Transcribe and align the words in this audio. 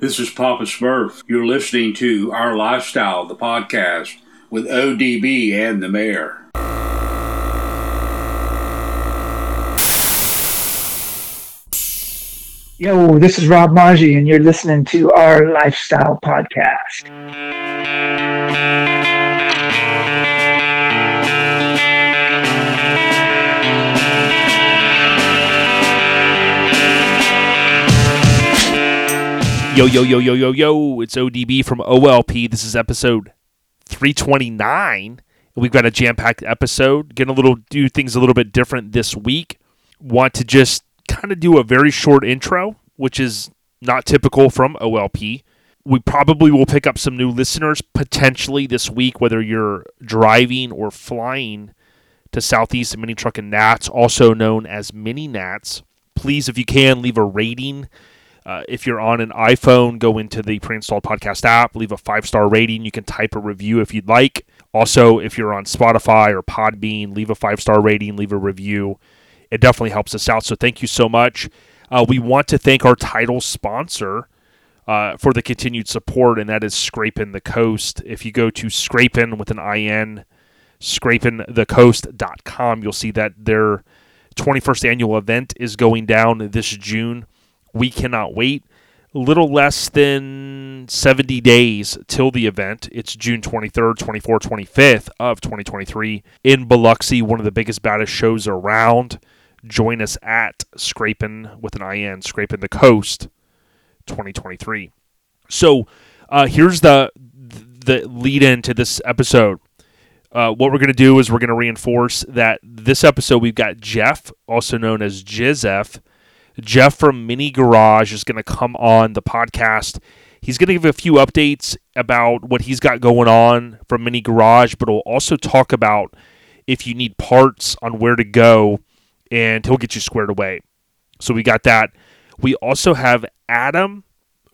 This 0.00 0.18
is 0.18 0.30
Papa 0.30 0.62
Smurf. 0.62 1.22
You're 1.26 1.44
listening 1.44 1.92
to 1.96 2.32
Our 2.32 2.56
Lifestyle, 2.56 3.26
the 3.26 3.36
podcast, 3.36 4.16
with 4.48 4.64
ODB 4.64 5.52
and 5.52 5.82
the 5.82 5.90
mayor. 5.90 6.38
Yo, 12.78 13.18
this 13.18 13.38
is 13.38 13.46
Rob 13.46 13.72
Maggi, 13.72 14.16
and 14.16 14.26
you're 14.26 14.38
listening 14.38 14.86
to 14.86 15.12
our 15.12 15.52
Lifestyle 15.52 16.18
Podcast. 16.24 17.59
Yo, 29.80 29.86
yo, 29.86 30.02
yo, 30.02 30.18
yo, 30.18 30.34
yo, 30.34 30.52
yo. 30.52 31.00
It's 31.00 31.16
ODB 31.16 31.64
from 31.64 31.78
OLP. 31.78 32.50
This 32.50 32.64
is 32.64 32.76
episode 32.76 33.32
329. 33.86 35.22
We've 35.54 35.70
got 35.70 35.86
a 35.86 35.90
jam 35.90 36.16
packed 36.16 36.42
episode. 36.42 37.14
Getting 37.14 37.32
a 37.32 37.34
little, 37.34 37.54
do 37.70 37.88
things 37.88 38.14
a 38.14 38.20
little 38.20 38.34
bit 38.34 38.52
different 38.52 38.92
this 38.92 39.16
week. 39.16 39.58
Want 39.98 40.34
to 40.34 40.44
just 40.44 40.84
kind 41.08 41.32
of 41.32 41.40
do 41.40 41.56
a 41.56 41.64
very 41.64 41.90
short 41.90 42.26
intro, 42.26 42.76
which 42.96 43.18
is 43.18 43.50
not 43.80 44.04
typical 44.04 44.50
from 44.50 44.76
OLP. 44.82 45.44
We 45.86 45.98
probably 46.00 46.50
will 46.50 46.66
pick 46.66 46.86
up 46.86 46.98
some 46.98 47.16
new 47.16 47.30
listeners 47.30 47.80
potentially 47.80 48.66
this 48.66 48.90
week, 48.90 49.18
whether 49.18 49.40
you're 49.40 49.86
driving 50.02 50.72
or 50.72 50.90
flying 50.90 51.72
to 52.32 52.42
Southeast 52.42 52.98
Mini 52.98 53.14
Truckin 53.14 53.44
Nats, 53.44 53.88
also 53.88 54.34
known 54.34 54.66
as 54.66 54.92
Mini 54.92 55.26
Nats. 55.26 55.82
Please, 56.14 56.50
if 56.50 56.58
you 56.58 56.66
can, 56.66 57.00
leave 57.00 57.16
a 57.16 57.24
rating 57.24 57.88
uh, 58.50 58.64
if 58.68 58.84
you're 58.84 59.00
on 59.00 59.20
an 59.20 59.30
iPhone, 59.30 59.96
go 59.96 60.18
into 60.18 60.42
the 60.42 60.58
pre 60.58 60.74
installed 60.74 61.04
podcast 61.04 61.44
app, 61.44 61.76
leave 61.76 61.92
a 61.92 61.96
five 61.96 62.26
star 62.26 62.48
rating. 62.48 62.84
You 62.84 62.90
can 62.90 63.04
type 63.04 63.36
a 63.36 63.38
review 63.38 63.80
if 63.80 63.94
you'd 63.94 64.08
like. 64.08 64.44
Also, 64.74 65.20
if 65.20 65.38
you're 65.38 65.54
on 65.54 65.66
Spotify 65.66 66.32
or 66.32 66.42
Podbean, 66.42 67.14
leave 67.14 67.30
a 67.30 67.36
five 67.36 67.60
star 67.60 67.80
rating, 67.80 68.16
leave 68.16 68.32
a 68.32 68.36
review. 68.36 68.98
It 69.52 69.60
definitely 69.60 69.90
helps 69.90 70.16
us 70.16 70.28
out. 70.28 70.44
So, 70.44 70.56
thank 70.56 70.82
you 70.82 70.88
so 70.88 71.08
much. 71.08 71.48
Uh, 71.92 72.04
we 72.08 72.18
want 72.18 72.48
to 72.48 72.58
thank 72.58 72.84
our 72.84 72.96
title 72.96 73.40
sponsor. 73.40 74.28
Uh, 74.88 75.16
for 75.16 75.32
the 75.32 75.42
continued 75.42 75.86
support, 75.86 76.40
and 76.40 76.50
that 76.50 76.64
is 76.64 76.74
Scrapin 76.74 77.30
the 77.30 77.40
Coast. 77.40 78.02
If 78.04 78.24
you 78.24 78.32
go 78.32 78.50
to 78.50 78.68
Scraping 78.68 79.38
with 79.38 79.52
an 79.52 79.60
IN, 79.60 80.24
scrapinthecoast.com, 80.80 82.82
you'll 82.82 82.92
see 82.92 83.12
that 83.12 83.34
their 83.38 83.84
21st 84.34 84.90
annual 84.90 85.16
event 85.16 85.54
is 85.60 85.76
going 85.76 86.06
down 86.06 86.38
this 86.38 86.70
June. 86.70 87.26
We 87.72 87.90
cannot 87.90 88.34
wait. 88.34 88.64
A 89.12 89.18
little 89.18 89.52
less 89.52 89.88
than 89.88 90.86
70 90.88 91.40
days 91.40 91.98
till 92.06 92.30
the 92.30 92.46
event. 92.46 92.88
It's 92.92 93.16
June 93.16 93.40
23rd, 93.40 93.94
24th, 93.94 94.48
25th 94.48 95.08
of 95.18 95.40
2023 95.40 96.22
in 96.44 96.66
Biloxi, 96.66 97.20
one 97.20 97.40
of 97.40 97.44
the 97.44 97.50
biggest, 97.50 97.82
baddest 97.82 98.12
shows 98.12 98.46
around. 98.46 99.18
Join 99.64 100.00
us 100.00 100.16
at 100.22 100.64
Scraping 100.76 101.50
with 101.60 101.74
an 101.74 101.82
IN, 101.82 102.22
Scrapin 102.22 102.60
the 102.60 102.68
Coast 102.68 103.28
2023. 104.06 104.92
So 105.48 105.86
uh, 106.28 106.46
here's 106.46 106.80
the 106.80 107.10
the 107.84 108.06
lead 108.06 108.42
into 108.42 108.74
this 108.74 109.00
episode. 109.04 109.58
Uh, 110.32 110.52
what 110.52 110.70
we're 110.70 110.78
going 110.78 110.86
to 110.86 110.92
do 110.92 111.18
is 111.18 111.30
we're 111.30 111.38
going 111.38 111.48
to 111.48 111.54
reinforce 111.54 112.24
that 112.28 112.60
this 112.62 113.02
episode 113.02 113.42
we've 113.42 113.54
got 113.54 113.78
Geoff, 113.78 114.30
also 114.46 114.78
known 114.78 115.02
as 115.02 115.24
Jizef, 115.24 116.00
Geoff 116.60 116.94
from 116.94 117.26
Mini 117.26 117.50
Garage 117.50 118.12
is 118.12 118.24
going 118.24 118.36
to 118.36 118.42
come 118.42 118.76
on 118.76 119.12
the 119.14 119.22
podcast. 119.22 119.98
He's 120.40 120.58
going 120.58 120.68
to 120.68 120.72
give 120.74 120.84
a 120.84 120.92
few 120.92 121.14
updates 121.14 121.76
about 121.94 122.44
what 122.44 122.62
he's 122.62 122.80
got 122.80 123.00
going 123.00 123.28
on 123.28 123.78
from 123.88 124.04
Mini 124.04 124.20
Garage, 124.20 124.74
but 124.76 124.88
we'll 124.88 125.00
also 125.00 125.36
talk 125.36 125.72
about 125.72 126.14
if 126.66 126.86
you 126.86 126.94
need 126.94 127.18
parts 127.18 127.76
on 127.82 127.98
where 127.98 128.16
to 128.16 128.24
go, 128.24 128.80
and 129.30 129.64
he'll 129.66 129.76
get 129.76 129.94
you 129.94 130.00
squared 130.00 130.30
away. 130.30 130.60
So 131.20 131.34
we 131.34 131.42
got 131.42 131.62
that. 131.64 131.90
We 132.38 132.54
also 132.56 132.94
have 132.94 133.24
Adam 133.48 134.04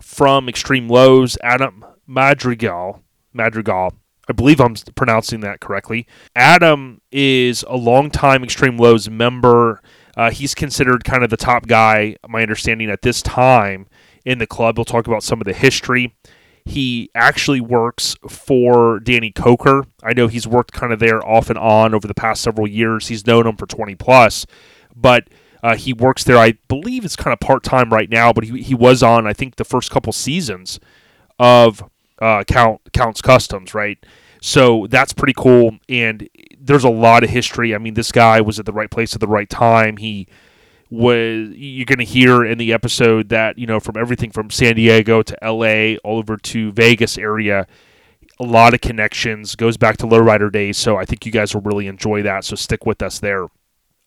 from 0.01 0.47
Xtreme 0.47 0.89
Lowz, 0.89 1.37
Adam 1.43 1.85
Madrigal. 2.07 3.03
Madrigal. 3.33 3.95
I 4.29 4.33
believe 4.33 4.61
I'm 4.61 4.75
pronouncing 4.97 5.41
that 5.41 5.61
correctly. 5.61 6.07
Adam 6.35 7.01
is 7.13 7.65
a 7.69 7.77
longtime 7.77 8.43
Xtreme 8.43 8.79
Lowz 8.79 9.09
member. 9.09 9.81
Uh, 10.17 10.31
he's 10.31 10.55
considered 10.55 11.05
kind 11.05 11.23
of 11.23 11.31
the 11.31 11.37
top 11.37 11.67
guy, 11.67 12.17
my 12.29 12.43
understanding, 12.43 12.91
at 12.91 13.03
this 13.03 13.21
time 13.23 13.87
in 14.25 14.39
the 14.39 14.47
club. 14.47 14.79
We'll 14.79 14.85
talk 14.85 15.07
about 15.07 15.23
some 15.23 15.41
of 15.41 15.45
the 15.45 15.53
history. 15.53 16.15
He 16.65 17.11
actually 17.15 17.61
works 17.61 18.17
for 18.29 18.99
Danny 18.99 19.31
Coker. 19.31 19.85
I 20.03 20.15
know 20.15 20.27
he's 20.27 20.49
worked 20.49 20.73
kind 20.73 20.93
of 20.93 20.99
there 20.99 21.25
off 21.27 21.49
and 21.49 21.59
on 21.59 21.95
over 21.95 22.09
the 22.09 22.15
past 22.15 22.43
several 22.43 22.67
years. 22.67 23.09
He's 23.09 23.27
known 23.27 23.47
him 23.47 23.57
for 23.57 23.67
20 23.67 23.95
plus, 23.95 24.47
but 24.95 25.29
uh, 25.63 25.77
he 25.77 25.93
works 25.93 26.25
there. 26.25 26.39
I 26.39 26.59
believe 26.67 27.05
it's 27.05 27.15
kind 27.15 27.33
of 27.33 27.41
part 27.41 27.63
time 27.63 27.91
right 27.91 28.11
now, 28.11 28.33
but 28.33 28.45
he, 28.45 28.63
he 28.63 28.75
was 28.75 29.03
on, 29.03 29.27
I 29.27 29.33
think, 29.33 29.57
the 29.57 29.65
first 29.65 29.91
couple 29.91 30.13
seasons 30.13 30.81
of 31.39 31.85
uh, 32.21 32.43
Count 32.45 32.81
Count's 32.93 33.23
Kustoms, 33.23 33.75
right? 33.75 33.99
So 34.41 34.87
that's 34.89 35.13
pretty 35.13 35.35
cool. 35.37 35.79
And 35.89 36.29
there's 36.67 36.85
a 36.85 36.91
lot 36.91 37.25
of 37.25 37.31
history. 37.31 37.75
I 37.75 37.79
mean, 37.79 37.95
this 37.95 38.13
guy 38.13 38.41
was 38.41 38.59
at 38.59 38.67
the 38.67 38.73
right 38.73 38.91
place 38.91 39.15
at 39.15 39.21
the 39.21 39.29
right 39.29 39.49
time. 39.49 39.97
He 39.97 40.27
was 40.91 41.49
you're 41.55 41.85
going 41.85 41.99
to 41.99 42.05
hear 42.05 42.45
in 42.45 42.59
the 42.59 42.73
episode 42.73 43.29
that 43.31 43.59
you 43.59 43.67
know 43.67 43.81
from 43.81 43.97
everything 43.97 44.31
from 44.31 44.51
San 44.51 44.77
Diego 44.77 45.23
to 45.23 45.45
L.A. 45.45 45.99
all 45.99 46.19
over 46.19 46.37
to 46.37 46.73
Vegas 46.73 47.19
area, 47.19 47.67
a 48.39 48.45
lot 48.45 48.75
of 48.75 48.81
connections 48.81 49.55
goes 49.57 49.77
back 49.77 49.97
to 49.99 50.07
lowrider 50.07 50.51
days. 50.51 50.77
So 50.77 50.97
I 50.97 51.05
think 51.05 51.27
you 51.27 51.33
guys 51.33 51.55
will 51.55 51.63
really 51.63 51.87
enjoy 51.87 52.23
that. 52.23 52.45
So 52.45 52.57
stick 52.57 52.87
with 52.87 53.03
us 53.03 53.19
there. 53.19 53.47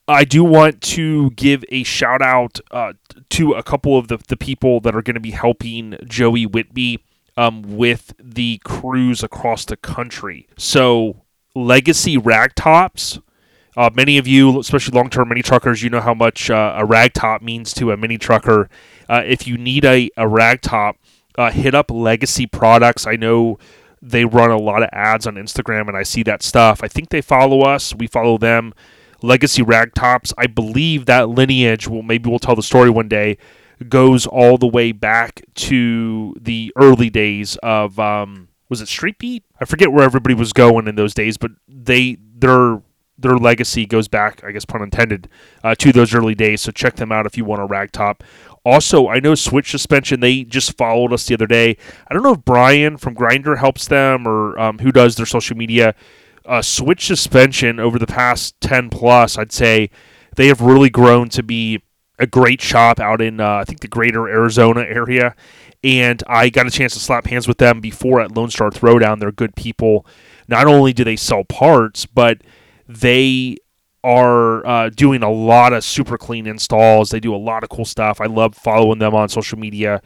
I 0.08 0.24
do 0.24 0.44
want 0.44 0.81
to 0.81 1.30
give 1.31 1.64
a 1.70 1.84
shout 1.84 2.22
out 2.24 2.59
uh, 2.72 2.94
to 3.30 3.53
a 3.53 3.62
couple 3.62 3.96
of 3.96 4.08
the, 4.08 4.18
the 4.28 4.38
people 4.38 4.80
that 4.80 4.96
are 4.96 5.03
going 5.03 5.14
to 5.14 5.20
be 5.20 5.31
helping 5.31 5.97
Joey 6.03 6.47
Whitby 6.47 7.03
um, 7.38 7.62
with 7.62 8.14
the 8.20 8.59
crews 8.64 9.22
across 9.22 9.66
the 9.66 9.78
country. 9.78 10.47
So 10.58 11.22
legacy 11.55 12.17
ragtops. 12.17 13.21
Uh, 13.77 13.89
many 13.93 14.17
of 14.17 14.27
you, 14.27 14.59
especially 14.59 14.95
long 14.97 15.09
term 15.09 15.29
mini 15.29 15.41
truckers, 15.41 15.83
you 15.83 15.89
know 15.89 16.01
how 16.01 16.13
much 16.13 16.49
uh, 16.49 16.75
a 16.77 16.85
ragtop 16.85 17.41
means 17.41 17.73
to 17.73 17.91
a 17.91 17.97
mini 17.97 18.17
trucker. 18.17 18.69
Uh, 19.07 19.23
if 19.25 19.47
you 19.47 19.57
need 19.57 19.85
a, 19.85 20.09
a 20.17 20.25
ragtop, 20.25 20.95
uh, 21.37 21.51
hit 21.51 21.73
up 21.73 21.89
Legacy 21.89 22.45
Products. 22.45 23.07
I 23.07 23.15
know 23.15 23.57
they 24.01 24.25
run 24.25 24.51
a 24.51 24.57
lot 24.57 24.83
of 24.83 24.89
ads 24.91 25.25
on 25.27 25.35
Instagram, 25.35 25.87
and 25.87 25.95
I 25.95 26.03
see 26.03 26.23
that 26.23 26.43
stuff. 26.43 26.83
I 26.83 26.87
think 26.87 27.09
they 27.09 27.21
follow 27.21 27.61
us. 27.61 27.95
We 27.95 28.07
follow 28.07 28.37
them. 28.37 28.73
Legacy 29.21 29.61
Ragtops. 29.61 30.33
I 30.37 30.47
believe 30.47 31.05
that 31.05 31.29
lineage 31.29 31.87
Well, 31.87 32.01
maybe 32.01 32.29
we'll 32.29 32.39
tell 32.39 32.55
the 32.55 32.63
story 32.63 32.89
one 32.89 33.07
day. 33.07 33.37
Goes 33.87 34.25
all 34.27 34.57
the 34.57 34.67
way 34.67 34.91
back 34.91 35.41
to 35.55 36.35
the 36.39 36.73
early 36.75 37.09
days 37.09 37.57
of 37.63 37.97
um, 37.97 38.48
was 38.69 38.81
it 38.81 38.88
Street 38.88 39.18
Beat? 39.18 39.44
I 39.59 39.66
forget 39.66 39.91
where 39.91 40.06
everybody 40.06 40.35
was 40.35 40.53
going 40.53 40.88
in 40.88 40.96
those 40.96 41.13
days, 41.13 41.38
but 41.38 41.52
they 41.68 42.18
their 42.22 42.81
their 43.18 43.38
legacy 43.38 43.85
goes 43.85 44.07
back, 44.07 44.41
I 44.46 44.52
guess 44.52 44.63
pun 44.63 44.81
intended, 44.81 45.28
uh, 45.63 45.75
to 45.75 45.91
those 45.91 46.13
early 46.13 46.35
days. 46.35 46.62
So 46.62 46.72
check 46.72 46.96
them 46.96 47.12
out 47.12 47.25
if 47.25 47.35
you 47.35 47.44
want 47.44 47.62
a 47.62 47.68
ragtop. 47.68 48.22
Also, 48.63 49.08
I 49.08 49.19
know 49.19 49.35
Switch 49.35 49.72
Suspension. 49.72 50.19
They 50.19 50.43
just 50.43 50.78
followed 50.78 51.11
us 51.11 51.26
the 51.26 51.34
other 51.34 51.47
day. 51.47 51.78
I 52.08 52.14
don't 52.14 52.23
know 52.23 52.34
if 52.34 52.46
Brian 52.46 52.97
from 52.97 53.14
Grinder 53.16 53.58
helps 53.58 53.88
them 53.88 54.28
or 54.28 54.58
um, 54.59 54.79
who 54.79 54.91
does 54.91 55.16
their 55.16 55.26
social 55.26 55.58
media. 55.58 55.96
Uh, 56.46 56.61
Switch 56.61 57.08
Suspension 57.08 57.79
over 57.79 57.99
the 57.99 58.08
past 58.08 58.59
ten 58.61 58.90
plus, 58.90 59.38
I'd 59.38 59.52
say 59.52 59.90
they 60.35 60.47
have 60.47 60.61
really 60.61 60.90
grown 60.90 61.29
to 61.29 61.43
be 61.43 61.82
a 62.17 62.28
great 62.28 62.61
shop 62.61 62.99
out 62.99 63.22
in 63.22 63.40
uh, 63.40 63.55
I 63.55 63.64
think 63.64 63.79
the 63.79 63.88
greater 63.88 64.28
Arizona 64.28 64.82
area 64.82 65.35
and 65.84 66.22
I 66.28 66.49
got 66.49 66.67
a 66.67 66.72
chance 66.72 66.93
to 66.93 66.99
slap 66.99 67.28
hands 67.28 67.47
with 67.47 67.58
them 67.58 67.79
before 67.79 68.20
at 68.22 68.35
Lone 68.35 68.49
Star 68.49 68.70
Throwdown. 68.70 69.20
They're 69.20 69.31
good 69.31 69.55
people. 69.55 70.05
Not 70.47 70.67
only 70.67 70.93
do 70.93 71.03
they 71.03 71.16
sell 71.16 71.43
parts, 71.43 72.05
but 72.05 72.41
they 72.87 73.58
are 74.03 74.66
uh, 74.66 74.90
doing 74.90 75.23
a 75.23 75.31
lot 75.31 75.73
of 75.73 75.84
super 75.84 76.17
clean 76.17 76.47
installs. 76.47 77.09
They 77.09 77.20
do 77.20 77.35
a 77.35 77.37
lot 77.37 77.64
of 77.64 77.70
cool 77.70 77.85
stuff. 77.85 78.22
I 78.22 78.26
love 78.26 78.55
following 78.55 78.99
them 78.99 79.14
on 79.14 79.29
social 79.29 79.59
media. 79.59 80.02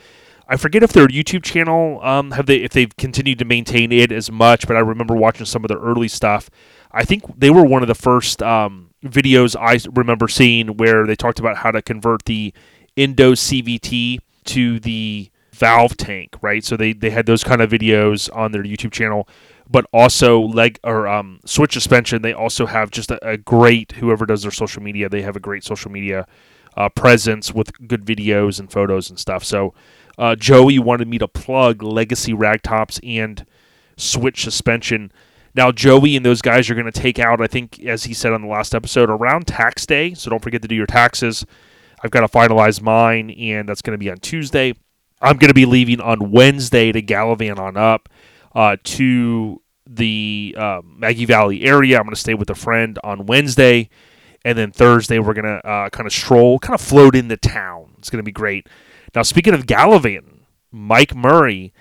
I 0.47 0.57
forget 0.57 0.83
if 0.83 0.91
their 0.91 1.07
YouTube 1.07 1.43
channel 1.43 2.01
um, 2.03 2.31
have 2.31 2.45
they 2.45 2.57
if 2.57 2.73
they've 2.73 2.95
continued 2.97 3.39
to 3.39 3.45
maintain 3.45 3.91
it 3.91 4.11
as 4.11 4.31
much, 4.31 4.67
but 4.67 4.75
I 4.75 4.81
remember 4.81 5.15
watching 5.15 5.45
some 5.45 5.63
of 5.63 5.69
their 5.69 5.79
early 5.79 6.07
stuff. 6.07 6.49
I 6.91 7.03
think 7.05 7.23
they 7.39 7.49
were 7.49 7.63
one 7.63 7.81
of 7.81 7.87
the 7.87 7.95
first 7.95 8.43
um, 8.43 8.91
videos 9.03 9.55
I 9.59 9.79
remember 9.95 10.27
seeing 10.27 10.77
where 10.77 11.07
they 11.07 11.15
talked 11.15 11.39
about 11.39 11.57
how 11.57 11.71
to 11.71 11.81
convert 11.81 12.25
the 12.25 12.53
Endo 12.97 13.33
CVT 13.33 14.19
to 14.45 14.79
the 14.79 15.31
valve 15.53 15.95
tank, 15.95 16.35
right? 16.41 16.63
So 16.63 16.75
they, 16.75 16.93
they 16.93 17.11
had 17.11 17.25
those 17.25 17.43
kind 17.43 17.61
of 17.61 17.69
videos 17.69 18.29
on 18.35 18.51
their 18.51 18.63
YouTube 18.63 18.91
channel, 18.91 19.27
but 19.69 19.85
also 19.93 20.39
leg 20.39 20.79
or 20.83 21.07
um, 21.07 21.39
switch 21.45 21.73
suspension. 21.73 22.21
They 22.21 22.33
also 22.33 22.65
have 22.65 22.91
just 22.91 23.11
a, 23.11 23.27
a, 23.27 23.37
great 23.37 23.93
whoever 23.93 24.25
does 24.25 24.41
their 24.41 24.51
social 24.51 24.81
media. 24.81 25.09
They 25.09 25.21
have 25.21 25.35
a 25.35 25.39
great 25.39 25.63
social 25.63 25.91
media 25.91 26.27
uh, 26.75 26.89
presence 26.89 27.53
with 27.53 27.87
good 27.87 28.05
videos 28.05 28.59
and 28.59 28.71
photos 28.71 29.09
and 29.09 29.19
stuff. 29.19 29.43
So 29.43 29.73
Uh, 30.17 30.35
Joey 30.35 30.77
wanted 30.77 31.07
me 31.07 31.17
to 31.17 31.27
plug 31.27 31.81
Legacy 31.81 32.33
Ragtops 32.33 32.99
and 33.03 33.45
Switch 33.97 34.43
Suspension. 34.43 35.11
Now, 35.55 35.71
Joey 35.71 36.15
and 36.15 36.25
those 36.25 36.41
guys 36.41 36.69
are 36.69 36.75
going 36.75 36.91
to 36.91 37.01
take 37.01 37.19
out, 37.19 37.41
I 37.41 37.47
think, 37.47 37.83
as 37.83 38.03
he 38.03 38.13
said 38.13 38.33
on 38.33 38.41
the 38.41 38.47
last 38.47 38.75
episode, 38.75 39.09
around 39.09 39.47
tax 39.47 39.85
day. 39.85 40.13
So 40.13 40.29
don't 40.29 40.41
forget 40.41 40.61
to 40.61 40.67
do 40.67 40.75
your 40.75 40.85
taxes. 40.87 41.45
I've 42.03 42.11
got 42.11 42.21
to 42.21 42.27
finalize 42.27 42.81
mine, 42.81 43.31
and 43.31 43.67
that's 43.67 43.81
going 43.81 43.97
to 43.97 44.03
be 44.03 44.11
on 44.11 44.17
Tuesday. 44.17 44.73
I'm 45.23 45.37
going 45.37 45.49
to 45.49 45.55
be 45.55 45.65
leaving 45.65 46.01
on 46.01 46.31
Wednesday 46.31 46.91
to 46.91 47.01
Gallivant 47.01 47.57
on 47.57 47.77
up 47.77 48.09
uh, 48.53 48.75
to 48.83 49.61
the 49.87 50.53
uh, 50.57 50.81
Maggie 50.85 51.25
Valley 51.25 51.63
area. 51.63 51.97
I'm 51.97 52.03
going 52.03 52.13
to 52.13 52.19
stay 52.19 52.33
with 52.33 52.49
a 52.49 52.55
friend 52.55 52.99
on 53.03 53.25
Wednesday. 53.25 53.89
And 54.43 54.57
then 54.57 54.71
Thursday, 54.71 55.19
we're 55.19 55.33
going 55.33 55.45
to 55.45 55.65
uh, 55.65 55.89
kind 55.89 56.05
of 56.05 56.11
stroll, 56.11 56.59
kind 56.59 56.75
of 56.75 56.81
float 56.81 57.15
in 57.15 57.29
the 57.29 57.37
town. 57.37 57.93
It's 57.97 58.09
going 58.09 58.19
to 58.19 58.23
be 58.23 58.33
great. 58.33 58.67
Now, 59.15 59.21
speaking 59.21 59.53
of 59.53 59.65
Gallivant, 59.65 60.25
Mike 60.69 61.15
Murray, 61.15 61.73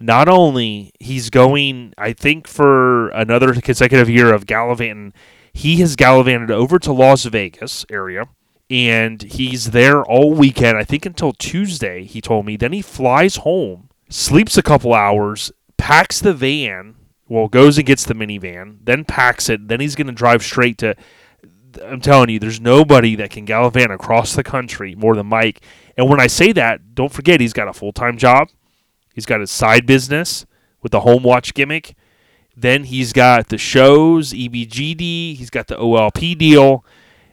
not 0.00 0.26
only 0.26 0.92
he's 0.98 1.28
going, 1.28 1.92
I 1.98 2.14
think, 2.14 2.48
for 2.48 3.10
another 3.10 3.52
consecutive 3.60 4.08
year 4.08 4.32
of 4.32 4.46
gallivanting, 4.46 5.12
he 5.52 5.76
has 5.76 5.96
gallivanted 5.96 6.50
over 6.50 6.78
to 6.78 6.92
Las 6.92 7.24
Vegas 7.24 7.84
area 7.90 8.28
and 8.68 9.22
he's 9.22 9.70
there 9.70 10.02
all 10.02 10.32
weekend. 10.32 10.76
I 10.76 10.84
think 10.84 11.06
until 11.06 11.32
Tuesday, 11.32 12.04
he 12.04 12.20
told 12.20 12.46
me. 12.46 12.56
Then 12.56 12.72
he 12.72 12.82
flies 12.82 13.36
home, 13.36 13.90
sleeps 14.08 14.58
a 14.58 14.62
couple 14.62 14.92
hours, 14.94 15.52
packs 15.76 16.20
the 16.20 16.34
van. 16.34 16.96
Well, 17.28 17.48
goes 17.48 17.76
and 17.76 17.86
gets 17.86 18.04
the 18.04 18.14
minivan, 18.14 18.78
then 18.84 19.04
packs 19.04 19.48
it. 19.48 19.68
Then 19.68 19.80
he's 19.80 19.96
going 19.96 20.06
to 20.06 20.12
drive 20.12 20.42
straight 20.42 20.78
to. 20.78 20.96
I'm 21.84 22.00
telling 22.00 22.30
you, 22.30 22.38
there's 22.38 22.60
nobody 22.60 23.16
that 23.16 23.30
can 23.30 23.44
gallivant 23.44 23.92
across 23.92 24.34
the 24.34 24.44
country 24.44 24.94
more 24.94 25.14
than 25.14 25.26
Mike. 25.26 25.60
And 25.96 26.08
when 26.08 26.20
I 26.20 26.26
say 26.26 26.52
that, 26.52 26.94
don't 26.94 27.12
forget 27.12 27.40
he's 27.40 27.52
got 27.52 27.68
a 27.68 27.72
full 27.72 27.92
time 27.92 28.16
job. 28.16 28.48
He's 29.14 29.26
got 29.26 29.40
his 29.40 29.50
side 29.50 29.86
business 29.86 30.46
with 30.82 30.92
the 30.92 31.00
home 31.00 31.22
watch 31.22 31.52
gimmick. 31.52 31.94
Then 32.56 32.84
he's 32.84 33.12
got 33.12 33.48
the 33.48 33.58
shows, 33.58 34.32
EBGD. 34.32 35.36
He's 35.36 35.50
got 35.50 35.66
the 35.66 35.76
OLP 35.76 36.38
deal 36.38 36.84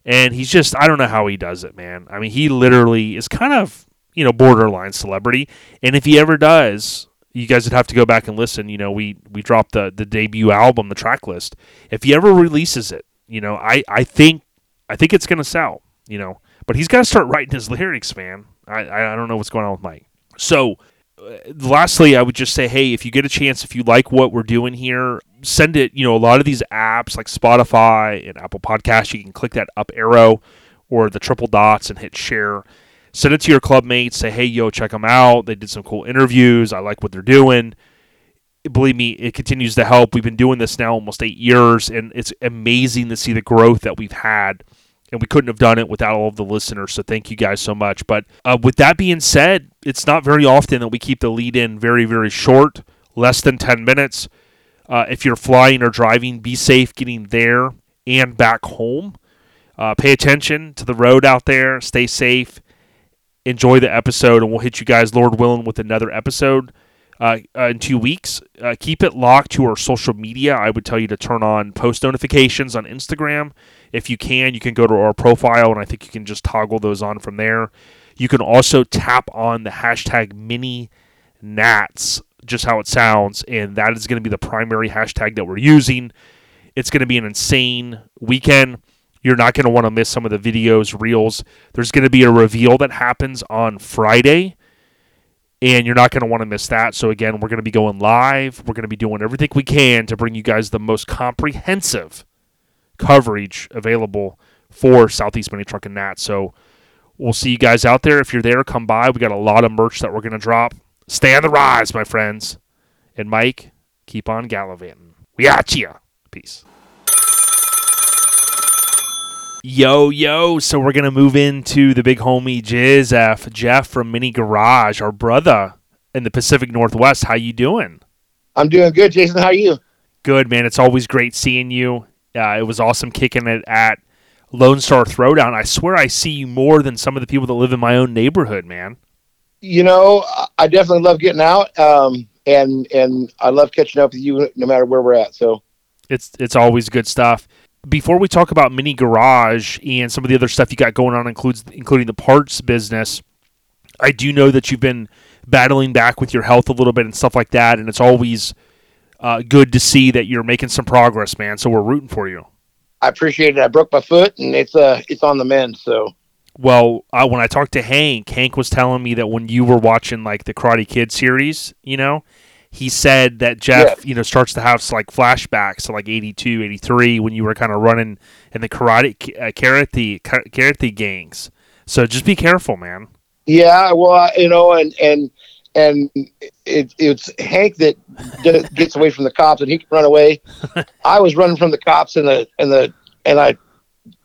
and 0.05 0.33
he's 0.33 0.50
just 0.50 0.75
I 0.77 0.88
don't 0.88 0.97
know 0.97 1.07
how 1.07 1.27
he 1.27 1.38
does 1.38 1.63
it, 1.63 1.75
man. 1.75 2.07
I 2.09 2.19
mean, 2.19 2.31
he 2.31 2.50
literally 2.50 3.15
is 3.15 3.27
kind 3.27 3.53
of 3.53 3.88
you 4.13 4.23
know 4.23 4.33
borderline 4.33 4.94
celebrity, 4.94 5.47
and 5.81 5.95
if 5.95 6.05
he 6.05 6.19
ever 6.19 6.38
does, 6.38 7.07
you 7.31 7.47
guys 7.47 7.65
would 7.65 7.73
have 7.73 7.88
to 7.88 7.95
go 7.95 8.05
back 8.05 8.27
and 8.27 8.38
listen. 8.38 8.69
You 8.69 8.77
know, 8.77 8.91
we 8.91 9.17
we 9.29 9.41
dropped 9.41 9.73
the 9.73 9.91
the 9.94 10.05
debut 10.05 10.51
album, 10.51 10.89
the 10.89 10.95
track 10.95 11.27
list. 11.27 11.55
If 11.89 12.03
he 12.03 12.13
ever 12.13 12.33
releases 12.33 12.91
it, 12.91 13.05
you 13.27 13.41
know, 13.41 13.55
I 13.55 13.83
I 13.88 14.03
think 14.03 14.44
I 14.89 14.95
think 14.95 15.13
it's 15.13 15.27
gonna 15.27 15.44
sell. 15.44 15.81
You 16.07 16.17
know, 16.17 16.41
but 16.65 16.75
he's 16.75 16.88
got 16.88 17.00
to 17.00 17.05
start 17.05 17.27
writing 17.27 17.53
his 17.53 17.71
lyrics, 17.71 18.15
man. 18.15 18.45
I 18.67 18.81
I 18.81 19.15
don't 19.15 19.27
know 19.27 19.38
what's 19.38 19.50
going 19.50 19.65
on 19.65 19.71
with 19.71 19.81
Mike. 19.81 20.05
So 20.38 20.75
uh, 21.17 21.38
lastly, 21.59 22.15
I 22.15 22.21
would 22.21 22.35
just 22.35 22.53
say, 22.53 22.67
hey, 22.67 22.94
if 22.94 23.05
you 23.05 23.11
get 23.11 23.25
a 23.25 23.29
chance, 23.29 23.63
if 23.63 23.75
you 23.75 23.83
like 23.83 24.11
what 24.11 24.31
we're 24.31 24.44
doing 24.44 24.73
here, 24.73 25.19
send 25.44 25.75
it. 25.75 25.94
You 25.94 26.04
know, 26.04 26.16
a 26.16 26.18
lot 26.18 26.40
of 26.40 26.45
these 26.45 26.63
apps 26.72 27.18
like 27.18 27.28
Spotify 27.28 28.28
and 28.28 28.38
Apple 28.38 28.60
Podcasts, 28.60 29.13
you 29.13 29.24
can 29.24 29.34
click 29.34 29.54
that 29.54 29.68
up 29.78 29.92
arrow 29.95 30.42
or 30.90 31.10
the 31.10 31.19
triple 31.19 31.48
dots 31.48 31.90
and 31.90 32.00
hit 32.00 32.16
share. 32.16 32.63
Send 33.13 33.34
it 33.34 33.42
to 33.42 33.51
your 33.51 33.60
club 33.60 33.84
mates. 33.84 34.18
Say, 34.18 34.31
hey, 34.31 34.45
yo, 34.45 34.69
check 34.69 34.92
them 34.92 35.06
out. 35.06 35.45
They 35.45 35.56
did 35.56 35.69
some 35.69 35.84
cool 35.84 36.04
interviews. 36.06 36.74
I 36.74 36.80
like 36.80 37.04
what 37.04 37.12
they're 37.12 37.22
doing. 37.22 37.75
Believe 38.72 38.95
me, 38.95 39.12
it 39.12 39.34
continues 39.34 39.75
to 39.75 39.86
help. 39.86 40.13
We've 40.13 40.24
been 40.24 40.38
doing 40.38 40.57
this 40.57 40.80
now 40.80 40.94
almost 40.94 41.22
eight 41.22 41.38
years, 41.38 41.89
and 41.89 42.13
it's 42.16 42.31
amazing 42.42 43.10
to 43.10 43.18
see 43.18 43.34
the 43.34 43.42
growth 43.42 43.81
that 43.81 43.98
we've 43.98 44.12
had 44.12 44.63
and 45.13 45.22
we 45.22 45.28
couldn't 45.28 45.48
have 45.48 45.60
done 45.60 45.78
it 45.78 45.88
without 45.88 46.16
all 46.16 46.28
of 46.28 46.38
the 46.38 46.44
listeners. 46.44 46.92
So 46.92 47.04
thank 47.04 47.30
you 47.30 47.38
guys 47.38 47.62
so 47.62 47.75
much. 47.75 48.07
But 48.07 48.25
uh, 48.44 48.57
with 48.60 48.78
that 48.78 48.98
being 48.98 49.19
said, 49.19 49.69
it's 49.86 50.07
not 50.07 50.24
very 50.24 50.44
often 50.44 50.80
that 50.80 50.88
we 50.88 50.98
keep 50.98 51.19
the 51.19 51.30
lead 51.30 51.56
in 51.56 51.78
very, 51.78 52.04
very 52.04 52.31
short, 52.31 52.81
less 53.16 53.39
than 53.39 53.60
10 53.60 53.86
minutes. 53.86 54.28
Uh, 54.94 55.07
if 55.10 55.25
you're 55.25 55.36
flying 55.36 55.81
or 55.81 55.90
driving, 55.90 56.40
be 56.40 56.54
safe 56.54 56.94
getting 56.94 57.24
there 57.24 57.72
and 58.06 58.38
back 58.38 58.63
home. 58.63 59.16
Uh, 59.75 59.95
pay 59.95 60.12
attention 60.12 60.72
to 60.75 60.86
the 60.86 60.94
road 60.94 61.25
out 61.25 61.45
there. 61.45 61.81
Stay 61.81 62.06
safe. 62.06 62.62
Enjoy 63.44 63.80
the 63.80 63.92
episode, 63.92 64.44
and 64.44 64.51
we'll 64.51 64.60
hit 64.60 64.80
you 64.80 64.86
guys, 64.86 65.16
Lord 65.16 65.40
willing, 65.40 65.66
with 65.66 65.80
another 65.80 66.12
episode 66.12 66.72
uh, 67.19 67.40
uh, 67.57 67.69
in 67.69 67.80
two 67.80 67.98
weeks. 67.98 68.40
Uh, 68.62 68.75
keep 68.80 69.01
it 69.01 69.16
locked 69.16 69.50
to 69.54 69.66
our 69.66 69.75
social 69.75 70.13
media. 70.13 70.54
I 70.54 70.69
would 70.69 70.86
tell 70.86 71.00
you 71.00 71.07
to 71.07 71.18
turn 71.18 71.42
on 71.42 71.72
post 71.72 72.04
notifications 72.04 72.75
on 72.75 72.86
Instagram. 72.86 73.51
If 73.92 74.12
you 74.12 74.18
can, 74.18 74.54
you 74.54 74.60
can 74.60 74.75
go 74.75 74.86
to 74.86 74.94
our 74.94 75.16
profile, 75.16 75.72
and 75.72 75.80
I 75.80 75.86
think 75.86 76.06
you 76.06 76.12
can 76.12 76.24
just 76.24 76.44
toggle 76.44 76.78
those 76.78 77.01
on 77.01 77.18
from 77.18 77.38
there. 77.38 77.72
You 78.16 78.28
can 78.28 78.42
also 78.42 78.84
tap 78.84 79.28
on 79.34 79.63
the 79.63 79.72
hashtag 79.72 80.36
mini 80.36 80.92
nats, 81.42 82.22
just 82.44 82.66
how 82.66 82.80
it 82.80 82.88
sounds, 82.88 83.44
and 83.48 83.75
that 83.75 83.95
is 83.95 84.07
going 84.07 84.22
to 84.22 84.28
be 84.28 84.30
the 84.30 84.38
primary 84.38 84.90
hashtag 84.90 85.36
that 85.36 85.45
we're 85.45 85.57
using. 85.57 86.12
It's 86.75 86.90
going 86.90 87.01
to 87.01 87.06
be 87.06 87.18
an 87.18 87.25
insane 87.25 88.01
weekend. 88.19 88.80
You're 89.22 89.36
not 89.36 89.54
going 89.54 89.66
to 89.66 89.69
want 89.69 89.86
to 89.86 89.92
miss 89.92 90.10
some 90.10 90.25
of 90.25 90.31
the 90.31 90.38
videos, 90.38 91.00
reels. 91.00 91.44
There's 91.74 91.92
going 91.92 92.04
to 92.04 92.10
be 92.10 92.24
a 92.24 92.31
reveal 92.31 92.78
that 92.80 92.92
happens 92.92 93.44
on 93.50 93.80
Friday 93.80 94.57
and 95.63 95.86
you're 95.86 95.95
not 95.95 96.12
going 96.12 96.19
to 96.19 96.28
want 96.28 96.42
to 96.42 96.45
miss 96.45 96.68
that. 96.68 96.94
So 96.94 97.10
again, 97.10 97.40
we're 97.40 97.48
going 97.48 97.57
to 97.57 97.63
be 97.63 97.72
going 97.72 97.98
live. 97.98 98.62
We're 98.68 98.74
going 98.74 98.81
to 98.81 98.89
be 98.89 98.98
doing 98.98 99.22
everything 99.22 99.48
we 99.56 99.63
can 99.63 100.06
to 100.07 100.18
bring 100.18 100.36
you 100.36 100.44
guys 100.44 100.72
the 100.72 100.80
most 100.80 101.07
comprehensive 101.07 102.25
coverage 102.98 103.69
available 103.72 104.38
for 104.69 105.07
Southeast 105.07 105.54
Mini 105.54 105.63
Truckin 105.63 105.92
Nat. 105.92 106.19
So 106.19 106.54
we'll 107.18 107.31
see 107.31 107.51
you 107.51 107.57
guys 107.57 107.86
out 107.86 108.01
there. 108.01 108.19
If 108.19 108.34
you're 108.34 108.42
there, 108.42 108.66
come 108.66 108.86
by. 108.86 109.10
We 109.10 109.22
got 109.22 109.31
a 109.31 109.38
lot 109.38 109.63
of 109.63 109.72
merch 109.72 110.01
that 110.01 110.13
we're 110.13 110.19
going 110.19 110.34
to 110.34 110.38
drop. 110.38 110.74
Stay 111.07 111.35
on 111.35 111.41
the 111.41 111.50
rise, 111.50 111.94
my 111.94 112.03
friends. 112.03 112.57
And 113.15 113.29
Mike, 113.29 113.71
keep 114.05 114.29
on 114.29 114.47
gallivanting. 114.47 115.15
We 115.38 115.45
got 115.45 115.75
you. 115.75 115.94
Peace. 116.31 116.63
Yo, 119.63 120.09
yo. 120.09 120.59
So 120.59 120.79
we're 120.79 120.91
going 120.91 121.03
to 121.03 121.11
move 121.11 121.35
into 121.35 121.94
the 121.94 122.03
big 122.03 122.19
homie 122.19 122.61
Jizz 122.61 123.51
Geoff 123.51 123.88
from 123.88 124.11
Mini 124.11 124.31
Garage, 124.31 125.01
our 125.01 125.11
brother 125.11 125.75
in 126.13 126.23
the 126.23 126.31
Pacific 126.31 126.72
Northwest. 126.72 127.25
How 127.25 127.36
you 127.36 127.53
doing? 127.53 128.01
I'm 128.55 128.69
doing 128.69 128.91
good, 128.93 129.12
Jason. 129.12 129.38
How 129.38 129.48
are 129.48 129.53
you? 129.53 129.77
Good, 130.24 130.50
man. 130.50 130.65
It's 130.65 130.79
always 130.79 131.07
great 131.07 131.36
seeing 131.36 131.72
you. 131.72 132.07
Uh, 132.36 132.57
it 132.60 132.67
was 132.67 132.79
awesome 132.79 133.12
kicking 133.12 133.48
it 133.48 133.63
at 133.67 134.00
Lone 134.51 134.79
Star 134.79 135.03
Throwdown. 135.05 135.53
I 135.53 135.63
swear 135.63 135.95
I 135.95 136.07
see 136.07 136.31
you 136.31 136.48
more 136.48 136.81
than 136.81 136.98
some 136.98 137.15
of 137.15 137.22
the 137.22 137.27
people 137.27 137.48
that 137.48 137.53
live 137.53 137.74
in 137.74 137.79
my 137.79 137.95
own 137.95 138.13
neighborhood, 138.13 138.65
man. 138.65 138.98
You 139.63 139.84
know, 139.84 140.25
I 140.58 140.67
definitely 140.67 141.03
love 141.03 141.20
getting 141.20 141.41
out, 141.41 141.77
um, 141.79 142.27
and 142.46 142.91
and 142.91 143.34
I 143.39 143.50
love 143.50 143.72
catching 143.72 144.01
up 144.01 144.12
with 144.12 144.22
you 144.22 144.50
no 144.55 144.67
matter 144.67 144.86
where 144.86 145.01
we're 145.01 145.13
at. 145.13 145.34
So 145.34 145.63
it's 146.10 146.32
it's 146.39 146.55
always 146.55 146.89
good 146.89 147.08
stuff 147.08 147.48
before 147.88 148.17
we 148.17 148.27
talk 148.27 148.51
about 148.51 148.72
Mini 148.72 148.93
Garage 148.93 149.79
and 149.86 150.12
some 150.12 150.24
of 150.24 150.29
the 150.29 150.36
other 150.36 150.48
stuff 150.48 150.72
you 150.72 150.77
got 150.77 150.93
going 150.93 151.15
on, 151.15 151.27
includes 151.27 151.63
including 151.72 152.08
the 152.08 152.13
parts 152.13 152.62
business, 152.62 153.22
I 154.00 154.12
do 154.12 154.32
know 154.32 154.51
that 154.51 154.72
you've 154.72 154.79
been 154.79 155.10
battling 155.48 155.93
back 155.93 156.22
with 156.22 156.34
your 156.34 156.43
health 156.43 156.70
a 156.70 156.74
little 156.74 156.93
bit 156.93 157.05
and 157.05 157.15
stuff 157.15 157.36
like 157.36 157.51
that, 157.51 157.79
and 157.79 157.89
it's 157.89 158.01
always 158.01 158.53
uh, 159.20 159.41
good 159.48 159.74
to 159.74 159.79
see 159.79 160.12
that 160.12 160.25
you're 160.25 160.43
making 160.43 160.70
some 160.70 160.86
progress, 160.86 161.38
man. 161.38 161.58
So 161.58 161.70
we're 161.70 161.82
rooting 161.82 162.08
for 162.08 162.27
you. 162.27 162.46
I 163.01 163.10
appreciate 163.10 163.58
it. 163.58 163.62
I 163.62 163.67
broke 163.67 163.91
my 163.91 164.01
foot, 164.01 164.38
and 164.39 164.55
it's 164.55 164.75
uh 164.75 165.01
it's 165.10 165.24
on 165.24 165.38
the 165.38 165.46
mend. 165.46 165.77
So. 165.77 166.15
Well, 166.57 167.05
uh, 167.12 167.27
when 167.27 167.41
I 167.41 167.48
talked 167.48 167.72
to 167.74 167.81
Hank, 167.81 168.29
Hank 168.29 168.57
was 168.57 168.69
telling 168.69 169.01
me 169.01 169.15
that 169.15 169.27
when 169.27 169.48
you 169.48 169.65
were 169.65 169.77
watching 169.77 170.24
like 170.24 170.43
the 170.43 170.53
Karate 170.53 170.88
Kid 170.88 171.12
series, 171.12 171.74
you 171.83 171.98
know, 171.98 172.24
he 172.69 172.89
said 172.89 173.39
that 173.39 173.60
Geoff, 173.60 174.00
yeah. 174.00 174.03
you 174.03 174.15
know, 174.15 174.24
starts 174.24 174.53
to 174.53 174.62
have 174.62 174.83
like 174.91 175.07
flashbacks 175.07 175.83
to 175.83 175.91
like 175.91 176.10
82, 176.10 176.63
83 176.63 177.19
when 177.19 177.33
you 177.33 177.43
were 177.43 177.53
kind 177.53 177.72
of 177.72 177.81
running 177.81 178.17
in 178.51 178.62
the 178.62 178.69
karate, 178.69 179.15
uh, 179.39 179.51
karate, 179.51 180.22
karate 180.22 180.93
gangs. 180.93 181.51
So 181.86 182.05
just 182.05 182.25
be 182.25 182.36
careful, 182.36 182.77
man. 182.77 183.07
Yeah, 183.45 183.91
well, 183.93 184.29
you 184.38 184.50
know, 184.50 184.74
and 184.74 184.95
and 185.00 185.29
and 185.75 186.10
it, 186.65 186.93
it's 186.98 187.29
Hank 187.39 187.75
that 187.77 187.95
gets 188.74 188.95
away 188.95 189.10
from 189.10 189.25
the 189.25 189.31
cops, 189.31 189.62
and 189.62 189.69
he 189.69 189.79
can 189.79 189.88
run 189.91 190.05
away. 190.05 190.41
I 191.05 191.19
was 191.19 191.36
running 191.36 191.57
from 191.57 191.72
the 191.72 191.77
cops, 191.77 192.15
and 192.15 192.27
the 192.27 192.48
and 192.57 192.72
the 192.72 192.93
and 193.25 193.39
I 193.39 193.57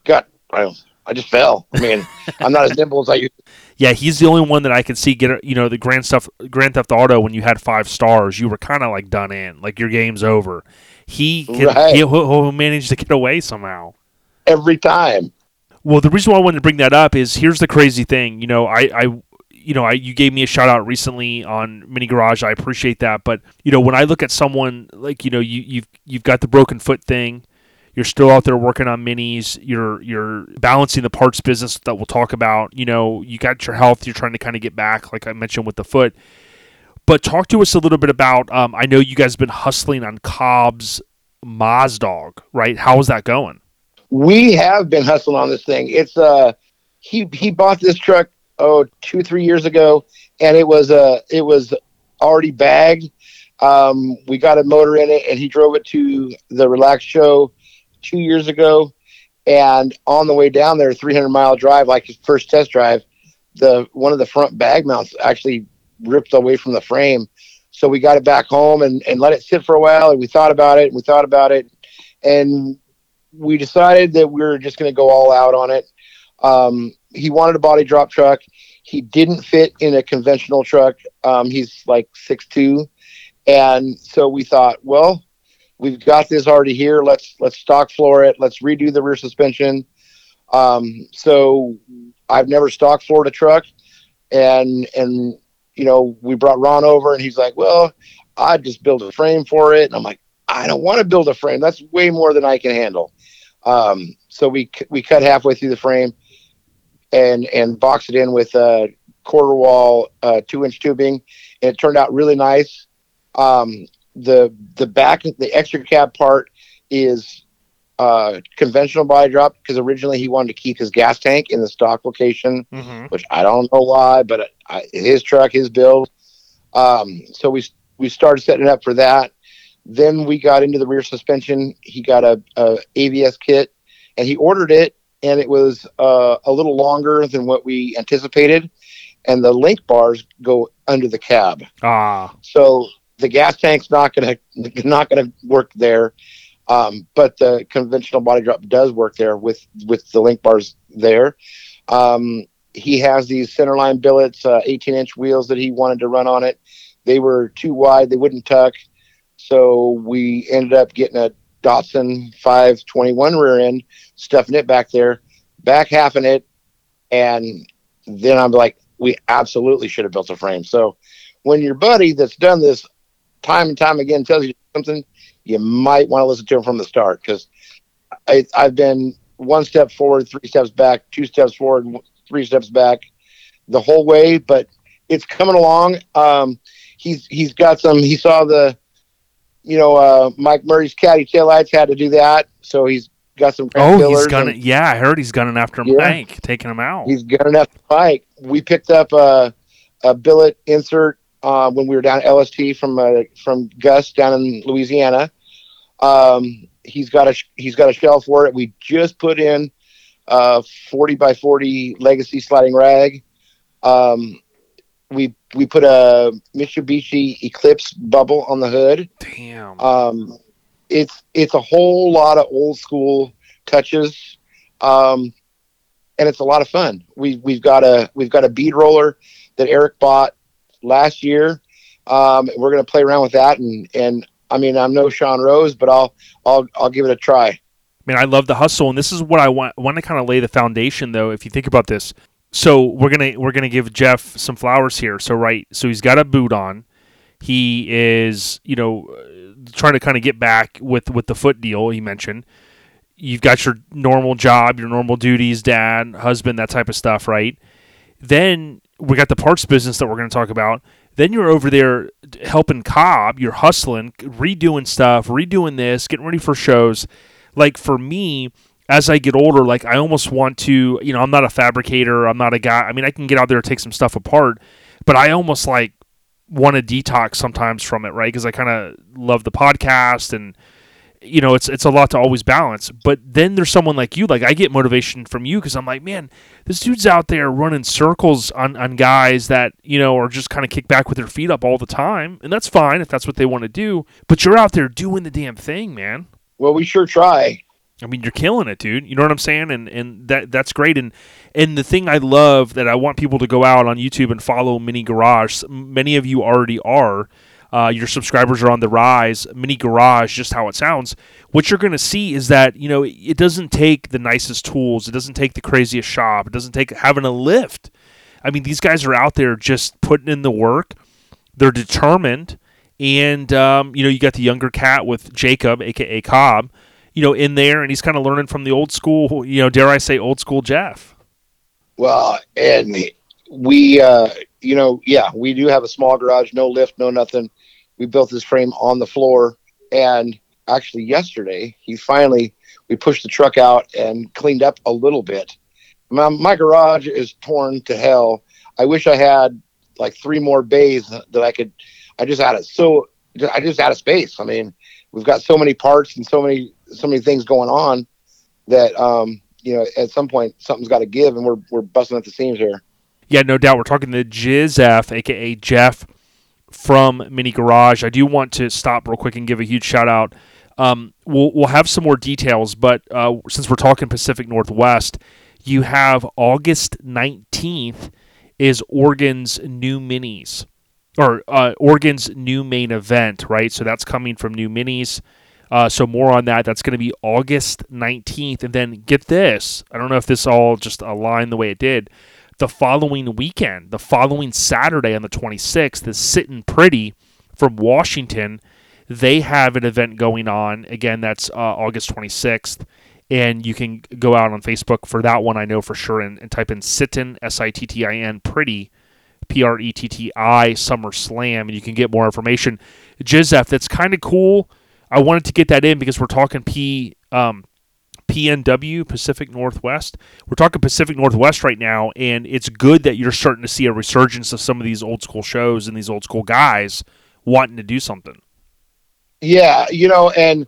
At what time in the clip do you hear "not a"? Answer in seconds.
271.31-271.49, 272.37-272.59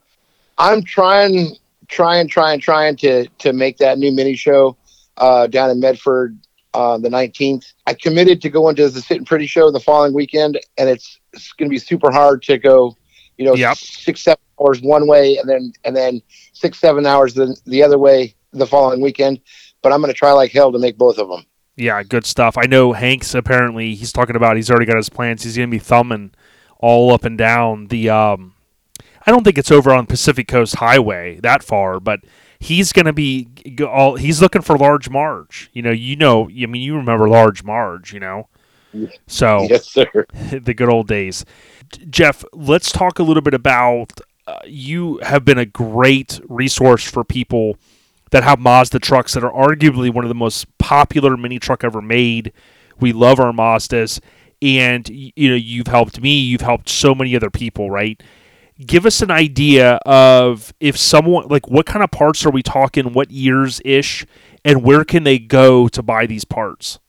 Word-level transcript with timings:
I'm 0.58 0.84
trying, 0.84 1.56
trying, 1.88 2.28
trying, 2.28 2.60
trying 2.60 2.96
to 2.98 3.28
to 3.28 3.54
make 3.54 3.78
that 3.78 4.00
new 4.00 4.12
mini 4.12 4.36
show 4.36 4.76
uh, 5.18 5.48
down 5.48 5.70
in 5.70 5.80
Medford 5.80 6.38
uh, 6.74 6.98
the 6.98 7.10
19th. 7.10 7.74
I 7.86 7.94
committed 7.94 8.42
to 8.42 8.50
going 8.50 8.76
to 8.78 8.90
the 8.90 9.02
Sittin 9.02 9.26
Pretti 9.26 9.48
show 9.48 9.72
the 9.72 9.80
following 9.80 10.14
weekend, 10.14 10.60
and 10.78 10.90
it's, 10.90 11.20
it's 11.34 11.52
going 11.54 11.70
to 11.70 11.74
be 11.74 11.80
super 11.80 12.12
hard 12.12 12.42
to 12.44 12.58
go, 12.58 12.96
you 13.38 13.46
know, 13.46 13.56
yep. 13.56 13.78
six 13.78 14.22
seven 14.22 14.42
hours 14.62 14.82
one 14.82 15.08
way, 15.08 15.38
and 15.38 15.50
then 15.50 15.74
and 15.84 15.96
then 15.96 16.22
six 16.54 16.80
seven 16.80 17.06
hours 17.06 17.34
the 17.34 17.56
the 17.66 17.84
other 17.84 17.98
way 17.98 18.36
the 18.52 18.68
following 18.68 19.02
weekend. 19.02 19.40
But 19.82 19.92
I'm 19.92 20.02
going 20.02 20.14
to 20.14 20.18
try 20.18 20.32
like 20.32 20.52
hell 20.52 20.72
to 20.72 20.80
make 20.80 20.98
both 20.98 21.18
of 21.18 21.30
them. 21.30 21.46
Yeah, 21.76 22.04
good 22.04 22.26
stuff. 22.26 22.58
I 22.58 22.66
know 22.66 22.94
Hanks 22.94 23.34
apparently 23.34 23.96
he's 23.96 24.12
talking 24.12 24.36
about 24.36 24.56
he's 24.56 24.70
already 24.70 24.86
got 24.86 24.98
his 24.98 25.10
plans. 25.10 25.44
He's 25.44 25.58
going 25.58 25.70
to 25.70 25.76
be 25.76 25.80
thumbing 25.80 26.32
all 26.80 27.12
up 27.14 27.24
and 27.24 27.38
down 27.38 27.88
the. 27.88 28.10
Um, 28.10 28.56
I 29.26 29.32
don't 29.32 29.44
think 29.44 29.58
it's 29.58 29.72
over 29.72 29.92
on 29.92 30.06
Pacific 30.08 30.48
Coast 30.48 30.76
Highway 30.76 31.40
that 31.42 31.64
far, 31.64 32.00
but 32.00 32.22
he's 32.60 32.94
going 32.94 33.06
to 33.06 33.14
be 33.14 33.48
all 33.88 34.16
he's 34.16 34.42
looking 34.42 34.62
for 34.62 34.78
large 34.78 35.10
Marge. 35.10 35.70
You 35.74 35.82
know, 35.82 35.92
you 35.92 36.16
know, 36.16 36.50
I 36.50 36.66
mean, 36.66 36.82
you 36.82 36.96
remember 36.96 37.28
large 37.28 37.64
Marge, 37.64 38.14
you 38.14 38.20
know. 38.20 38.48
So 39.28 39.68
yes, 39.70 39.90
sir. 39.90 40.26
the 40.34 40.74
good 40.74 40.90
old 40.90 41.08
days. 41.08 41.46
Geoff, 42.10 42.46
let's 42.54 42.92
talk 42.92 43.20
a 43.20 43.24
little 43.24 43.42
bit 43.42 43.54
about 43.54 44.20
you 44.66 45.20
have 45.24 45.46
been 45.46 45.58
a 45.58 45.66
great 45.66 46.40
resource 46.48 47.10
for 47.10 47.24
people 47.24 47.78
that 48.32 48.44
have 48.44 48.60
Mazda 48.60 49.00
trucks 49.00 49.34
that 49.34 49.44
are 49.44 49.52
arguably 49.52 50.14
one 50.14 50.24
of 50.24 50.30
the 50.30 50.36
most 50.36 50.78
popular 50.78 51.36
mini 51.36 51.60
truck 51.60 51.84
ever 51.84 52.02
made. 52.02 52.54
We 53.00 53.12
love 53.14 53.40
our 53.40 53.52
Mazdas 53.52 54.20
and 54.62 55.10
you 55.10 55.50
know, 55.50 55.56
you've 55.56 55.88
helped 55.88 56.22
me, 56.22 56.40
you've 56.40 56.62
helped 56.62 56.88
so 56.88 57.16
many 57.16 57.36
other 57.36 57.50
people, 57.50 57.90
right? 57.90 58.22
give 58.86 59.06
us 59.06 59.22
an 59.22 59.32
idea 59.32 60.00
of 60.06 60.74
if 60.80 60.98
someone 60.98 61.48
like 61.48 61.68
what 61.68 61.86
kind 61.86 62.04
of 62.04 62.12
parts 62.12 62.46
are 62.46 62.50
we 62.50 62.64
talking 62.64 63.14
what 63.14 63.32
years 63.32 63.82
ish 63.86 64.26
and 64.66 64.84
where 64.84 65.04
can 65.04 65.24
they 65.24 65.38
go 65.38 65.88
to 65.88 66.02
buy 66.02 66.26
these 66.26 66.46
parts 66.46 67.00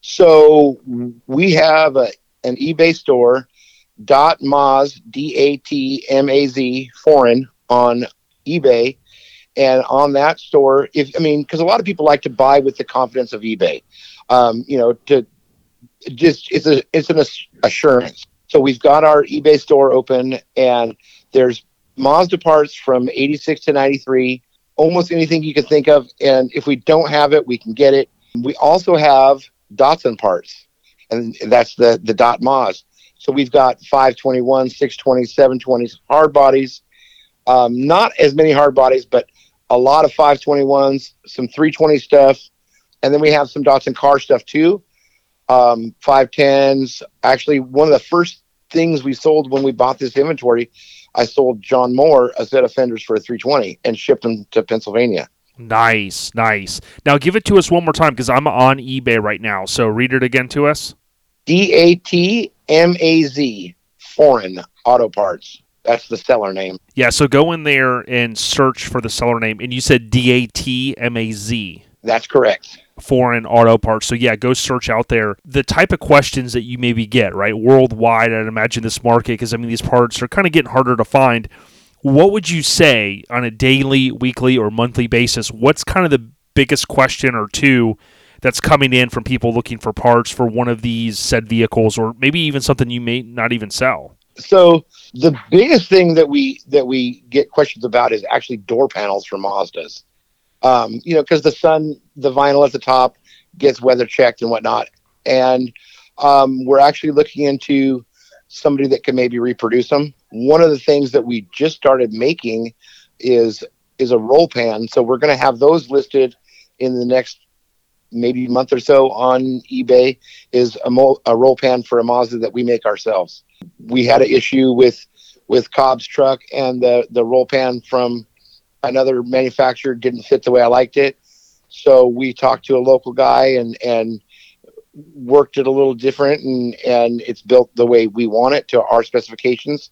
so 0.00 0.80
we 1.26 1.52
have 1.52 1.96
a, 1.96 2.08
an 2.44 2.56
ebay 2.56 2.94
store 2.94 3.48
dat 4.04 4.40
maz 4.40 5.00
d-a-t-m-a-z 5.10 6.88
foreign 7.04 7.48
on 7.68 8.04
ebay 8.46 8.96
and 9.56 9.84
on 9.88 10.12
that 10.12 10.38
store 10.38 10.88
if 10.94 11.10
i 11.16 11.18
mean 11.20 11.42
because 11.42 11.60
a 11.60 11.64
lot 11.64 11.80
of 11.80 11.86
people 11.86 12.04
like 12.04 12.22
to 12.22 12.30
buy 12.30 12.58
with 12.58 12.76
the 12.76 12.84
confidence 12.84 13.32
of 13.32 13.42
ebay 13.42 13.82
um, 14.28 14.64
you 14.66 14.78
know 14.78 14.92
to 14.92 15.26
just 16.14 16.50
it's 16.50 16.66
a 16.66 16.82
it's 16.92 17.10
an 17.10 17.22
assurance 17.62 18.26
so 18.50 18.58
we've 18.58 18.80
got 18.80 19.04
our 19.04 19.22
eBay 19.24 19.60
store 19.60 19.92
open, 19.92 20.40
and 20.56 20.96
there's 21.32 21.64
Mazda 21.96 22.38
parts 22.38 22.74
from 22.74 23.08
86 23.08 23.60
to 23.60 23.72
93, 23.72 24.42
almost 24.74 25.12
anything 25.12 25.44
you 25.44 25.54
can 25.54 25.62
think 25.62 25.86
of. 25.86 26.08
And 26.20 26.50
if 26.52 26.66
we 26.66 26.74
don't 26.74 27.08
have 27.08 27.32
it, 27.32 27.46
we 27.46 27.56
can 27.56 27.74
get 27.74 27.94
it. 27.94 28.08
We 28.42 28.56
also 28.56 28.96
have 28.96 29.44
Datsun 29.72 30.18
parts, 30.18 30.66
and 31.12 31.36
that's 31.46 31.76
the, 31.76 32.00
the 32.02 32.12
Dat 32.12 32.40
Maz. 32.40 32.82
So 33.20 33.32
we've 33.32 33.50
got 33.50 33.80
521, 33.82 34.70
620, 34.70 35.26
720s, 35.26 35.98
hard 36.08 36.32
bodies. 36.32 36.80
Um, 37.46 37.86
not 37.86 38.12
as 38.18 38.34
many 38.34 38.50
hard 38.50 38.74
bodies, 38.74 39.04
but 39.04 39.26
a 39.68 39.76
lot 39.76 40.06
of 40.06 40.12
521s, 40.12 41.12
some 41.26 41.46
320 41.46 41.98
stuff. 41.98 42.40
And 43.02 43.12
then 43.12 43.20
we 43.20 43.30
have 43.30 43.50
some 43.50 43.62
Datsun 43.62 43.94
car 43.94 44.18
stuff 44.18 44.44
too 44.46 44.82
um, 45.50 45.94
510s. 46.02 47.02
Actually, 47.22 47.60
one 47.60 47.88
of 47.88 47.92
the 47.92 47.98
first 47.98 48.42
things 48.70 49.02
we 49.02 49.12
sold 49.12 49.50
when 49.50 49.62
we 49.62 49.72
bought 49.72 49.98
this 49.98 50.16
inventory, 50.16 50.70
I 51.14 51.26
sold 51.26 51.60
John 51.60 51.94
Moore 51.94 52.32
a 52.38 52.46
set 52.46 52.64
of 52.64 52.72
fenders 52.72 53.02
for 53.02 53.16
a 53.16 53.20
320 53.20 53.80
and 53.84 53.98
shipped 53.98 54.22
them 54.22 54.46
to 54.52 54.62
Pennsylvania. 54.62 55.28
Nice, 55.58 56.32
nice. 56.34 56.80
Now 57.04 57.18
give 57.18 57.36
it 57.36 57.44
to 57.46 57.58
us 57.58 57.70
one 57.70 57.84
more 57.84 57.92
time 57.92 58.14
because 58.14 58.30
I'm 58.30 58.46
on 58.46 58.78
eBay 58.78 59.22
right 59.22 59.40
now. 59.40 59.66
So 59.66 59.88
read 59.88 60.14
it 60.14 60.22
again 60.22 60.48
to 60.50 60.66
us. 60.66 60.94
D 61.44 61.72
A 61.72 61.94
T 61.96 62.52
M 62.68 62.96
A 63.00 63.22
Z, 63.24 63.74
foreign 63.98 64.60
auto 64.84 65.08
parts. 65.08 65.62
That's 65.82 66.08
the 66.08 66.16
seller 66.16 66.52
name. 66.52 66.78
Yeah, 66.94 67.10
so 67.10 67.26
go 67.26 67.52
in 67.52 67.62
there 67.62 68.00
and 68.00 68.36
search 68.36 68.86
for 68.86 69.00
the 69.00 69.08
seller 69.08 69.40
name. 69.40 69.60
And 69.60 69.72
you 69.72 69.80
said 69.80 70.10
D 70.10 70.30
A 70.30 70.46
T 70.46 70.94
M 70.98 71.16
A 71.16 71.32
Z. 71.32 71.84
That's 72.02 72.26
correct 72.26 72.78
foreign 73.00 73.46
auto 73.46 73.78
parts. 73.78 74.06
So 74.06 74.14
yeah, 74.14 74.36
go 74.36 74.54
search 74.54 74.88
out 74.88 75.08
there. 75.08 75.36
The 75.44 75.62
type 75.62 75.92
of 75.92 76.00
questions 76.00 76.52
that 76.52 76.62
you 76.62 76.78
maybe 76.78 77.06
get, 77.06 77.34
right? 77.34 77.56
Worldwide, 77.56 78.32
I'd 78.32 78.46
imagine 78.46 78.82
this 78.82 79.02
market 79.02 79.32
because 79.32 79.52
I 79.52 79.56
mean 79.56 79.68
these 79.68 79.82
parts 79.82 80.22
are 80.22 80.28
kind 80.28 80.46
of 80.46 80.52
getting 80.52 80.72
harder 80.72 80.96
to 80.96 81.04
find. 81.04 81.48
What 82.02 82.32
would 82.32 82.48
you 82.48 82.62
say 82.62 83.24
on 83.28 83.44
a 83.44 83.50
daily, 83.50 84.10
weekly, 84.10 84.56
or 84.56 84.70
monthly 84.70 85.06
basis? 85.06 85.50
What's 85.50 85.84
kind 85.84 86.04
of 86.04 86.10
the 86.10 86.30
biggest 86.54 86.88
question 86.88 87.34
or 87.34 87.46
two 87.48 87.98
that's 88.40 88.60
coming 88.60 88.92
in 88.92 89.10
from 89.10 89.24
people 89.24 89.52
looking 89.52 89.78
for 89.78 89.92
parts 89.92 90.30
for 90.30 90.46
one 90.46 90.68
of 90.68 90.82
these 90.82 91.18
said 91.18 91.48
vehicles, 91.48 91.98
or 91.98 92.14
maybe 92.18 92.40
even 92.40 92.60
something 92.60 92.90
you 92.90 93.00
may 93.00 93.22
not 93.22 93.52
even 93.52 93.70
sell? 93.70 94.16
So 94.36 94.84
the 95.14 95.38
biggest 95.50 95.88
thing 95.88 96.14
that 96.14 96.28
we 96.28 96.60
that 96.68 96.86
we 96.86 97.20
get 97.28 97.50
questions 97.50 97.84
about 97.84 98.12
is 98.12 98.24
actually 98.30 98.58
door 98.58 98.88
panels 98.88 99.26
for 99.26 99.38
Mazdas 99.38 100.04
um, 100.62 101.00
you 101.04 101.14
know, 101.14 101.22
because 101.22 101.42
the 101.42 101.52
sun, 101.52 102.00
the 102.16 102.32
vinyl 102.32 102.66
at 102.66 102.72
the 102.72 102.78
top 102.78 103.16
gets 103.58 103.80
weather 103.80 104.06
checked 104.06 104.42
and 104.42 104.50
whatnot. 104.50 104.88
And 105.26 105.72
um, 106.18 106.64
we're 106.64 106.80
actually 106.80 107.12
looking 107.12 107.46
into 107.46 108.04
somebody 108.48 108.88
that 108.88 109.04
can 109.04 109.14
maybe 109.14 109.38
reproduce 109.38 109.88
them. 109.88 110.12
One 110.30 110.60
of 110.60 110.70
the 110.70 110.78
things 110.78 111.12
that 111.12 111.24
we 111.24 111.48
just 111.52 111.76
started 111.76 112.12
making 112.12 112.74
is 113.18 113.64
is 113.98 114.12
a 114.12 114.18
roll 114.18 114.48
pan. 114.48 114.88
So 114.88 115.02
we're 115.02 115.18
going 115.18 115.36
to 115.36 115.42
have 115.42 115.58
those 115.58 115.90
listed 115.90 116.34
in 116.78 116.98
the 116.98 117.04
next 117.04 117.40
maybe 118.12 118.46
month 118.46 118.72
or 118.72 118.80
so 118.80 119.10
on 119.10 119.60
eBay. 119.70 120.18
Is 120.52 120.76
a, 120.84 120.90
mo- 120.90 121.20
a 121.26 121.36
roll 121.36 121.56
pan 121.56 121.82
for 121.82 121.98
a 121.98 122.04
Mazda 122.04 122.38
that 122.38 122.52
we 122.52 122.62
make 122.62 122.84
ourselves. 122.84 123.44
We 123.78 124.04
had 124.04 124.22
an 124.22 124.30
issue 124.30 124.72
with 124.72 125.04
with 125.48 125.72
Cobb's 125.72 126.06
truck 126.06 126.40
and 126.52 126.82
the 126.82 127.06
the 127.10 127.24
roll 127.24 127.46
pan 127.46 127.80
from 127.80 128.26
another 128.82 129.22
manufacturer 129.22 129.94
didn't 129.94 130.22
fit 130.22 130.42
the 130.42 130.50
way 130.50 130.62
I 130.62 130.66
liked 130.66 130.96
it. 130.96 131.18
So 131.68 132.06
we 132.06 132.32
talked 132.32 132.64
to 132.66 132.76
a 132.76 132.80
local 132.80 133.12
guy 133.12 133.46
and 133.54 133.76
and 133.82 134.20
worked 135.14 135.56
it 135.56 135.66
a 135.66 135.70
little 135.70 135.94
different 135.94 136.42
and 136.42 136.74
and 136.86 137.20
it's 137.22 137.42
built 137.42 137.74
the 137.76 137.86
way 137.86 138.06
we 138.06 138.26
want 138.26 138.54
it 138.54 138.68
to 138.68 138.82
our 138.82 139.02
specifications. 139.02 139.90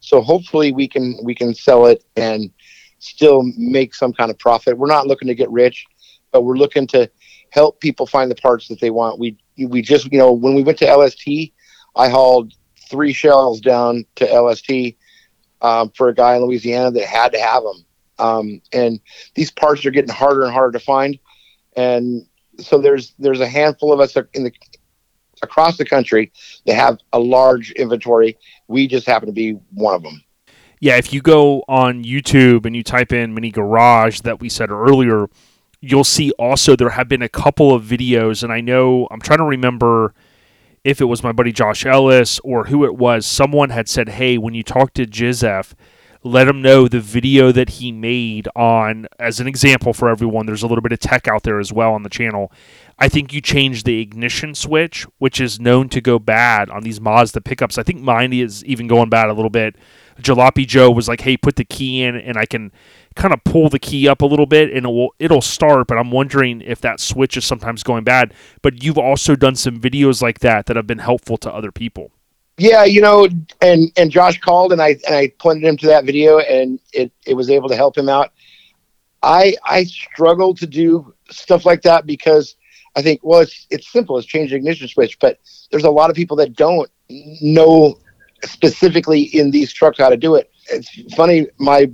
So 0.00 0.20
hopefully 0.20 0.72
we 0.72 0.86
can 0.86 1.18
we 1.22 1.34
can 1.34 1.54
sell 1.54 1.86
it 1.86 2.04
and 2.16 2.50
still 2.98 3.42
make 3.56 3.94
some 3.94 4.12
kind 4.12 4.30
of 4.30 4.38
profit. 4.38 4.76
We're 4.76 4.86
not 4.86 5.06
looking 5.06 5.28
to 5.28 5.34
get 5.34 5.50
rich, 5.50 5.86
but 6.32 6.42
we're 6.44 6.56
looking 6.56 6.86
to 6.88 7.10
help 7.54 7.80
people 7.80 8.04
find 8.04 8.30
the 8.30 8.34
parts 8.34 8.66
that 8.66 8.80
they 8.80 8.90
want. 8.90 9.20
We 9.20 9.38
we 9.56 9.80
just 9.80 10.10
you 10.12 10.18
know 10.18 10.32
when 10.32 10.54
we 10.54 10.64
went 10.64 10.78
to 10.78 10.92
LST, 10.92 11.52
I 11.94 12.08
hauled 12.08 12.52
three 12.90 13.12
shells 13.12 13.60
down 13.60 14.04
to 14.16 14.24
LST 14.26 14.96
um, 15.62 15.90
for 15.96 16.08
a 16.08 16.14
guy 16.14 16.34
in 16.34 16.42
Louisiana 16.42 16.90
that 16.90 17.06
had 17.06 17.32
to 17.32 17.40
have 17.40 17.62
them. 17.62 17.84
Um, 18.18 18.62
and 18.72 19.00
these 19.34 19.52
parts 19.52 19.86
are 19.86 19.92
getting 19.92 20.10
harder 20.10 20.42
and 20.42 20.52
harder 20.52 20.76
to 20.78 20.84
find. 20.84 21.16
And 21.76 22.26
so 22.58 22.78
there's 22.78 23.14
there's 23.20 23.40
a 23.40 23.48
handful 23.48 23.92
of 23.92 24.00
us 24.00 24.16
in 24.34 24.44
the 24.44 24.52
across 25.42 25.76
the 25.76 25.84
country 25.84 26.32
that 26.66 26.74
have 26.74 26.98
a 27.12 27.18
large 27.20 27.70
inventory. 27.72 28.36
We 28.66 28.88
just 28.88 29.06
happen 29.06 29.26
to 29.26 29.32
be 29.32 29.52
one 29.72 29.94
of 29.94 30.02
them. 30.02 30.22
Yeah, 30.80 30.96
if 30.96 31.12
you 31.12 31.22
go 31.22 31.62
on 31.68 32.02
YouTube 32.02 32.66
and 32.66 32.74
you 32.74 32.82
type 32.82 33.12
in 33.12 33.32
mini 33.32 33.50
garage 33.50 34.20
that 34.20 34.40
we 34.40 34.48
said 34.48 34.70
earlier, 34.70 35.28
you'll 35.90 36.04
see 36.04 36.30
also 36.32 36.76
there 36.76 36.90
have 36.90 37.08
been 37.08 37.22
a 37.22 37.28
couple 37.28 37.74
of 37.74 37.84
videos 37.84 38.42
and 38.42 38.52
I 38.52 38.60
know 38.60 39.08
I'm 39.10 39.20
trying 39.20 39.38
to 39.38 39.44
remember 39.44 40.14
if 40.82 41.00
it 41.00 41.04
was 41.04 41.22
my 41.22 41.32
buddy 41.32 41.52
Josh 41.52 41.86
Ellis 41.86 42.38
or 42.40 42.64
who 42.64 42.84
it 42.84 42.96
was, 42.96 43.24
someone 43.24 43.70
had 43.70 43.88
said, 43.88 44.10
"Hey, 44.10 44.36
when 44.36 44.52
you 44.52 44.62
talk 44.62 44.92
to 44.94 45.06
Jizef, 45.06 45.72
let 46.24 46.48
him 46.48 46.62
know 46.62 46.88
the 46.88 47.00
video 47.00 47.52
that 47.52 47.68
he 47.68 47.92
made 47.92 48.48
on 48.56 49.06
as 49.18 49.40
an 49.40 49.46
example 49.46 49.92
for 49.92 50.08
everyone 50.08 50.46
there's 50.46 50.62
a 50.62 50.66
little 50.66 50.82
bit 50.82 50.90
of 50.90 50.98
tech 50.98 51.28
out 51.28 51.42
there 51.42 51.60
as 51.60 51.72
well 51.72 51.92
on 51.92 52.02
the 52.02 52.08
channel 52.08 52.50
i 52.98 53.08
think 53.08 53.32
you 53.32 53.40
changed 53.40 53.84
the 53.86 54.00
ignition 54.00 54.54
switch 54.54 55.06
which 55.18 55.40
is 55.40 55.60
known 55.60 55.88
to 55.88 56.00
go 56.00 56.18
bad 56.18 56.68
on 56.70 56.82
these 56.82 57.00
mazda 57.00 57.40
pickups 57.40 57.78
i 57.78 57.82
think 57.82 58.00
mine 58.00 58.32
is 58.32 58.64
even 58.64 58.86
going 58.86 59.08
bad 59.08 59.28
a 59.28 59.32
little 59.32 59.50
bit. 59.50 59.76
Jalopy 60.20 60.66
joe 60.66 60.90
was 60.90 61.08
like 61.08 61.22
hey 61.22 61.36
put 61.36 61.56
the 61.56 61.64
key 61.64 62.02
in 62.02 62.14
and 62.14 62.38
i 62.38 62.46
can 62.46 62.70
kind 63.14 63.32
of 63.32 63.42
pull 63.44 63.68
the 63.68 63.78
key 63.78 64.08
up 64.08 64.22
a 64.22 64.26
little 64.26 64.46
bit 64.46 64.70
and 64.72 64.86
it 64.86 64.88
will 64.88 65.14
it'll 65.18 65.42
start. 65.42 65.86
But 65.86 65.98
i'm 65.98 66.10
wondering 66.10 66.60
if 66.60 66.80
that 66.80 67.00
switch 67.00 67.36
is 67.36 67.44
sometimes 67.44 67.82
going 67.82 68.04
bad. 68.04 68.34
But 68.62 68.82
you've 68.82 68.98
also 68.98 69.36
done 69.36 69.56
some 69.56 69.80
videos 69.80 70.22
like 70.22 70.40
that 70.40 70.66
that 70.66 70.76
have 70.76 70.86
been 70.86 70.98
helpful 70.98 71.36
to 71.38 71.52
other 71.52 71.72
people. 71.72 72.10
Yeah, 72.56 72.84
you 72.84 73.00
know, 73.00 73.28
and 73.60 73.92
and 73.96 74.10
Josh 74.10 74.40
called 74.40 74.72
and 74.72 74.82
I 74.82 74.96
and 75.06 75.14
I 75.14 75.32
pointed 75.38 75.64
him 75.64 75.76
to 75.78 75.86
that 75.88 76.04
video 76.04 76.38
and 76.38 76.78
it 76.92 77.12
it 77.26 77.34
was 77.34 77.50
able 77.50 77.68
to 77.68 77.76
help 77.76 77.96
him 77.96 78.08
out. 78.08 78.32
I 79.22 79.56
I 79.64 79.84
struggle 79.84 80.54
to 80.54 80.66
do 80.66 81.14
stuff 81.30 81.64
like 81.64 81.82
that 81.82 82.06
because 82.06 82.56
I 82.96 83.02
think 83.02 83.20
well 83.22 83.40
it's 83.40 83.66
it's 83.70 83.90
simple 83.90 84.18
it's 84.18 84.26
change 84.26 84.50
the 84.50 84.56
ignition 84.56 84.88
switch, 84.88 85.18
but 85.18 85.38
there's 85.70 85.84
a 85.84 85.90
lot 85.90 86.10
of 86.10 86.16
people 86.16 86.36
that 86.38 86.54
don't 86.54 86.90
know 87.08 87.98
specifically 88.42 89.22
in 89.22 89.50
these 89.50 89.72
trucks 89.72 89.98
how 89.98 90.08
to 90.08 90.16
do 90.16 90.34
it. 90.34 90.50
It's 90.70 91.14
funny, 91.14 91.48
my 91.58 91.90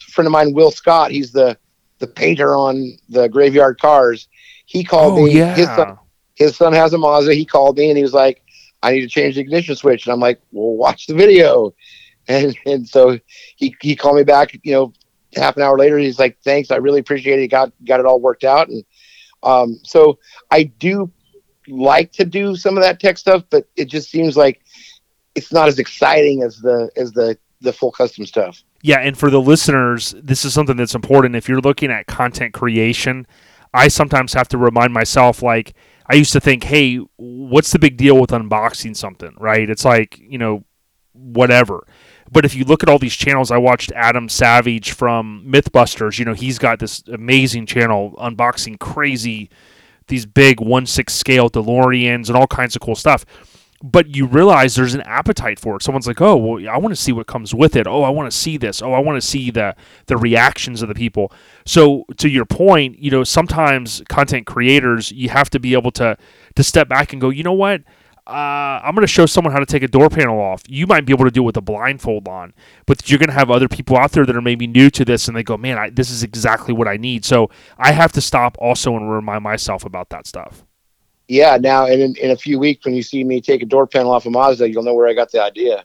friend 0.00 0.26
of 0.26 0.32
mine, 0.32 0.52
Will 0.52 0.70
Scott, 0.70 1.10
he's 1.10 1.32
the 1.32 1.58
the 1.98 2.06
painter 2.06 2.54
on 2.54 2.92
the 3.08 3.28
Graveyard 3.28 3.78
Carz. 3.78 4.26
He 4.66 4.84
called 4.84 5.18
oh, 5.18 5.24
me. 5.24 5.38
Yeah. 5.38 5.54
His 5.54 5.66
son, 5.66 5.98
his 6.34 6.56
son 6.56 6.72
has 6.72 6.92
a 6.92 6.98
Mazda. 6.98 7.34
He 7.34 7.44
called 7.44 7.76
me 7.76 7.88
and 7.88 7.96
he 7.96 8.02
was 8.02 8.12
like, 8.12 8.42
I 8.82 8.92
need 8.92 9.00
to 9.00 9.08
change 9.08 9.36
the 9.36 9.40
ignition 9.40 9.76
switch. 9.76 10.06
And 10.06 10.12
I'm 10.12 10.20
like, 10.20 10.40
well, 10.52 10.76
watch 10.76 11.06
the 11.06 11.14
video. 11.14 11.74
And, 12.26 12.56
and 12.64 12.88
so 12.88 13.18
he, 13.56 13.76
he 13.82 13.94
called 13.94 14.16
me 14.16 14.22
back, 14.22 14.58
you 14.62 14.72
know, 14.72 14.94
half 15.36 15.58
an 15.58 15.62
hour 15.62 15.76
later. 15.76 15.98
He's 15.98 16.18
like, 16.18 16.38
thanks. 16.42 16.70
I 16.70 16.76
really 16.76 17.00
appreciate 17.00 17.38
it. 17.38 17.48
Got, 17.48 17.70
got 17.84 18.00
it 18.00 18.06
all 18.06 18.18
worked 18.18 18.44
out. 18.44 18.70
And 18.70 18.82
um, 19.44 19.78
so 19.82 20.18
I 20.50 20.64
do 20.64 21.10
like 21.68 22.12
to 22.12 22.24
do 22.24 22.56
some 22.56 22.76
of 22.76 22.82
that 22.82 23.00
tech 23.00 23.18
stuff, 23.18 23.44
but 23.50 23.68
it 23.76 23.86
just 23.86 24.10
seems 24.10 24.36
like 24.36 24.60
it's 25.34 25.52
not 25.52 25.68
as 25.68 25.78
exciting 25.78 26.42
as 26.42 26.58
the, 26.58 26.90
as 26.96 27.12
the, 27.12 27.38
the 27.60 27.72
full 27.72 27.92
custom 27.92 28.26
stuff. 28.26 28.62
Yeah. 28.82 28.98
And 28.98 29.16
for 29.16 29.30
the 29.30 29.40
listeners, 29.40 30.14
this 30.22 30.44
is 30.44 30.52
something 30.52 30.76
that's 30.76 30.94
important. 30.94 31.36
If 31.36 31.48
you're 31.48 31.60
looking 31.60 31.90
at 31.90 32.06
content 32.06 32.52
creation, 32.52 33.26
I 33.72 33.88
sometimes 33.88 34.34
have 34.34 34.48
to 34.48 34.58
remind 34.58 34.92
myself, 34.92 35.42
like, 35.42 35.74
I 36.06 36.14
used 36.16 36.32
to 36.34 36.40
think, 36.40 36.64
hey, 36.64 36.98
what's 37.16 37.72
the 37.72 37.78
big 37.78 37.96
deal 37.96 38.20
with 38.20 38.30
unboxing 38.30 38.94
something, 38.94 39.34
right? 39.38 39.68
It's 39.70 39.86
like, 39.86 40.18
you 40.18 40.36
know, 40.36 40.64
whatever. 41.12 41.86
But 42.34 42.44
if 42.44 42.54
you 42.54 42.64
look 42.64 42.82
at 42.82 42.88
all 42.88 42.98
these 42.98 43.14
channels, 43.14 43.50
I 43.52 43.58
watched 43.58 43.92
Adam 43.92 44.28
Savage 44.28 44.90
from 44.90 45.44
Mythbusters. 45.46 46.18
You 46.18 46.24
know, 46.24 46.34
he's 46.34 46.58
got 46.58 46.80
this 46.80 47.04
amazing 47.06 47.66
channel 47.66 48.14
unboxing 48.18 48.80
crazy, 48.80 49.48
these 50.08 50.26
big 50.26 50.60
1 50.60 50.84
6 50.84 51.14
scale 51.14 51.48
DeLoreans 51.48 52.28
and 52.28 52.36
all 52.36 52.48
kinds 52.48 52.74
of 52.74 52.82
cool 52.82 52.96
stuff 52.96 53.24
but 53.84 54.16
you 54.16 54.26
realize 54.26 54.74
there's 54.74 54.94
an 54.94 55.02
appetite 55.02 55.60
for 55.60 55.76
it. 55.76 55.82
Someone's 55.82 56.06
like, 56.06 56.22
"Oh, 56.22 56.36
well, 56.36 56.68
I 56.70 56.78
want 56.78 56.94
to 56.94 57.00
see 57.00 57.12
what 57.12 57.26
comes 57.26 57.54
with 57.54 57.76
it. 57.76 57.86
Oh, 57.86 58.02
I 58.02 58.08
want 58.08 58.30
to 58.30 58.36
see 58.36 58.56
this. 58.56 58.80
Oh, 58.80 58.94
I 58.94 58.98
want 58.98 59.20
to 59.20 59.26
see 59.26 59.50
the 59.50 59.76
the 60.06 60.16
reactions 60.16 60.80
of 60.80 60.88
the 60.88 60.94
people." 60.94 61.30
So, 61.66 62.06
to 62.16 62.30
your 62.30 62.46
point, 62.46 62.98
you 62.98 63.10
know, 63.10 63.24
sometimes 63.24 64.02
content 64.08 64.46
creators, 64.46 65.12
you 65.12 65.28
have 65.28 65.50
to 65.50 65.60
be 65.60 65.74
able 65.74 65.90
to 65.92 66.16
to 66.54 66.62
step 66.64 66.88
back 66.88 67.12
and 67.12 67.20
go, 67.20 67.28
"You 67.28 67.42
know 67.42 67.52
what? 67.52 67.82
Uh, 68.26 68.80
I'm 68.82 68.94
going 68.94 69.06
to 69.06 69.12
show 69.12 69.26
someone 69.26 69.52
how 69.52 69.60
to 69.60 69.66
take 69.66 69.82
a 69.82 69.88
door 69.88 70.08
panel 70.08 70.40
off. 70.40 70.62
You 70.66 70.86
might 70.86 71.04
be 71.04 71.12
able 71.12 71.26
to 71.26 71.30
do 71.30 71.42
it 71.42 71.44
with 71.44 71.56
a 71.58 71.60
blindfold 71.60 72.26
on, 72.26 72.54
but 72.86 73.10
you're 73.10 73.18
going 73.18 73.28
to 73.28 73.34
have 73.34 73.50
other 73.50 73.68
people 73.68 73.98
out 73.98 74.12
there 74.12 74.24
that 74.24 74.34
are 74.34 74.40
maybe 74.40 74.66
new 74.66 74.88
to 74.90 75.04
this, 75.04 75.28
and 75.28 75.36
they 75.36 75.42
go, 75.42 75.58
"Man, 75.58 75.78
I, 75.78 75.90
this 75.90 76.10
is 76.10 76.22
exactly 76.22 76.72
what 76.72 76.88
I 76.88 76.96
need." 76.96 77.24
So, 77.24 77.50
I 77.76 77.92
have 77.92 78.12
to 78.12 78.22
stop 78.22 78.56
also 78.58 78.96
and 78.96 79.10
remind 79.10 79.42
myself 79.42 79.84
about 79.84 80.08
that 80.08 80.26
stuff 80.26 80.64
yeah, 81.26 81.56
now 81.56 81.86
and 81.86 82.02
in, 82.02 82.16
in 82.16 82.30
a 82.32 82.36
few 82.36 82.58
weeks 82.58 82.84
when 82.84 82.94
you 82.94 83.02
see 83.02 83.24
me 83.24 83.40
take 83.40 83.62
a 83.62 83.66
door 83.66 83.86
panel 83.86 84.12
off 84.12 84.26
a 84.26 84.30
Mazda, 84.30 84.68
you'll 84.68 84.82
know 84.82 84.92
where 84.92 85.08
I 85.08 85.14
got 85.14 85.32
the 85.32 85.42
idea. 85.42 85.84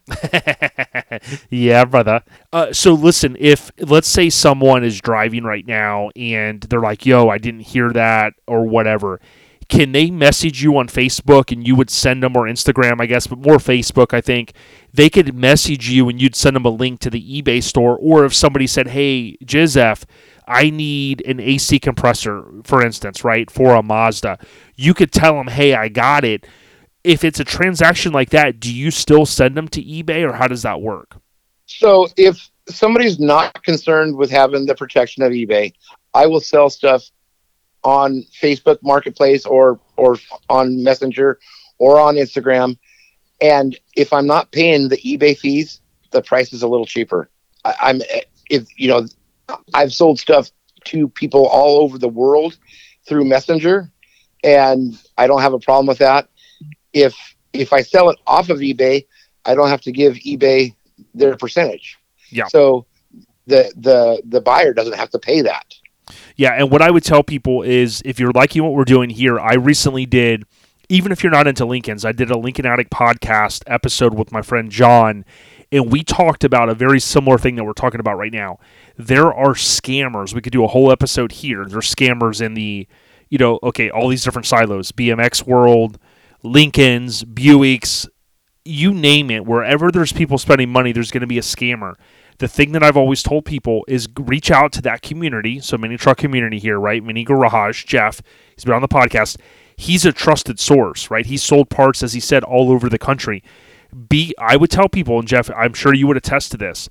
yeah, 1.50 1.86
brother. 1.86 2.24
Uh, 2.52 2.74
so 2.74 2.94
listen, 2.94 3.38
if 3.40 3.72
let's 3.80 4.10
say 4.10 4.30
someone 4.30 4.84
is 4.84 5.00
driving 5.00 5.46
right 5.46 5.66
now 5.66 6.10
and 6.16 6.62
they're 6.64 6.82
like, 6.82 7.06
"Yo, 7.06 7.30
I 7.30 7.38
didn't 7.38 7.62
hear 7.62 7.90
that" 7.92 8.34
or 8.48 8.68
whatever, 8.68 9.22
can 9.70 9.92
they 9.92 10.10
message 10.10 10.64
you 10.64 10.78
on 10.78 10.88
Facebook 10.88 11.52
and 11.52 11.66
you 11.66 11.76
would 11.76 11.90
send 11.90 12.24
them 12.24 12.36
or 12.36 12.46
Instagram, 12.46 13.00
I 13.00 13.06
guess, 13.06 13.28
but 13.28 13.38
more 13.38 13.58
Facebook, 13.58 14.14
I 14.14 14.20
think. 14.20 14.54
They 14.92 15.10
could 15.10 15.36
message 15.36 15.90
you 15.90 16.10
and 16.10 16.20
you'd 16.20 16.36
send 16.36 16.56
them 16.56 16.66
a 16.66 16.70
link 16.70 17.00
to 17.02 17.10
the 17.10 17.42
eBay 17.42 17.62
store, 17.62 17.96
or 17.98 18.26
if 18.26 18.34
somebody 18.34 18.68
said, 18.68 18.90
"Hey, 18.90 19.38
Jizef." 19.46 20.04
I 20.50 20.72
need 20.72 21.24
an 21.28 21.40
AC 21.40 21.78
compressor, 21.80 22.44
for 22.64 22.84
instance, 22.84 23.24
right, 23.24 23.52
for 23.52 23.76
a 23.76 23.84
Mazda. 23.84 24.40
You 24.76 24.96
could 24.96 25.12
tell 25.12 25.36
them, 25.36 25.46
hey, 25.46 25.76
I 25.76 25.90
got 25.90 26.26
it. 26.26 26.48
If 27.04 27.24
it's 27.24 27.40
a 27.40 27.44
transaction 27.44 28.12
like 28.12 28.32
that, 28.32 28.60
do 28.60 28.74
you 28.74 28.90
still 28.90 29.28
send 29.28 29.56
them 29.56 29.68
to 29.68 29.84
eBay 29.84 30.28
or 30.28 30.34
how 30.34 30.48
does 30.48 30.64
that 30.64 30.82
work? 30.82 31.18
So 31.68 32.08
if 32.18 32.50
somebody's 32.68 33.20
not 33.20 33.64
concerned 33.64 34.18
with 34.18 34.32
having 34.32 34.66
the 34.66 34.74
protection 34.74 35.22
of 35.22 35.32
eBay, 35.32 35.72
I 36.16 36.26
will 36.26 36.42
sell 36.42 36.72
stuff 36.72 37.08
on 37.84 38.24
Facebook 38.42 38.80
Marketplace 38.84 39.46
or 39.46 39.80
or 39.96 40.18
on 40.50 40.84
Messenger 40.84 41.40
or 41.78 42.00
on 42.00 42.16
Instagram. 42.16 42.78
And 43.42 43.78
if 43.96 44.12
I'm 44.12 44.28
not 44.28 44.52
paying 44.52 44.90
the 44.90 44.98
eBay 44.98 45.38
fees, 45.38 45.82
the 46.12 46.22
price 46.22 46.52
is 46.54 46.62
a 46.62 46.68
little 46.68 46.86
cheaper. 46.86 47.30
I, 47.64 47.76
I'm 47.82 48.02
if 48.50 48.68
you 48.78 48.88
know 48.88 49.06
I've 49.74 49.94
sold 49.94 50.20
stuff 50.20 50.52
to 50.86 51.08
people 51.10 51.48
all 51.48 51.82
over 51.82 51.98
the 51.98 52.10
world 52.10 52.58
through 53.08 53.26
Messenger, 53.26 53.92
and 54.44 54.98
I 55.18 55.28
don't 55.28 55.42
have 55.42 55.54
a 55.54 55.60
problem 55.60 55.88
with 55.88 56.00
that. 56.00 56.30
If 56.94 57.16
if 57.54 57.74
I 57.74 57.82
sell 57.82 58.10
it 58.10 58.20
off 58.28 58.50
of 58.50 58.60
eBay, 58.60 59.06
I 59.46 59.56
don't 59.56 59.70
have 59.70 59.82
to 59.82 59.92
give 59.92 60.16
eBay 60.16 60.76
their 61.14 61.36
percentage. 61.38 61.98
Yeah. 62.30 62.48
So 62.48 62.86
the 63.48 63.72
the 63.76 64.22
the 64.26 64.42
buyer 64.42 64.74
doesn't 64.74 64.96
have 64.96 65.10
to 65.12 65.20
pay 65.20 65.42
that. 65.42 65.74
Yeah, 66.40 66.54
and 66.54 66.72
what 66.72 66.82
I 66.82 66.90
would 66.90 67.04
tell 67.04 67.22
people 67.22 67.64
is 67.64 68.02
if 68.06 68.18
you're 68.18 68.32
liking 68.32 68.64
what 68.64 68.72
we're 68.72 68.86
doing 68.86 69.10
here, 69.10 69.38
I 69.38 69.56
recently 69.56 70.06
did 70.06 70.46
even 70.88 71.12
if 71.12 71.22
you're 71.22 71.34
not 71.34 71.48
into 71.48 71.66
Lincolns, 71.66 72.06
I 72.06 72.14
did 72.14 72.32
a 72.32 72.38
Lincoln 72.38 72.66
Addict 72.66 72.90
podcast 72.90 73.62
episode 73.68 74.14
with 74.14 74.32
my 74.32 74.42
friend 74.42 74.72
John, 74.72 75.26
and 75.70 75.92
we 75.92 76.02
talked 76.02 76.46
about 76.46 76.70
a 76.70 76.74
very 76.74 77.02
similar 77.02 77.38
thing 77.38 77.56
that 77.56 77.66
we're 77.66 77.74
talking 77.74 78.00
about 78.00 78.18
right 78.18 78.32
now. 78.32 78.58
There 78.96 79.34
are 79.34 79.54
scammers. 79.54 80.34
We 80.34 80.40
could 80.40 80.54
do 80.54 80.64
a 80.64 80.68
whole 80.68 80.94
episode 80.94 81.34
here. 81.34 81.66
There's 81.66 81.94
scammers 81.94 82.42
in 82.42 82.54
the, 82.54 82.88
you 83.28 83.38
know, 83.38 83.60
okay, 83.62 83.90
all 83.90 84.08
these 84.08 84.24
different 84.24 84.46
silos 84.46 84.94
BMX 84.94 85.46
World, 85.46 86.00
Lincolns, 86.42 87.26
Buicks, 87.26 88.08
you 88.64 88.94
name 88.94 89.30
it. 89.30 89.46
Wherever 89.46 89.92
there's 89.92 90.14
people 90.14 90.38
spending 90.38 90.70
money, 90.70 90.94
there's 90.94 91.12
going 91.12 91.20
to 91.20 91.28
be 91.28 91.38
a 91.38 91.42
scammer. 91.42 91.96
The 92.40 92.48
thing 92.48 92.72
that 92.74 92.84
I've 92.84 92.98
always 92.98 93.24
told 93.24 93.46
people 93.46 93.86
is 93.88 94.08
reach 94.18 94.50
out 94.52 94.72
to 94.74 94.82
that 94.82 95.02
community. 95.02 95.60
So, 95.60 95.78
mini 95.78 95.98
truck 95.98 96.18
community 96.18 96.60
here, 96.60 96.80
right? 96.80 97.04
Mini 97.04 97.24
Garage, 97.24 97.86
Geoff, 97.86 98.22
he's 98.56 98.66
been 98.66 98.74
on 98.74 98.82
the 98.82 98.88
podcast. 98.88 99.38
He's 99.76 100.06
a 100.06 100.12
trusted 100.12 100.60
source, 100.60 101.10
right? 101.10 101.26
He's 101.26 101.44
sold 101.44 101.70
parts, 101.70 102.04
as 102.04 102.14
he 102.14 102.20
said, 102.20 102.44
all 102.44 102.72
over 102.72 102.90
the 102.90 102.98
country 102.98 103.44
be 104.08 104.34
I 104.38 104.56
would 104.56 104.70
tell 104.70 104.90
people 104.90 105.20
and 105.20 105.28
Geoff, 105.28 105.50
I'm 105.56 105.74
sure 105.74 105.94
you 105.94 106.08
would 106.08 106.18
attest 106.18 106.52
to 106.52 106.58
this. 106.58 106.90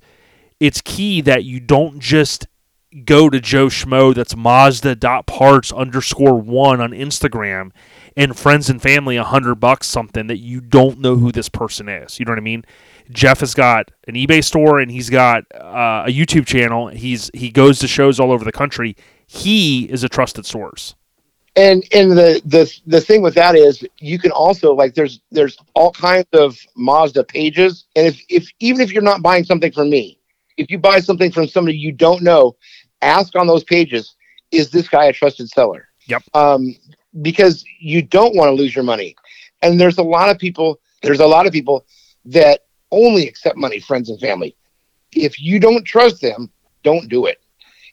It's 0.59 0.81
key 0.81 1.21
that 1.21 1.45
you 1.45 1.59
don't 1.59 1.99
just 1.99 2.47
go 3.05 3.29
to 3.29 3.39
Joe 3.39 3.67
Schmo 3.67 4.13
that's 4.15 4.35
Mazda.parts 4.35 5.71
underscore 5.71 6.35
one 6.35 6.81
on 6.81 6.91
Instagram 6.91 7.71
and 8.17 8.37
friends 8.37 8.69
and 8.69 8.81
family 8.81 9.15
a 9.15 9.23
hundred 9.23 9.55
bucks 9.55 9.87
something 9.87 10.27
that 10.27 10.39
you 10.39 10.59
don't 10.59 10.99
know 10.99 11.15
who 11.15 11.31
this 11.31 11.49
person 11.49 11.87
is. 11.87 12.19
You 12.19 12.25
know 12.25 12.31
what 12.31 12.39
I 12.39 12.41
mean? 12.41 12.65
Geoff 13.11 13.39
has 13.39 13.53
got 13.53 13.91
an 14.07 14.13
eBay 14.15 14.43
store 14.43 14.79
and 14.79 14.91
he's 14.91 15.09
got 15.09 15.43
uh, 15.55 16.03
a 16.07 16.11
YouTube 16.11 16.45
channel. 16.45 16.87
He's 16.87 17.31
he 17.33 17.49
goes 17.49 17.79
to 17.79 17.87
shows 17.87 18.19
all 18.19 18.31
over 18.31 18.45
the 18.45 18.51
country. 18.51 18.95
He 19.25 19.85
is 19.85 20.03
a 20.03 20.09
trusted 20.09 20.45
source. 20.45 20.95
And 21.55 21.83
and 21.91 22.11
the 22.11 22.41
the 22.45 22.71
the 22.85 23.01
thing 23.01 23.21
with 23.21 23.33
that 23.35 23.55
is 23.55 23.83
you 23.99 24.19
can 24.19 24.31
also 24.31 24.73
like 24.73 24.93
there's 24.93 25.19
there's 25.31 25.57
all 25.73 25.91
kinds 25.91 26.27
of 26.33 26.57
Mazda 26.75 27.23
pages, 27.23 27.85
and 27.95 28.05
if 28.05 28.21
if 28.29 28.47
even 28.59 28.81
if 28.81 28.91
you're 28.91 29.01
not 29.01 29.21
buying 29.21 29.43
something 29.43 29.71
from 29.71 29.89
me, 29.89 30.19
if 30.57 30.69
you 30.69 30.77
buy 30.77 30.99
something 30.99 31.31
from 31.31 31.47
somebody 31.47 31.77
you 31.77 31.91
don't 31.91 32.21
know, 32.21 32.55
ask 33.01 33.35
on 33.35 33.47
those 33.47 33.63
pages, 33.63 34.15
is 34.51 34.69
this 34.69 34.87
guy 34.87 35.05
a 35.05 35.13
trusted 35.13 35.49
seller? 35.49 35.87
Yep. 36.05 36.23
Um, 36.33 36.75
because 37.21 37.65
you 37.79 38.03
don't 38.03 38.35
want 38.35 38.49
to 38.49 38.53
lose 38.53 38.75
your 38.75 38.83
money, 38.83 39.15
and 39.63 39.79
there's 39.79 39.97
a 39.97 40.03
lot 40.03 40.29
of 40.29 40.37
people. 40.37 40.79
There's 41.01 41.19
a 41.19 41.27
lot 41.27 41.47
of 41.47 41.51
people 41.51 41.85
that 42.25 42.61
only 42.91 43.27
accept 43.27 43.57
money, 43.57 43.79
friends 43.79 44.09
and 44.09 44.19
family. 44.19 44.55
If 45.11 45.41
you 45.41 45.59
don't 45.59 45.83
trust 45.83 46.21
them, 46.21 46.51
don't 46.83 47.09
do 47.09 47.25
it. 47.25 47.41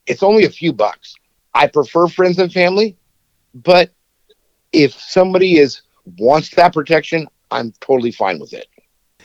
It's 0.07 0.23
only 0.23 0.45
a 0.45 0.51
few 0.51 0.73
bucks. 0.73 1.15
I 1.55 1.67
prefer 1.67 2.07
friends 2.07 2.39
and 2.39 2.53
family, 2.53 2.97
but 3.55 3.91
if 4.73 4.93
somebody 4.93 5.59
is 5.59 5.83
wants 6.19 6.51
that 6.51 6.73
protection, 6.73 7.27
I'm 7.51 7.73
totally 7.81 8.13
fine 8.13 8.39
with 8.39 8.53
it. 8.53 8.67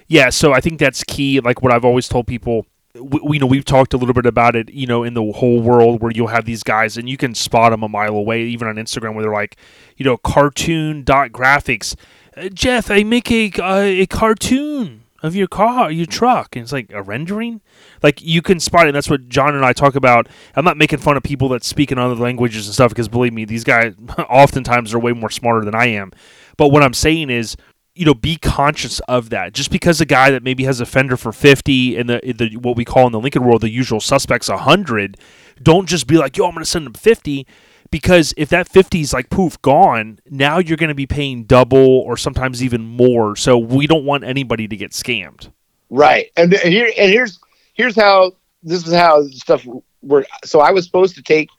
Yeah, 0.08 0.30
so 0.30 0.54
I 0.54 0.60
think 0.60 0.80
that's 0.80 1.04
key. 1.04 1.40
Like 1.40 1.62
what 1.62 1.74
I've 1.74 1.86
always 1.86 2.08
told 2.08 2.28
people, 2.28 2.66
we, 2.96 3.20
we 3.24 3.40
know 3.40 3.46
we've 3.46 3.66
talked 3.66 3.94
a 3.94 3.98
little 3.98 4.14
bit 4.14 4.26
about 4.26 4.56
it. 4.56 4.70
You 4.72 4.88
know, 4.88 5.04
in 5.04 5.14
the 5.14 5.32
whole 5.32 5.62
world 5.62 6.02
where 6.02 6.12
you'll 6.12 6.28
have 6.28 6.46
these 6.46 6.64
guys 6.64 6.98
and 6.98 7.10
you 7.10 7.18
can 7.18 7.36
spot 7.36 7.72
them 7.72 7.84
a 7.84 7.90
mile 7.90 8.16
away, 8.16 8.44
even 8.44 8.68
on 8.68 8.76
Instagram, 8.76 9.14
where 9.14 9.24
they're 9.24 9.34
like, 9.34 9.58
you 9.98 10.06
know, 10.06 10.18
cartoon 10.18 11.04
dot 11.04 11.32
graphics. 11.32 11.96
Uh, 12.36 12.50
Geoff, 12.50 12.90
I 12.90 13.04
make 13.04 13.32
a 13.32 13.52
uh, 13.62 13.82
a 13.82 14.06
cartoon 14.08 15.01
of 15.24 15.36
your 15.36 15.48
car, 15.48 15.92
your 15.92 16.06
truck, 16.06 16.56
and 16.56 16.64
it's 16.64 16.72
like 16.72 16.92
a 16.92 17.04
rendering. 17.04 17.62
Like 18.02 18.22
you 18.22 18.42
can 18.42 18.60
spot 18.60 18.86
it. 18.86 18.90
And 18.90 18.96
that's 18.96 19.10
what 19.10 19.30
John 19.30 19.56
and 19.56 19.66
I 19.66 19.74
talk 19.74 19.96
about. 19.96 20.28
I'm 20.56 20.66
not 20.66 20.78
making 20.78 21.00
fun 21.00 21.18
of 21.18 21.24
people 21.24 21.50
that 21.50 21.64
speak 21.64 21.92
in 21.92 21.98
other 21.98 22.16
languages 22.16 22.68
and 22.68 22.74
stuff 22.74 22.90
because 22.90 23.08
believe 23.08 23.34
me, 23.34 23.46
these 23.46 23.64
guys 23.64 23.94
oftentimes 24.30 24.94
are 24.94 25.00
way 25.00 25.14
more 25.14 25.30
smarter 25.30 25.64
than 25.64 25.76
I 25.76 25.88
am. 25.88 26.12
But 26.58 26.70
what 26.70 26.84
I'm 26.84 26.94
saying 26.94 27.30
is, 27.30 27.56
you 27.94 28.06
know, 28.06 28.14
be 28.14 28.38
conscious 28.38 29.00
of 29.02 29.30
that. 29.30 29.54
Just 29.54 29.70
because 29.70 30.02
a 30.02 30.06
guy 30.06 30.32
that 30.32 30.44
maybe 30.44 30.64
has 30.64 30.80
a 30.80 30.86
fender 30.86 31.18
for 31.18 31.32
50 31.32 31.98
and 31.98 32.10
the, 32.10 32.34
the 32.36 32.58
what 32.58 32.76
we 32.76 32.86
call 32.86 33.06
in 33.06 33.12
the 33.12 33.20
Lincoln 33.20 33.44
world 33.44 33.62
the 33.62 33.70
usual 33.70 34.00
suspects 34.00 34.50
100, 34.50 35.18
don't 35.62 35.88
just 35.88 36.08
be 36.08 36.18
like, 36.18 36.38
yo, 36.38 36.46
I'm 36.46 36.54
going 36.54 36.64
to 36.64 36.70
send 36.70 36.88
him 36.88 36.94
50 36.94 37.46
because 37.92 38.34
if 38.38 38.50
that 38.50 38.68
50 38.68 39.02
is 39.02 39.14
like 39.14 39.30
poof 39.30 39.62
gone 39.62 40.20
now 40.30 40.58
you're 40.58 40.78
going 40.78 40.90
to 40.90 40.96
be 40.96 41.06
paying 41.06 41.44
double 41.44 41.78
or 41.78 42.18
sometimes 42.18 42.64
even 42.64 42.82
more. 42.82 43.36
So 43.36 43.58
we 43.58 43.86
don't 43.86 44.06
want 44.06 44.24
anybody 44.24 44.68
to 44.68 44.76
get 44.76 44.92
scammed. 44.92 45.52
Right. 45.90 46.32
And 46.38 46.54
here 46.54 46.92
and 46.98 47.12
here's 47.12 47.40
here's 47.74 47.96
how 47.96 48.32
this 48.64 48.88
is 48.88 48.94
how 48.94 49.24
stuff 49.28 49.68
worked 50.02 50.30
so 50.44 50.60
i 50.60 50.72
was 50.72 50.86
supposed 50.86 51.16
to 51.16 51.22
take 51.22 51.50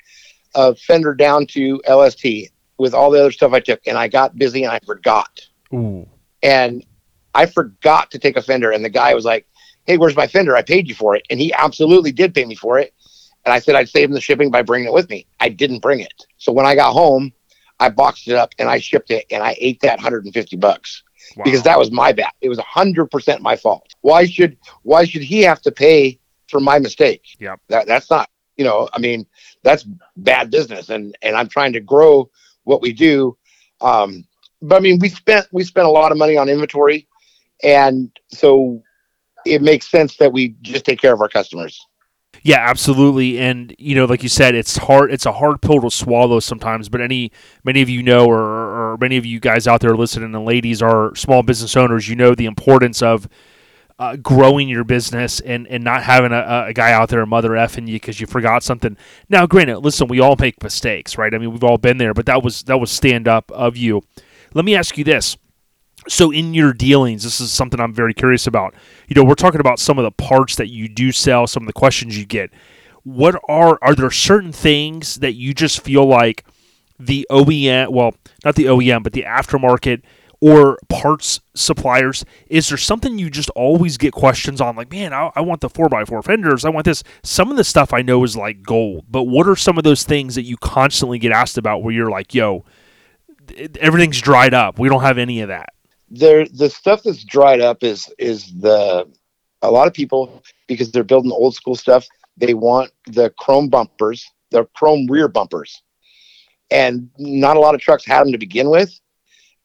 a 0.55 0.75
fender 0.75 1.15
down 1.15 1.47
to 1.47 1.81
lst 1.89 2.51
with 2.79 2.95
all 2.95 3.11
the 3.11 3.21
other 3.21 3.31
stuff 3.31 3.53
i 3.53 3.61
took 3.61 3.81
and 3.87 3.97
i 3.97 4.09
got 4.09 4.37
busy 4.37 4.65
and 4.65 4.73
i 4.73 4.81
forgot. 4.85 5.41
Ooh. 5.73 6.07
and 6.43 6.85
i 7.35 7.47
forgot 7.47 8.11
to 8.11 8.19
take 8.19 8.37
a 8.37 8.43
fender 8.43 8.71
and 8.71 8.85
the 8.85 8.91
guy 8.91 9.15
was 9.15 9.25
like 9.25 9.47
hey 9.85 9.99
where's 9.99 10.17
my 10.17 10.27
fender? 10.27 10.57
I 10.57 10.63
paid 10.63 10.89
you 10.89 10.95
for 10.95 11.17
it. 11.17 11.27
And 11.31 11.41
he 11.41 11.53
absolutely 11.53 12.13
did 12.13 12.35
pay 12.35 12.45
me 12.45 12.55
for 12.55 12.79
it 12.79 12.95
and 13.45 13.53
I 13.53 13.59
said 13.59 13.75
I'd 13.75 13.89
save 13.89 14.09
him 14.09 14.15
the 14.15 14.21
shipping 14.21 14.51
by 14.51 14.63
bringing 14.63 14.89
it 14.89 14.93
with 14.93 15.11
me. 15.11 15.27
I 15.41 15.49
didn't 15.49 15.81
bring 15.81 16.01
it. 16.01 16.27
So 16.39 16.53
when 16.53 16.67
I 16.67 16.75
got 16.75 16.93
home, 16.93 17.33
I 17.81 17.89
boxed 17.89 18.29
it 18.29 18.35
up 18.35 18.55
and 18.59 18.69
I 18.69 18.79
shipped 18.79 19.11
it 19.11 19.27
and 19.31 19.43
I 19.43 19.57
ate 19.59 19.81
that 19.81 19.99
150 19.99 20.57
bucks 20.57 21.03
wow. 21.37 21.45
because 21.45 21.63
that 21.65 21.79
was 21.79 21.91
my 21.91 22.13
bad. 22.13 22.31
It 22.41 22.49
was 22.49 22.59
100% 22.59 23.41
my 23.41 23.57
fault. 23.57 23.95
Why 24.03 24.27
should 24.27 24.57
why 24.83 25.05
should 25.05 25.23
he 25.23 25.41
have 25.43 25.61
to 25.63 25.73
pay 25.73 26.21
for 26.49 26.61
my 26.61 26.79
mistake? 26.79 27.25
Yeah. 27.39 27.57
That 27.69 27.87
that's 27.87 28.11
not, 28.11 28.31
you 28.57 28.65
know, 28.65 28.89
I 28.93 29.01
mean, 29.01 29.27
that's 29.63 29.85
bad 30.17 30.51
business 30.51 30.91
and 30.91 31.17
and 31.23 31.37
I'm 31.37 31.49
trying 31.49 31.73
to 31.73 31.81
grow 31.81 32.31
what 32.65 32.83
we 32.83 32.93
do. 32.93 33.37
Um 33.81 34.27
but 34.61 34.77
I 34.77 34.81
mean, 34.81 35.01
we 35.01 35.09
spent 35.09 35.49
we 35.51 35.65
spent 35.65 35.87
a 35.87 35.91
lot 35.91 36.13
of 36.13 36.19
money 36.19 36.37
on 36.37 36.49
inventory 36.49 37.09
and 37.65 38.11
so 38.29 38.83
it 39.45 39.61
makes 39.61 39.91
sense 39.91 40.17
that 40.19 40.33
we 40.33 40.51
just 40.63 40.85
take 40.85 41.01
care 41.01 41.13
of 41.13 41.21
our 41.21 41.29
customers. 41.29 41.85
Yeah, 42.45 42.59
absolutely. 42.59 43.39
And 43.39 43.75
you 43.79 43.95
know, 43.95 44.05
like 44.05 44.23
you 44.23 44.29
said, 44.29 44.55
it's 44.55 44.77
hard. 44.77 45.13
It's 45.13 45.27
a 45.27 45.33
hard 45.33 45.63
pill 45.63 45.81
to 45.83 45.91
swallow 45.91 46.41
sometimes. 46.41 46.89
But 46.89 47.01
any 47.01 47.31
many 47.65 47.83
of 47.83 47.89
you 47.89 48.03
know, 48.03 48.27
or, 48.27 48.41
or 48.41 48.97
many 49.01 49.17
of 49.17 49.25
you 49.25 49.39
guys 49.39 49.69
out 49.69 49.81
there 49.81 49.97
listening, 49.97 50.35
and 50.35 50.45
ladies 50.45 50.83
are 50.83 51.15
small 51.15 51.43
business 51.43 51.77
owners. 51.77 52.09
You 52.09 52.17
know 52.17 52.35
the 52.35 52.47
importance 52.47 53.01
of 53.01 53.29
uh, 53.99 54.17
growing 54.17 54.69
your 54.69 54.83
business 54.83 55.39
and, 55.41 55.69
and 55.69 55.85
not 55.85 56.03
having 56.03 56.33
a, 56.33 56.67
a 56.69 56.73
guy 56.73 56.93
out 56.93 57.09
there 57.11 57.25
mother 57.27 57.51
effing 57.51 57.87
you 57.87 57.95
because 57.95 58.21
you 58.21 58.27
forgot 58.27 58.65
something. 58.65 58.97
Now, 59.29 59.47
granted, 59.47 59.79
listen, 59.79 60.09
we 60.09 60.19
all 60.19 60.35
make 60.37 60.61
mistakes, 60.63 61.17
right? 61.17 61.33
I 61.33 61.39
mean, 61.39 61.53
we've 61.53 61.63
all 61.65 61.79
been 61.79 61.99
there, 61.99 62.15
but 62.15 62.27
that 62.27 62.43
was 62.43 62.65
that 62.65 62.79
was 62.79 62.91
stand 62.91 63.29
up 63.29 63.51
of 63.53 63.77
you. 63.77 64.03
Let 64.55 64.65
me 64.65 64.75
ask 64.75 64.99
you 64.99 65.05
this: 65.05 65.37
so 66.09 66.31
in 66.31 66.55
your 66.55 66.73
dealings 66.73 67.23
this 67.23 67.41
is 67.41 67.53
something 67.53 67.81
i'm 67.81 67.95
very 67.95 68.15
curious 68.15 68.47
about. 68.47 68.75
You 69.09 69.15
know 69.15 69.25
we're 69.25 69.35
talking 69.35 69.61
about 69.61 69.79
some 69.79 69.99
of 69.99 70.05
the 70.05 70.11
parts 70.11 70.57
that 70.57 70.69
you 70.69 70.89
do 70.89 71.13
sell 71.13 71.47
some 71.47 71.63
of 71.63 71.67
the 71.67 71.73
questions 71.73 72.19
you 72.19 72.27
get. 72.27 72.51
What 73.05 73.41
are 73.49 73.79
are 73.83 73.95
there 73.95 74.11
certain 74.11 74.53
things 74.53 75.17
that 75.17 75.33
you 75.33 75.55
just 75.55 75.83
feel 75.83 76.07
like 76.07 76.45
the 76.99 77.27
OEM 77.31 77.91
well 77.91 78.15
not 78.45 78.55
the 78.55 78.65
OEM 78.65 79.03
but 79.03 79.13
the 79.13 79.23
aftermarket 79.23 80.03
or 80.41 80.79
parts 80.89 81.41
suppliers 81.55 82.25
is 82.49 82.69
there 82.69 82.79
something 82.79 83.17
you 83.19 83.31
just 83.31 83.51
always 83.51 83.97
get 83.97 84.13
questions 84.13 84.61
on 84.61 84.77
like 84.77 84.91
man 84.91 85.13
I, 85.13 85.31
I 85.35 85.41
want 85.41 85.61
the 85.61 85.71
4x4 85.71 86.25
fenders. 86.25 86.65
I 86.65 86.71
want 86.71 86.85
this. 86.85 87.03
Some 87.23 87.51
of 87.51 87.57
the 87.57 87.65
stuff 87.65 87.93
I 87.93 88.03
know 88.03 88.23
is 88.25 88.37
like 88.37 88.63
gold 88.63 89.05
but 89.09 89.25
what 89.25 89.49
are 89.49 89.57
some 89.57 89.79
of 89.79 89.85
those 89.85 90.05
things 90.05 90.35
that 90.35 90.43
you 90.43 90.57
constantly 90.57 91.19
get 91.19 91.33
asked 91.33 91.59
about 91.59 91.83
where 91.83 91.93
you're 91.93 92.11
like 92.11 92.35
yo 92.35 92.65
everything's 93.81 94.21
dried 94.21 94.55
up. 94.55 94.79
We 94.79 94.89
don't 94.89 95.03
have 95.03 95.19
any 95.19 95.41
of 95.41 95.49
that 95.49 95.71
there 96.15 96.47
the 96.47 96.71
stuff 96.71 97.03
that's 97.03 97.25
dried 97.25 97.61
up 97.61 97.83
is 97.83 98.13
is 98.19 98.53
the 98.61 99.09
a 99.63 99.71
lot 99.71 99.87
of 99.87 99.95
people 99.95 100.43
because 100.69 100.91
they're 100.91 101.05
building 101.05 101.33
old 101.33 101.55
school 101.55 101.75
stuff 101.75 102.07
they 102.37 102.55
want 102.55 102.91
the 103.07 103.31
chrome 103.39 103.69
bumpers 103.69 104.31
the 104.53 104.65
chrome 104.75 105.07
rear 105.11 105.27
bumpers. 105.27 105.83
And 106.71 107.11
not 107.19 107.57
a 107.57 107.61
lot 107.61 107.75
of 107.75 107.81
trucks 107.81 108.07
had 108.07 108.25
them 108.25 108.33
to 108.33 108.39
begin 108.39 108.71
with. 108.71 108.99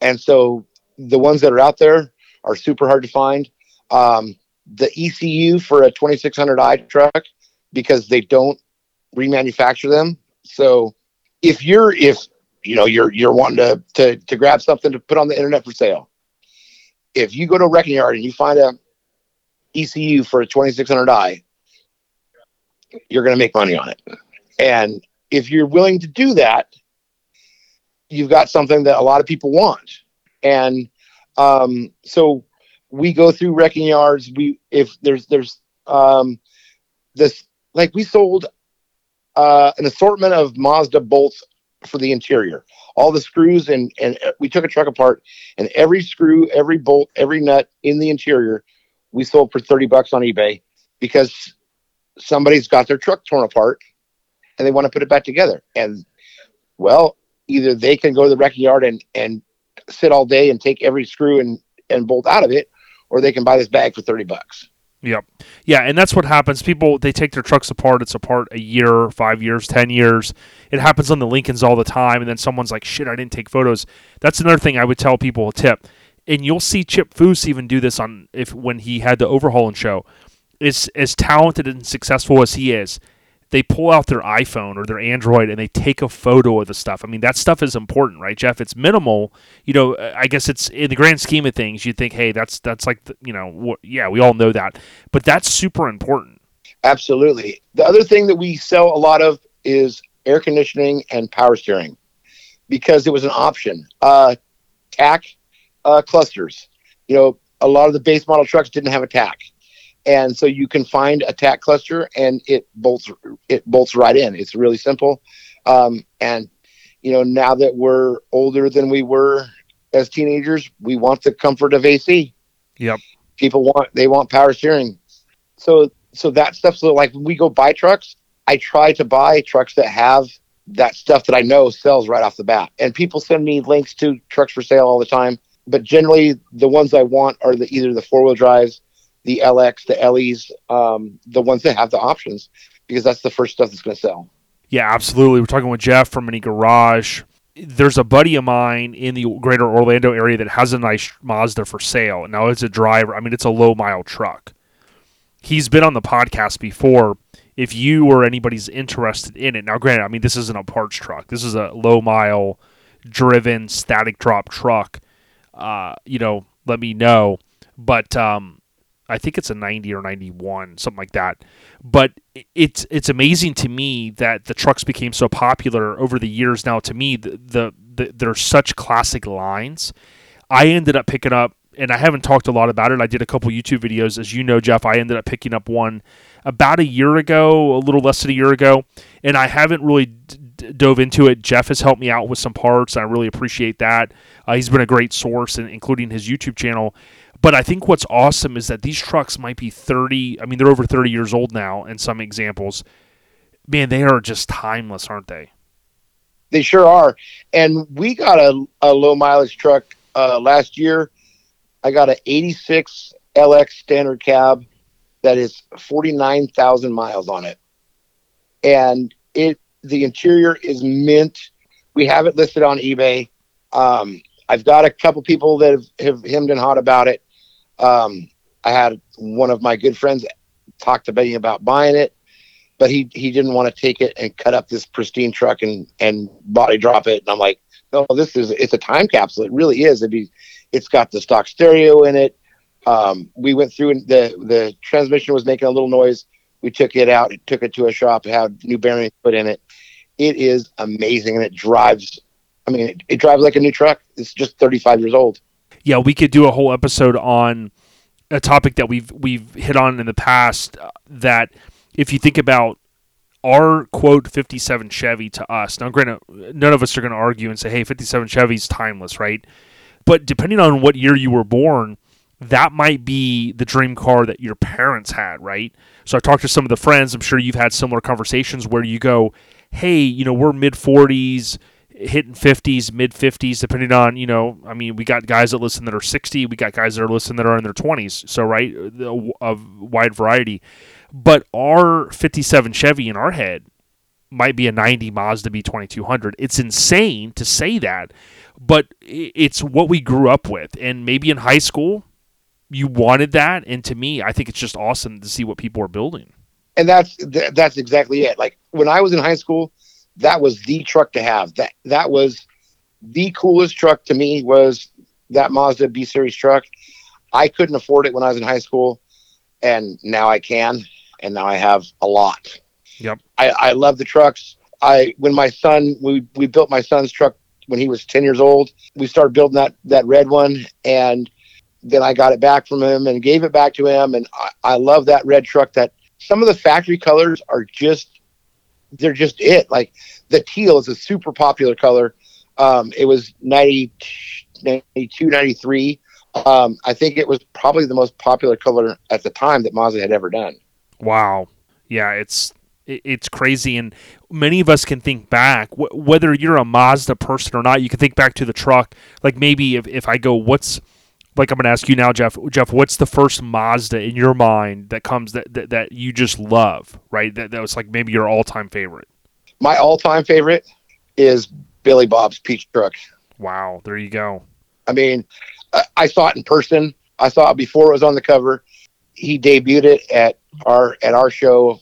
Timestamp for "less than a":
188.02-188.34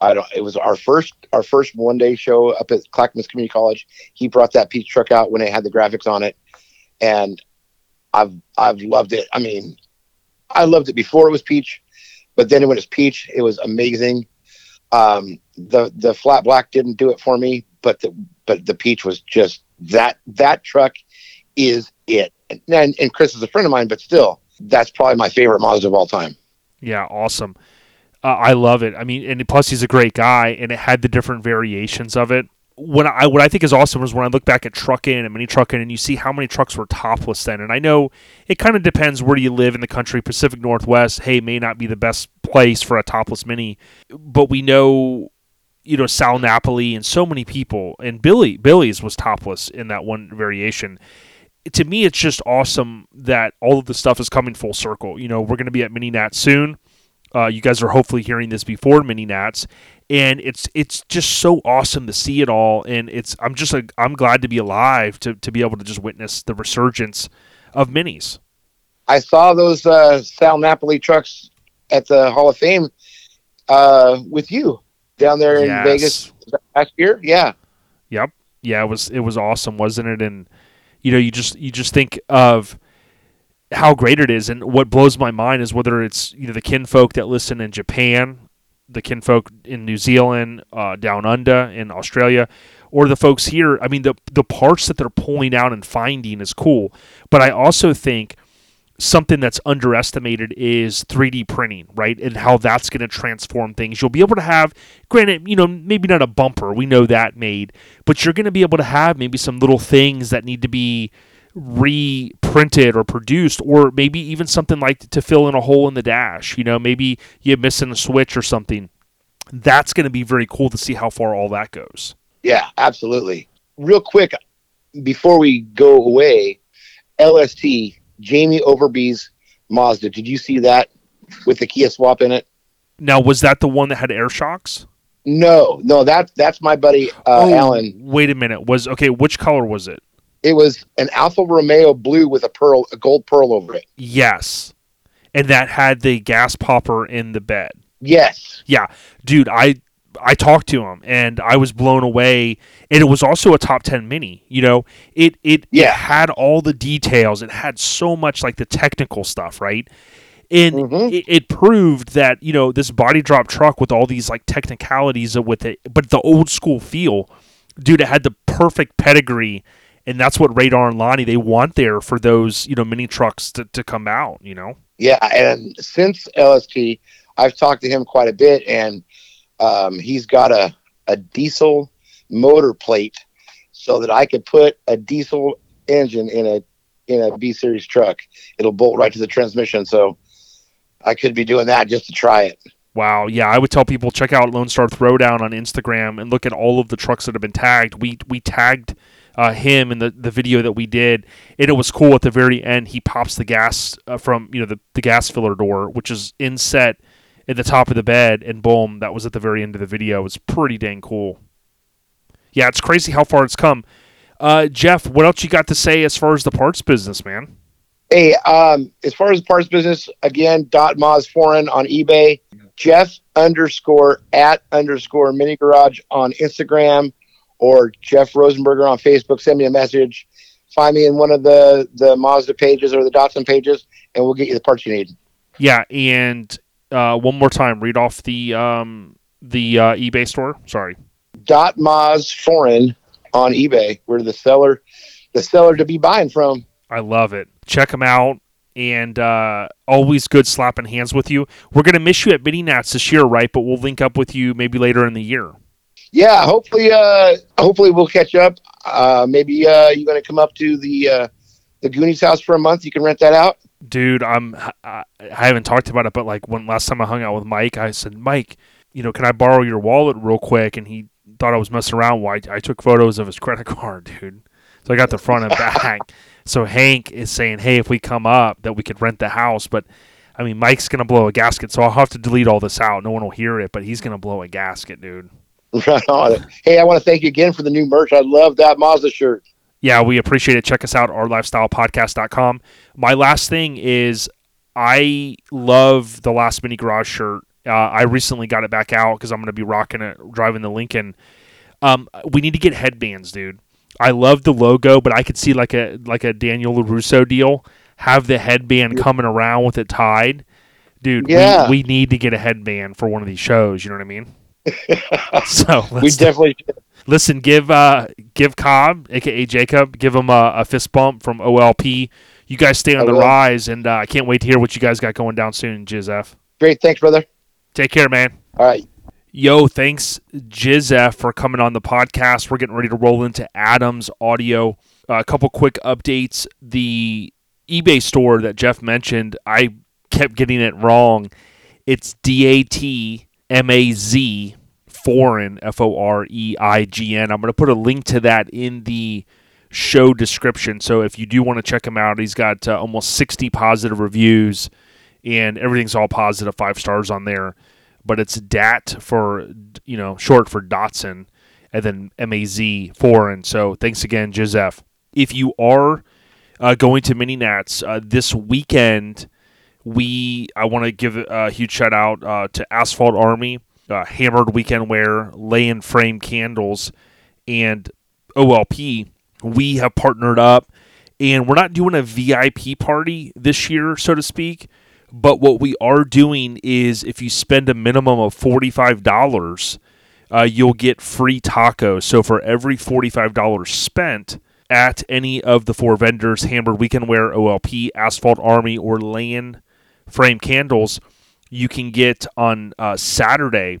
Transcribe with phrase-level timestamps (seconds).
[0.00, 0.26] I don't.
[0.34, 3.86] It was our first our first one day show up at Clackamas Community College.
[4.14, 6.36] He brought that Peach truck out when it had the graphics on it,
[7.00, 7.42] and
[8.16, 9.28] I've I've loved it.
[9.32, 9.76] I mean,
[10.50, 11.82] I loved it before it was Peach,
[12.34, 14.26] but then when it's Peach, it was amazing.
[14.90, 18.14] Um, the the flat black didn't do it for me, but the
[18.46, 20.94] but the Peach was just that that truck
[21.56, 22.32] is it.
[22.68, 25.88] And, and Chris is a friend of mine, but still, that's probably my favorite Mazda
[25.88, 26.36] of all time.
[26.80, 27.56] Yeah, awesome.
[28.22, 28.94] Uh, I love it.
[28.96, 32.30] I mean, and plus he's a great guy, and it had the different variations of
[32.30, 32.46] it.
[32.78, 35.32] When I what I think is awesome is when I look back at trucking and
[35.32, 37.60] mini trucking, and you see how many trucks were topless then.
[37.60, 38.10] And I know
[38.46, 40.20] it kind of depends where you live in the country.
[40.20, 43.78] Pacific Northwest, hey, may not be the best place for a topless mini,
[44.10, 45.32] but we know
[45.84, 50.04] you know Sal Napoli and so many people and Billy Billy's was topless in that
[50.04, 50.98] one variation.
[51.72, 55.18] To me, it's just awesome that all of the stuff is coming full circle.
[55.18, 56.78] You know, we're going to be at Mini Nat soon.
[57.34, 59.66] Uh, you guys are hopefully hearing this before Mini Nats,
[60.08, 62.84] and it's it's just so awesome to see it all.
[62.84, 65.84] And it's I'm just like I'm glad to be alive to to be able to
[65.84, 67.28] just witness the resurgence
[67.74, 68.38] of minis.
[69.08, 71.50] I saw those uh, Sal Napoli trucks
[71.90, 72.88] at the Hall of Fame
[73.68, 74.80] uh, with you
[75.18, 75.84] down there in Yes.
[75.84, 76.32] Vegas
[76.74, 77.20] last year.
[77.22, 77.52] Yeah,
[78.10, 78.30] Yep.
[78.62, 80.22] Yeah, it was it was awesome, wasn't it?
[80.22, 80.48] And
[81.02, 82.78] you know, you just you just think of
[83.72, 86.60] how great it is, and what blows my mind is whether it's you know the
[86.60, 88.45] kinfolk that listen in Japan,
[88.88, 92.48] the kinfolk in New Zealand, uh, down under in Australia,
[92.90, 93.78] or the folks here.
[93.80, 96.92] I mean, the the parts that they're pulling out and finding is cool,
[97.30, 98.36] but I also think
[98.98, 102.18] something that's underestimated is 3D printing, right?
[102.18, 104.00] And how that's going to transform things.
[104.00, 104.72] You'll be able to have,
[105.08, 107.72] granted, you know, maybe not a bumper, we know that made,
[108.04, 110.68] but you're going to be able to have maybe some little things that need to
[110.68, 111.10] be
[112.56, 116.02] reprinted or produced, or maybe even something like to fill in a hole in the
[116.02, 116.56] dash.
[116.56, 118.88] You know, maybe you're missing a switch or something.
[119.52, 122.14] That's going to be very cool to see how far all that goes.
[122.42, 123.48] yeah, absolutely.
[123.76, 124.32] Real quick,
[125.02, 126.58] before we go away,
[127.20, 127.64] LST
[128.20, 129.30] Jamie Overby's
[129.68, 130.10] Mazda.
[130.10, 130.88] Did you see that
[131.46, 132.46] with the Kia swap in it?
[132.98, 134.86] Now, was that the one that had air shocks?
[135.26, 137.92] No, no, that that's my buddy uh, Oh, Alan.
[137.98, 138.64] Wait a minute.
[138.64, 139.10] Was okay.
[139.10, 140.00] Which color was it?
[140.42, 143.86] It was an Alfa Romeo blue with a pearl, a gold pearl over it.
[143.96, 144.72] Yes.
[145.34, 147.72] And that had the gas popper in the bed.
[148.00, 148.86] Yes, Yeah.
[149.24, 149.76] Dude, I
[150.22, 152.56] I talked to him and I was blown away.
[152.90, 154.84] And it was also a top 10 mini, you know.
[155.14, 157.42] It it, it had all the details.
[157.42, 159.88] It had so much like the technical stuff, right?
[160.50, 161.12] And Mhm.
[161.12, 165.38] it, it proved that, you know, this body drop truck with all these like technicalities
[165.38, 167.28] with it, but the old school feel,
[167.78, 169.64] dude, it had the perfect pedigree.
[170.06, 173.50] And that's what Radar and Lonnie they want there for those, you know, mini trucks
[173.52, 174.76] to, to come out, you know.
[174.98, 175.18] yeah.
[175.34, 176.76] And since LST,
[177.36, 179.02] I've talked to him quite a bit, and
[179.60, 180.74] um, he's got a
[181.08, 181.90] a diesel
[182.30, 183.16] motor plate
[183.72, 186.62] so that I could put a diesel engine in a
[187.06, 188.20] in a B series truck.
[188.58, 189.84] It'll bolt right to the transmission.
[189.84, 190.18] So
[191.04, 192.58] I could be doing that just to try it.
[192.94, 196.46] Wow, yeah, I would tell people check out Lone Star Throwdown on Instagram and look
[196.46, 198.00] at all of the trucks that have been tagged.
[198.00, 198.96] We we tagged
[199.36, 201.26] uh, him in the, the video that we did,
[201.58, 202.14] and it was cool.
[202.14, 205.30] At the very end, he pops the gas uh, from you know the, the gas
[205.30, 206.96] filler door, which is inset
[207.48, 209.80] at the top of the bed, and boom, that was at the very end of
[209.80, 210.20] the video.
[210.20, 211.38] It was pretty dang cool.
[212.52, 213.84] Yeah, it's crazy how far it's come.
[214.40, 217.56] Uh, Geoff, what else you got to say as far as the parts business, man?
[218.10, 222.40] Hey, um, as far as parts business, again, Dat Maz Foreign on eBay,
[222.76, 227.12] Geoff underscore at underscore mini garage on Instagram,
[227.58, 229.40] or Geoff Rosenberger on Facebook.
[229.40, 230.26] Send me a message.
[230.74, 234.34] Find me in one of the the Mazda pages or the Datsun pages, and we'll
[234.34, 235.10] get you the parts you need.
[235.58, 236.56] Yeah, and
[236.90, 240.56] uh, one more time, read off the um, the uh, eBay store.
[240.66, 240.96] Sorry.
[241.44, 242.96] Dot Moz Foreign
[243.32, 244.00] on eBay.
[244.06, 244.82] We're the seller,
[245.32, 246.66] the seller to be buying from.
[246.90, 247.48] I love it.
[247.64, 248.40] Check them out.
[248.74, 251.46] And uh, always good slapping hands with you.
[251.72, 253.50] We're going to miss you at Mini Nats this year, right?
[253.50, 255.52] But we'll link up with you maybe later in the year.
[256.12, 258.58] Yeah, hopefully, uh, hopefully we'll catch up.
[258.84, 261.28] Uh, maybe uh, you're going to come up to the uh,
[261.80, 262.84] the Goonies house for a month.
[262.84, 263.58] You can rent that out.
[263.86, 267.22] Dude, I'm, I, I haven't talked about it, but like when last time I hung
[267.22, 268.56] out with Mike, I said, Mike,
[268.92, 270.76] you know, can I borrow your wallet real quick?
[270.76, 272.22] And he thought I was messing around.
[272.22, 274.42] Why I, took photos of his credit card, dude.
[274.84, 276.12] So I got the front and back.
[276.46, 279.66] so Hank is saying, hey, if we come up, that we could rent the house.
[279.66, 279.84] But
[280.36, 283.02] I mean, Mike's gonna blow a gasket, so I'll have to delete all this out.
[283.02, 285.30] No one will hear it, but he's gonna blow a gasket, dude.
[285.86, 286.46] Right on.
[286.64, 288.12] Hey, I want to thank you again for the new merch.
[288.12, 289.44] I love that Mazda shirt.
[289.80, 290.64] Yeah, we appreciate it.
[290.64, 292.60] Check us out, ourlifestylepodcast.com.
[292.96, 294.30] My last thing is
[294.74, 297.42] I love the last mini garage shirt.
[297.66, 300.62] Uh, I recently got it back out because I'm going to be rocking it driving
[300.62, 301.14] the Lincoln.
[301.82, 303.58] Um, we need to get headbands, dude.
[304.00, 307.64] I love the logo, but I could see like a like a Daniel Larusso deal.
[307.96, 310.44] Have the headband coming around with it tied,
[311.02, 311.28] dude.
[311.28, 311.68] Yeah.
[311.68, 313.84] We, we need to get a headband for one of these shows.
[313.84, 314.34] You know what I mean?
[315.46, 316.56] So We definitely
[317.06, 317.40] listen.
[317.40, 322.08] Give uh give Cobb, aka Jacob, give him a, a fist bump from OLP.
[322.46, 323.20] You guys stay on I the will.
[323.20, 325.84] rise, and uh, I can't wait to hear what you guys got going down soon,
[325.84, 326.34] Jizef.
[326.60, 326.80] great.
[326.80, 327.24] Thanks, brother.
[327.74, 328.38] Take care, man.
[328.58, 328.86] All right.
[329.32, 332.50] Yo, thanks, Jizef, for coming on the podcast.
[332.50, 334.78] We're getting ready to roll into Adams Audio.
[335.08, 336.46] Uh, a couple quick updates.
[336.62, 337.32] The
[337.68, 339.74] eBay store that Geoff mentioned, I
[340.10, 341.30] kept getting it wrong.
[341.84, 347.30] It's D A T M A Z foreign F O R E I G N.
[347.30, 349.24] I'm going to put a link to that in the
[349.70, 350.80] show description.
[350.80, 354.00] So if you do want to check him out, he's got uh, almost 60 positive
[354.00, 354.70] reviews,
[355.24, 357.54] and everything's all positive, five stars on there.
[358.04, 359.48] But it's DAT for
[359.84, 361.26] you know short for Datsun,
[361.72, 363.44] and then M A Z foreign.
[363.44, 364.82] So thanks again, Joseph.
[365.12, 366.04] If you are
[366.60, 369.28] uh, going to Mini Nats uh, this weekend,
[369.86, 374.52] we I want to give a huge shout out uh, to Asphalt Army, uh, Hammered
[374.52, 376.90] Weekend Wear, Lay and Frame Candles,
[377.46, 377.88] and
[378.36, 379.08] OLP.
[379.44, 380.72] We have partnered up,
[381.20, 384.68] and we're not doing a VIP party this year, so to speak.
[385.12, 389.78] But what we are doing is if you spend a minimum of $45,
[390.32, 392.02] uh, you'll get free tacos.
[392.02, 397.90] So for every $45 spent at any of the four vendors Hammered Weekend Wear, OLP,
[397.94, 399.62] Asphalt Army, or Land
[400.08, 401.00] Frame Candles,
[401.50, 403.80] you can get on uh, Saturday.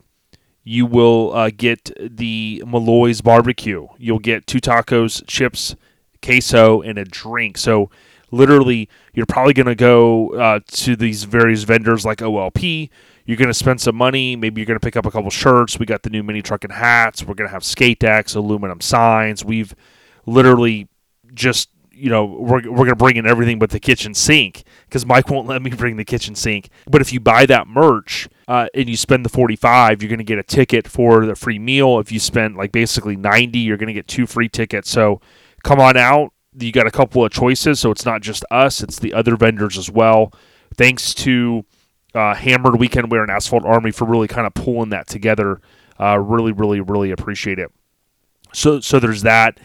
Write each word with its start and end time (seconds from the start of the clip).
You 0.64 0.86
will 0.86 1.32
uh, 1.32 1.50
get 1.56 1.90
the 1.98 2.62
Malloy's 2.66 3.20
barbecue. 3.20 3.86
You'll 3.98 4.18
get 4.18 4.46
two 4.46 4.60
tacos, 4.60 5.22
chips, 5.26 5.76
queso, 6.22 6.82
and 6.82 6.98
a 6.98 7.04
drink. 7.04 7.56
So 7.56 7.90
literally 8.30 8.88
you're 9.14 9.26
probably 9.26 9.54
going 9.54 9.66
to 9.66 9.74
go 9.74 10.34
uh, 10.34 10.60
to 10.66 10.96
these 10.96 11.24
various 11.24 11.62
vendors 11.62 12.04
like 12.04 12.18
OLP. 12.18 12.90
You're 13.24 13.36
going 13.36 13.48
to 13.48 13.54
spend 13.54 13.80
some 13.80 13.96
money. 13.96 14.36
Maybe 14.36 14.60
you're 14.60 14.66
going 14.66 14.78
to 14.78 14.84
pick 14.84 14.96
up 14.96 15.06
a 15.06 15.10
couple 15.10 15.30
shirts. 15.30 15.78
We 15.78 15.86
got 15.86 16.02
the 16.02 16.10
new 16.10 16.22
mini 16.22 16.42
truck 16.42 16.64
and 16.64 16.72
hats. 16.72 17.24
We're 17.24 17.34
going 17.34 17.48
to 17.48 17.52
have 17.52 17.64
skate 17.64 17.98
decks, 17.98 18.34
aluminum 18.34 18.80
signs. 18.80 19.44
We've 19.44 19.74
literally 20.26 20.88
just, 21.34 21.70
you 21.96 22.10
know, 22.10 22.24
we're, 22.24 22.62
we're 22.70 22.84
going 22.84 22.88
to 22.90 22.96
bring 22.96 23.16
in 23.16 23.26
everything 23.26 23.58
but 23.58 23.70
the 23.70 23.80
kitchen 23.80 24.14
sink 24.14 24.64
because 24.86 25.06
Mike 25.06 25.30
won't 25.30 25.48
let 25.48 25.62
me 25.62 25.70
bring 25.70 25.96
the 25.96 26.04
kitchen 26.04 26.34
sink. 26.34 26.68
But 26.86 27.00
if 27.00 27.12
you 27.12 27.20
buy 27.20 27.46
that 27.46 27.66
merch 27.66 28.28
uh, 28.46 28.68
and 28.74 28.88
you 28.88 28.96
spend 28.96 29.24
the 29.24 29.28
45, 29.28 30.02
you're 30.02 30.08
going 30.08 30.18
to 30.18 30.24
get 30.24 30.38
a 30.38 30.42
ticket 30.42 30.86
for 30.86 31.24
the 31.24 31.34
free 31.34 31.58
meal. 31.58 31.98
If 31.98 32.12
you 32.12 32.20
spend 32.20 32.56
like 32.56 32.72
basically 32.72 33.16
90, 33.16 33.58
you're 33.58 33.76
going 33.76 33.88
to 33.88 33.94
get 33.94 34.06
two 34.06 34.26
free 34.26 34.48
tickets. 34.48 34.90
So 34.90 35.20
come 35.62 35.80
on 35.80 35.96
out 35.96 36.32
you 36.58 36.72
got 36.72 36.86
a 36.86 36.90
couple 36.90 37.24
of 37.24 37.32
choices, 37.32 37.80
so 37.80 37.90
it's 37.90 38.04
not 38.04 38.22
just 38.22 38.44
us; 38.50 38.82
it's 38.82 38.98
the 38.98 39.12
other 39.12 39.36
vendors 39.36 39.76
as 39.76 39.90
well. 39.90 40.32
Thanks 40.76 41.14
to 41.14 41.64
uh, 42.14 42.34
Hammered 42.34 42.78
Weekend 42.78 43.10
Wear 43.10 43.22
and 43.22 43.30
Asphalt 43.30 43.64
Army 43.64 43.90
for 43.90 44.06
really 44.06 44.28
kind 44.28 44.46
of 44.46 44.54
pulling 44.54 44.90
that 44.90 45.06
together. 45.06 45.60
Uh, 46.00 46.18
really, 46.18 46.52
really, 46.52 46.80
really 46.80 47.10
appreciate 47.10 47.58
it. 47.58 47.70
So, 48.52 48.80
so 48.80 48.98
there's 48.98 49.22
that, 49.22 49.58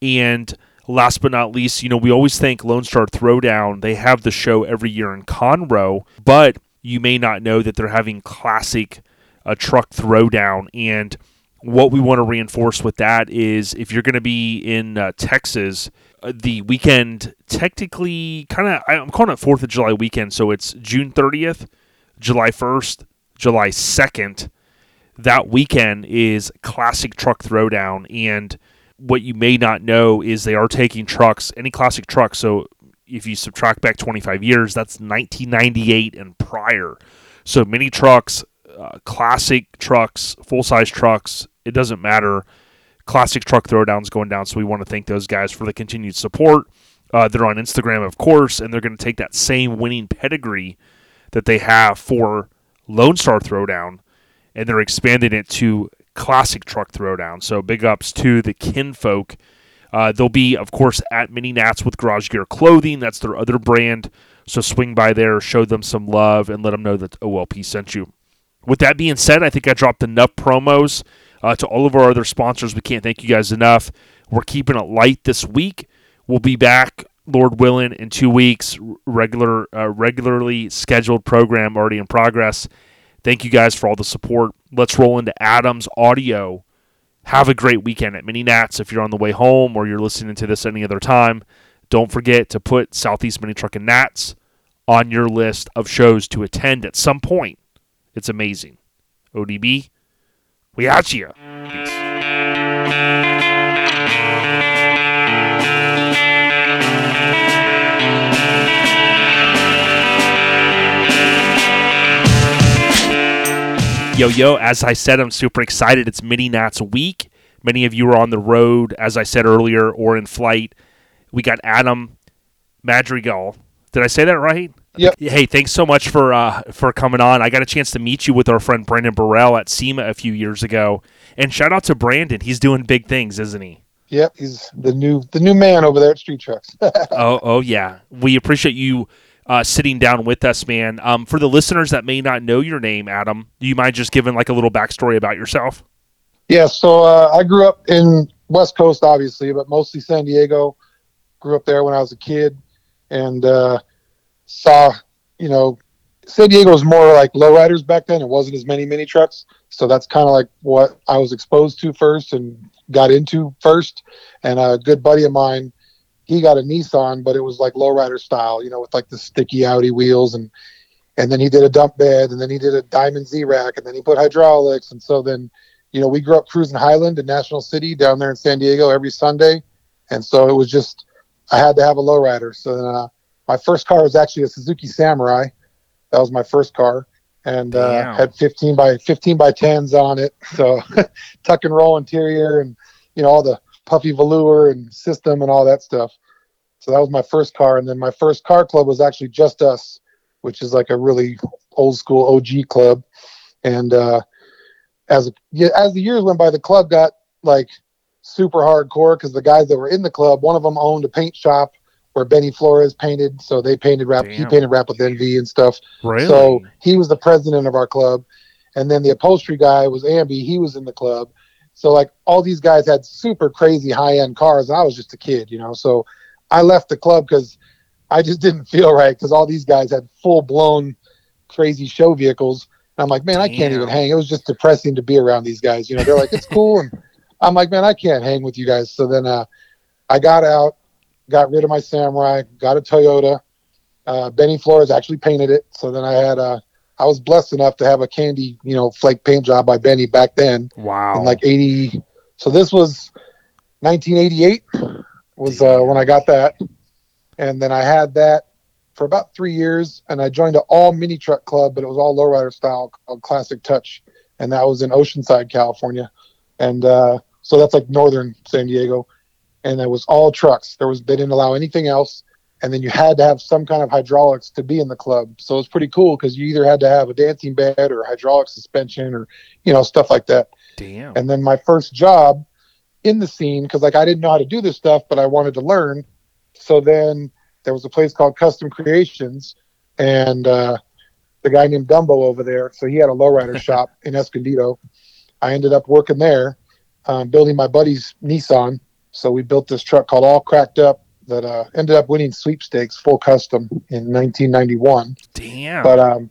and 0.00 0.52
last 0.88 1.20
but 1.20 1.30
not 1.30 1.54
least, 1.54 1.82
you 1.82 1.88
know, 1.88 1.96
we 1.96 2.10
always 2.10 2.38
thank 2.38 2.64
Lone 2.64 2.82
Star 2.82 3.06
Throwdown. 3.06 3.82
They 3.82 3.94
have 3.94 4.22
the 4.22 4.30
show 4.30 4.64
every 4.64 4.90
year 4.90 5.14
in 5.14 5.22
Conroe, 5.22 6.04
but 6.24 6.56
you 6.82 6.98
may 6.98 7.18
not 7.18 7.42
know 7.42 7.62
that 7.62 7.76
they're 7.76 7.88
having 7.88 8.20
classic 8.20 9.02
uh, 9.46 9.54
truck 9.54 9.90
throwdown 9.90 10.66
and 10.74 11.16
what 11.62 11.90
we 11.90 12.00
want 12.00 12.18
to 12.18 12.22
reinforce 12.22 12.84
with 12.84 12.96
that 12.96 13.28
is 13.30 13.74
if 13.74 13.90
you're 13.90 14.02
going 14.02 14.14
to 14.14 14.20
be 14.20 14.58
in 14.58 14.96
uh, 14.96 15.12
Texas, 15.16 15.90
uh, 16.22 16.32
the 16.34 16.62
weekend 16.62 17.34
technically 17.48 18.46
kind 18.48 18.68
of 18.68 18.82
I'm 18.86 19.10
calling 19.10 19.32
it 19.32 19.38
Fourth 19.38 19.62
of 19.62 19.68
July 19.68 19.92
weekend, 19.92 20.32
so 20.32 20.50
it's 20.50 20.72
June 20.74 21.12
30th, 21.12 21.66
July 22.18 22.50
1st, 22.50 23.04
July 23.36 23.68
2nd. 23.68 24.50
That 25.16 25.48
weekend 25.48 26.04
is 26.06 26.52
classic 26.62 27.16
truck 27.16 27.42
throwdown, 27.42 28.06
and 28.08 28.56
what 28.98 29.22
you 29.22 29.34
may 29.34 29.56
not 29.56 29.82
know 29.82 30.22
is 30.22 30.44
they 30.44 30.54
are 30.54 30.68
taking 30.68 31.06
trucks, 31.06 31.52
any 31.56 31.70
classic 31.70 32.06
truck. 32.06 32.34
So 32.34 32.66
if 33.06 33.26
you 33.26 33.36
subtract 33.36 33.80
back 33.80 33.96
25 33.96 34.42
years, 34.42 34.74
that's 34.74 35.00
1998 35.00 36.14
and 36.14 36.36
prior. 36.38 36.98
So 37.44 37.64
many 37.64 37.90
trucks, 37.90 38.44
uh, 38.76 38.98
classic 39.04 39.78
trucks, 39.78 40.36
full 40.44 40.62
size 40.62 40.90
trucks, 40.90 41.46
it 41.64 41.72
doesn't 41.72 42.02
matter. 42.02 42.44
Classic 43.06 43.44
truck 43.44 43.66
throwdowns 43.66 44.10
going 44.10 44.28
down. 44.28 44.46
So 44.46 44.58
we 44.58 44.64
want 44.64 44.80
to 44.82 44.90
thank 44.90 45.06
those 45.06 45.26
guys 45.26 45.50
for 45.52 45.64
the 45.64 45.72
continued 45.72 46.16
support. 46.16 46.66
Uh, 47.12 47.28
they're 47.28 47.46
on 47.46 47.56
Instagram, 47.56 48.04
of 48.04 48.18
course, 48.18 48.60
and 48.60 48.72
they're 48.72 48.82
going 48.82 48.96
to 48.96 49.02
take 49.02 49.16
that 49.16 49.34
same 49.34 49.78
winning 49.78 50.08
pedigree 50.08 50.76
that 51.32 51.46
they 51.46 51.58
have 51.58 51.98
for 51.98 52.50
Lone 52.86 53.16
Star 53.16 53.40
Throwdown, 53.40 54.00
and 54.54 54.68
they're 54.68 54.80
expanding 54.80 55.32
it 55.32 55.48
to 55.50 55.90
classic 56.18 56.64
truck 56.64 56.92
throwdown. 56.92 57.42
So 57.42 57.62
big 57.62 57.84
ups 57.84 58.12
to 58.14 58.42
the 58.42 58.52
kinfolk. 58.52 59.36
Uh, 59.92 60.12
they'll 60.12 60.28
be, 60.28 60.56
of 60.56 60.70
course, 60.70 61.00
at 61.10 61.30
Mini 61.30 61.52
Nats 61.52 61.84
with 61.84 61.96
Garage 61.96 62.28
Gear 62.28 62.44
Clothing. 62.44 62.98
That's 62.98 63.20
their 63.20 63.36
other 63.36 63.58
brand. 63.58 64.10
So 64.46 64.60
swing 64.60 64.94
by 64.94 65.12
there, 65.12 65.40
show 65.40 65.64
them 65.64 65.82
some 65.82 66.06
love, 66.06 66.50
and 66.50 66.62
let 66.62 66.70
them 66.70 66.82
know 66.82 66.96
that 66.96 67.18
OLP 67.20 67.64
sent 67.64 67.94
you. 67.94 68.12
With 68.66 68.80
that 68.80 68.98
being 68.98 69.16
said, 69.16 69.42
I 69.42 69.48
think 69.48 69.66
I 69.66 69.72
dropped 69.72 70.02
enough 70.02 70.34
promos 70.36 71.02
uh, 71.42 71.54
to 71.56 71.66
all 71.66 71.86
of 71.86 71.94
our 71.94 72.10
other 72.10 72.24
sponsors. 72.24 72.74
We 72.74 72.80
can't 72.80 73.02
thank 73.02 73.22
you 73.22 73.28
guys 73.28 73.52
enough. 73.52 73.90
We're 74.30 74.42
keeping 74.42 74.76
it 74.76 74.86
light 74.86 75.24
this 75.24 75.46
week. 75.46 75.88
We'll 76.26 76.40
be 76.40 76.56
back, 76.56 77.04
Lord 77.26 77.60
willing, 77.60 77.92
in 77.92 78.10
two 78.10 78.28
weeks. 78.28 78.78
Regular, 79.06 79.66
uh, 79.74 79.88
regularly 79.88 80.68
scheduled 80.68 81.24
program 81.24 81.76
already 81.76 81.98
in 81.98 82.06
progress. 82.06 82.68
Thank 83.24 83.44
you 83.44 83.50
guys 83.50 83.74
for 83.74 83.88
all 83.88 83.96
the 83.96 84.04
support. 84.04 84.52
Let's 84.72 84.98
roll 84.98 85.18
into 85.18 85.32
Adams 85.42 85.88
Audio. 85.96 86.64
Have 87.24 87.48
a 87.48 87.54
great 87.54 87.84
weekend 87.84 88.16
at 88.16 88.24
Mini 88.24 88.42
Nats 88.42 88.80
if 88.80 88.90
you're 88.90 89.02
on 89.02 89.10
the 89.10 89.16
way 89.16 89.32
home 89.32 89.76
or 89.76 89.86
you're 89.86 89.98
listening 89.98 90.34
to 90.36 90.46
this 90.46 90.64
any 90.64 90.82
other 90.84 91.00
time. 91.00 91.42
Don't 91.90 92.12
forget 92.12 92.48
to 92.50 92.60
put 92.60 92.94
Southeast 92.94 93.40
Mini 93.40 93.54
Truckin 93.54 93.82
Nats 93.82 94.34
on 94.86 95.10
your 95.10 95.28
list 95.28 95.68
of 95.76 95.88
shows 95.88 96.26
to 96.28 96.42
attend 96.42 96.86
at 96.86 96.96
some 96.96 97.20
point. 97.20 97.58
It's 98.14 98.28
amazing. 98.28 98.78
ODB, 99.34 99.90
we 100.74 100.88
out 100.88 101.12
you. 101.12 101.30
Peace. 101.68 102.07
Yo, 114.18 114.26
yo, 114.26 114.56
as 114.56 114.82
I 114.82 114.94
said, 114.94 115.20
I'm 115.20 115.30
super 115.30 115.62
excited. 115.62 116.08
It's 116.08 116.24
Mini 116.24 116.48
Nats 116.48 116.82
week. 116.82 117.30
Many 117.62 117.84
of 117.84 117.94
you 117.94 118.08
are 118.08 118.16
on 118.16 118.30
the 118.30 118.38
road, 118.38 118.92
as 118.94 119.16
I 119.16 119.22
said 119.22 119.46
earlier, 119.46 119.92
or 119.92 120.16
in 120.16 120.26
flight. 120.26 120.74
We 121.30 121.40
got 121.40 121.60
Adam 121.62 122.16
Madrigal. 122.82 123.54
Did 123.92 124.02
I 124.02 124.08
say 124.08 124.24
that 124.24 124.40
right? 124.40 124.72
Yep. 124.96 125.20
Hey, 125.20 125.46
thanks 125.46 125.70
so 125.70 125.86
much 125.86 126.08
for 126.08 126.32
uh, 126.32 126.62
for 126.72 126.92
coming 126.92 127.20
on. 127.20 127.42
I 127.42 127.48
got 127.48 127.62
a 127.62 127.66
chance 127.66 127.92
to 127.92 128.00
meet 128.00 128.26
you 128.26 128.34
with 128.34 128.48
our 128.48 128.58
friend 128.58 128.84
Brandon 128.84 129.14
Burrell 129.14 129.56
at 129.56 129.68
SEMA 129.68 130.02
a 130.02 130.14
few 130.14 130.32
years 130.32 130.64
ago. 130.64 131.00
And 131.36 131.54
shout 131.54 131.72
out 131.72 131.84
to 131.84 131.94
Brandon. 131.94 132.40
He's 132.40 132.58
doing 132.58 132.82
big 132.82 133.06
things, 133.06 133.38
isn't 133.38 133.62
he? 133.62 133.84
Yep, 134.08 134.32
he's 134.36 134.68
the 134.76 134.92
new 134.92 135.22
the 135.30 135.38
new 135.38 135.54
man 135.54 135.84
over 135.84 136.00
there 136.00 136.10
at 136.10 136.18
Street 136.18 136.40
Trucks. 136.40 136.76
oh, 136.80 137.38
oh 137.40 137.60
yeah. 137.60 138.00
We 138.10 138.34
appreciate 138.34 138.74
you 138.74 139.06
uh, 139.48 139.64
sitting 139.64 139.98
down 139.98 140.24
with 140.24 140.44
us, 140.44 140.66
man. 140.66 141.00
Um, 141.02 141.26
for 141.26 141.38
the 141.38 141.48
listeners 141.48 141.90
that 141.90 142.04
may 142.04 142.20
not 142.20 142.42
know 142.42 142.60
your 142.60 142.80
name, 142.80 143.08
Adam, 143.08 143.48
do 143.60 143.66
you 143.66 143.74
mind 143.74 143.94
just 143.94 144.12
giving 144.12 144.34
like 144.34 144.48
a 144.48 144.52
little 144.52 144.70
backstory 144.70 145.16
about 145.16 145.36
yourself? 145.36 145.82
yeah, 146.48 146.66
so 146.66 147.02
uh, 147.02 147.30
I 147.32 147.44
grew 147.44 147.68
up 147.68 147.88
in 147.88 148.30
West 148.48 148.76
Coast, 148.76 149.04
obviously, 149.04 149.52
but 149.52 149.68
mostly 149.68 150.00
San 150.00 150.24
Diego. 150.24 150.76
Grew 151.40 151.54
up 151.54 151.64
there 151.64 151.84
when 151.84 151.94
I 151.94 152.00
was 152.00 152.10
a 152.10 152.16
kid, 152.16 152.56
and 153.10 153.44
uh, 153.44 153.78
saw, 154.46 154.92
you 155.38 155.48
know, 155.48 155.78
San 156.26 156.48
Diego 156.48 156.72
was 156.72 156.84
more 156.84 157.12
like 157.12 157.32
lowriders 157.34 157.86
back 157.86 158.06
then. 158.06 158.22
It 158.22 158.28
wasn't 158.28 158.56
as 158.56 158.66
many 158.66 158.86
mini 158.86 159.06
trucks, 159.06 159.44
so 159.68 159.86
that's 159.86 160.06
kind 160.06 160.26
of 160.26 160.32
like 160.32 160.48
what 160.62 160.98
I 161.06 161.18
was 161.18 161.32
exposed 161.32 161.80
to 161.80 161.92
first 161.92 162.32
and 162.32 162.58
got 162.90 163.10
into 163.10 163.54
first. 163.60 164.02
And 164.42 164.58
a 164.58 164.78
good 164.82 165.02
buddy 165.02 165.24
of 165.24 165.32
mine, 165.32 165.72
he 166.28 166.42
got 166.42 166.58
a 166.58 166.60
Nissan, 166.60 167.24
but 167.24 167.36
it 167.36 167.40
was 167.40 167.58
like 167.58 167.72
lowrider 167.72 168.18
style, 168.20 168.62
you 168.62 168.68
know, 168.68 168.80
with 168.80 168.92
like 168.92 169.08
the 169.08 169.16
sticky 169.16 169.64
Audi 169.64 169.90
wheels. 169.90 170.34
And 170.34 170.50
and 171.16 171.32
then 171.32 171.40
he 171.40 171.48
did 171.48 171.64
a 171.64 171.70
dump 171.70 171.96
bed 171.96 172.30
and 172.30 172.40
then 172.40 172.50
he 172.50 172.58
did 172.58 172.74
a 172.74 172.82
diamond 172.82 173.26
Z 173.26 173.42
rack 173.44 173.78
and 173.78 173.86
then 173.86 173.94
he 173.94 174.02
put 174.02 174.18
hydraulics. 174.18 174.92
And 174.92 175.02
so 175.02 175.22
then 175.22 175.50
you 175.90 176.00
know 176.02 176.06
we 176.06 176.20
grew 176.20 176.36
up 176.36 176.46
cruising 176.46 176.76
Highland 176.76 177.18
in 177.18 177.24
National 177.24 177.62
City 177.62 177.94
down 177.94 178.18
there 178.18 178.28
in 178.28 178.36
San 178.36 178.58
Diego 178.58 178.90
every 178.90 179.10
Sunday. 179.10 179.62
And 180.10 180.22
so 180.22 180.48
it 180.48 180.52
was 180.52 180.70
just 180.70 181.06
I 181.50 181.58
had 181.58 181.76
to 181.76 181.82
have 181.82 181.96
a 181.96 182.02
lowrider. 182.02 182.54
So 182.54 182.76
then 182.76 182.84
uh, 182.84 183.08
my 183.48 183.56
first 183.56 183.86
car 183.86 184.02
was 184.02 184.14
actually 184.14 184.42
a 184.42 184.48
Suzuki 184.48 184.86
Samurai. 184.86 185.46
That 186.12 186.20
was 186.20 186.30
my 186.30 186.42
first 186.42 186.74
car. 186.74 187.06
And 187.46 187.74
uh, 187.74 188.14
had 188.14 188.34
15 188.34 188.76
by 188.76 188.98
15 188.98 189.38
by 189.38 189.52
10s 189.52 189.94
on 189.94 190.18
it. 190.18 190.34
So 190.54 190.82
tuck 191.42 191.64
and 191.64 191.74
roll 191.74 191.96
interior 191.96 192.60
and 192.60 192.76
you 193.14 193.22
know 193.22 193.30
all 193.30 193.42
the 193.42 193.58
puffy 193.88 194.12
velour 194.12 194.70
and 194.70 194.92
system 194.92 195.42
and 195.42 195.50
all 195.50 195.64
that 195.64 195.82
stuff. 195.82 196.12
So 196.78 196.92
that 196.92 197.00
was 197.00 197.10
my 197.10 197.22
first 197.22 197.54
car. 197.54 197.78
And 197.78 197.88
then 197.88 197.98
my 197.98 198.10
first 198.10 198.44
car 198.44 198.64
club 198.64 198.86
was 198.86 199.00
actually 199.00 199.28
just 199.28 199.62
us 199.62 199.98
which 200.42 200.62
is 200.62 200.72
like 200.72 200.90
a 200.90 200.96
really 200.96 201.38
old 201.72 201.96
school 201.96 202.34
og 202.34 202.46
club. 202.68 203.02
And 203.64 203.92
uh 203.92 204.22
as 205.08 205.30
yeah, 205.52 205.68
as 205.76 205.94
the 205.94 206.02
years 206.02 206.22
went 206.22 206.38
by 206.38 206.50
the 206.50 206.60
club 206.60 206.90
got 206.90 207.12
like 207.42 207.68
super 208.22 208.58
hardcore 208.58 209.16
because 209.16 209.32
the 209.32 209.42
guys 209.42 209.68
that 209.68 209.78
were 209.78 209.88
in 209.88 210.02
the 210.02 210.10
club 210.10 210.42
one 210.42 210.56
of 210.56 210.62
them 210.62 210.76
owned 210.78 211.04
a 211.04 211.08
paint 211.08 211.34
shop 211.34 211.72
where 212.12 212.24
benny 212.24 212.50
flores 212.50 212.94
painted. 212.94 213.40
So 213.40 213.62
they 213.62 213.76
painted 213.76 214.06
rap 214.06 214.26
he 214.26 214.44
painted 214.46 214.68
rap 214.68 214.88
with 214.88 215.00
envy 215.00 215.36
and 215.36 215.48
stuff. 215.48 215.78
Really? 216.02 216.26
so 216.26 216.60
he 216.80 216.96
was 216.96 217.08
the 217.08 217.16
president 217.16 217.66
of 217.66 217.74
our 217.74 217.86
club, 217.86 218.24
and 218.74 218.90
then 218.90 219.02
the 219.02 219.10
upholstery 219.10 219.56
guy 219.56 219.86
was 219.88 220.04
Amby. 220.04 220.44
He 220.44 220.58
was 220.58 220.76
in 220.76 220.84
the 220.84 220.92
club. 220.92 221.30
So 221.78 221.92
like 221.92 222.10
all 222.24 222.42
these 222.42 222.58
guys 222.58 222.88
had 222.88 223.06
super 223.06 223.48
crazy 223.48 223.92
high 223.92 224.18
end 224.18 224.34
cars, 224.34 224.68
and 224.68 224.76
I 224.76 224.82
was 224.82 224.96
just 224.96 225.14
a 225.14 225.16
kid, 225.16 225.48
you 225.48 225.58
know. 225.58 225.74
So 225.74 226.04
I 226.50 226.62
left 226.62 226.88
the 226.88 226.96
club 226.96 227.28
because 227.28 227.56
I 228.10 228.20
just 228.20 228.40
didn't 228.46 228.64
feel 228.64 228.92
right 228.92 229.16
because 229.16 229.30
all 229.30 229.46
these 229.46 229.64
guys 229.64 229.92
had 229.92 230.08
full 230.20 230.42
blown 230.42 230.96
crazy 231.46 231.86
show 231.86 232.14
vehicles. 232.14 232.66
And 232.96 233.04
I'm 233.04 233.08
like, 233.08 233.24
man, 233.24 233.40
I 233.40 233.46
can't 233.46 233.70
Damn. 233.70 233.74
even 233.74 233.88
hang. 233.88 234.10
It 234.10 234.14
was 234.14 234.28
just 234.28 234.44
depressing 234.44 234.96
to 234.96 235.02
be 235.02 235.18
around 235.18 235.44
these 235.44 235.60
guys. 235.60 235.88
You 235.88 235.94
know, 235.94 236.02
they're 236.02 236.16
like, 236.16 236.32
it's 236.32 236.46
cool, 236.46 236.80
and 236.80 236.90
I'm 237.40 237.54
like, 237.54 237.70
man, 237.70 237.84
I 237.84 237.94
can't 237.94 238.24
hang 238.24 238.42
with 238.42 238.58
you 238.58 238.66
guys. 238.66 238.90
So 238.90 239.06
then 239.06 239.24
uh, 239.24 239.44
I 240.10 240.18
got 240.18 240.42
out, 240.42 240.78
got 241.30 241.48
rid 241.52 241.62
of 241.62 241.70
my 241.70 241.78
Samurai, 241.78 242.42
got 242.58 242.76
a 242.76 242.80
Toyota. 242.80 243.38
Uh, 244.04 244.30
Benny 244.30 244.58
Flores 244.58 244.90
actually 244.90 245.18
painted 245.18 245.50
it. 245.50 245.64
So 245.70 245.92
then 245.92 246.02
I 246.02 246.14
had 246.14 246.40
uh, 246.40 246.58
I 246.98 247.04
was 247.04 247.20
blessed 247.20 247.52
enough 247.52 247.76
to 247.76 247.84
have 247.84 248.00
a 248.00 248.08
candy, 248.08 248.58
you 248.64 248.74
know, 248.74 248.90
flake 248.90 249.24
paint 249.24 249.46
job 249.46 249.66
by 249.66 249.78
Benny 249.78 250.06
back 250.06 250.34
then 250.34 250.70
wow. 250.76 251.18
in 251.18 251.24
like 251.24 251.38
80. 251.42 252.02
So 252.36 252.50
this 252.50 252.72
was 252.72 253.12
1988 253.80 254.64
was 255.36 255.62
uh, 255.62 255.78
when 255.80 255.96
I 255.96 256.04
got 256.04 256.26
that. 256.26 256.54
And 257.38 257.62
then 257.62 257.70
I 257.70 257.82
had 257.82 258.14
that 258.14 258.48
for 258.94 259.04
about 259.04 259.32
three 259.32 259.52
years 259.52 260.02
and 260.08 260.20
I 260.20 260.28
joined 260.28 260.56
an 260.56 260.62
all 260.68 260.92
mini 260.92 261.18
truck 261.18 261.44
club, 261.44 261.76
but 261.76 261.84
it 261.84 261.86
was 261.86 261.96
all 261.96 262.16
lowrider 262.16 262.52
style 262.52 262.92
called 263.06 263.22
Classic 263.22 263.62
Touch. 263.62 264.02
And 264.40 264.50
that 264.52 264.66
was 264.66 264.82
in 264.82 264.90
Oceanside, 264.90 265.50
California. 265.50 266.10
And 266.58 266.84
uh, 266.84 267.20
so 267.42 267.58
that's 267.58 267.74
like 267.74 267.88
northern 267.88 268.34
San 268.46 268.66
Diego. 268.66 269.06
And 269.62 269.80
it 269.80 269.88
was 269.88 270.04
all 270.06 270.32
trucks. 270.32 270.76
There 270.76 270.88
was 270.88 271.02
they 271.02 271.14
didn't 271.14 271.32
allow 271.32 271.54
anything 271.54 271.86
else 271.86 272.24
and 272.62 272.72
then 272.72 272.82
you 272.82 272.90
had 272.90 273.16
to 273.18 273.24
have 273.24 273.40
some 273.40 273.64
kind 273.64 273.82
of 273.82 273.90
hydraulics 273.90 274.50
to 274.50 274.62
be 274.62 274.80
in 274.80 274.88
the 274.88 274.96
club. 274.96 275.40
So 275.40 275.54
it 275.54 275.58
was 275.58 275.68
pretty 275.68 275.88
cool 275.88 276.16
because 276.16 276.36
you 276.36 276.46
either 276.46 276.64
had 276.64 276.80
to 276.80 276.88
have 276.88 277.08
a 277.08 277.14
dancing 277.14 277.54
bed 277.54 277.76
or 277.78 278.04
hydraulic 278.04 278.48
suspension 278.48 279.14
or 279.14 279.28
you 279.64 279.72
know 279.72 279.82
stuff 279.82 280.10
like 280.10 280.26
that. 280.26 280.48
Damn. 280.76 281.16
And 281.16 281.30
then 281.30 281.42
my 281.42 281.56
first 281.56 281.94
job 281.94 282.44
in 283.04 283.20
the 283.20 283.26
scene 283.26 283.62
because 283.62 283.82
like 283.82 283.94
I 283.94 284.04
didn't 284.04 284.20
know 284.20 284.30
how 284.30 284.38
to 284.38 284.44
do 284.44 284.60
this 284.60 284.76
stuff, 284.76 285.02
but 285.08 285.18
I 285.18 285.26
wanted 285.26 285.54
to 285.54 285.60
learn. 285.60 286.04
So 286.54 286.80
then 286.80 287.30
there 287.64 287.72
was 287.74 287.84
a 287.84 287.90
place 287.90 288.12
called 288.12 288.36
Custom 288.36 288.70
Creations, 288.70 289.54
and 289.98 290.46
uh, 290.46 290.78
the 291.42 291.50
guy 291.50 291.66
named 291.66 291.86
Dumbo 291.86 292.24
over 292.24 292.42
there. 292.42 292.70
So 292.74 292.86
he 292.86 292.96
had 292.96 293.08
a 293.08 293.12
lowrider 293.12 293.60
shop 293.62 293.90
in 294.02 294.16
Escondido. 294.16 294.78
I 295.40 295.54
ended 295.54 295.72
up 295.72 295.86
working 295.86 296.18
there, 296.18 296.58
um, 297.06 297.28
building 297.28 297.54
my 297.54 297.68
buddy's 297.68 298.14
Nissan. 298.22 298.80
So 299.12 299.30
we 299.30 299.42
built 299.42 299.68
this 299.68 299.82
truck 299.82 300.08
called 300.08 300.24
All 300.24 300.40
Cracked 300.40 300.80
Up 300.80 301.04
that 301.28 301.44
uh, 301.44 301.64
ended 301.74 301.94
up 301.94 302.08
winning 302.08 302.32
sweepstakes 302.32 302.96
full 302.96 303.18
custom 303.18 303.68
in 303.88 304.12
1991. 304.12 305.16
Damn. 305.34 305.82
But 305.82 305.98
um, 305.98 306.30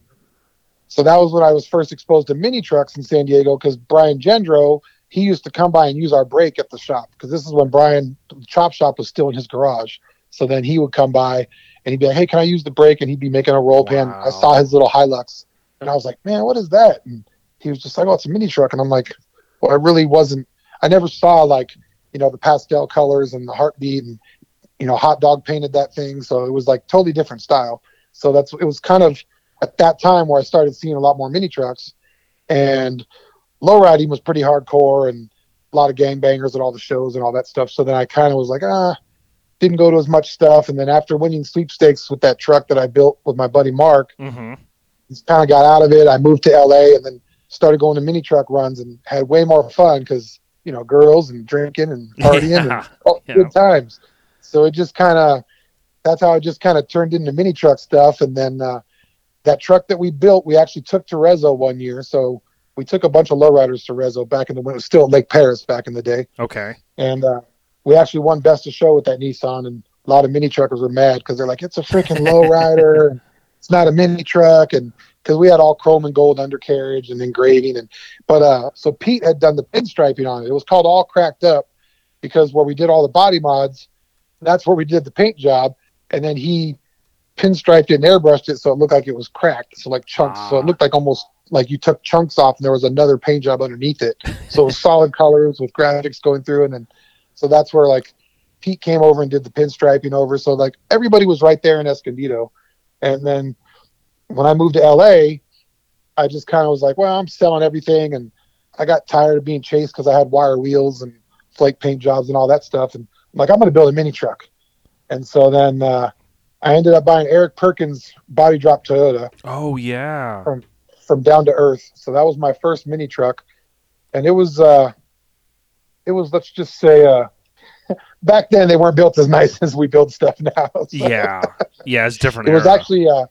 so 0.87 1.03
that 1.03 1.15
was 1.17 1.31
when 1.31 1.43
I 1.43 1.51
was 1.51 1.67
first 1.67 1.91
exposed 1.91 2.27
to 2.27 2.35
mini 2.35 2.61
trucks 2.61 2.97
in 2.97 3.03
San 3.03 3.25
Diego 3.25 3.57
because 3.57 3.77
Brian 3.77 4.19
Gendro 4.19 4.81
he 5.09 5.21
used 5.21 5.43
to 5.45 5.51
come 5.51 5.71
by 5.71 5.87
and 5.87 5.97
use 5.97 6.11
our 6.11 6.25
brake 6.25 6.59
at 6.59 6.69
the 6.69 6.77
shop 6.77 7.09
because 7.11 7.31
this 7.31 7.45
is 7.45 7.53
when 7.53 7.69
Brian 7.69 8.17
chop 8.45 8.73
shop 8.73 8.97
was 8.97 9.07
still 9.07 9.29
in 9.29 9.35
his 9.35 9.47
garage. 9.47 9.97
So 10.31 10.45
then 10.45 10.63
he 10.63 10.79
would 10.79 10.91
come 10.91 11.11
by 11.13 11.47
and 11.85 11.93
he'd 11.93 11.99
be 11.99 12.07
like, 12.07 12.17
"Hey, 12.17 12.27
can 12.27 12.39
I 12.39 12.43
use 12.43 12.63
the 12.63 12.71
brake?" 12.71 12.99
And 12.99 13.09
he'd 13.09 13.19
be 13.19 13.29
making 13.29 13.53
a 13.53 13.61
roll 13.61 13.85
pan. 13.85 14.09
I 14.09 14.29
saw 14.31 14.55
his 14.55 14.73
little 14.73 14.89
Hilux 14.89 15.45
and 15.79 15.89
I 15.89 15.93
was 15.93 16.03
like, 16.03 16.17
"Man, 16.25 16.43
what 16.43 16.57
is 16.57 16.69
that?" 16.69 17.05
And 17.05 17.23
he 17.59 17.69
was 17.69 17.81
just 17.81 17.97
like, 17.97 18.07
"Oh, 18.07 18.13
it's 18.13 18.25
a 18.25 18.29
mini 18.29 18.47
truck." 18.47 18.73
And 18.73 18.81
I'm 18.81 18.89
like, 18.89 19.13
"Well, 19.61 19.71
I 19.71 19.75
really 19.75 20.05
wasn't. 20.05 20.47
I 20.81 20.89
never 20.89 21.07
saw 21.07 21.43
like 21.43 21.71
you 22.13 22.19
know 22.19 22.29
the 22.29 22.37
pastel 22.37 22.87
colors 22.87 23.33
and 23.33 23.47
the 23.47 23.53
heartbeat 23.53 24.03
and 24.03 24.19
you 24.79 24.85
know 24.85 24.95
hot 24.95 25.21
dog 25.21 25.43
painted 25.43 25.73
that 25.73 25.93
thing, 25.93 26.21
so 26.21 26.45
it 26.45 26.51
was 26.51 26.67
like 26.67 26.87
totally 26.87 27.13
different 27.13 27.41
style." 27.41 27.81
So 28.11 28.31
that's 28.31 28.53
it 28.53 28.65
was 28.65 28.79
kind 28.79 29.03
of 29.03 29.23
at 29.61 29.77
that 29.77 29.99
time 29.99 30.27
where 30.27 30.39
I 30.39 30.43
started 30.43 30.75
seeing 30.75 30.95
a 30.95 30.99
lot 30.99 31.17
more 31.17 31.29
mini 31.29 31.49
trucks, 31.49 31.93
and 32.49 33.05
low 33.61 33.79
riding 33.79 34.09
was 34.09 34.19
pretty 34.19 34.41
hardcore 34.41 35.09
and 35.09 35.29
a 35.73 35.75
lot 35.75 35.89
of 35.89 35.95
gangbangers 35.95 36.55
at 36.55 36.61
all 36.61 36.71
the 36.71 36.79
shows 36.79 37.15
and 37.15 37.23
all 37.23 37.31
that 37.33 37.47
stuff. 37.47 37.69
So 37.69 37.83
then 37.83 37.95
I 37.95 38.05
kind 38.05 38.31
of 38.31 38.37
was 38.37 38.49
like, 38.49 38.63
ah, 38.63 38.95
didn't 39.59 39.77
go 39.77 39.91
to 39.91 39.97
as 39.97 40.07
much 40.07 40.31
stuff. 40.31 40.69
And 40.69 40.79
then 40.79 40.89
after 40.89 41.17
winning 41.17 41.43
sweepstakes 41.43 42.09
with 42.09 42.21
that 42.21 42.39
truck 42.39 42.67
that 42.67 42.77
I 42.77 42.87
built 42.87 43.19
with 43.25 43.35
my 43.35 43.47
buddy 43.47 43.71
Mark, 43.71 44.13
mm-hmm. 44.19 44.53
just 45.09 45.25
kind 45.25 45.43
of 45.43 45.49
got 45.49 45.65
out 45.65 45.85
of 45.85 45.91
it. 45.91 46.07
I 46.07 46.17
moved 46.17 46.43
to 46.43 46.51
LA 46.51 46.95
and 46.95 47.05
then 47.05 47.21
started 47.49 47.79
going 47.79 47.95
to 47.95 48.01
mini 48.01 48.21
truck 48.21 48.49
runs 48.49 48.79
and 48.79 48.99
had 49.05 49.27
way 49.27 49.43
more 49.43 49.69
fun 49.69 49.99
because 49.99 50.39
you 50.63 50.71
know 50.71 50.83
girls 50.83 51.29
and 51.29 51.45
drinking 51.45 51.91
and 51.91 52.13
partying 52.17 52.49
Yeah, 52.49 52.79
and 52.79 52.89
all 53.05 53.23
yeah. 53.27 53.35
good 53.35 53.51
times. 53.51 53.99
So 54.47 54.65
it 54.65 54.71
just 54.71 54.95
kind 54.95 55.17
of 55.17 55.43
that's 56.03 56.21
how 56.21 56.33
it 56.33 56.41
just 56.41 56.61
kind 56.61 56.77
of 56.77 56.87
turned 56.87 57.13
into 57.13 57.31
mini 57.31 57.53
truck 57.53 57.79
stuff. 57.79 58.21
And 58.21 58.35
then 58.35 58.61
uh, 58.61 58.81
that 59.43 59.59
truck 59.59 59.87
that 59.89 59.99
we 59.99 60.09
built, 60.09 60.45
we 60.45 60.55
actually 60.55 60.83
took 60.83 61.05
to 61.07 61.15
Rezo 61.15 61.57
one 61.57 61.79
year. 61.79 62.01
So 62.01 62.41
we 62.77 62.85
took 62.85 63.03
a 63.03 63.09
bunch 63.09 63.29
of 63.31 63.39
lowriders 63.39 63.85
to 63.87 63.93
Rezo 63.93 64.27
back 64.27 64.49
in 64.49 64.55
the 64.55 64.61
when 64.61 64.73
it 64.73 64.77
was 64.77 64.85
still 64.85 65.09
Lake 65.09 65.29
Perris 65.29 65.65
back 65.65 65.87
in 65.87 65.93
the 65.93 66.01
day 66.01 66.27
Okay. 66.39 66.75
and 66.97 67.25
uh, 67.25 67.41
we 67.83 67.95
actually 67.95 68.19
won 68.21 68.39
best 68.39 68.67
of 68.67 68.73
show 68.73 68.93
with 68.95 69.05
that 69.05 69.19
Nissan, 69.19 69.65
and 69.67 69.83
a 70.05 70.09
lot 70.09 70.25
of 70.25 70.31
mini 70.31 70.47
truckers 70.49 70.79
were 70.81 70.89
mad 70.89 71.19
because 71.19 71.37
they're 71.37 71.47
like, 71.47 71.63
"It's 71.63 71.77
a 71.77 71.81
freaking 71.81 72.19
lowrider, 72.19 73.19
it's 73.57 73.71
not 73.71 73.87
a 73.87 73.91
mini 73.91 74.23
truck," 74.23 74.73
and 74.73 74.93
because 75.23 75.37
we 75.37 75.47
had 75.49 75.59
all 75.59 75.75
chrome 75.75 76.05
and 76.05 76.13
gold 76.13 76.39
undercarriage 76.39 77.09
and 77.09 77.21
engraving, 77.21 77.77
and 77.77 77.89
but 78.27 78.41
uh, 78.41 78.69
so 78.75 78.91
Pete 78.91 79.23
had 79.23 79.39
done 79.39 79.55
the 79.55 79.63
pinstriping 79.63 80.29
on 80.29 80.43
it. 80.43 80.47
It 80.49 80.53
was 80.53 80.63
called 80.63 80.85
All 80.85 81.03
Cracked 81.03 81.43
Up 81.43 81.67
because 82.21 82.53
where 82.53 82.65
we 82.65 82.75
did 82.75 82.89
all 82.89 83.01
the 83.03 83.09
body 83.09 83.39
mods, 83.39 83.87
that's 84.41 84.65
where 84.67 84.75
we 84.75 84.85
did 84.85 85.03
the 85.03 85.11
paint 85.11 85.37
job, 85.37 85.73
and 86.11 86.23
then 86.23 86.37
he 86.37 86.77
pinstriped 87.37 87.91
it 87.91 87.95
and 87.95 88.03
airbrushed 88.03 88.49
it 88.49 88.57
so 88.57 88.71
it 88.71 88.79
looked 88.79 88.91
like 88.93 89.07
it 89.07 89.15
was 89.15 89.27
cracked, 89.27 89.77
so 89.77 89.89
like 89.89 90.05
chunks, 90.05 90.39
so 90.49 90.57
Ah. 90.57 90.59
it 90.59 90.65
looked 90.65 90.81
like 90.81 90.93
almost 90.93 91.27
like 91.49 91.69
you 91.69 91.77
took 91.77 92.01
chunks 92.03 92.37
off 92.37 92.57
and 92.57 92.65
there 92.65 92.71
was 92.71 92.83
another 92.83 93.17
paint 93.17 93.43
job 93.43 93.61
underneath 93.61 94.01
it. 94.01 94.17
So 94.49 94.63
it 94.63 94.65
was 94.65 94.77
solid 94.81 95.13
colors 95.15 95.59
with 95.59 95.71
graphics 95.73 96.21
going 96.21 96.43
through, 96.43 96.65
and 96.65 96.73
then 96.73 96.87
so 97.35 97.47
that's 97.47 97.73
where 97.73 97.87
like 97.87 98.13
Pete 98.61 98.81
came 98.81 99.01
over 99.03 99.21
and 99.21 99.29
did 99.29 99.43
the 99.43 99.49
pinstriping 99.51 100.13
over. 100.13 100.37
So 100.37 100.53
like 100.53 100.75
everybody 100.89 101.25
was 101.27 101.41
right 101.43 101.61
there 101.61 101.79
in 101.79 101.85
Escondido. 101.87 102.51
And 103.03 103.25
then 103.25 103.55
when 104.27 104.47
I 104.47 104.55
moved 104.55 104.73
to 104.73 104.81
LA, 104.81 105.37
I 106.17 106.27
just 106.27 106.47
kind 106.47 106.65
of 106.65 106.71
was 106.71 106.81
like, 106.81 106.97
well, 106.97 107.17
I'm 107.19 107.27
selling 107.27 107.61
everything. 107.61 108.15
And 108.15 108.31
I 108.79 108.85
got 108.85 109.07
tired 109.07 109.37
of 109.37 109.45
being 109.45 109.61
chased 109.61 109.93
because 109.93 110.07
I 110.07 110.17
had 110.17 110.31
wire 110.31 110.57
wheels 110.57 111.03
and 111.03 111.13
flake 111.51 111.79
paint 111.79 112.01
jobs 112.01 112.29
and 112.29 112.35
all 112.35 112.47
that 112.47 112.63
stuff. 112.63 112.95
And 112.95 113.07
like, 113.37 113.49
I'm 113.49 113.57
going 113.57 113.67
to 113.67 113.71
build 113.71 113.89
a 113.89 113.91
mini 113.91 114.11
truck. 114.11 114.47
And 115.09 115.25
so 115.25 115.49
then 115.49 115.81
uh, 115.81 116.11
I 116.61 116.75
ended 116.75 116.93
up 116.93 117.05
buying 117.05 117.27
Eric 117.27 117.55
Perkins 117.55 118.13
body 118.29 118.57
drop 118.57 118.85
Toyota 118.85 119.29
Oh 119.43 119.77
yeah. 119.77 120.43
from 120.43 120.63
from 121.05 121.21
Down 121.21 121.45
to 121.45 121.53
Earth. 121.53 121.89
So 121.95 122.11
that 122.11 122.23
was 122.23 122.37
my 122.37 122.53
first 122.61 122.85
mini 122.87 123.07
truck, 123.07 123.43
and 124.13 124.25
it 124.25 124.31
was 124.31 124.59
uh, 124.59 124.91
it 126.05 126.11
was 126.11 126.33
let's 126.33 126.51
just 126.51 126.77
say 126.79 127.05
uh, 127.05 127.27
back 128.23 128.49
then 128.49 128.67
they 128.67 128.75
weren't 128.75 128.95
built 128.97 129.17
as 129.17 129.27
nice 129.29 129.57
as 129.61 129.75
we 129.75 129.87
build 129.87 130.11
stuff 130.11 130.39
now. 130.41 130.69
So 130.75 130.85
Yeah, 130.91 131.41
yeah, 131.85 132.05
it's 132.07 132.17
different. 132.17 132.49
it 132.49 132.53
was 132.53 132.67
actually 132.67 133.07
uh, 133.07 133.27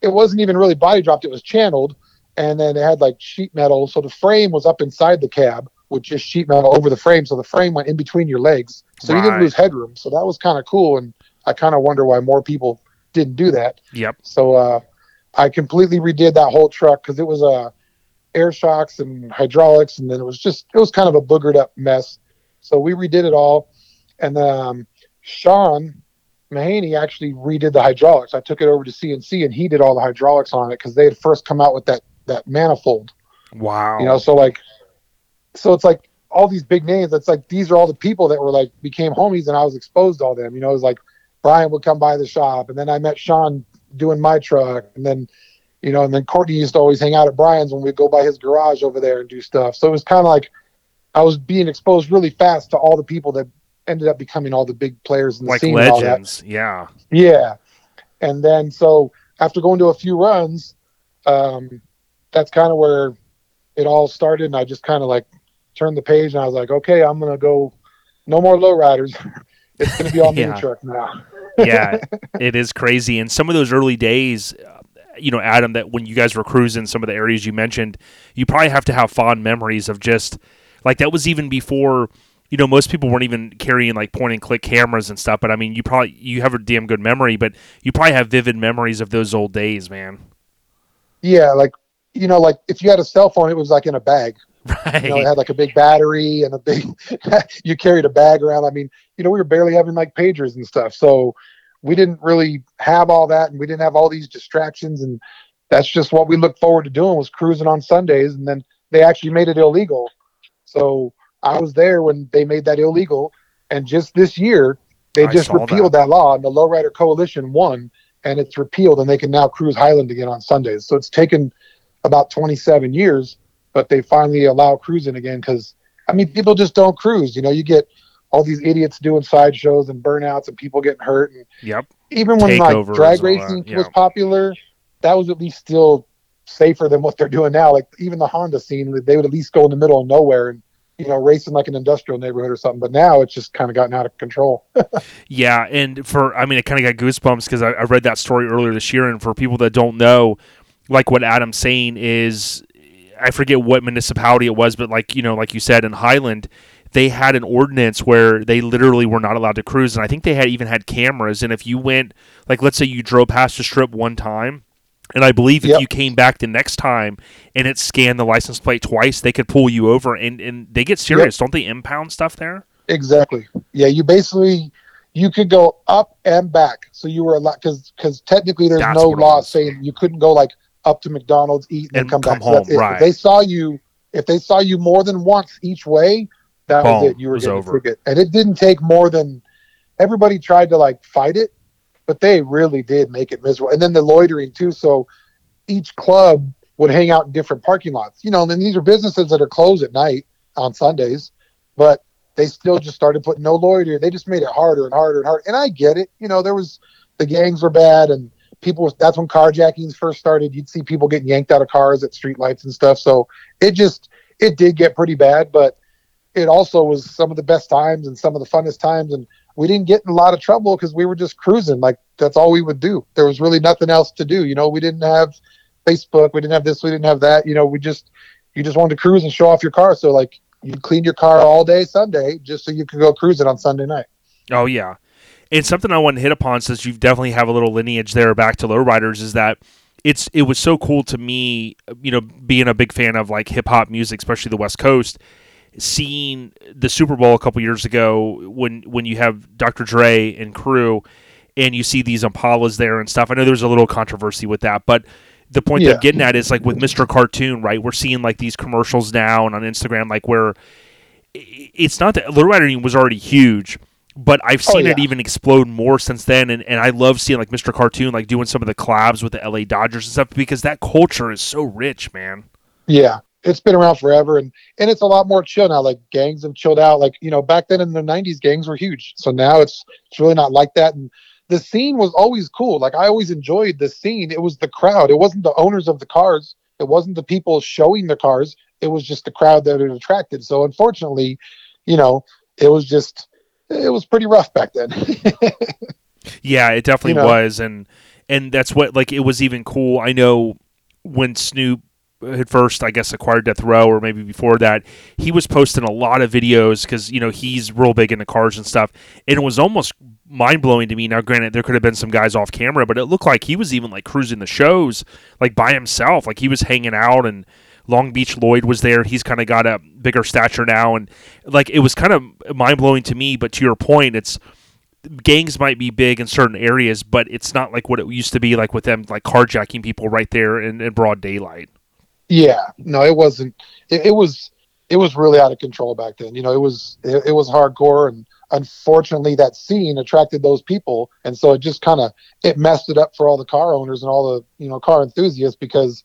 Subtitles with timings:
[0.00, 1.24] it wasn't even really body dropped.
[1.26, 1.96] It was channeled,
[2.38, 3.86] and then it had like sheet metal.
[3.86, 7.26] So the frame was up inside the cab with just sheet metal over the frame.
[7.26, 9.96] So the frame went in between your legs, so you didn't lose headroom.
[9.96, 11.12] So that was kind of cool, and
[11.46, 12.80] I kind of wonder why more people
[13.12, 13.80] didn't do that.
[13.92, 14.16] Yep.
[14.22, 14.80] So uh,
[15.34, 17.70] I completely redid that whole truck because it was uh,
[18.34, 21.56] air shocks and hydraulics, and then it was just it was kind of a boogered
[21.56, 22.18] up mess.
[22.60, 23.70] So we redid it all,
[24.18, 24.86] and um,
[25.22, 26.02] Sean
[26.52, 28.34] Mahaney actually redid the hydraulics.
[28.34, 30.94] I took it over to CNC, and he did all the hydraulics on it because
[30.94, 33.12] they had first come out with that that manifold.
[33.54, 33.98] Wow.
[33.98, 34.60] You know, so like,
[35.60, 37.12] so it's like all these big names.
[37.12, 39.76] It's like these are all the people that were like became homies, and I was
[39.76, 40.54] exposed to all them.
[40.54, 40.98] You know, it was like
[41.42, 43.64] Brian would come by the shop, and then I met Sean
[43.96, 45.28] doing my truck, and then
[45.82, 48.08] you know, and then Courtney used to always hang out at Brian's when we'd go
[48.08, 49.74] by his garage over there and do stuff.
[49.74, 50.50] So it was kind of like
[51.14, 53.46] I was being exposed really fast to all the people that
[53.86, 55.74] ended up becoming all the big players in the like scene.
[55.74, 55.94] that.
[55.94, 56.42] legends.
[56.46, 56.86] Yeah.
[57.10, 57.56] Yeah.
[58.20, 60.74] And then so after going to a few runs,
[61.26, 61.80] um,
[62.32, 63.14] that's kind of where
[63.76, 64.46] it all started.
[64.46, 65.26] And I just kind of like
[65.80, 67.72] turned the page and I was like, okay, I'm going to go
[68.26, 69.14] no more lowriders.
[69.80, 70.48] it's going to be all Yeah.
[70.50, 71.24] mini truck now.
[71.58, 71.98] yeah,
[72.40, 73.18] it is crazy.
[73.18, 74.82] And some of those early days, uh,
[75.18, 77.96] you know, Adam, that when you guys were cruising some of the areas you mentioned,
[78.34, 80.38] you probably have to have fond memories of just
[80.84, 82.10] like that was even before.
[82.50, 85.38] You know, most people weren't even carrying like point and click cameras and stuff.
[85.40, 88.26] But I mean, you probably you have a damn good memory, but you probably have
[88.28, 90.18] vivid memories of those old days, man.
[91.22, 91.52] Yeah.
[91.52, 91.70] Like,
[92.12, 94.36] you know, like if you had a cell phone, it was like in a bag.
[94.66, 95.02] Right?
[95.02, 96.84] You know, it had like a big battery and a big,
[97.64, 98.64] you carried a bag around.
[98.64, 100.92] I mean, you know, we were barely having like pagers and stuff.
[100.92, 101.34] So
[101.82, 105.02] we didn't really have all that and we didn't have all these distractions.
[105.02, 105.20] And
[105.70, 108.34] that's just what we looked forward to doing was cruising on Sundays.
[108.34, 110.10] And then they actually made it illegal.
[110.66, 113.32] So I was there when they made that illegal.
[113.70, 114.78] And just this year,
[115.14, 116.08] they I just repealed that.
[116.08, 117.90] law and the Lowrider Coalition won
[118.24, 120.86] and it's repealed and they can now cruise Highland again on Sundays.
[120.86, 121.52] So it's taken
[122.04, 123.38] about 27 years,
[123.72, 125.74] but they finally allow cruising again because
[126.08, 127.36] I mean people just don't cruise.
[127.36, 127.88] You know, you get
[128.30, 131.32] all these idiots doing sideshows and burnouts and people getting hurt.
[131.32, 131.86] And Yep.
[132.10, 133.76] even when Takeovers like drag and all that, racing yeah.
[133.76, 134.54] was popular,
[135.02, 136.06] that was at least still
[136.46, 137.72] safer than what they're doing now.
[137.72, 140.50] Like even the Honda scene, they would at least go in the middle of nowhere
[140.50, 140.62] and
[140.98, 142.80] you know racing like an industrial neighborhood or something.
[142.80, 144.66] But now it's just kind of gotten out of control.
[145.28, 148.18] Yeah, and for I mean, it kind of got goosebumps because I, I read that
[148.18, 150.38] story earlier this year, and for people that don't know,
[150.88, 152.64] like what Adam's saying is,
[153.20, 156.48] I forget what municipality it was, but like you know, like you said in Highland,
[156.92, 160.24] they had an ordinance where they literally were not allowed to cruise, and I think
[160.24, 162.14] they had even had cameras, and if you went,
[162.48, 164.64] like let's say you drove past the strip one time.
[165.12, 165.80] And I believe if Yep.
[165.80, 167.16] you came back the next time
[167.56, 170.84] and it scanned the license plate twice, they could pull you over and, and they
[170.84, 172.64] get serious, don't they impound stuff there?
[172.86, 173.48] Exactly.
[173.72, 174.70] Yeah, you basically
[175.14, 176.86] you could go up and back.
[176.92, 180.32] So you were allowed because because technically there's That's no law saying you couldn't go
[180.32, 180.50] like
[180.84, 182.42] up to McDonald's, eat, and, And come, come back.
[182.42, 182.76] Home, it.
[182.76, 182.94] right.
[182.94, 183.78] If they saw you,
[184.12, 186.28] if they saw you more than once each way,
[186.66, 187.18] that was it.
[187.18, 187.80] You were getting over.
[187.80, 189.42] ticket, and it didn't take more than.
[189.98, 191.52] Everybody tried to like fight it,
[192.06, 193.72] but they really did make it miserable.
[193.72, 194.72] And then the loitering too.
[194.72, 195.06] So
[195.68, 198.24] each club would hang out in different parking lots.
[198.24, 200.26] You know, and then these are businesses that are closed at night
[200.56, 201.32] on Sundays,
[201.76, 202.02] but
[202.36, 203.98] they still just started putting no loiter.
[203.98, 205.42] They just made it harder and harder and harder.
[205.46, 206.10] And I get it.
[206.18, 206.80] You know, there was
[207.18, 208.30] the gangs were bad and
[208.60, 208.94] people.
[208.98, 210.54] That's when carjackings first started.
[210.54, 212.98] You'd see people getting yanked out of cars at streetlights and stuff.
[212.98, 213.28] So
[213.60, 214.08] it just
[214.38, 215.78] it did get pretty bad, but
[216.34, 219.12] it also was some of the best times and some of the funnest times.
[219.12, 221.80] And we didn't get in a lot of trouble because we were just cruising.
[221.80, 223.04] Like that's all we would do.
[223.14, 224.44] There was really nothing else to do.
[224.44, 225.34] You know, we didn't have
[225.86, 226.30] Facebook.
[226.32, 226.82] We didn't have this.
[226.82, 227.46] We didn't have that.
[227.46, 228.10] You know, we just
[228.54, 229.94] you just wanted to cruise and show off your car.
[229.94, 233.46] So like you cleaned your car all day Sunday just so you could go cruising
[233.46, 234.06] on Sunday night.
[234.50, 234.96] Oh yeah,
[235.50, 238.34] and something I want to hit upon since you definitely have a little lineage there
[238.34, 239.58] back to lowriders is that
[240.04, 243.48] it's it was so cool to me, you know, being a big fan of like
[243.48, 245.18] hip hop music, especially the West Coast,
[245.78, 249.84] seeing the Super Bowl a couple years ago when when you have Dr.
[249.84, 251.02] Dre and crew,
[251.56, 253.30] and you see these Impalas there and stuff.
[253.30, 255.04] I know there's a little controversy with that, but
[255.50, 255.94] the point that Yeah.
[255.96, 257.06] I'm getting at is like with Mr.
[257.06, 257.82] Cartoon, right?
[257.82, 260.54] We're seeing like these commercials now and on Instagram, like where
[261.34, 263.78] it's not that lowriding was already huge,
[264.24, 267.38] but I've Oh, seen it even explode more since then, and, and I love seeing
[267.38, 267.72] like Mr.
[267.72, 270.80] Cartoon like doing some of the collabs with the LA Dodgers and stuff because that
[270.80, 272.44] culture is so rich, man.
[272.86, 275.80] Yeah, it's been around forever, and and it's a lot more chill now.
[275.80, 277.00] Like gangs have chilled out.
[277.00, 279.14] Like you know, back then in the '90s, gangs were huge.
[279.16, 280.94] So now it's it's really not like that.
[280.94, 281.10] And
[281.48, 282.78] the scene was always cool.
[282.78, 284.30] Like I always enjoyed the scene.
[284.30, 285.10] It was the crowd.
[285.10, 286.56] It wasn't the owners of the cars.
[286.78, 288.54] It wasn't the people showing the cars.
[288.82, 290.44] It was just the crowd that it attracted.
[290.44, 291.38] So unfortunately,
[291.86, 292.24] you know,
[292.58, 293.28] it was just
[293.70, 294.90] it was pretty rough back then.
[296.42, 297.26] Yeah, it definitely You know?
[297.26, 297.88] was, and
[298.28, 299.98] and that's what like it was even cool.
[299.98, 300.56] I know
[301.02, 301.80] when Snoop
[302.22, 304.84] had first, I guess, acquired Death Row, or maybe before that,
[305.16, 308.58] he was posting a lot of videos because you know he's real big into cars
[308.58, 308.92] and stuff,
[309.26, 309.92] and it was almost
[310.28, 311.08] mind blowing to me.
[311.08, 313.56] Now, granted, there could have been some guys off camera, but it looked like he
[313.56, 315.04] was even like cruising the shows
[315.40, 317.46] like by himself, like he was hanging out and.
[317.90, 319.02] Long Beach Lloyd was there.
[319.02, 321.10] He's kind of got a bigger stature now, and
[321.44, 323.36] like it was kind of mind blowing to me.
[323.36, 324.38] But to your point, it's
[325.22, 328.40] gangs might be big in certain areas, but it's not like what it used to
[328.40, 331.68] be like with them like carjacking people right there in, in broad daylight.
[332.28, 333.54] Yeah, no, it wasn't.
[333.88, 334.50] It, it was
[334.88, 336.34] it was really out of control back then.
[336.34, 341.10] You know, it was it, it was hardcore, and unfortunately, that scene attracted those people,
[341.24, 342.12] and so it just kind of
[342.44, 345.02] it messed it up for all the car owners and all the you know car
[345.02, 346.02] enthusiasts because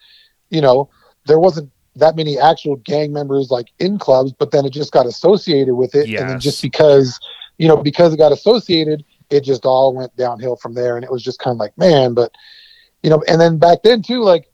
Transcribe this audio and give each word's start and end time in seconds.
you 0.50 0.62
know 0.62 0.90
there 1.26 1.40
wasn't 1.40 1.70
that 1.96 2.16
many 2.16 2.38
actual 2.38 2.76
gang 2.78 3.14
members 3.14 3.50
like 3.52 3.68
in 3.80 3.98
clubs, 3.98 4.34
but 4.34 4.52
then 4.52 4.66
it 4.66 4.72
just 4.72 4.92
got 4.92 5.06
associated 5.06 5.76
with 5.76 5.96
it, 5.96 6.08
and 6.22 6.30
then 6.30 6.40
just 6.40 6.62
because 6.62 7.20
you 7.58 7.68
know 7.68 7.78
because 7.78 8.14
it 8.14 8.18
got 8.18 8.32
associated, 8.32 9.04
it 9.30 9.44
just 9.44 9.66
all 9.66 9.94
went 9.94 10.16
downhill 10.16 10.56
from 10.58 10.74
there, 10.74 10.96
and 10.96 11.04
it 11.04 11.12
was 11.12 11.24
just 11.24 11.40
kind 11.40 11.56
of 11.56 11.60
like 11.60 11.78
man, 11.78 12.14
but 12.14 12.32
you 13.04 13.10
know, 13.10 13.24
and 13.28 13.40
then 13.40 13.58
back 13.58 13.84
then 13.84 14.02
too, 14.02 14.22
like 14.22 14.48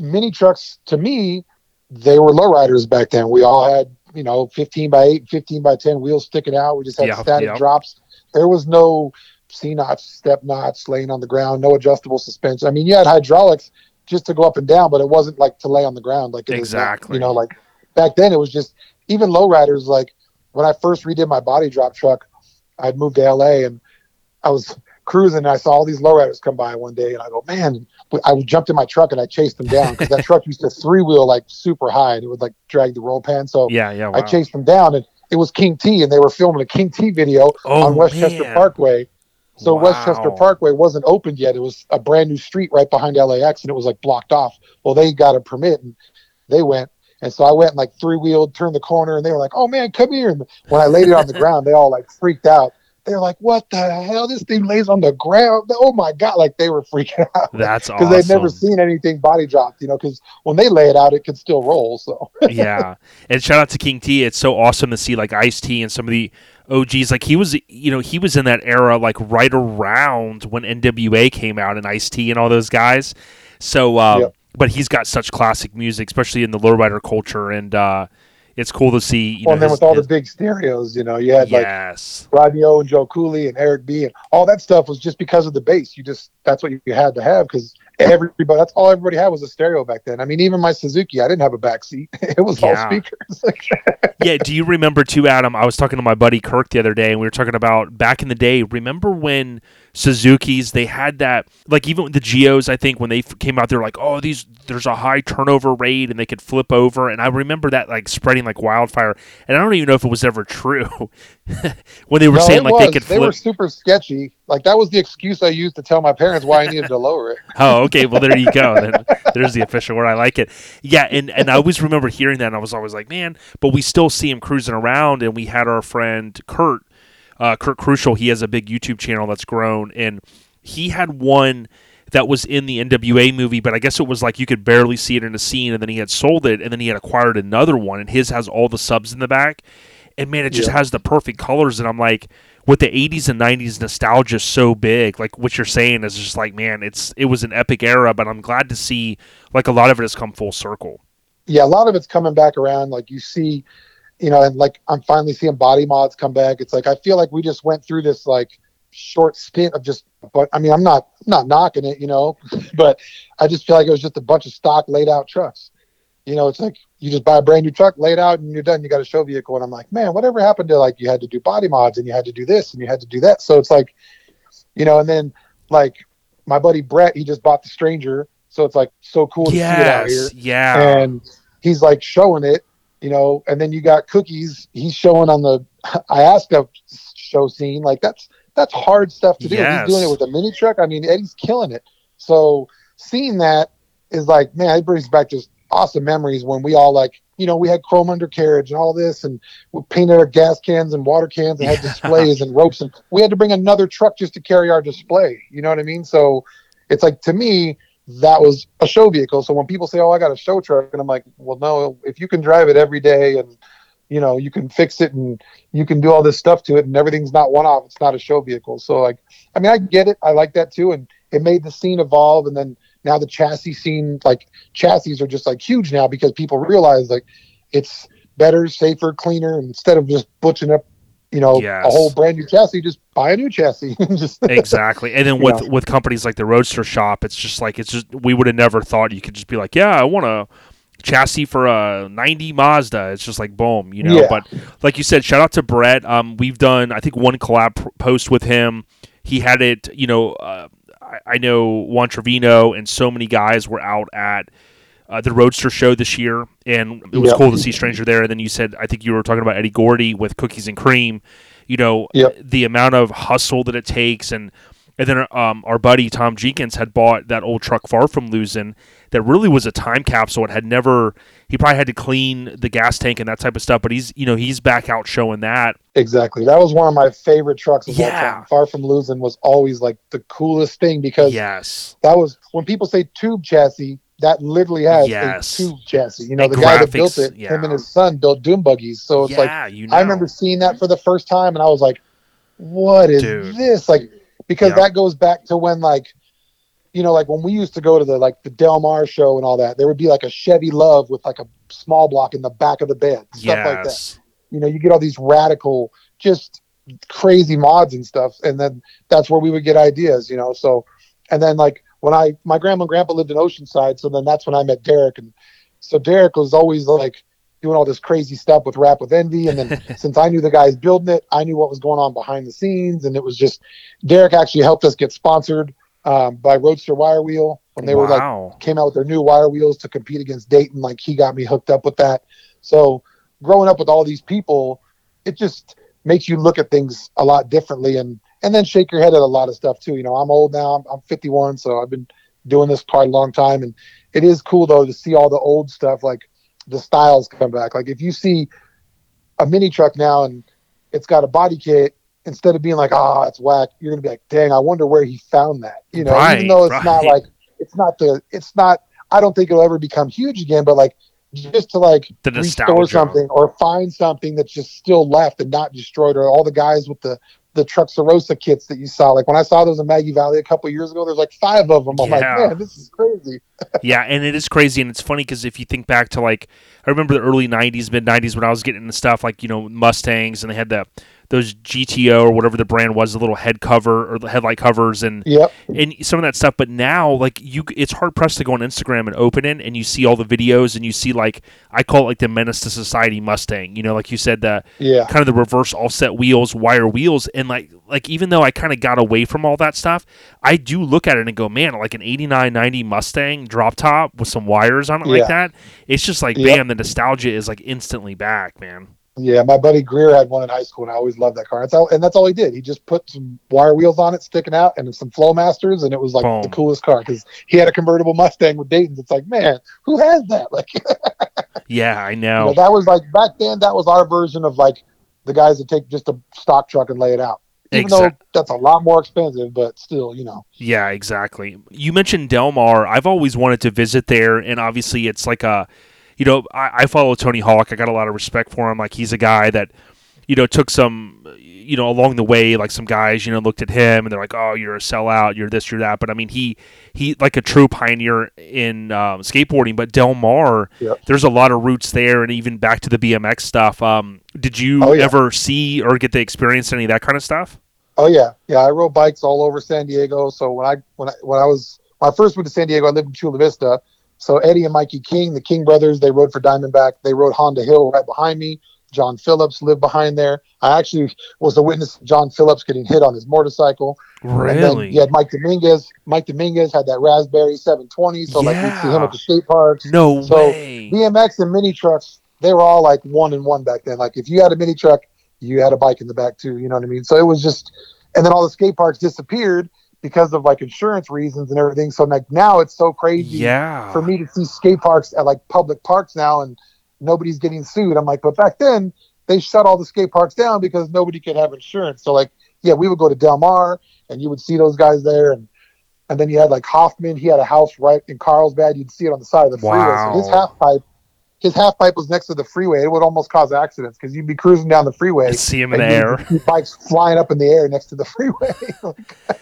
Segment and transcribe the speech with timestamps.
[0.00, 1.44] mini trucks to me,
[1.90, 3.28] they were lowriders back then.
[3.28, 6.76] We all had, you know, 15 by 8, 15 by 10 wheels sticking out.
[6.76, 7.56] We just had Yeah, static yeah.
[7.56, 8.00] drops.
[8.34, 9.12] There was no
[9.48, 12.66] C notch, step notch laying on the ground, no adjustable suspension.
[12.66, 13.70] I mean, you had hydraulics
[14.12, 16.32] just to go up and down, but it wasn't like to lay on the ground.
[16.32, 16.60] Like it is.
[16.60, 17.16] Exactly.
[17.16, 17.58] you know, like
[17.96, 18.74] back then it was just
[19.08, 19.86] even lowriders.
[19.86, 20.14] Like
[20.52, 22.28] when I first redid my body drop truck,
[22.78, 23.80] I'd moved to LA and
[24.44, 27.28] I was cruising and I saw all these lowriders come by one day and I
[27.30, 27.86] go, man,
[28.24, 30.70] I jumped in my truck and I chased them down because that truck used to
[30.70, 33.48] three wheel like super high and it would like drag the roll pan.
[33.48, 34.08] So Yeah, yeah.
[34.08, 34.18] Wow.
[34.18, 36.90] I chased them down and it was King T and they were filming a King
[36.90, 38.54] T video oh, on Westchester man.
[38.54, 39.08] Parkway.
[39.62, 41.56] So Westchester Parkway wasn't opened yet.
[41.56, 44.58] It was a brand new street right behind LAX and it was like blocked off.
[44.84, 45.94] Well, they got a permit and
[46.48, 46.90] they went.
[47.22, 49.52] And so I went and like three wheeled, turned the corner, and they were like,
[49.54, 52.10] "Oh man, come here!" And when I laid it on the ground, they all like
[52.10, 52.72] freaked out.
[53.04, 54.26] They're like, "What the hell?
[54.26, 55.70] This thing lays on the ground!
[55.72, 58.10] Oh my god!" Like they were freaking out That's because awesome.
[58.10, 59.82] they've never seen anything body dropped.
[59.82, 61.96] You know, because when they lay it out, it can still roll.
[61.98, 62.96] So yeah,
[63.30, 64.24] and shout out to King T.
[64.24, 66.30] It's so awesome to see like Ice T and some of the
[66.72, 67.10] OGs.
[67.10, 71.30] Like he was, you know, he was in that era like right around when NWA
[71.30, 73.14] came out and Ice T and all those guys.
[73.60, 78.06] So, uh, but he's got such classic music, especially in the lowrider culture, and uh,
[78.56, 79.36] it's cool to see.
[79.36, 81.32] You well, know, and then his- with all his- the big stereos, you know, you
[81.32, 84.88] had like yes, Rodney O and Joe Cooley and Eric B and all that stuff
[84.88, 85.96] was just because of the bass.
[85.96, 89.42] You just that's what you had to have because everybody that's all everybody had was
[89.42, 90.20] a stereo back then.
[90.20, 92.08] I mean, even my Suzuki, I didn't have a back seat.
[92.22, 93.44] It was all speakers.
[94.24, 94.38] yeah.
[94.38, 95.54] Do you remember too, Adam?
[95.54, 97.98] I was talking to my buddy Kirk the other day, and we were talking about
[97.98, 98.62] back in the day.
[98.62, 99.60] Remember when
[99.94, 102.68] Suzuki's they had that like even with the Geos?
[102.68, 105.74] I think when they f- came out, they're like, oh, these there's a high turnover
[105.74, 107.10] rate, and they could flip over.
[107.10, 109.16] And I remember that like spreading like wildfire.
[109.48, 110.86] And I don't even know if it was ever true
[112.08, 112.86] when they were No, saying like was.
[112.86, 114.32] they could They were super sketchy.
[114.46, 116.96] Like that was the excuse I used to tell my parents why I needed to
[116.98, 117.38] lower it.
[117.58, 118.06] Oh, okay.
[118.06, 118.80] Well, there you go.
[118.80, 120.06] Then there's the official word.
[120.06, 120.50] I like it.
[120.82, 123.36] Yeah, and and I always remember hearing that, and I was always like, man.
[123.60, 126.82] But we still see him cruising around, and we had our friend Kurt,
[127.42, 128.14] uh, Kurt Crucial.
[128.14, 130.20] He has a big YouTube channel that's grown, and
[130.62, 131.66] he had one
[132.12, 134.96] that was in the NWA movie, but I guess it was like you could barely
[134.96, 136.96] see it in a scene, and then he had sold it, and then he had
[136.96, 139.62] acquired another one, and his has all the subs in the back,
[140.16, 140.76] and man, it just Yeah.
[140.76, 142.28] has the perfect colors, and I'm like,
[142.64, 146.54] with the 80s and 90s nostalgia so big, like what you're saying is just like,
[146.54, 149.18] man, it's it was an epic era, but I'm glad to see
[149.52, 151.00] like a lot of it has come full circle.
[151.46, 152.90] Yeah, a lot of it's coming back around.
[152.90, 153.64] Like you see,
[154.18, 156.60] you know, and like I'm finally seeing body mods come back.
[156.60, 158.58] It's like I feel like we just went through this like
[158.90, 160.04] short stint of just
[160.34, 162.36] but I mean I'm not not knocking it, you know,
[162.74, 163.00] but
[163.38, 165.70] I just feel like it was just a bunch of stock laid out trucks.
[166.24, 168.52] You know, it's like you just buy a brand new truck, lay it out, and
[168.52, 168.82] you're done.
[168.82, 171.20] You got a show vehicle, and I'm like, man, whatever happened to like you had
[171.20, 173.18] to do body mods and you had to do this and you had to do
[173.20, 173.42] that.
[173.42, 173.94] So it's like,
[174.76, 175.32] you know, and then
[175.68, 175.96] like
[176.46, 179.56] my buddy Brett, he just bought the Stranger, so it's like so cool to see
[179.56, 181.20] it out here Yes, yeah, and
[181.60, 182.64] he's like showing it,
[183.02, 183.42] you know.
[183.46, 184.68] And then you got cookies.
[184.72, 185.64] He's showing on the
[186.10, 186.68] ISCA
[187.14, 187.82] show scene.
[187.82, 189.56] Like that's that's hard stuff to do.
[189.56, 189.86] Yes.
[189.86, 190.78] He's doing it with a mini truck.
[190.78, 191.82] I mean, Eddie's killing it.
[192.16, 193.72] So seeing that
[194.10, 197.56] is like, man, it brings back just awesome memories when we all like, you know,
[197.56, 199.40] we had chrome undercarriage and all this, and
[199.72, 203.22] we painted our gas cans and water cans and had displays and ropes, and we
[203.22, 205.42] had to bring another truck just to carry our display.
[205.50, 206.04] You know what I mean?
[206.04, 206.44] So
[206.90, 207.78] it's like to me,
[208.08, 209.42] that was a show vehicle.
[209.42, 211.98] So when people say, "Oh, I got a show truck," and I'm like, "Well, no.
[212.04, 213.56] If you can drive it every day and
[214.08, 215.40] you know you can fix it and
[215.72, 218.14] you can do all this stuff to it and everything's not one off, it's not
[218.14, 219.18] a show vehicle." So like,
[219.54, 220.18] I mean, I get it.
[220.22, 222.46] I like that too, and it made the scene evolve.
[222.46, 226.58] And then now the chassis scene, like chassis, are just like huge now because people
[226.58, 227.24] realize like
[227.72, 229.58] it's better, safer, cleaner.
[229.60, 230.84] Instead of just butching up
[231.32, 231.86] you know, Yes.
[231.86, 233.96] a whole brand new chassis, just buy a new chassis.
[234.16, 235.14] just exactly.
[235.14, 235.68] And then with know.
[235.68, 238.80] with companies like the Roadster Shop, it's just like it's just we would have never
[238.82, 240.46] thought you could just be like, yeah, I want a
[241.02, 243.10] chassis for a 90 Mazda.
[243.10, 244.20] It's just like boom, you know.
[244.20, 244.26] Yeah.
[244.28, 244.46] But
[244.82, 246.04] like you said, shout out to Brett.
[246.04, 248.84] Um, we've done I think one collab post with him.
[249.24, 250.32] He had it, you know.
[250.34, 250.68] Uh,
[251.00, 254.48] I, I know Juan Trevino and so many guys were out at.
[255.12, 257.38] Uh, the Roadster show this year, and it was Yep.
[257.38, 258.22] cool to see Stranger there.
[258.22, 260.76] And then you said, I think you were talking about Eddie Gordy with Cookies and
[260.76, 261.20] Cream.
[261.66, 262.36] You know, Yep.
[262.42, 264.50] the amount of hustle that it takes, and
[264.98, 268.74] and then um, our buddy Tom Jenkins had bought that old truck far from losing
[269.10, 270.44] that really was a time capsule.
[270.44, 271.14] It had never.
[271.48, 274.12] He probably had to clean the gas tank and that type of stuff, but he's
[274.16, 275.76] you know he's back out showing that.
[275.94, 276.44] exactly.
[276.44, 278.44] That was one of my favorite trucks of Yeah.
[278.44, 282.86] Far from losing was always like the coolest thing because Yes, that was when people
[282.86, 285.54] say tube chassis, that literally has Yes.
[285.54, 286.24] a tube chassis.
[286.24, 287.54] You know, And the guy that built it, yeah.
[287.54, 289.02] him and his son built dune buggies.
[289.02, 289.96] So it's like you know.
[289.96, 292.00] I remember seeing that for the first time, and I was like,
[292.56, 293.56] "What is Dude.
[293.56, 294.10] this?" Like,
[294.48, 294.76] because Yeah.
[294.76, 296.08] that goes back to when, like,
[296.92, 299.36] you know, like when we used to go to the like the Del Mar show
[299.36, 299.76] and all that.
[299.78, 302.80] There would be like a Chevy Love with like a small block in the back
[302.80, 304.18] of the bed, stuff like that.
[304.50, 306.60] You know, you get all these radical, just
[307.08, 310.28] crazy mods and stuff, and then that's where we would get ideas.
[310.28, 310.84] You know, so
[311.30, 314.44] and then like when I my grandma and grandpa lived in Oceanside, so then that's
[314.44, 315.32] when I met Derek, and
[315.78, 317.22] so Derek was always like
[317.62, 320.50] doing all this crazy stuff with Rap with Envy, and then since I knew the
[320.50, 323.36] guys building it, I knew what was going on behind the scenes, and it was
[323.36, 323.62] just
[324.04, 325.72] Derek actually helped us get sponsored
[326.04, 329.48] um, by Roadster Wire Wheel when they were like came out with their new wire
[329.48, 330.80] wheels to compete against Dayton.
[330.80, 332.24] Like he got me hooked up with that.
[332.62, 333.04] So
[333.44, 334.82] growing up with all these people,
[335.24, 339.00] it just makes you look at things a lot differently and and then shake your
[339.00, 339.96] head at a lot of stuff too.
[339.96, 340.74] You know, I'm old now.
[340.74, 342.06] I'm, I'm 51, so I've been
[342.46, 343.74] doing this quite a long time, and
[344.12, 346.20] it is cool though to see all the old stuff like
[346.66, 347.74] the styles come back.
[347.74, 348.48] Like if you see
[349.38, 350.44] a mini truck now and
[350.92, 351.96] it's got a body kit.
[352.24, 355.02] Instead of being like, "Ah, it's whack," you're gonna be like, "Dang, I wonder where
[355.02, 357.24] he found that." You know, Right, even though it's not like
[357.58, 360.96] it's not the it's not i don't think it'll ever become huge again but like
[361.32, 362.92] just to like The restore nostalgia.
[362.92, 366.88] something or find something that's just still left and not destroyed or all the guys
[366.88, 367.18] with the
[367.54, 367.88] the truck
[368.40, 369.12] kits that you saw.
[369.12, 371.70] Like when i saw those in maggie valley a couple years ago there's like five
[371.70, 371.96] of them.
[372.00, 373.40] I'm like man this is crazy.
[373.82, 376.48] Yeah, and it is crazy, and it's funny because if you think back to like,
[376.84, 379.48] I remember the early '90s, mid '90s when I was getting into stuff like you
[379.48, 380.84] know Mustangs, and they had the
[381.32, 385.02] those GTO or whatever the brand was, the little head cover or the headlight covers,
[385.02, 386.54] and yep and some of that stuff.
[386.58, 389.74] But now, like you, it's hard pressed to go on Instagram and open it, and
[389.74, 392.60] you see all the videos, and you see like I call it like the menace
[392.60, 393.76] to society Mustang.
[393.76, 397.28] You know, like you said, the yeah kind of the reverse offset wheels, wire wheels,
[397.28, 400.04] and like like even though I kind of got away from all that stuff,
[400.42, 404.14] I do look at it and go, man, like an 89, 90 Mustang drop top
[404.16, 405.52] with some wires on it like that.
[405.88, 406.56] It's just like, Yep.
[406.56, 408.88] bam, the nostalgia is like instantly back, man.
[409.18, 411.60] Yeah my buddy greer had one in high school and i always loved that car
[411.60, 414.22] that's all, and that's all he did he just put some wire wheels on it
[414.22, 416.40] sticking out and some flowmasters and it was like Boom.
[416.42, 419.98] the coolest car because he had a convertible mustang with dayton's it's like man who
[419.98, 420.68] has that like
[421.68, 422.46] Yeah, I You know.
[422.46, 423.58] know, that was like back then.
[423.60, 424.82] That was our version of like
[425.24, 427.40] the guys that take just a stock truck and lay it out.
[427.70, 430.44] Even Exact- though that's a lot more expensive, but still, you know.
[430.54, 431.56] Yeah, exactly.
[431.70, 432.86] You mentioned Del Mar.
[432.86, 435.66] I've always wanted to visit there, and obviously, it's like a,
[436.16, 437.72] you know, I, I follow Tony Hawk.
[437.72, 438.78] I got a lot of respect for him.
[438.78, 439.70] Like he's a guy that,
[440.28, 442.56] you know, took some, you know, along the way.
[442.56, 445.36] Like some guys, you know, looked at him and they're like, "Oh, you're a sellout.
[445.36, 445.70] You're this.
[445.70, 446.56] You're that." But I mean, he
[446.94, 449.76] he like a true pioneer in um, skateboarding.
[449.76, 451.02] But Del Mar, Yep.
[451.06, 453.80] there's a lot of roots there, and even back to the BMX stuff.
[453.82, 455.04] Um, did you Oh, yeah.
[455.04, 457.58] ever see or get to experience any of that kind of stuff?
[457.98, 458.58] Oh yeah, yeah.
[458.58, 460.30] I rode bikes all over San Diego.
[460.30, 462.86] So when I when I when I was when I first moved to San Diego,
[462.86, 463.80] I lived in Chula Vista.
[464.22, 466.92] So Eddie and Mikey King, the King brothers, they rode for Diamondback.
[467.02, 468.60] They rode Honda Hill right behind me.
[468.92, 470.42] John Phillips lived behind there.
[470.60, 473.98] I actually was a witness of John Phillips getting hit on his motorcycle.
[474.22, 474.90] And then Really?
[474.90, 475.88] you had Mike Dominguez.
[476.06, 478.26] Mike Dominguez had that Raspberry 720.
[478.26, 479.86] So like we'd see him at the skate parks.
[479.86, 480.88] No So, way.
[480.92, 483.98] BMX and mini trucks, they were all like one and one back then.
[483.98, 485.00] Like if you had a mini truck,
[485.40, 486.58] you had a bike in the back too.
[486.58, 487.02] You know what I mean?
[487.02, 487.72] So it was just,
[488.14, 489.68] and then all the skate parks disappeared
[490.02, 491.90] because of like insurance reasons and everything.
[491.90, 493.92] So like now it's so crazy Yeah.
[493.92, 496.58] for me to see skate parks at like public parks now and
[497.00, 497.96] nobody's getting sued.
[497.96, 498.92] I'm like, but back then
[499.28, 502.02] they shut all the skate parks down because nobody could have insurance.
[502.02, 502.30] So like,
[502.62, 503.80] yeah, we would go to Del Mar
[504.10, 505.48] and you would see those guys there and
[506.08, 508.76] and then you had like Hoffman, he had a house right in Carlsbad.
[508.76, 509.96] You'd see it on the side of the freeway.
[509.96, 510.48] So his Wow.
[510.48, 510.82] half pipe,
[511.42, 514.28] his half pipe was next to the freeway, it would almost cause accidents because you'd
[514.28, 515.32] be cruising down the freeway.
[515.32, 516.40] See him in the air.
[516.46, 518.04] bikes flying up in the air next to the
[518.84, 518.94] freeway.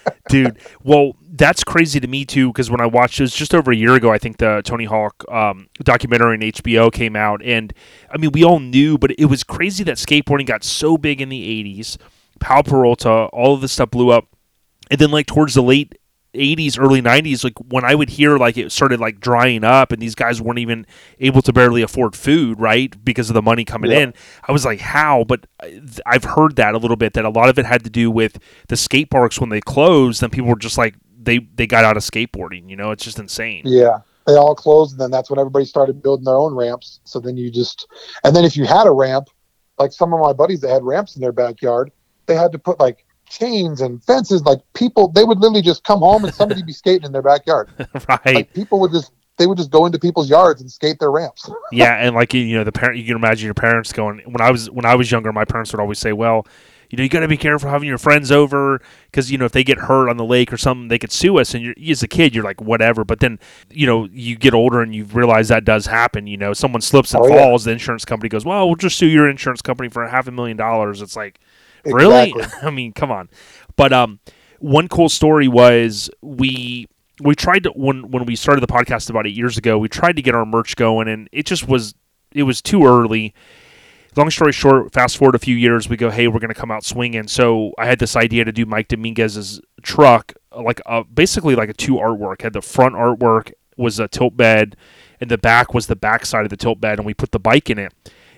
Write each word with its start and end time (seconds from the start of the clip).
dude. 0.30 0.58
Well, 0.82 1.12
that's 1.20 1.62
crazy 1.62 2.00
to 2.00 2.08
me 2.08 2.24
too 2.24 2.48
because 2.48 2.70
when 2.70 2.80
I 2.80 2.86
watched 2.86 3.20
it 3.20 3.24
was 3.24 3.34
just 3.34 3.54
over 3.54 3.70
a 3.70 3.76
year 3.76 3.94
ago, 3.94 4.10
I 4.10 4.16
think 4.16 4.38
the 4.38 4.62
Tony 4.64 4.86
Hawk 4.86 5.30
um, 5.30 5.68
documentary 5.84 6.36
on 6.36 6.40
HBO 6.40 6.90
came 6.90 7.16
out, 7.16 7.42
and 7.44 7.74
I 8.10 8.16
mean 8.16 8.30
we 8.32 8.44
all 8.44 8.60
knew, 8.60 8.96
but 8.96 9.10
it 9.18 9.26
was 9.26 9.44
crazy 9.44 9.84
that 9.84 9.96
skateboarding 9.96 10.46
got 10.46 10.64
so 10.64 10.96
big 10.96 11.20
in 11.20 11.28
the 11.28 11.42
'80s. 11.62 11.98
Pal 12.40 12.62
Peralta, 12.62 13.26
all 13.26 13.52
of 13.52 13.60
this 13.60 13.72
stuff 13.72 13.90
blew 13.90 14.08
up, 14.08 14.26
and 14.90 14.98
then 14.98 15.10
like 15.10 15.26
towards 15.26 15.52
the 15.52 15.62
late 15.62 15.98
80s 16.34 16.78
early 16.78 17.02
90s 17.02 17.42
like 17.42 17.54
when 17.68 17.84
i 17.84 17.94
would 17.94 18.08
hear 18.08 18.38
like 18.38 18.56
it 18.56 18.70
started 18.70 19.00
like 19.00 19.18
drying 19.18 19.64
up 19.64 19.90
and 19.90 20.00
these 20.00 20.14
guys 20.14 20.40
weren't 20.40 20.58
even 20.60 20.86
able 21.18 21.42
to 21.42 21.52
barely 21.52 21.82
afford 21.82 22.14
food 22.14 22.60
right 22.60 23.04
because 23.04 23.28
of 23.30 23.34
the 23.34 23.42
money 23.42 23.64
coming 23.64 23.90
Yeah. 23.90 23.98
in 23.98 24.14
i 24.46 24.52
was 24.52 24.64
like 24.64 24.78
how 24.80 25.24
but 25.24 25.46
uh, 25.60 25.66
I- 25.66 26.14
i've 26.14 26.24
heard 26.24 26.56
that 26.56 26.74
a 26.74 26.78
little 26.78 26.96
bit 26.96 27.14
that 27.14 27.24
a 27.24 27.30
lot 27.30 27.48
of 27.48 27.58
it 27.58 27.66
had 27.66 27.82
to 27.84 27.90
do 27.90 28.10
with 28.10 28.38
the 28.68 28.76
skate 28.76 29.10
parks 29.10 29.40
when 29.40 29.50
they 29.50 29.60
closed 29.60 30.20
then 30.20 30.30
people 30.30 30.48
were 30.48 30.56
just 30.56 30.78
like 30.78 30.94
they 31.20 31.40
they 31.56 31.66
got 31.66 31.84
out 31.84 31.96
of 31.96 32.04
skateboarding 32.04 32.70
you 32.70 32.76
know 32.76 32.92
it's 32.92 33.04
just 33.04 33.18
insane 33.18 33.62
yeah, 33.64 33.98
they 34.26 34.34
all 34.36 34.54
closed, 34.54 34.92
and 34.92 35.00
then 35.00 35.10
that's 35.10 35.28
when 35.30 35.38
everybody 35.40 35.64
started 35.64 36.02
building 36.02 36.24
their 36.24 36.36
own 36.36 36.54
ramps. 36.54 37.00
So 37.04 37.18
then 37.18 37.36
you 37.36 37.50
just, 37.50 37.88
and 38.22 38.36
then 38.36 38.44
if 38.44 38.56
you 38.56 38.64
had 38.64 38.86
a 38.86 38.90
ramp, 38.90 39.28
like 39.78 39.92
some 39.92 40.12
of 40.14 40.20
my 40.20 40.32
buddies 40.32 40.60
that 40.60 40.68
had 40.70 40.84
ramps 40.84 41.16
in 41.16 41.22
their 41.22 41.32
backyard, 41.32 41.90
they 42.26 42.36
had 42.36 42.52
to 42.52 42.58
put 42.58 42.78
like 42.78 43.04
chains 43.30 43.80
and 43.80 44.02
fences. 44.04 44.42
Like 44.42 44.60
people, 44.74 45.08
they 45.08 45.24
would 45.24 45.38
literally 45.38 45.62
just 45.62 45.84
come 45.84 46.00
home 46.00 46.24
and 46.24 46.34
somebody 46.34 46.62
be 46.62 46.72
skating 46.72 47.04
in 47.06 47.12
their 47.12 47.22
backyard. 47.22 47.70
right 48.08 48.34
Like 48.34 48.54
people 48.54 48.80
would 48.80 48.92
just, 48.92 49.12
they 49.38 49.46
would 49.46 49.56
just 49.56 49.70
go 49.70 49.86
into 49.86 49.98
people's 49.98 50.28
yards 50.28 50.60
and 50.60 50.70
skate 50.70 50.98
their 50.98 51.10
ramps. 51.10 51.48
yeah 51.72 51.94
and 51.94 52.14
like 52.14 52.34
you 52.34 52.54
know 52.56 52.64
the 52.64 52.72
parent 52.72 52.98
you 52.98 53.04
can 53.06 53.16
imagine 53.16 53.46
your 53.46 53.54
parents 53.54 53.90
going 53.92 54.18
when 54.26 54.40
i 54.42 54.50
was 54.50 54.68
when 54.70 54.84
i 54.84 54.94
was 54.94 55.10
younger 55.10 55.32
my 55.32 55.46
parents 55.46 55.72
would 55.72 55.80
always 55.80 55.98
say 55.98 56.12
well 56.12 56.46
you 56.90 56.96
know 56.98 57.02
you 57.04 57.08
got 57.08 57.20
to 57.20 57.28
be 57.28 57.36
careful 57.38 57.70
having 57.70 57.88
your 57.88 57.96
friends 57.96 58.30
over 58.30 58.82
because 59.06 59.30
you 59.30 59.38
know 59.38 59.46
if 59.46 59.52
they 59.52 59.64
get 59.64 59.78
hurt 59.78 60.10
on 60.10 60.16
the 60.18 60.24
lake 60.24 60.52
or 60.52 60.58
something 60.58 60.88
they 60.88 60.98
could 60.98 61.12
sue 61.12 61.38
us 61.38 61.54
and 61.54 61.64
you're 61.64 61.74
as 61.90 62.02
a 62.02 62.08
kid 62.08 62.34
you're 62.34 62.44
like 62.44 62.60
whatever 62.60 63.02
but 63.04 63.20
then 63.20 63.38
you 63.70 63.86
know 63.86 64.08
you 64.12 64.36
get 64.36 64.52
older 64.52 64.82
and 64.82 64.94
you 64.94 65.04
realize 65.04 65.48
that 65.48 65.64
does 65.64 65.86
happen 65.86 66.26
you 66.26 66.36
know 66.36 66.52
someone 66.52 66.82
slips 66.82 67.14
and 67.14 67.24
Oh, 67.24 67.28
yeah. 67.28 67.36
falls 67.36 67.64
the 67.64 67.70
insurance 67.70 68.04
company 68.04 68.28
goes 68.28 68.44
well 68.44 68.66
we'll 68.66 68.76
just 68.76 68.98
sue 68.98 69.06
your 69.06 69.26
insurance 69.28 69.62
company 69.62 69.88
for 69.88 70.02
a 70.02 70.10
half 70.10 70.26
a 70.28 70.32
million 70.32 70.56
dollars 70.58 71.00
it's 71.00 71.16
like 71.16 71.40
really? 71.84 72.30
Exactly. 72.30 72.60
i 72.68 72.70
mean 72.70 72.92
come 72.92 73.10
on. 73.10 73.28
But 73.76 73.92
um 73.92 74.20
one 74.58 74.88
cool 74.88 75.08
story 75.08 75.48
was 75.48 76.10
we 76.20 76.86
we 77.20 77.34
tried 77.34 77.64
to 77.64 77.70
when 77.70 78.10
when 78.10 78.24
we 78.24 78.36
started 78.36 78.60
the 78.60 78.66
podcast 78.66 79.10
about 79.10 79.26
eight 79.26 79.36
years 79.36 79.58
ago 79.58 79.78
we 79.78 79.88
tried 79.88 80.16
to 80.16 80.22
get 80.22 80.34
our 80.34 80.46
merch 80.46 80.76
going 80.76 81.08
and 81.08 81.28
it 81.32 81.46
just 81.46 81.66
was 81.68 81.94
it 82.32 82.44
was 82.44 82.62
too 82.62 82.84
early. 82.86 83.34
Long 84.16 84.28
story 84.30 84.52
short 84.52 84.92
fast 84.92 85.16
forward 85.16 85.34
a 85.34 85.38
few 85.38 85.56
years 85.56 85.88
we 85.88 85.96
go 85.96 86.10
hey 86.10 86.28
we're 86.28 86.40
going 86.40 86.52
to 86.52 86.60
come 86.60 86.70
out 86.70 86.84
swinging. 86.84 87.28
So 87.28 87.72
i 87.78 87.86
had 87.86 87.98
this 87.98 88.16
idea 88.16 88.44
to 88.44 88.52
do 88.52 88.66
mike 88.66 88.88
dominguez's 88.88 89.60
truck 89.82 90.34
like 90.56 90.80
a, 90.86 91.04
basically 91.04 91.54
like 91.54 91.68
a 91.68 91.74
two 91.74 91.94
artwork. 91.94 92.42
Had 92.42 92.52
the 92.52 92.62
front 92.62 92.94
artwork 92.94 93.52
was 93.76 93.98
a 93.98 94.08
tilt 94.08 94.36
bed 94.36 94.76
and 95.20 95.30
the 95.30 95.38
back 95.38 95.72
was 95.74 95.86
the 95.86 95.96
back 95.96 96.26
side 96.26 96.44
of 96.44 96.50
the 96.50 96.56
tilt 96.56 96.80
bed 96.80 96.98
and 96.98 97.06
we 97.06 97.14
put 97.14 97.30
the 97.32 97.38
bike 97.38 97.70
in 97.70 97.78
it 97.78 97.92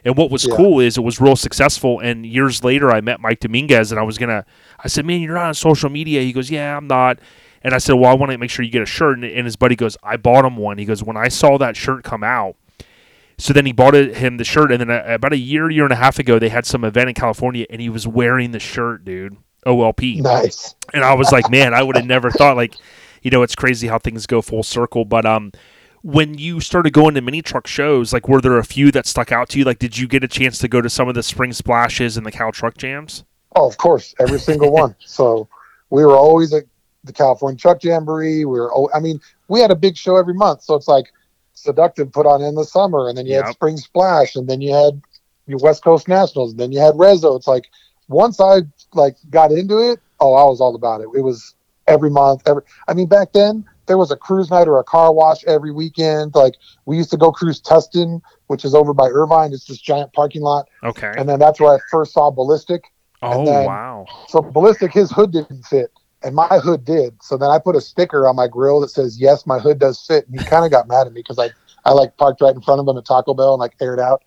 and 0.05 0.17
what 0.17 0.31
was 0.31 0.47
Yeah. 0.47 0.57
cool 0.57 0.81
is 0.81 0.97
it 0.99 1.03
was 1.03 1.21
real 1.21 1.37
successful 1.37 2.01
and 2.01 2.25
years 2.27 2.65
later 2.65 2.91
i 2.91 3.01
met 3.01 3.21
mike 3.21 3.41
dominguez 3.41 3.91
and 3.93 3.99
i 4.01 4.03
was 4.03 4.19
gonna 4.19 4.45
i 4.81 4.89
said 4.89 5.05
man 5.07 5.21
you're 5.21 5.35
not 5.35 5.47
on 5.47 5.55
social 5.55 5.91
media 5.91 6.23
he 6.23 6.33
goes 6.33 6.51
yeah 6.51 6.77
i'm 6.77 6.87
not 6.87 7.19
and 7.63 7.75
i 7.75 7.79
said 7.79 7.95
well 7.95 8.11
i 8.11 8.15
want 8.15 8.33
to 8.33 8.39
make 8.39 8.51
sure 8.51 8.65
you 8.65 8.71
get 8.71 8.83
a 8.83 8.87
shirt 8.87 9.15
and, 9.17 9.25
and 9.25 9.45
his 9.45 9.57
buddy 9.57 9.77
goes 9.77 9.97
i 10.03 10.17
bought 10.17 10.45
him 10.45 10.57
one 10.57 10.79
he 10.79 10.85
goes 10.85 11.03
when 11.03 11.17
i 11.17 11.29
saw 11.29 11.57
that 11.59 11.77
shirt 11.77 12.03
come 12.05 12.25
out 12.25 12.57
so 13.39 13.53
then 13.53 13.67
he 13.67 13.73
bought 13.73 13.95
it, 13.97 14.19
him 14.19 14.37
the 14.37 14.45
shirt, 14.45 14.71
and 14.71 14.81
then 14.81 14.91
uh, 14.91 15.03
about 15.09 15.33
a 15.33 15.37
year, 15.39 15.69
year 15.69 15.83
and 15.83 15.93
a 15.93 15.97
half 15.97 16.21
ago, 16.21 16.39
they 16.39 16.51
had 16.51 16.65
some 16.65 16.85
event 16.85 17.09
in 17.09 17.15
California, 17.15 17.67
and 17.71 17.81
he 17.81 17.89
was 17.89 18.07
wearing 18.07 18.53
the 18.53 18.61
shirt, 18.61 19.05
dude. 19.05 19.37
OLP, 19.67 20.21
Nice. 20.21 20.77
and 20.95 21.03
I 21.03 21.15
was 21.15 21.33
like, 21.33 21.51
man, 21.51 21.75
I 21.75 21.83
would 21.83 21.97
have 21.97 22.05
never 22.07 22.31
thought. 22.31 22.57
Like, 22.57 22.75
you 23.23 23.33
know, 23.33 23.43
it's 23.43 23.57
crazy 23.57 23.89
how 23.89 23.99
things 23.99 24.27
go 24.29 24.43
full 24.43 24.63
circle. 24.63 25.05
But 25.05 25.27
um, 25.27 25.51
when 26.03 26.37
you 26.37 26.61
started 26.61 26.93
going 26.93 27.15
to 27.15 27.21
mini 27.21 27.43
truck 27.43 27.67
shows, 27.67 28.13
like, 28.13 28.29
were 28.29 28.41
there 28.41 28.59
a 28.59 28.65
few 28.65 28.91
that 28.93 29.07
stuck 29.07 29.33
out 29.33 29.49
to 29.51 29.59
you? 29.59 29.65
Like, 29.65 29.79
did 29.79 29.97
you 29.97 30.09
get 30.09 30.25
a 30.25 30.29
chance 30.29 30.59
to 30.59 30.69
go 30.69 30.81
to 30.81 30.91
some 30.91 31.09
of 31.09 31.15
the 31.15 31.23
spring 31.23 31.53
splashes 31.53 32.17
and 32.17 32.27
the 32.27 32.33
Cal 32.33 32.53
Truck 32.53 32.77
Jams? 32.77 33.25
Oh, 33.55 33.69
of 33.69 33.77
course, 33.79 34.15
every 34.19 34.39
single 34.41 34.73
one. 34.83 34.97
So 35.05 35.49
we 35.91 36.05
were 36.05 36.17
always 36.17 36.53
at 36.53 36.65
the 37.05 37.13
California 37.13 37.59
Truck 37.59 37.83
Jamboree. 37.83 38.45
We 38.45 38.59
were, 38.61 38.95
I 38.95 39.01
mean, 39.01 39.21
we 39.49 39.61
had 39.61 39.71
a 39.71 39.77
big 39.77 39.97
show 39.97 40.17
every 40.17 40.35
month. 40.35 40.63
So 40.63 40.75
it's 40.75 40.89
like 40.89 41.07
Seductive 41.55 42.11
put 42.11 42.27
on 42.27 42.43
in 42.43 42.55
the 42.55 42.65
summer, 42.65 43.09
and 43.09 43.17
then 43.17 43.27
you 43.27 43.35
Yep. 43.35 43.45
had 43.45 43.53
Spring 43.53 43.77
Splash, 43.77 44.35
and 44.37 44.49
then 44.49 44.61
you 44.61 44.73
had 44.73 45.01
your 45.47 45.59
West 45.63 45.85
Coast 45.85 46.09
Nationals, 46.09 46.53
and 46.53 46.59
then 46.59 46.73
you 46.73 46.81
had 46.81 46.95
Rezo. 46.95 47.37
It's 47.37 47.47
like 47.47 47.67
once 48.09 48.41
I 48.41 48.63
like 48.95 49.17
got 49.31 49.53
into 49.53 49.79
it, 49.79 50.01
oh, 50.19 50.35
I 50.35 50.45
was 50.45 50.61
all 50.61 50.75
about 50.75 51.03
it. 51.03 51.09
It 51.15 51.21
was 51.21 51.55
every 51.87 52.11
month. 52.11 52.43
Every, 52.47 52.63
I 52.89 52.95
mean, 52.95 53.07
back 53.07 53.33
then 53.33 53.65
there 53.93 53.99
was 53.99 54.11
a 54.11 54.17
cruise 54.17 54.51
night 54.51 54.69
or 54.69 54.79
a 54.79 54.85
car 54.85 55.13
wash 55.13 55.45
every 55.45 55.71
weekend. 55.71 56.35
Like 56.35 56.55
we 56.87 56.97
used 56.97 57.11
to 57.11 57.19
go 57.19 57.31
cruise 57.31 57.61
Tustin, 57.61 58.23
which 58.47 58.65
is 58.65 58.75
over 58.75 58.95
by 58.95 59.09
Irvine. 59.09 59.53
It's 59.53 59.67
this 59.67 59.79
giant 59.79 60.15
parking 60.15 60.41
lot, 60.41 60.67
Okay. 60.83 61.13
and 61.19 61.29
then 61.29 61.39
that's 61.39 61.61
where 61.61 61.75
I 61.75 61.79
first 61.91 62.15
saw 62.15 62.31
Ballistic. 62.31 62.85
Oh 63.21 63.45
then- 63.45 63.67
wow. 63.67 64.07
So 64.29 64.41
ballistic, 64.41 64.95
his 64.95 65.11
hood 65.11 65.31
didn't 65.33 65.65
fit, 65.67 65.93
and 66.23 66.35
my 66.35 66.47
hood 66.59 66.87
did. 66.87 67.23
So 67.23 67.37
then 67.37 67.51
I 67.51 67.59
put 67.59 67.77
a 67.77 67.83
sticker 67.83 68.27
on 68.27 68.35
my 68.35 68.49
grill 68.49 68.81
that 68.81 68.89
says, 68.89 69.21
"Yes, 69.21 69.47
my 69.47 69.59
hood 69.59 69.79
does 69.79 70.01
fit." 70.07 70.27
And 70.27 70.41
he 70.41 70.47
kind 70.47 70.65
of 70.65 70.71
got 70.71 70.89
mad 70.89 71.07
at 71.07 71.13
me 71.13 71.21
because 71.21 71.39
I, 71.39 71.51
I 71.85 71.93
like 71.93 72.17
parked 72.17 72.41
right 72.41 72.55
in 72.55 72.63
front 72.63 72.81
of 72.81 72.89
him 72.89 72.97
at 72.97 73.05
Taco 73.05 73.35
Bell 73.35 73.53
and 73.53 73.61
like 73.61 73.75
aired 73.79 74.01
out. 74.01 74.23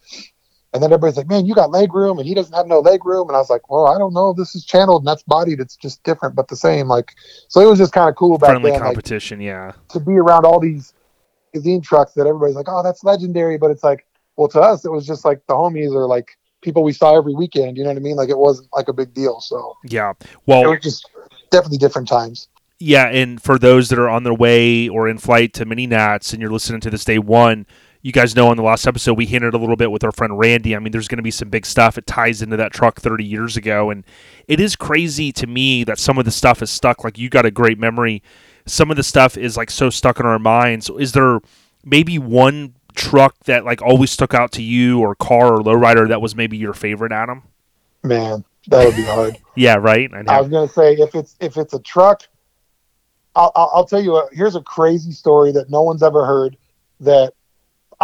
And 0.76 0.84
then 0.84 0.92
everybody's 0.92 1.16
like, 1.16 1.30
"Man, 1.30 1.46
you 1.46 1.56
got 1.56 1.72
leg 1.72 1.94
room, 1.94 2.20
and 2.20 2.28
he 2.28 2.34
doesn't 2.34 2.54
have 2.54 2.68
no 2.68 2.82
leg 2.82 3.06
room." 3.06 3.30
And 3.30 3.36
I 3.38 3.40
was 3.40 3.50
like, 3.50 3.70
"Well, 3.70 3.88
I 3.88 3.98
don't 3.98 4.14
know. 4.14 4.34
This 4.34 4.56
is 4.56 4.66
channeled 4.66 5.04
and 5.04 5.08
that's 5.08 5.24
bodied. 5.24 5.62
It's 5.62 5.78
just 5.78 6.04
different, 6.04 6.36
but 6.36 6.50
the 6.50 6.58
same." 6.58 6.90
Like, 6.90 7.14
so 7.48 7.62
it 7.62 7.66
was 7.66 7.80
just 7.80 7.94
kind 7.94 8.10
of 8.10 8.16
cool 8.18 8.38
back 8.38 8.50
Friendly 8.50 8.72
then, 8.72 8.82
like 8.82 8.90
competition, 8.90 9.40
yeah. 9.40 9.72
to 9.90 10.02
be 10.02 10.16
around 10.16 10.46
all 10.46 10.60
these 10.60 10.94
magazine 11.54 11.82
trucks 11.82 12.12
that 12.16 12.28
everybody's 12.28 12.58
like, 12.58 12.68
"Oh, 12.68 12.84
that's 12.84 13.06
legendary," 13.06 13.58
but 13.58 13.72
it's 13.72 13.84
like, 13.86 14.06
well, 14.36 14.50
to 14.50 14.60
us, 14.60 14.84
it 14.84 14.92
was 14.92 15.08
just 15.08 15.24
like 15.24 15.48
the 15.48 15.54
homies 15.54 15.94
or 15.94 16.08
like 16.08 16.38
people 16.62 16.84
we 16.84 16.92
saw 16.92 17.18
every 17.18 17.34
weekend. 17.34 17.78
You 17.78 17.84
know 17.84 17.92
what 17.92 17.98
I 17.98 18.02
mean? 18.02 18.18
Like 18.18 18.30
it 18.30 18.38
wasn't 18.38 18.68
like 18.74 18.90
a 18.90 18.94
big 18.94 19.14
deal. 19.14 19.40
So 19.40 19.78
Yeah. 19.86 20.14
Well, 20.46 20.64
it 20.64 20.68
was 20.68 20.84
just 20.84 21.10
definitely 21.52 21.78
different 21.78 22.10
times. 22.10 22.50
Yeah, 22.80 23.08
and 23.08 23.42
for 23.42 23.58
those 23.58 23.88
that 23.90 24.00
are 24.00 24.10
on 24.10 24.24
their 24.24 24.34
way 24.34 24.90
or 24.90 25.08
in 25.08 25.18
flight 25.18 25.54
to 25.54 25.66
Mini 25.66 25.88
Nats 25.88 26.34
and 26.34 26.42
you're 26.42 26.52
listening 26.52 26.82
to 26.82 26.90
this 26.90 27.06
day 27.06 27.20
one, 27.20 27.66
you 28.06 28.12
guys 28.12 28.36
know 28.36 28.50
on 28.50 28.56
the 28.56 28.62
last 28.62 28.86
episode 28.86 29.18
we 29.18 29.26
hinted 29.26 29.56
a 29.56 29.58
little 29.58 29.76
bit 29.76 29.90
with 29.90 30.04
our 30.04 30.12
friend 30.12 30.38
Randy. 30.38 30.76
I 30.76 30.80
mean, 30.80 30.92
there's 30.92 31.08
going 31.08 31.18
to 31.18 31.24
be 31.24 31.32
some 31.32 31.50
big 31.50 31.66
stuff. 31.66 31.98
It 31.98 32.06
ties 32.06 32.44
into 32.44 32.56
that 32.56 32.72
truck 32.72 33.02
30 33.02 33.26
years 33.26 33.58
ago, 33.58 33.90
and 33.90 34.04
it 34.48 34.60
is 34.60 34.76
crazy 34.76 35.32
to 35.32 35.48
me 35.48 35.84
that 35.86 35.98
some 35.98 36.20
of 36.20 36.26
the 36.26 36.30
stuff 36.30 36.62
is 36.62 36.70
stuck. 36.70 37.04
Like 37.04 37.18
you 37.18 37.30
got 37.30 37.48
a 37.48 37.52
great 37.52 37.80
memory. 37.80 38.22
Some 38.68 38.92
of 38.92 38.98
the 38.98 39.02
stuff 39.02 39.38
is 39.38 39.58
like 39.58 39.72
so 39.72 39.90
stuck 39.90 40.20
in 40.20 40.28
our 40.28 40.38
minds. 40.38 40.88
Is 41.00 41.14
there 41.14 41.40
maybe 41.84 42.20
one 42.20 42.76
truck 42.96 43.40
that 43.46 43.66
like 43.66 43.82
always 43.82 44.12
stuck 44.12 44.36
out 44.36 44.52
to 44.52 44.62
you, 44.62 45.00
or 45.00 45.16
car 45.16 45.56
or 45.56 45.62
lowrider 45.62 46.08
that 46.08 46.22
was 46.22 46.36
maybe 46.36 46.58
your 46.58 46.74
favorite, 46.74 47.12
Adam? 47.12 47.42
Man, 48.04 48.46
that 48.68 48.86
would 48.86 48.96
be 48.96 49.04
hard. 49.04 49.38
Yeah, 49.56 49.78
right. 49.78 50.14
I 50.14 50.22
know. 50.22 50.32
I 50.32 50.42
was 50.42 50.50
gonna 50.52 50.68
say 50.68 50.94
if 50.94 51.16
it's 51.16 51.36
if 51.40 51.58
it's 51.58 51.74
a 51.74 51.80
truck, 51.80 52.22
I'll, 53.36 53.52
I'll, 53.56 53.72
I'll 53.74 53.86
tell 53.86 54.04
you. 54.04 54.18
A, 54.18 54.30
here's 54.32 54.56
a 54.56 54.62
crazy 54.62 55.12
story 55.12 55.52
that 55.54 55.72
no 55.72 55.82
one's 55.82 56.04
ever 56.04 56.24
heard. 56.24 56.56
That 57.00 57.34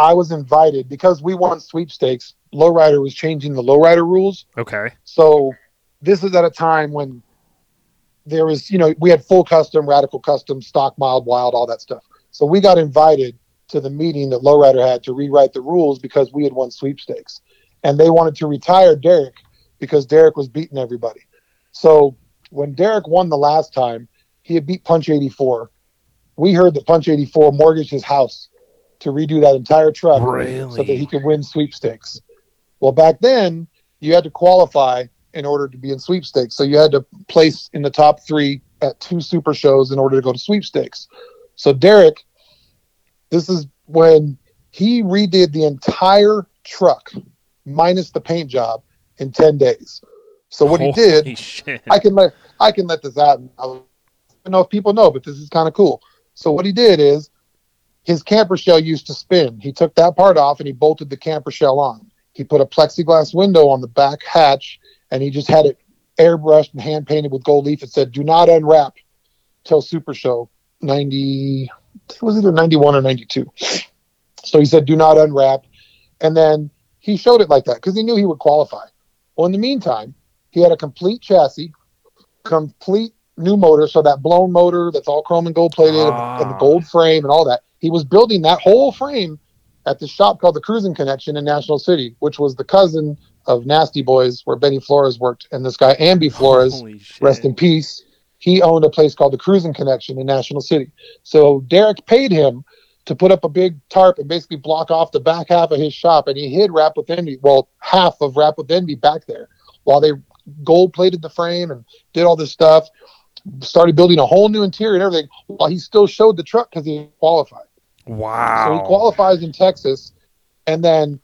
I 0.02 0.12
was 0.14 0.32
invited 0.32 0.88
because 0.88 1.22
we 1.22 1.36
won 1.36 1.60
sweepstakes. 1.60 2.34
Lowrider 2.52 3.00
was 3.00 3.14
changing 3.14 3.54
the 3.54 3.62
lowrider 3.62 4.04
rules, 4.04 4.46
okay. 4.58 4.90
so 5.04 5.52
this 6.02 6.24
is 6.24 6.34
at 6.34 6.44
a 6.44 6.50
time 6.50 6.90
when 6.90 7.22
there 8.26 8.44
was, 8.44 8.68
you 8.68 8.78
know, 8.78 8.92
we 8.98 9.10
had 9.10 9.24
full 9.24 9.44
custom, 9.44 9.88
radical 9.88 10.18
custom, 10.18 10.60
stock, 10.60 10.98
mild, 10.98 11.24
wild, 11.24 11.54
all 11.54 11.68
that 11.68 11.80
stuff. 11.80 12.02
So 12.32 12.44
we 12.44 12.60
got 12.60 12.78
invited 12.78 13.38
to 13.68 13.80
the 13.80 13.90
meeting 13.90 14.30
that 14.30 14.40
Lowrider 14.40 14.84
had 14.84 15.04
to 15.04 15.12
rewrite 15.12 15.52
the 15.52 15.60
rules 15.60 16.00
because 16.00 16.32
we 16.32 16.42
had 16.42 16.52
won 16.52 16.72
sweepstakes, 16.72 17.40
and 17.84 17.98
they 17.98 18.10
wanted 18.10 18.34
to 18.36 18.48
retire 18.48 18.96
Derek 18.96 19.36
because 19.78 20.04
Derek 20.04 20.36
was 20.36 20.48
beating 20.48 20.78
everybody. 20.78 21.20
So 21.70 22.16
when 22.50 22.72
Derek 22.72 23.06
won 23.06 23.28
the 23.28 23.38
last 23.38 23.72
time, 23.72 24.08
he 24.42 24.54
had 24.56 24.66
beat 24.66 24.82
Punch 24.82 25.08
84. 25.08 25.70
We 26.34 26.54
heard 26.54 26.74
that 26.74 26.86
Punch 26.86 27.06
84 27.06 27.52
mortgaged 27.52 27.92
his 27.92 28.02
house 28.02 28.48
to 29.02 29.10
redo 29.10 29.40
that 29.40 29.54
entire 29.54 29.90
truck 29.90 30.20
so 30.70 30.82
that 30.82 30.96
he 30.96 31.06
could 31.06 31.24
win 31.24 31.42
sweepstakes. 31.42 32.20
Well, 32.80 32.92
back 32.92 33.20
then, 33.20 33.66
you 34.00 34.14
had 34.14 34.24
to 34.24 34.30
qualify 34.30 35.04
in 35.34 35.44
order 35.44 35.68
to 35.68 35.78
be 35.78 35.90
in 35.90 35.98
sweepstakes. 35.98 36.54
So 36.54 36.62
you 36.62 36.76
had 36.76 36.92
to 36.92 37.04
place 37.28 37.68
in 37.72 37.82
the 37.82 37.90
top 37.90 38.20
three 38.26 38.60
at 38.80 38.98
two 39.00 39.20
super 39.20 39.54
shows 39.54 39.90
in 39.90 39.98
order 39.98 40.16
to 40.16 40.22
go 40.22 40.32
to 40.32 40.38
sweepstakes. 40.38 41.08
So 41.56 41.72
Derek, 41.72 42.24
this 43.30 43.48
is 43.48 43.66
when 43.86 44.38
he 44.70 45.02
redid 45.02 45.52
the 45.52 45.64
entire 45.64 46.46
truck 46.64 47.10
minus 47.64 48.10
the 48.10 48.20
paint 48.20 48.50
job 48.50 48.82
in 49.18 49.32
10 49.32 49.58
days. 49.58 50.00
So 50.48 50.66
what 50.66 50.80
he 50.80 50.92
did, 50.92 51.38
shit. 51.38 51.82
I 51.90 51.98
can 51.98 52.14
let 52.14 52.34
I 52.60 52.72
can 52.72 52.86
let 52.86 53.02
this 53.02 53.16
out. 53.16 53.40
I 53.58 53.62
don't 53.62 53.84
know 54.48 54.60
if 54.60 54.68
people 54.68 54.92
know, 54.92 55.10
but 55.10 55.24
this 55.24 55.36
is 55.36 55.48
kind 55.48 55.66
of 55.66 55.74
cool. 55.74 56.02
So 56.34 56.52
what 56.52 56.66
he 56.66 56.72
did 56.72 57.00
is 57.00 57.30
his 58.04 58.22
camper 58.22 58.56
shell 58.56 58.78
used 58.80 59.06
to 59.06 59.14
spin. 59.14 59.60
He 59.60 59.72
took 59.72 59.94
that 59.94 60.16
part 60.16 60.36
off 60.36 60.60
and 60.60 60.66
he 60.66 60.72
bolted 60.72 61.10
the 61.10 61.16
camper 61.16 61.50
shell 61.50 61.78
on. 61.78 62.10
He 62.32 62.44
put 62.44 62.60
a 62.60 62.66
plexiglass 62.66 63.34
window 63.34 63.68
on 63.68 63.80
the 63.80 63.88
back 63.88 64.24
hatch 64.24 64.80
and 65.10 65.22
he 65.22 65.30
just 65.30 65.48
had 65.48 65.66
it 65.66 65.78
airbrushed 66.18 66.72
and 66.72 66.80
hand 66.80 67.06
painted 67.06 67.32
with 67.32 67.44
gold 67.44 67.66
leaf. 67.66 67.82
It 67.82 67.90
said, 67.90 68.12
"Do 68.12 68.24
not 68.24 68.48
unwrap 68.48 68.94
till 69.64 69.80
Super 69.82 70.14
Show 70.14 70.48
90." 70.80 71.70
It 72.10 72.22
was 72.22 72.36
either 72.36 72.52
91 72.52 72.94
or 72.94 73.02
92. 73.02 73.50
So 74.44 74.58
he 74.58 74.64
said, 74.64 74.84
"Do 74.86 74.96
not 74.96 75.18
unwrap," 75.18 75.64
and 76.20 76.36
then 76.36 76.70
he 76.98 77.16
showed 77.16 77.40
it 77.40 77.48
like 77.48 77.64
that 77.64 77.76
because 77.76 77.96
he 77.96 78.02
knew 78.02 78.16
he 78.16 78.26
would 78.26 78.38
qualify. 78.38 78.86
Well, 79.36 79.46
in 79.46 79.52
the 79.52 79.58
meantime, 79.58 80.14
he 80.50 80.60
had 80.60 80.72
a 80.72 80.76
complete 80.76 81.20
chassis, 81.22 81.72
complete 82.44 83.12
new 83.36 83.56
motor, 83.56 83.86
so 83.86 84.02
that 84.02 84.22
blown 84.22 84.52
motor 84.52 84.90
that's 84.92 85.08
all 85.08 85.22
chrome 85.22 85.46
and 85.46 85.54
gold 85.54 85.72
plated 85.72 86.00
Ah. 86.00 86.40
and 86.40 86.50
the 86.50 86.54
gold 86.56 86.86
frame 86.86 87.24
and 87.24 87.30
all 87.30 87.44
that. 87.46 87.62
He 87.82 87.90
was 87.90 88.04
building 88.04 88.42
that 88.42 88.60
whole 88.60 88.92
frame 88.92 89.40
at 89.86 89.98
the 89.98 90.06
shop 90.06 90.40
called 90.40 90.54
the 90.54 90.60
Cruising 90.60 90.94
Connection 90.94 91.36
in 91.36 91.44
National 91.44 91.80
City, 91.80 92.14
which 92.20 92.38
was 92.38 92.54
the 92.54 92.62
cousin 92.62 93.18
of 93.46 93.66
Nasty 93.66 94.02
Boys, 94.02 94.42
where 94.44 94.56
Benny 94.56 94.78
Flores 94.78 95.18
worked, 95.18 95.48
and 95.50 95.66
this 95.66 95.76
guy 95.76 95.96
Amby 95.96 96.32
Flores, 96.32 96.80
rest 97.20 97.44
in 97.44 97.56
peace. 97.56 98.04
He 98.38 98.62
owned 98.62 98.84
a 98.84 98.90
place 98.90 99.16
called 99.16 99.32
the 99.32 99.38
Cruising 99.38 99.74
Connection 99.74 100.16
in 100.20 100.26
National 100.26 100.60
City. 100.60 100.92
So 101.24 101.62
Derek 101.66 102.06
paid 102.06 102.30
him 102.30 102.64
to 103.06 103.16
put 103.16 103.32
up 103.32 103.42
a 103.42 103.48
big 103.48 103.80
tarp 103.88 104.18
and 104.18 104.28
basically 104.28 104.58
block 104.58 104.92
off 104.92 105.10
the 105.10 105.18
back 105.18 105.48
half 105.48 105.72
of 105.72 105.80
his 105.80 105.92
shop, 105.92 106.28
and 106.28 106.36
he 106.36 106.54
hid 106.54 106.70
Rap 106.70 106.92
with 106.96 107.10
Envy, 107.10 107.38
well, 107.42 107.68
half 107.80 108.14
of 108.20 108.36
Rap 108.36 108.54
with 108.58 108.70
Envy 108.70 108.94
back 108.94 109.26
there, 109.26 109.48
while 109.82 110.00
they 110.00 110.12
gold 110.62 110.92
plated 110.92 111.20
the 111.20 111.30
frame 111.30 111.72
and 111.72 111.84
did 112.12 112.22
all 112.22 112.36
this 112.36 112.52
stuff. 112.52 112.88
Started 113.60 113.96
building 113.96 114.20
a 114.20 114.26
whole 114.26 114.48
new 114.48 114.62
interior 114.62 114.94
and 114.94 115.02
everything, 115.02 115.28
while 115.48 115.68
he 115.68 115.80
still 115.80 116.06
showed 116.06 116.36
the 116.36 116.44
truck 116.44 116.70
because 116.70 116.86
he 116.86 117.08
qualified. 117.18 117.66
Wow. 118.06 118.66
So 118.66 118.74
he 118.74 118.86
qualifies 118.86 119.42
in 119.42 119.52
Texas, 119.52 120.12
and 120.66 120.84
then 120.84 121.20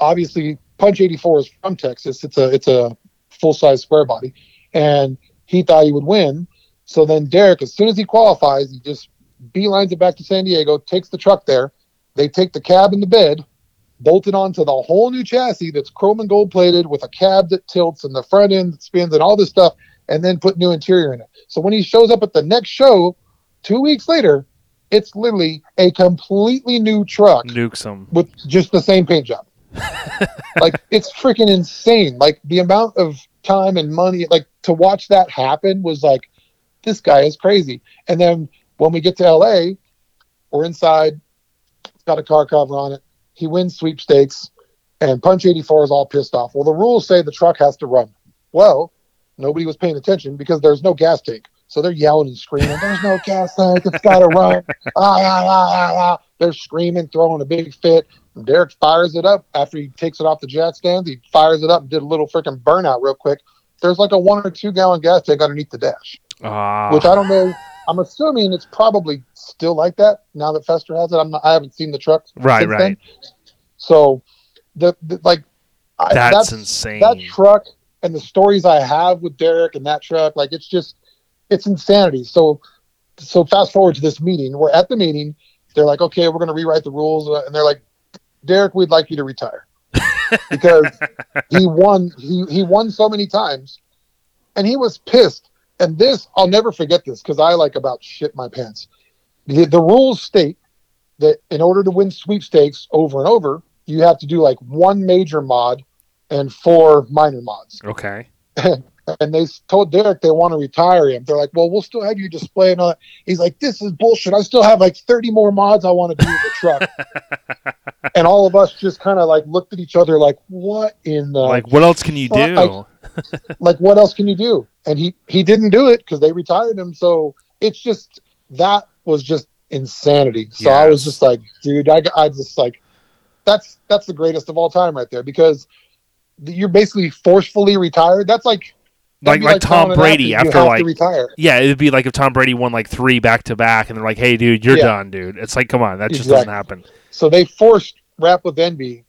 obviously 0.00 0.58
Punch 0.78 1.00
84 1.00 1.38
is 1.40 1.50
from 1.62 1.76
Texas. 1.76 2.24
It's 2.24 2.38
a 2.38 2.52
it's 2.52 2.68
a 2.68 2.96
full 3.30 3.54
size 3.54 3.82
square 3.82 4.04
body, 4.04 4.34
and 4.72 5.16
he 5.46 5.62
thought 5.62 5.84
he 5.84 5.92
would 5.92 6.04
win. 6.04 6.46
So 6.84 7.04
then 7.04 7.26
Derek, 7.26 7.62
as 7.62 7.72
soon 7.74 7.88
as 7.88 7.96
he 7.96 8.04
qualifies, 8.04 8.70
he 8.70 8.80
just 8.80 9.08
beelines 9.52 9.92
it 9.92 9.98
back 9.98 10.16
to 10.16 10.24
San 10.24 10.44
Diego, 10.44 10.78
takes 10.78 11.08
the 11.08 11.18
truck 11.18 11.46
there. 11.46 11.72
They 12.14 12.28
take 12.28 12.52
the 12.52 12.60
cab 12.60 12.92
and 12.92 13.02
the 13.02 13.06
bed, 13.06 13.44
bolted 14.00 14.34
onto 14.34 14.64
the 14.64 14.82
whole 14.82 15.10
new 15.10 15.24
chassis 15.24 15.70
that's 15.70 15.90
chrome 15.90 16.20
and 16.20 16.28
gold 16.28 16.50
plated 16.50 16.86
with 16.86 17.02
a 17.02 17.08
cab 17.08 17.50
that 17.50 17.66
tilts 17.66 18.04
and 18.04 18.14
the 18.14 18.22
front 18.22 18.52
end 18.52 18.72
that 18.72 18.82
spins 18.82 19.12
and 19.12 19.22
all 19.22 19.36
this 19.36 19.50
stuff, 19.50 19.74
and 20.08 20.24
then 20.24 20.38
put 20.38 20.58
new 20.58 20.70
interior 20.70 21.12
in 21.12 21.20
it. 21.20 21.28
So 21.48 21.60
when 21.60 21.72
he 21.72 21.82
shows 21.82 22.10
up 22.10 22.22
at 22.22 22.32
the 22.32 22.42
next 22.42 22.68
show, 22.68 23.16
two 23.62 23.80
weeks 23.80 24.08
later, 24.08 24.46
it's 24.90 25.14
literally 25.14 25.62
a 25.78 25.90
completely 25.90 26.78
new 26.78 27.04
truck 27.04 27.46
Nukes 27.46 27.82
them. 27.82 28.06
with 28.12 28.34
just 28.46 28.72
the 28.72 28.80
same 28.80 29.06
paint 29.06 29.26
job. 29.26 29.46
like 30.60 30.80
it's 30.90 31.12
freaking 31.12 31.50
insane. 31.50 32.18
Like 32.18 32.40
the 32.44 32.60
amount 32.60 32.96
of 32.96 33.18
time 33.42 33.76
and 33.76 33.92
money, 33.92 34.26
like 34.30 34.46
to 34.62 34.72
watch 34.72 35.08
that 35.08 35.30
happen 35.30 35.82
was 35.82 36.02
like, 36.02 36.30
this 36.82 37.00
guy 37.00 37.22
is 37.22 37.36
crazy. 37.36 37.82
And 38.08 38.20
then 38.20 38.48
when 38.76 38.92
we 38.92 39.00
get 39.00 39.16
to 39.16 39.30
LA, 39.30 39.72
we're 40.50 40.64
inside. 40.64 41.20
It's 41.84 42.04
got 42.04 42.18
a 42.18 42.22
car 42.22 42.46
cover 42.46 42.74
on 42.74 42.92
it. 42.92 43.02
He 43.34 43.46
wins 43.46 43.76
sweepstakes, 43.76 44.50
and 45.00 45.22
Punch 45.22 45.44
84 45.44 45.84
is 45.84 45.90
all 45.90 46.06
pissed 46.06 46.34
off. 46.34 46.54
Well, 46.54 46.64
the 46.64 46.72
rules 46.72 47.06
say 47.06 47.20
the 47.22 47.32
truck 47.32 47.58
has 47.58 47.76
to 47.78 47.86
run. 47.86 48.14
Well, 48.52 48.92
nobody 49.36 49.66
was 49.66 49.76
paying 49.76 49.96
attention 49.96 50.36
because 50.36 50.60
there's 50.60 50.82
no 50.82 50.94
gas 50.94 51.20
tank. 51.20 51.48
So 51.76 51.82
they're 51.82 51.92
yelling 51.92 52.28
and 52.28 52.38
screaming, 52.38 52.74
There's 52.80 53.02
no 53.02 53.18
gas 53.26 53.54
tank. 53.54 53.84
It's 53.84 54.00
got 54.00 54.20
to 54.20 54.28
run. 54.28 54.62
Ah, 54.96 55.18
ah, 55.20 55.44
ah, 55.44 55.70
ah, 55.74 55.94
ah. 55.94 56.18
They're 56.38 56.54
screaming, 56.54 57.08
throwing 57.08 57.42
a 57.42 57.44
big 57.44 57.74
fit. 57.74 58.06
And 58.34 58.46
Derek 58.46 58.72
fires 58.80 59.14
it 59.14 59.26
up 59.26 59.44
after 59.54 59.76
he 59.76 59.88
takes 59.88 60.18
it 60.18 60.24
off 60.24 60.40
the 60.40 60.46
jet 60.46 60.74
stands. 60.74 61.06
He 61.06 61.20
fires 61.30 61.62
it 61.62 61.68
up 61.68 61.82
and 61.82 61.90
did 61.90 62.00
a 62.00 62.06
little 62.06 62.26
freaking 62.28 62.58
burnout 62.62 63.02
real 63.02 63.14
quick. 63.14 63.40
There's 63.82 63.98
like 63.98 64.12
a 64.12 64.18
one 64.18 64.38
or 64.42 64.50
two 64.50 64.72
gallon 64.72 65.02
gas 65.02 65.20
tank 65.20 65.42
underneath 65.42 65.68
the 65.68 65.76
dash, 65.76 66.18
Ah. 66.42 66.88
which 66.94 67.04
I 67.04 67.14
don't 67.14 67.28
know. 67.28 67.52
I'm 67.88 67.98
assuming 67.98 68.54
it's 68.54 68.66
probably 68.72 69.22
still 69.34 69.74
like 69.74 69.96
that 69.96 70.20
now 70.32 70.52
that 70.52 70.64
Fester 70.64 70.96
has 70.96 71.12
it. 71.12 71.16
I'm 71.16 71.30
not, 71.30 71.42
I 71.44 71.52
haven't 71.52 71.74
seen 71.74 71.90
the 71.90 71.98
truck. 71.98 72.24
Right, 72.36 72.66
right. 72.66 72.78
then. 72.78 72.96
So, 73.76 74.22
the, 74.76 74.96
the 75.02 75.20
like, 75.24 75.42
I, 75.98 76.14
That's, 76.14 76.52
insane. 76.52 77.00
that 77.00 77.20
truck 77.20 77.66
and 78.02 78.14
the 78.14 78.20
stories 78.20 78.64
I 78.64 78.80
have 78.80 79.20
with 79.20 79.36
Derek 79.36 79.74
and 79.74 79.84
that 79.84 80.00
truck, 80.00 80.36
like 80.36 80.54
it's 80.54 80.66
just 80.66 80.96
it's 81.50 81.66
insanity. 81.66 82.24
So 82.24 82.60
so 83.18 83.44
fast 83.44 83.72
forward 83.72 83.94
to 83.96 84.00
this 84.00 84.20
meeting. 84.20 84.56
We're 84.56 84.72
at 84.72 84.88
the 84.88 84.96
meeting. 84.96 85.34
They're 85.74 85.84
like, 85.84 86.00
okay, 86.00 86.28
we're 86.28 86.38
gonna 86.38 86.54
rewrite 86.54 86.84
the 86.84 86.90
rules, 86.90 87.28
uh, 87.28 87.44
and 87.44 87.54
they're 87.54 87.64
like, 87.64 87.82
Derek, 88.44 88.74
we'd 88.74 88.90
like 88.90 89.10
you 89.10 89.16
to 89.16 89.24
retire 89.24 89.66
because 90.50 90.86
he 91.50 91.66
won. 91.66 92.10
He 92.18 92.44
he 92.48 92.62
won 92.62 92.90
so 92.90 93.08
many 93.08 93.26
times, 93.26 93.80
and 94.54 94.66
he 94.66 94.76
was 94.76 94.98
pissed. 94.98 95.50
And 95.78 95.98
this, 95.98 96.28
I'll 96.36 96.48
never 96.48 96.72
forget 96.72 97.04
this 97.04 97.20
because 97.20 97.38
I 97.38 97.52
like 97.52 97.76
about 97.76 98.02
shit 98.02 98.34
my 98.34 98.48
pants. 98.48 98.88
The, 99.46 99.66
the 99.66 99.80
rules 99.80 100.22
state 100.22 100.56
that 101.18 101.38
in 101.50 101.60
order 101.60 101.84
to 101.84 101.90
win 101.90 102.10
sweepstakes 102.10 102.88
over 102.92 103.18
and 103.18 103.28
over, 103.28 103.62
you 103.84 104.00
have 104.00 104.18
to 104.20 104.26
do 104.26 104.40
like 104.40 104.58
one 104.60 105.04
major 105.04 105.42
mod 105.42 105.82
and 106.30 106.52
four 106.52 107.06
minor 107.10 107.42
mods. 107.42 107.80
okay. 107.84 108.28
And 109.20 109.32
they 109.32 109.46
told 109.68 109.92
Derek 109.92 110.20
they 110.20 110.30
want 110.30 110.52
to 110.52 110.58
retire 110.58 111.08
him. 111.10 111.24
They're 111.24 111.36
like, 111.36 111.50
well, 111.54 111.70
we'll 111.70 111.82
still 111.82 112.02
have 112.02 112.18
you 112.18 112.28
display 112.28 112.72
and 112.72 112.80
all 112.80 112.88
that. 112.88 112.98
He's 113.24 113.38
like, 113.38 113.58
this 113.60 113.80
is 113.80 113.92
bullshit. 113.92 114.34
I 114.34 114.40
still 114.42 114.62
have 114.62 114.80
like 114.80 114.96
30 114.96 115.30
more 115.30 115.52
mods 115.52 115.84
I 115.84 115.90
want 115.92 116.18
to 116.18 116.24
do 116.24 116.30
with 116.32 116.42
the 116.42 116.50
truck. 116.50 117.76
and 118.14 118.26
all 118.26 118.46
of 118.46 118.56
us 118.56 118.72
just 118.74 118.98
kind 119.00 119.18
of 119.18 119.28
like 119.28 119.44
looked 119.46 119.72
at 119.72 119.78
each 119.78 119.94
other 119.96 120.18
like, 120.18 120.38
what 120.48 120.98
in 121.04 121.32
the 121.32 121.38
like, 121.40 121.66
what 121.68 121.82
else 121.82 122.02
can 122.02 122.16
you 122.16 122.28
do? 122.28 122.34
like- 122.56 122.86
like 123.60 123.76
what 123.78 123.96
else 123.98 124.12
can 124.12 124.26
you 124.26 124.34
do 124.36 124.66
and 124.84 124.98
he 124.98 125.14
he 125.28 125.42
didn't 125.44 125.70
do 125.70 125.86
it 125.88 125.98
because 125.98 126.18
they 126.18 126.32
retired 126.32 126.76
him 126.76 126.92
so 126.92 127.34
it's 127.60 127.78
just 127.80 128.20
that 128.50 128.88
was 129.04 129.22
just 129.22 129.46
insanity 129.70 130.48
so 130.50 130.70
i 130.70 130.88
was 130.88 131.04
just 131.04 131.22
like 131.22 131.40
dude 131.62 131.88
i, 131.88 132.02
I 132.16 132.28
just 132.28 132.58
like 132.58 132.82
that's 133.44 133.78
that's 133.88 134.06
the 134.06 134.12
greatest 134.12 134.48
of 134.48 134.58
all 134.58 134.68
time 134.68 134.96
right 134.96 135.08
there 135.10 135.22
because 135.22 135.68
you're 136.44 136.68
basically 136.68 137.08
forcefully 137.08 137.76
retired 137.76 138.26
that's 138.26 138.44
like 138.44 138.74
like 139.22 139.40
that'd 139.40 139.42
like 139.42 139.60
Tom 139.62 139.94
Brady 139.94 140.34
after 140.34 140.52
have 140.52 140.66
like 140.66 140.78
to 140.80 140.84
retire 140.84 141.28
yeah, 141.36 141.58
it'd 141.58 141.78
be 141.78 141.90
like 141.90 142.06
if 142.06 142.12
Tom 142.12 142.32
Brady 142.32 142.54
won 142.54 142.72
like 142.72 142.88
three 142.88 143.18
back 143.18 143.42
to 143.44 143.56
back, 143.56 143.88
and 143.88 143.96
they're 143.96 144.04
like, 144.04 144.18
"Hey, 144.18 144.36
dude, 144.36 144.64
you're 144.64 144.76
Yeah. 144.76 144.84
done, 144.84 145.10
dude." 145.10 145.38
It's 145.38 145.56
like, 145.56 145.68
come 145.68 145.82
on, 145.82 145.98
that 145.98 146.12
just 146.12 146.28
doesn't 146.28 146.48
happen, 146.48 146.84
so 147.10 147.28
they 147.28 147.44
forced 147.44 147.96
rap 148.18 148.44
with 148.44 148.58
envy 148.58 149.04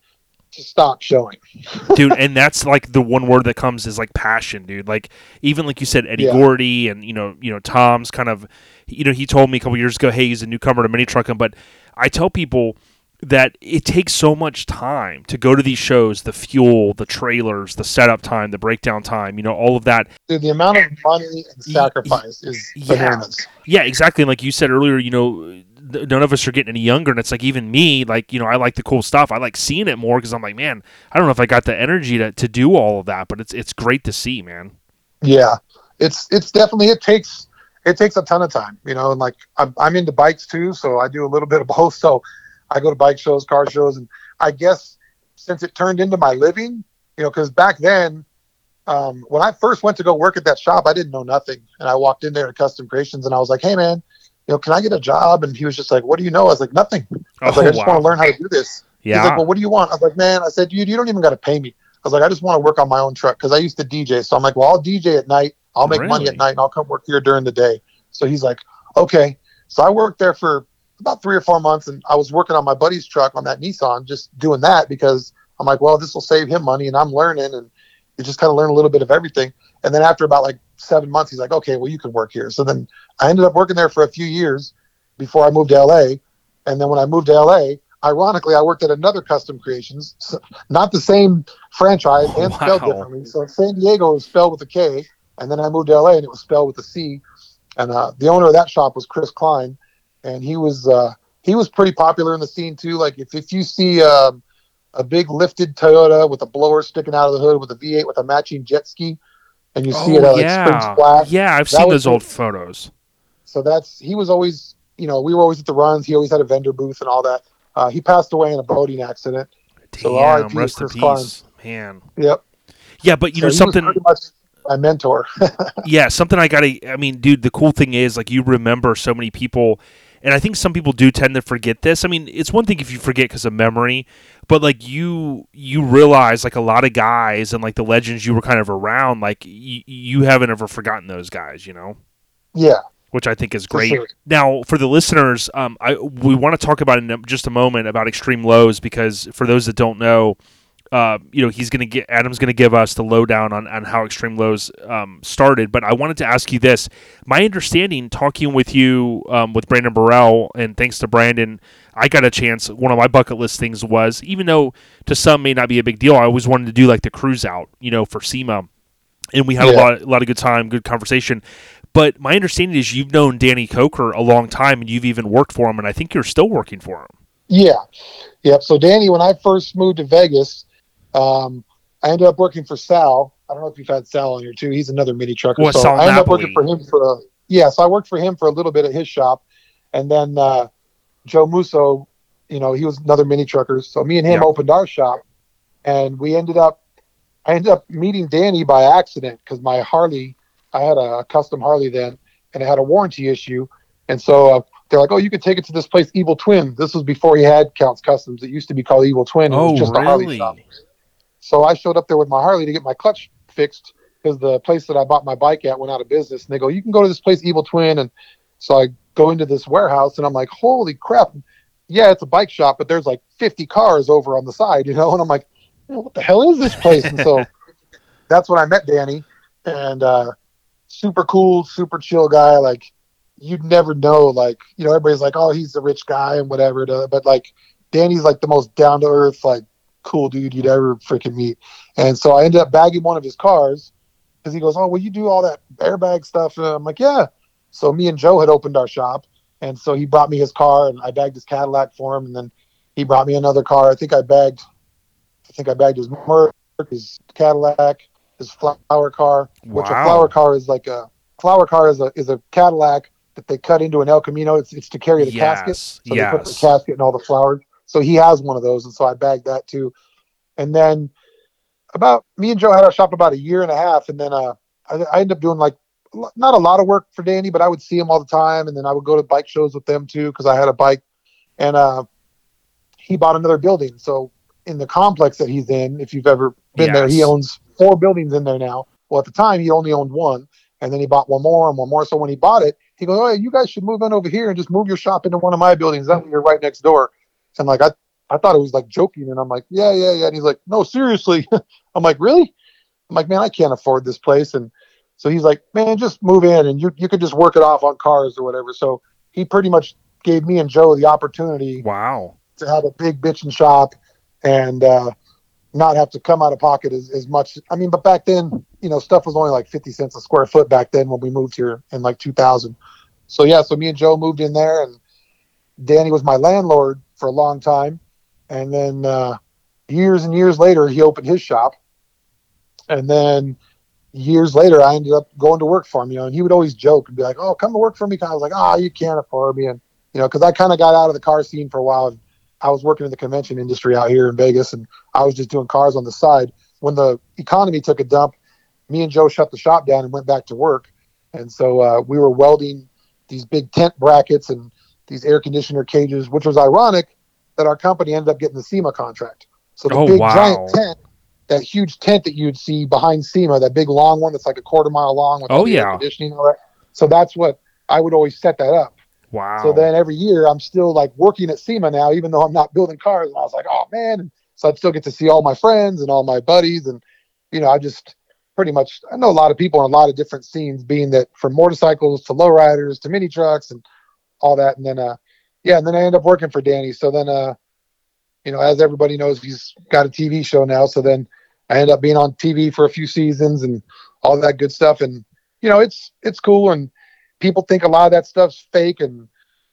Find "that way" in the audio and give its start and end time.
296.08-296.30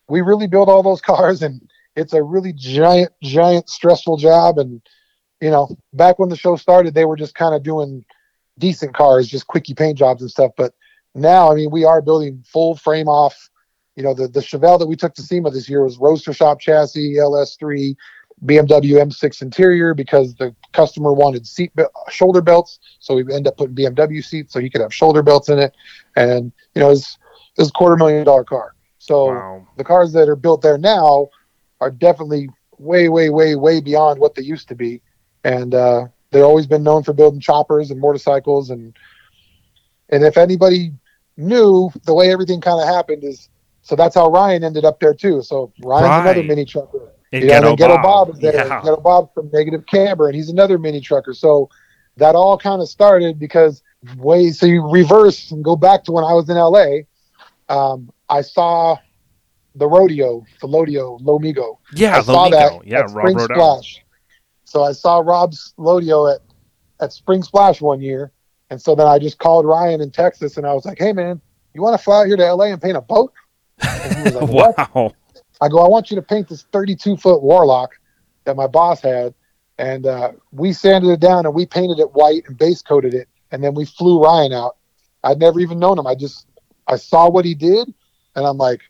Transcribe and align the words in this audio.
we 0.08 0.20
really 0.20 0.46
build 0.46 0.68
all 0.68 0.82
those 0.82 1.00
cars, 1.12 1.42
and 1.42 1.60
it's 1.96 2.12
a 2.12 2.22
really 2.22 2.52
giant, 2.52 3.12
giant, 3.22 3.68
stressful 3.68 4.16
job. 4.16 4.58
And 4.58 4.82
you 5.40 5.50
know, 5.50 5.76
back 5.92 6.18
when 6.18 6.28
the 6.28 6.36
show 6.36 6.56
started, 6.56 6.94
they 6.94 7.04
were 7.04 7.16
just 7.16 7.34
kind 7.34 7.54
of 7.54 7.62
doing 7.62 8.04
decent 8.58 8.94
cars, 8.94 9.28
just 9.28 9.46
quickie 9.46 9.74
paint 9.74 9.98
jobs 9.98 10.22
and 10.22 10.30
stuff. 10.30 10.52
But 10.56 10.74
now, 11.14 11.50
I 11.50 11.54
mean, 11.54 11.70
we 11.70 11.84
are 11.84 12.02
building 12.02 12.44
full 12.46 12.76
frame 12.76 13.08
off. 13.08 13.50
You 13.96 14.02
know, 14.02 14.14
the 14.14 14.28
the 14.28 14.40
Chevelle 14.40 14.78
that 14.78 14.86
we 14.86 14.96
took 14.96 15.14
to 15.14 15.22
SEMA 15.22 15.50
this 15.50 15.68
year 15.68 15.84
was 15.84 15.98
roadster 15.98 16.32
shop 16.32 16.60
chassis, 16.60 17.16
LS3, 17.18 17.96
BMW 18.44 19.00
M6 19.00 19.42
interior 19.42 19.94
because 19.94 20.34
the 20.34 20.54
customer 20.72 21.12
wanted 21.12 21.46
seat 21.46 21.74
be- 21.76 21.84
shoulder 22.10 22.40
belts, 22.42 22.80
so 22.98 23.14
we 23.14 23.32
end 23.32 23.46
up 23.46 23.56
putting 23.56 23.74
BMW 23.74 24.22
seats 24.22 24.52
so 24.52 24.60
he 24.60 24.68
could 24.68 24.80
have 24.80 24.92
shoulder 24.92 25.22
belts 25.22 25.48
in 25.48 25.58
it, 25.58 25.74
and 26.16 26.52
you 26.74 26.80
know, 26.80 26.90
it's 26.90 27.18
it's 27.56 27.68
a 27.68 27.72
quarter 27.72 27.96
million 27.96 28.24
dollar 28.24 28.44
car. 28.44 28.74
So 28.98 29.26
Wow. 29.26 29.66
the 29.76 29.84
cars 29.84 30.12
that 30.12 30.28
are 30.28 30.36
built 30.36 30.62
there 30.62 30.78
now 30.78 31.28
are 31.80 31.90
definitely 31.90 32.48
way, 32.78 33.08
way, 33.08 33.30
way, 33.30 33.54
way 33.54 33.80
beyond 33.80 34.18
what 34.18 34.34
they 34.34 34.42
used 34.42 34.68
to 34.68 34.74
be, 34.74 35.00
and 35.44 35.74
uh, 35.74 36.06
they've 36.30 36.42
always 36.42 36.66
been 36.66 36.82
known 36.82 37.04
for 37.04 37.12
building 37.12 37.40
choppers 37.40 37.90
and 37.90 38.00
motorcycles, 38.00 38.70
and 38.70 38.96
and 40.10 40.24
if 40.24 40.36
anybody 40.36 40.92
knew 41.36 41.90
the 42.04 42.14
way 42.14 42.32
everything 42.32 42.60
kind 42.60 42.80
of 42.80 42.88
happened 42.88 43.22
is. 43.22 43.48
So 43.84 43.94
that's 43.94 44.14
how 44.14 44.28
Ryan 44.30 44.64
ended 44.64 44.84
up 44.84 44.98
there 44.98 45.14
too. 45.14 45.42
So 45.42 45.72
Ryan's 45.82 46.26
another 46.26 46.42
mini 46.42 46.64
trucker. 46.64 47.12
And 47.32 47.42
You 47.42 47.48
know, 47.48 47.54
Ghetto 47.54 47.66
then 47.66 47.76
Ghetto 47.76 47.94
Bob. 47.96 48.02
Bob 48.02 48.30
is 48.30 48.40
there. 48.40 48.54
Yeah. 48.54 48.80
Ghetto 48.82 48.96
Bob 48.96 49.34
from 49.34 49.50
Negative 49.52 49.84
Camber, 49.86 50.26
and 50.26 50.34
he's 50.34 50.48
another 50.48 50.78
mini 50.78 51.00
trucker. 51.00 51.34
So 51.34 51.68
that 52.16 52.34
all 52.34 52.56
kind 52.58 52.80
of 52.80 52.88
started 52.88 53.38
because 53.38 53.82
way 54.16 54.50
so 54.50 54.66
you 54.66 54.88
reverse 54.90 55.50
and 55.50 55.62
go 55.62 55.76
back 55.76 56.04
to 56.04 56.12
when 56.12 56.24
I 56.24 56.32
was 56.32 56.48
in 56.48 56.56
LA. 56.56 57.04
Um, 57.68 58.10
I 58.28 58.40
saw 58.40 58.96
the 59.74 59.86
rodeo, 59.86 60.44
the 60.60 60.66
Lodeo, 60.66 61.20
Lomigo. 61.20 61.78
Yeah, 61.94 62.16
I 62.16 62.22
saw 62.22 62.48
Lomigo. 62.48 62.50
that 62.80 62.86
Yeah, 62.86 62.98
at 63.00 63.10
Rob 63.10 63.28
Spring 63.28 63.36
Rodell. 63.36 63.54
Splash. 63.54 64.04
So 64.64 64.82
I 64.82 64.92
saw 64.92 65.18
Rob's 65.18 65.74
Lodeo 65.78 66.34
at 66.34 66.40
at 67.00 67.12
Spring 67.12 67.42
Splash 67.42 67.82
one 67.82 68.00
year, 68.00 68.32
and 68.70 68.80
so 68.80 68.94
then 68.94 69.06
I 69.06 69.18
just 69.18 69.38
called 69.38 69.66
Ryan 69.66 70.00
in 70.00 70.10
Texas, 70.10 70.56
and 70.56 70.66
I 70.66 70.72
was 70.72 70.86
like, 70.86 70.98
"Hey 70.98 71.12
man, 71.12 71.38
you 71.74 71.82
want 71.82 71.98
to 71.98 72.02
fly 72.02 72.20
out 72.22 72.26
here 72.28 72.36
to 72.38 72.54
LA 72.54 72.66
and 72.66 72.80
paint 72.80 72.96
a 72.96 73.02
boat?" 73.02 73.32
Like, 73.82 74.34
"What?" 74.48 74.76
Wow. 74.94 75.14
I 75.60 75.68
go, 75.68 75.78
I 75.78 75.88
want 75.88 76.10
you 76.10 76.16
to 76.16 76.22
paint 76.22 76.48
this 76.48 76.64
32 76.72 77.16
foot 77.16 77.42
Warlock 77.42 77.98
that 78.44 78.56
my 78.56 78.66
boss 78.66 79.00
had. 79.00 79.34
And 79.78 80.06
uh, 80.06 80.32
we 80.52 80.72
sanded 80.72 81.10
it 81.10 81.20
down 81.20 81.46
and 81.46 81.54
we 81.54 81.66
painted 81.66 81.98
it 81.98 82.12
white 82.12 82.44
and 82.46 82.56
base 82.56 82.82
coated 82.82 83.14
it. 83.14 83.28
And 83.50 83.62
then 83.62 83.74
we 83.74 83.84
flew 83.84 84.22
Ryan 84.22 84.52
out. 84.52 84.76
I'd 85.22 85.38
never 85.38 85.60
even 85.60 85.78
known 85.78 85.98
him. 85.98 86.06
I 86.06 86.14
just, 86.14 86.46
I 86.86 86.96
saw 86.96 87.28
what 87.30 87.44
he 87.44 87.54
did. 87.54 87.92
And 88.36 88.46
I'm 88.46 88.58
like, 88.58 88.82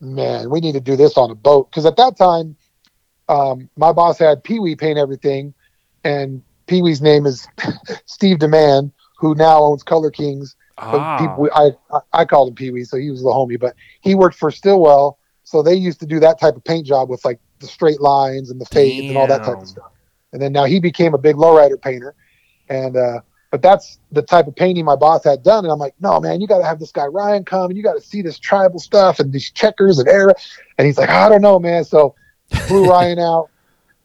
man, 0.00 0.50
we 0.50 0.60
need 0.60 0.72
to 0.72 0.80
do 0.80 0.96
this 0.96 1.16
on 1.16 1.30
a 1.30 1.34
boat. 1.34 1.70
Cause 1.72 1.86
at 1.86 1.96
that 1.96 2.16
time, 2.16 2.56
um, 3.28 3.68
my 3.76 3.92
boss 3.92 4.18
had 4.18 4.44
Pee 4.44 4.60
Wee 4.60 4.76
paint 4.76 4.98
everything. 4.98 5.54
And 6.04 6.42
Pee 6.66 6.82
Wee's 6.82 7.02
name 7.02 7.26
is 7.26 7.48
Steve 8.06 8.38
Demand, 8.38 8.92
who 9.18 9.34
now 9.34 9.62
owns 9.62 9.82
Color 9.82 10.10
Kings 10.10 10.56
Ah. 10.78 11.16
people, 11.18 11.48
I, 11.54 11.70
I 11.94 12.20
I 12.20 12.24
called 12.24 12.48
him 12.48 12.54
Pee 12.54 12.70
Wee, 12.70 12.84
so 12.84 12.96
he 12.96 13.10
was 13.10 13.22
the 13.22 13.28
homie. 13.28 13.58
But 13.58 13.74
he 14.00 14.14
worked 14.14 14.36
for 14.36 14.50
Stillwell, 14.50 15.18
so 15.42 15.62
they 15.62 15.74
used 15.74 16.00
to 16.00 16.06
do 16.06 16.20
that 16.20 16.38
type 16.38 16.56
of 16.56 16.64
paint 16.64 16.86
job 16.86 17.08
with 17.08 17.24
like 17.24 17.40
the 17.60 17.66
straight 17.66 18.00
lines 18.00 18.50
and 18.50 18.60
the 18.60 18.66
fades 18.66 19.08
and 19.08 19.16
all 19.16 19.26
that 19.26 19.44
type 19.44 19.58
of 19.58 19.68
stuff. 19.68 19.92
And 20.32 20.42
then 20.42 20.52
now 20.52 20.64
he 20.64 20.80
became 20.80 21.14
a 21.14 21.18
big 21.18 21.36
lowrider 21.36 21.80
painter, 21.80 22.14
and 22.68 22.96
uh, 22.96 23.20
but 23.50 23.62
that's 23.62 23.98
the 24.12 24.22
type 24.22 24.46
of 24.48 24.54
painting 24.54 24.84
my 24.84 24.96
boss 24.96 25.24
had 25.24 25.42
done. 25.42 25.64
And 25.64 25.72
I'm 25.72 25.78
like, 25.78 25.94
no 26.00 26.20
man, 26.20 26.40
you 26.40 26.46
got 26.46 26.58
to 26.58 26.64
have 26.64 26.78
this 26.78 26.92
guy 26.92 27.06
Ryan 27.06 27.44
come, 27.44 27.70
and 27.70 27.76
you 27.76 27.82
got 27.82 27.94
to 27.94 28.02
see 28.02 28.20
this 28.20 28.38
tribal 28.38 28.78
stuff 28.78 29.18
and 29.18 29.32
these 29.32 29.50
checkers 29.50 29.98
and 29.98 30.08
era. 30.08 30.34
And 30.76 30.86
he's 30.86 30.98
like, 30.98 31.08
I 31.08 31.28
don't 31.28 31.42
know, 31.42 31.58
man. 31.58 31.84
So 31.84 32.14
flew 32.66 32.84
Ryan 32.90 33.18
out. 33.18 33.48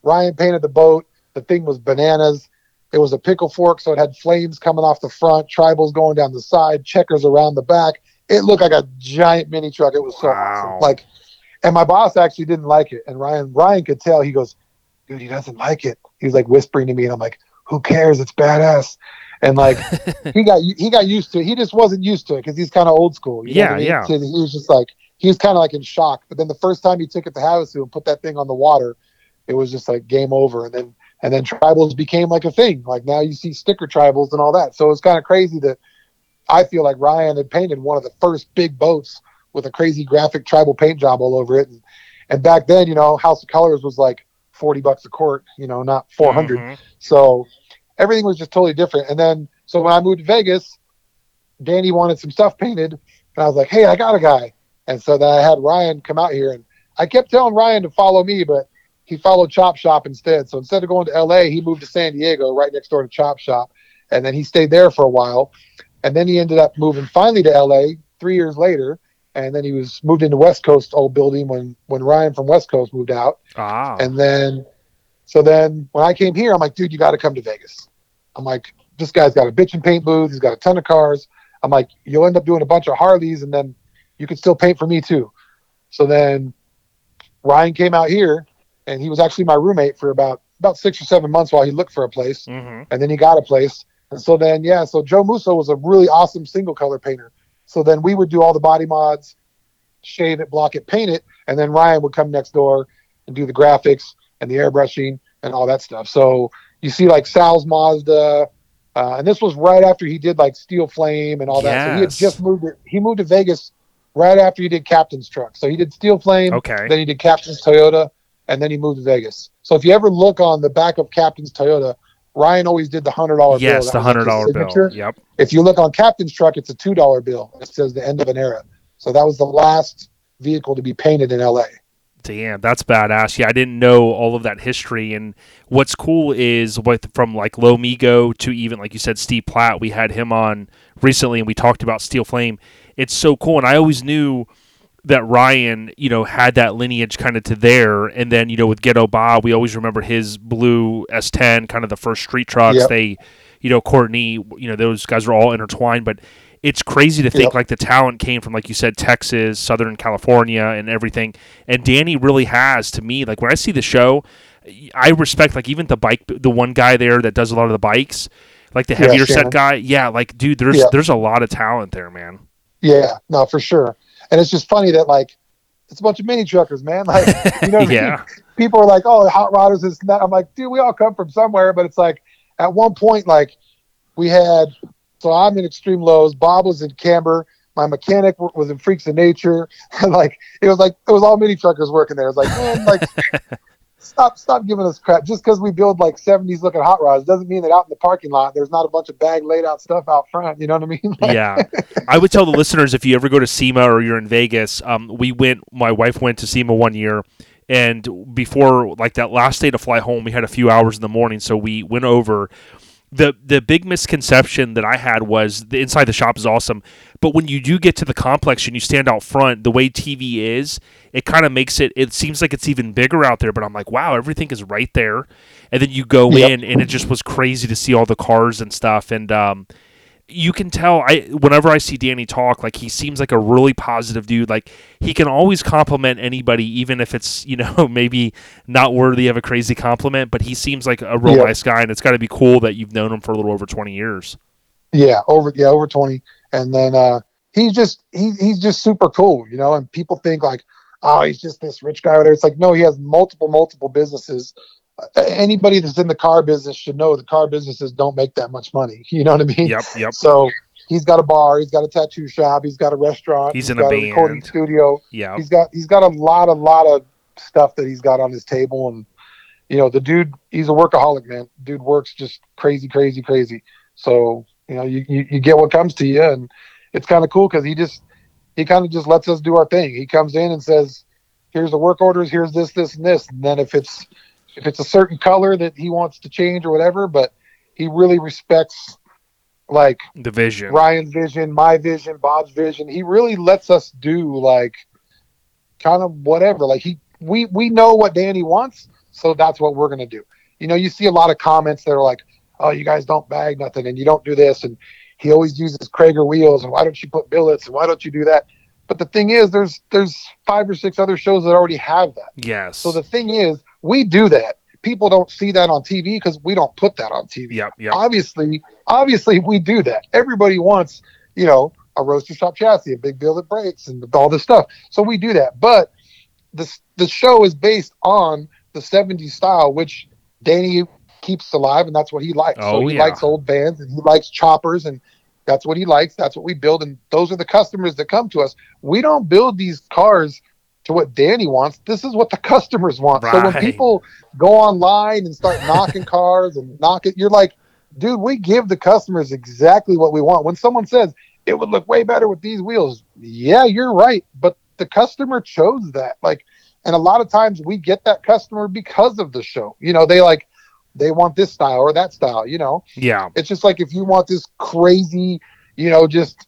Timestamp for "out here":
56.17-56.51, 87.93-88.45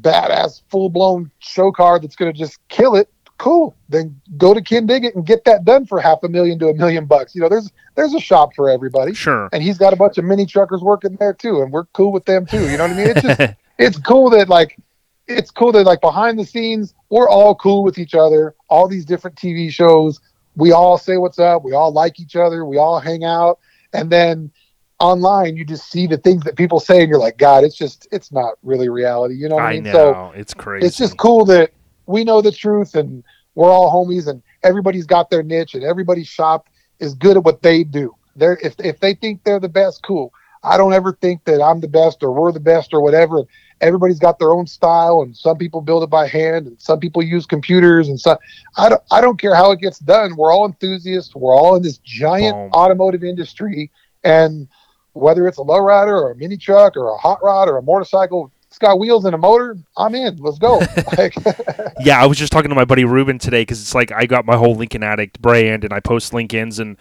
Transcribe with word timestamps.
badass, 0.00 0.62
full 0.68 0.88
blown 0.88 1.30
show 1.40 1.72
car 1.72 1.98
that's 1.98 2.14
going 2.14 2.32
to 2.32 2.38
just 2.38 2.58
kill 2.68 2.94
it, 2.94 3.10
cool. 3.42 3.74
Then 3.88 4.18
go 4.36 4.54
to 4.54 4.60
Kindig-It 4.62 5.14
and 5.16 5.26
get 5.26 5.44
that 5.44 5.64
done 5.64 5.84
for 5.84 6.00
half 6.00 6.22
a 6.22 6.28
million 6.28 6.58
to 6.60 6.68
a 6.68 6.74
million 6.74 7.06
bucks. 7.06 7.34
You 7.34 7.40
know, 7.42 7.48
there's, 7.48 7.70
there's 7.96 8.14
a 8.14 8.20
shop 8.20 8.54
for 8.54 8.70
everybody 8.70 9.12
Sure. 9.14 9.48
and 9.52 9.62
he's 9.62 9.78
got 9.78 9.92
a 9.92 9.96
bunch 9.96 10.16
of 10.18 10.24
mini 10.24 10.46
truckers 10.46 10.80
working 10.80 11.16
there 11.16 11.34
too, 11.34 11.60
and 11.62 11.72
we're 11.72 11.84
cool 11.86 12.12
with 12.12 12.24
them 12.24 12.46
too. 12.46 12.70
You 12.70 12.78
know 12.78 12.84
what 12.88 12.92
I 12.92 12.96
mean? 12.96 13.08
It's 13.08 13.22
just 13.22 13.40
it's 13.78 13.98
cool 13.98 14.30
that 14.30 14.48
like 14.48 14.78
it's 15.26 15.50
cool 15.50 15.72
that 15.72 15.84
like 15.84 16.00
behind 16.00 16.38
the 16.38 16.44
scenes 16.44 16.94
we're 17.10 17.28
all 17.28 17.54
cool 17.54 17.82
with 17.82 17.98
each 17.98 18.14
other. 18.14 18.54
All 18.68 18.86
these 18.88 19.04
different 19.04 19.36
TV 19.36 19.70
shows, 19.70 20.20
we 20.56 20.72
all 20.72 20.96
say 20.98 21.16
what's 21.16 21.38
up. 21.38 21.64
We 21.64 21.72
all 21.72 21.92
like 21.92 22.20
each 22.20 22.36
other. 22.36 22.64
We 22.64 22.76
all 22.78 23.00
hang 23.00 23.24
out, 23.24 23.58
and 23.92 24.08
then 24.10 24.50
online 25.00 25.56
you 25.56 25.64
just 25.64 25.90
see 25.90 26.06
the 26.06 26.16
things 26.18 26.44
that 26.44 26.54
people 26.56 26.78
say, 26.80 27.00
and 27.00 27.08
you're 27.08 27.18
like, 27.18 27.36
God, 27.38 27.64
it's 27.64 27.74
just 27.76 28.06
it's 28.12 28.30
not 28.30 28.54
really 28.62 28.88
reality. 28.88 29.34
You 29.34 29.48
know 29.48 29.56
what 29.56 29.64
I 29.64 29.70
I 29.70 29.72
mean? 29.74 29.84
know. 29.84 29.92
So 29.92 30.32
it's 30.36 30.54
crazy. 30.54 30.86
it's 30.86 30.96
just 30.96 31.16
cool 31.18 31.44
that 31.46 31.72
we 32.06 32.24
know 32.24 32.40
the 32.40 32.52
truth 32.52 32.94
and 32.94 33.24
we're 33.54 33.70
all 33.70 33.92
homies 33.92 34.26
and 34.28 34.42
everybody's 34.62 35.06
got 35.06 35.30
their 35.30 35.42
niche 35.42 35.74
and 35.74 35.84
everybody's 35.84 36.28
shop 36.28 36.68
is 37.00 37.14
good 37.14 37.36
at 37.36 37.44
what 37.44 37.62
they 37.62 37.84
do. 37.84 38.14
They're 38.36 38.58
if 38.62 38.74
if 38.78 39.00
they 39.00 39.14
think 39.14 39.44
they're 39.44 39.60
the 39.60 39.68
best, 39.68 40.02
cool. 40.02 40.32
I 40.64 40.76
don't 40.76 40.92
ever 40.92 41.12
think 41.12 41.44
that 41.44 41.60
I'm 41.60 41.80
the 41.80 41.88
best 41.88 42.22
or 42.22 42.30
we're 42.32 42.52
the 42.52 42.60
best 42.60 42.94
or 42.94 43.02
whatever. 43.02 43.42
Everybody's 43.80 44.20
got 44.20 44.38
their 44.38 44.52
own 44.52 44.66
style 44.68 45.22
and 45.22 45.36
some 45.36 45.58
people 45.58 45.80
build 45.80 46.04
it 46.04 46.10
by 46.10 46.28
hand 46.28 46.68
and 46.68 46.80
some 46.80 47.00
people 47.00 47.20
use 47.20 47.46
computers 47.46 48.08
and 48.08 48.18
some 48.18 48.38
I 48.76 48.88
don't 48.88 49.02
I 49.10 49.20
don't 49.20 49.40
care 49.40 49.54
how 49.54 49.72
it 49.72 49.80
gets 49.80 49.98
done. 49.98 50.36
We're 50.36 50.52
all 50.52 50.66
enthusiasts. 50.66 51.34
We're 51.34 51.56
all 51.56 51.74
in 51.76 51.82
this 51.82 51.98
giant 51.98 52.54
Boom. 52.54 52.70
automotive 52.72 53.24
industry 53.24 53.90
and 54.22 54.68
whether 55.14 55.46
it's 55.46 55.58
a 55.58 55.62
lowrider 55.62 56.12
or 56.12 56.30
a 56.30 56.36
mini 56.36 56.56
truck 56.56 56.96
or 56.96 57.08
a 57.08 57.16
hot 57.16 57.42
rod 57.42 57.68
or 57.68 57.76
a 57.76 57.82
motorcycle, 57.82 58.50
it's 58.72 58.78
got 58.78 58.98
wheels 58.98 59.26
and 59.26 59.34
a 59.34 59.38
motor. 59.38 59.76
I'm 59.98 60.14
in. 60.14 60.38
Let's 60.38 60.58
go. 60.58 60.78
like, 61.18 61.34
Yeah, 62.00 62.22
I 62.22 62.24
was 62.24 62.38
just 62.38 62.52
talking 62.52 62.70
to 62.70 62.74
my 62.74 62.86
buddy 62.86 63.04
Ruben 63.04 63.38
today 63.38 63.60
because 63.60 63.82
it's 63.82 63.94
like 63.94 64.10
I 64.10 64.24
got 64.24 64.46
my 64.46 64.56
whole 64.56 64.74
Lincoln 64.74 65.02
Addict 65.02 65.42
brand 65.42 65.84
and 65.84 65.92
I 65.92 66.00
post 66.00 66.32
Lincolns 66.32 66.78
and 66.78 66.96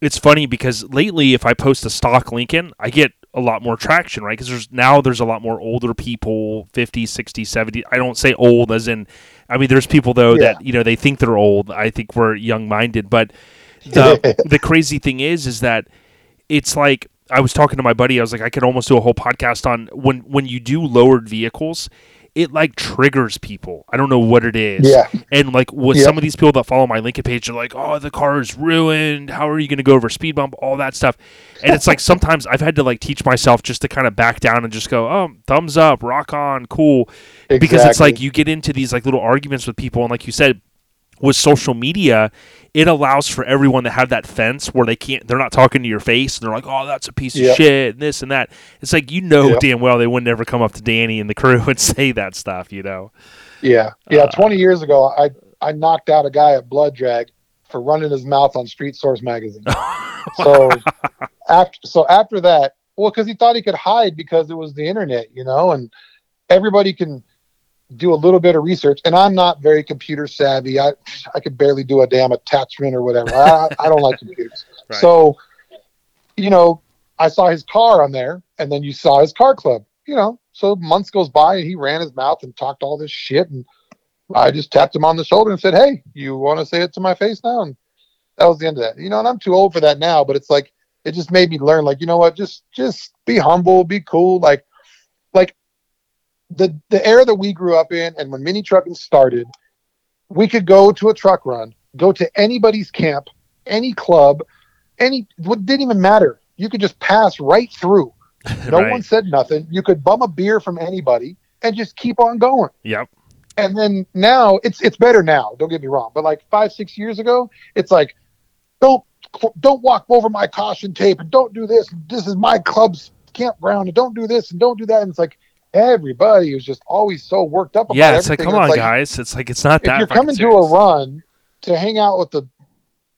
it's 0.00 0.16
funny 0.16 0.46
because 0.46 0.84
lately 0.84 1.34
if 1.34 1.44
I 1.44 1.54
post 1.54 1.84
a 1.84 1.90
stock 1.90 2.30
Lincoln, 2.30 2.70
I 2.78 2.90
get 2.90 3.10
a 3.34 3.40
lot 3.40 3.62
more 3.62 3.76
traction, 3.76 4.22
right? 4.22 4.34
Because 4.38 4.48
there's 4.48 4.70
now 4.70 5.00
there's 5.00 5.18
a 5.18 5.24
lot 5.24 5.42
more 5.42 5.60
older 5.60 5.92
people, 5.92 6.68
50, 6.72 7.04
60, 7.04 7.44
70. 7.44 7.84
I 7.90 7.96
don't 7.96 8.16
say 8.16 8.32
old 8.34 8.70
as 8.70 8.86
in 8.86 9.08
I 9.48 9.58
mean 9.58 9.68
there's 9.68 9.88
people 9.88 10.14
though 10.14 10.34
Yeah. 10.34 10.52
that, 10.52 10.64
you 10.64 10.72
know, 10.72 10.84
they 10.84 10.94
think 10.94 11.18
they're 11.18 11.36
old. 11.36 11.68
I 11.72 11.90
think 11.90 12.14
we're 12.14 12.36
young-minded, 12.36 13.10
but 13.10 13.32
the 13.84 14.40
the 14.48 14.60
crazy 14.60 15.00
thing 15.00 15.18
is 15.18 15.48
is 15.48 15.58
that 15.62 15.88
it's 16.48 16.76
like 16.76 17.08
I 17.30 17.40
was 17.40 17.52
talking 17.52 17.76
to 17.76 17.82
my 17.82 17.92
buddy. 17.94 18.18
I 18.18 18.22
was 18.22 18.32
like, 18.32 18.40
I 18.42 18.50
could 18.50 18.62
almost 18.64 18.88
do 18.88 18.96
a 18.96 19.00
whole 19.00 19.14
podcast 19.14 19.66
on 19.66 19.88
when 19.92 20.20
when 20.20 20.46
you 20.46 20.60
do 20.60 20.82
lowered 20.82 21.28
vehicles, 21.28 21.88
it 22.34 22.52
like 22.52 22.76
triggers 22.76 23.36
people. 23.38 23.84
I 23.90 23.96
don't 23.96 24.08
know 24.08 24.18
what 24.18 24.44
it 24.44 24.54
is. 24.54 24.88
Yeah. 24.88 25.08
And 25.32 25.52
like 25.52 25.72
with 25.72 25.96
Yeah. 25.96 26.04
some 26.04 26.16
of 26.16 26.22
these 26.22 26.36
people 26.36 26.52
that 26.52 26.64
follow 26.66 26.86
my 26.86 27.00
Lincoln 27.00 27.24
page, 27.24 27.46
they're 27.46 27.54
like, 27.56 27.74
"Oh, 27.74 27.98
the 27.98 28.10
car 28.10 28.40
is 28.40 28.56
ruined. 28.56 29.30
How 29.30 29.48
are 29.48 29.58
you 29.58 29.66
going 29.68 29.78
to 29.78 29.82
go 29.82 29.94
over 29.94 30.08
speed 30.08 30.36
bump? 30.36 30.54
All 30.58 30.76
that 30.76 30.94
stuff." 30.94 31.16
And 31.64 31.74
it's 31.74 31.86
like 31.86 32.00
sometimes 32.00 32.46
I've 32.46 32.60
had 32.60 32.76
to 32.76 32.82
like 32.82 33.00
teach 33.00 33.24
myself 33.24 33.62
just 33.62 33.82
to 33.82 33.88
kind 33.88 34.06
of 34.06 34.14
back 34.14 34.40
down 34.40 34.62
and 34.64 34.72
just 34.72 34.88
go, 34.88 35.08
"Oh, 35.08 35.30
thumbs 35.46 35.76
up, 35.76 36.02
rock 36.02 36.32
on, 36.32 36.66
cool." 36.66 37.08
Because 37.48 37.84
it's 37.84 37.98
like 38.00 38.20
you 38.20 38.30
get 38.30 38.48
into 38.48 38.72
these 38.72 38.92
like 38.92 39.04
little 39.04 39.20
arguments 39.20 39.66
with 39.66 39.76
people, 39.76 40.02
and 40.02 40.10
like 40.10 40.26
you 40.26 40.32
said, 40.32 40.60
with 41.20 41.36
social 41.36 41.74
media, 41.74 42.30
it 42.74 42.86
allows 42.86 43.28
for 43.28 43.44
everyone 43.44 43.84
to 43.84 43.90
have 43.90 44.08
that 44.10 44.26
fence 44.26 44.68
where 44.68 44.86
they 44.86 44.96
can't, 44.96 45.26
they're 45.26 45.38
not 45.38 45.52
talking 45.52 45.82
to 45.82 45.88
your 45.88 46.00
face, 46.00 46.38
and 46.38 46.46
they're 46.46 46.54
like, 46.54 46.66
"Oh, 46.66 46.86
that's 46.86 47.08
a 47.08 47.12
piece 47.12 47.38
of 47.38 47.56
shit," 47.56 47.94
and 47.94 48.02
this 48.02 48.22
and 48.22 48.30
that. 48.30 48.50
It's 48.80 48.92
like 48.92 49.10
you 49.10 49.20
know 49.20 49.58
damn 49.58 49.80
well 49.80 49.98
they 49.98 50.06
would 50.06 50.24
never 50.24 50.44
come 50.44 50.62
up 50.62 50.72
to 50.72 50.82
Danny 50.82 51.20
and 51.20 51.28
the 51.28 51.34
crew 51.34 51.60
and 51.66 51.78
say 51.78 52.12
that 52.12 52.34
stuff, 52.34 52.72
you 52.72 52.82
know. 52.82 53.12
Yeah, 53.60 53.90
yeah. 54.10 54.22
Uh, 54.22 54.30
Twenty 54.30 54.56
years 54.56 54.82
ago, 54.82 55.08
I 55.16 55.30
I 55.60 55.72
knocked 55.72 56.08
out 56.08 56.26
a 56.26 56.30
guy 56.30 56.54
at 56.54 56.68
Blood 56.68 56.94
Drag 56.94 57.28
for 57.68 57.80
running 57.80 58.10
his 58.10 58.24
mouth 58.24 58.56
on 58.56 58.66
Street 58.66 58.96
Source 58.96 59.22
magazine. 59.22 59.64
so 60.36 60.70
after 61.48 61.78
so 61.84 62.06
after 62.08 62.40
that, 62.40 62.74
well, 62.96 63.10
because 63.10 63.26
he 63.26 63.34
thought 63.34 63.56
he 63.56 63.62
could 63.62 63.74
hide 63.74 64.16
because 64.16 64.50
it 64.50 64.54
was 64.54 64.74
the 64.74 64.86
internet, 64.86 65.28
you 65.34 65.44
know, 65.44 65.72
and 65.72 65.92
everybody 66.48 66.92
can 66.92 67.22
do 67.96 68.12
a 68.12 68.16
little 68.16 68.40
bit 68.40 68.54
of 68.54 68.62
research. 68.62 69.00
And 69.04 69.14
I'm 69.14 69.34
not 69.34 69.60
very 69.60 69.82
computer 69.82 70.26
savvy. 70.26 70.78
I 70.78 70.92
I 71.34 71.40
could 71.40 71.56
barely 71.56 71.84
do 71.84 72.02
a 72.02 72.06
damn 72.06 72.32
attachment 72.32 72.94
or 72.94 73.02
whatever. 73.02 73.34
I, 73.34 73.68
I 73.78 73.88
don't 73.88 74.02
like 74.02 74.18
computers. 74.18 74.64
Right. 74.90 75.00
So, 75.00 75.36
you 76.38 76.48
know, 76.48 76.80
I 77.18 77.28
saw 77.28 77.48
his 77.48 77.62
car 77.62 78.02
on 78.02 78.10
there, 78.10 78.42
and 78.58 78.72
then 78.72 78.82
you 78.82 78.94
saw 78.94 79.20
his 79.20 79.34
car 79.34 79.54
club. 79.54 79.84
You 80.06 80.16
know, 80.16 80.40
so 80.52 80.76
months 80.76 81.10
goes 81.10 81.28
by, 81.28 81.56
and 81.56 81.64
he 81.66 81.74
ran 81.74 82.00
his 82.00 82.16
mouth 82.16 82.42
and 82.42 82.56
talked 82.56 82.82
all 82.82 82.96
this 82.96 83.10
shit, 83.10 83.50
and 83.50 83.66
I 84.34 84.50
just 84.50 84.72
tapped 84.72 84.96
him 84.96 85.04
on 85.04 85.16
the 85.16 85.26
shoulder 85.26 85.50
and 85.50 85.60
said, 85.60 85.74
"Hey, 85.74 86.02
you 86.14 86.38
want 86.38 86.58
to 86.58 86.64
say 86.64 86.80
it 86.80 86.94
to 86.94 87.00
my 87.00 87.14
face 87.14 87.42
now?" 87.44 87.60
And 87.60 87.76
that 88.38 88.46
was 88.46 88.58
the 88.58 88.66
end 88.66 88.78
of 88.78 88.84
that. 88.84 88.98
You 88.98 89.10
know, 89.10 89.18
and 89.18 89.28
I'm 89.28 89.38
too 89.38 89.52
old 89.52 89.74
for 89.74 89.80
that 89.80 89.98
now, 89.98 90.24
but 90.24 90.36
it's 90.36 90.48
like 90.48 90.72
it 91.04 91.12
just 91.12 91.30
made 91.30 91.50
me 91.50 91.58
learn, 91.58 91.84
like, 91.84 92.00
you 92.00 92.06
know 92.06 92.18
what, 92.18 92.36
just 92.36 92.64
just 92.72 93.12
be 93.24 93.38
humble, 93.38 93.84
be 93.84 94.00
cool, 94.00 94.40
like, 94.40 94.60
like 94.60 94.66
the 96.50 96.74
the 96.90 97.04
era 97.06 97.24
that 97.24 97.34
we 97.34 97.52
grew 97.52 97.76
up 97.76 97.92
in, 97.92 98.14
and 98.18 98.30
when 98.32 98.42
mini 98.42 98.62
trucking 98.62 98.94
started, 98.94 99.46
we 100.28 100.48
could 100.48 100.66
go 100.66 100.92
to 100.92 101.08
a 101.10 101.14
truck 101.14 101.44
run, 101.46 101.74
go 101.96 102.12
to 102.12 102.30
anybody's 102.40 102.90
camp, 102.90 103.28
any 103.66 103.92
club, 103.92 104.42
any 104.98 105.26
what 105.38 105.64
didn't 105.66 105.82
even 105.82 106.00
matter. 106.00 106.40
You 106.56 106.68
could 106.68 106.80
just 106.80 106.98
pass 107.00 107.38
right 107.40 107.70
through. 107.72 108.12
No 108.70 108.78
Right. 108.78 108.90
one 108.90 109.02
said 109.02 109.26
nothing. 109.26 109.66
You 109.70 109.82
could 109.82 110.02
bum 110.02 110.22
a 110.22 110.28
beer 110.28 110.58
from 110.58 110.78
anybody 110.78 111.36
and 111.62 111.76
just 111.76 111.96
keep 111.96 112.18
on 112.20 112.38
going. 112.38 112.70
Yep. 112.82 113.08
And 113.56 113.76
then 113.76 114.06
now 114.14 114.58
it's 114.62 114.80
it's 114.80 114.96
better 114.96 115.22
now. 115.22 115.54
Don't 115.58 115.68
get 115.68 115.82
me 115.82 115.88
wrong, 115.88 116.12
but 116.14 116.24
like 116.24 116.42
five 116.50 116.72
six 116.72 116.96
years 116.96 117.18
ago, 117.18 117.50
it's 117.74 117.90
like 117.90 118.14
don't 118.80 119.02
don't 119.60 119.82
walk 119.82 120.06
over 120.08 120.28
my 120.28 120.46
caution 120.46 120.94
tape 120.94 121.20
and 121.20 121.30
don't 121.30 121.52
do 121.52 121.66
this. 121.66 121.88
This 122.08 122.26
is 122.26 122.36
my 122.36 122.58
club's 122.58 123.12
campground 123.32 123.88
and 123.88 123.94
don't 123.94 124.14
do 124.14 124.26
this 124.26 124.50
and 124.50 124.60
don't 124.60 124.78
do 124.78 124.86
that. 124.86 125.02
And 125.02 125.10
it's 125.10 125.18
like 125.18 125.38
everybody 125.74 126.54
was 126.54 126.64
just 126.64 126.82
always 126.86 127.22
so 127.22 127.44
worked 127.44 127.76
up. 127.76 127.86
About 127.86 127.96
Yeah, 127.96 128.16
it's 128.16 128.28
like, 128.28 128.40
everything. 128.40 128.52
come 128.52 128.62
on, 128.62 128.68
like, 128.70 128.76
guys. 128.76 129.18
It's 129.18 129.34
like 129.34 129.50
it's 129.50 129.64
not 129.64 129.82
that. 129.82 129.94
If 129.94 129.98
you're 129.98 130.06
coming 130.06 130.36
to 130.36 130.48
a 130.48 130.68
run 130.68 131.22
to 131.62 131.76
hang 131.76 131.98
out 131.98 132.18
with 132.18 132.30
the 132.30 132.48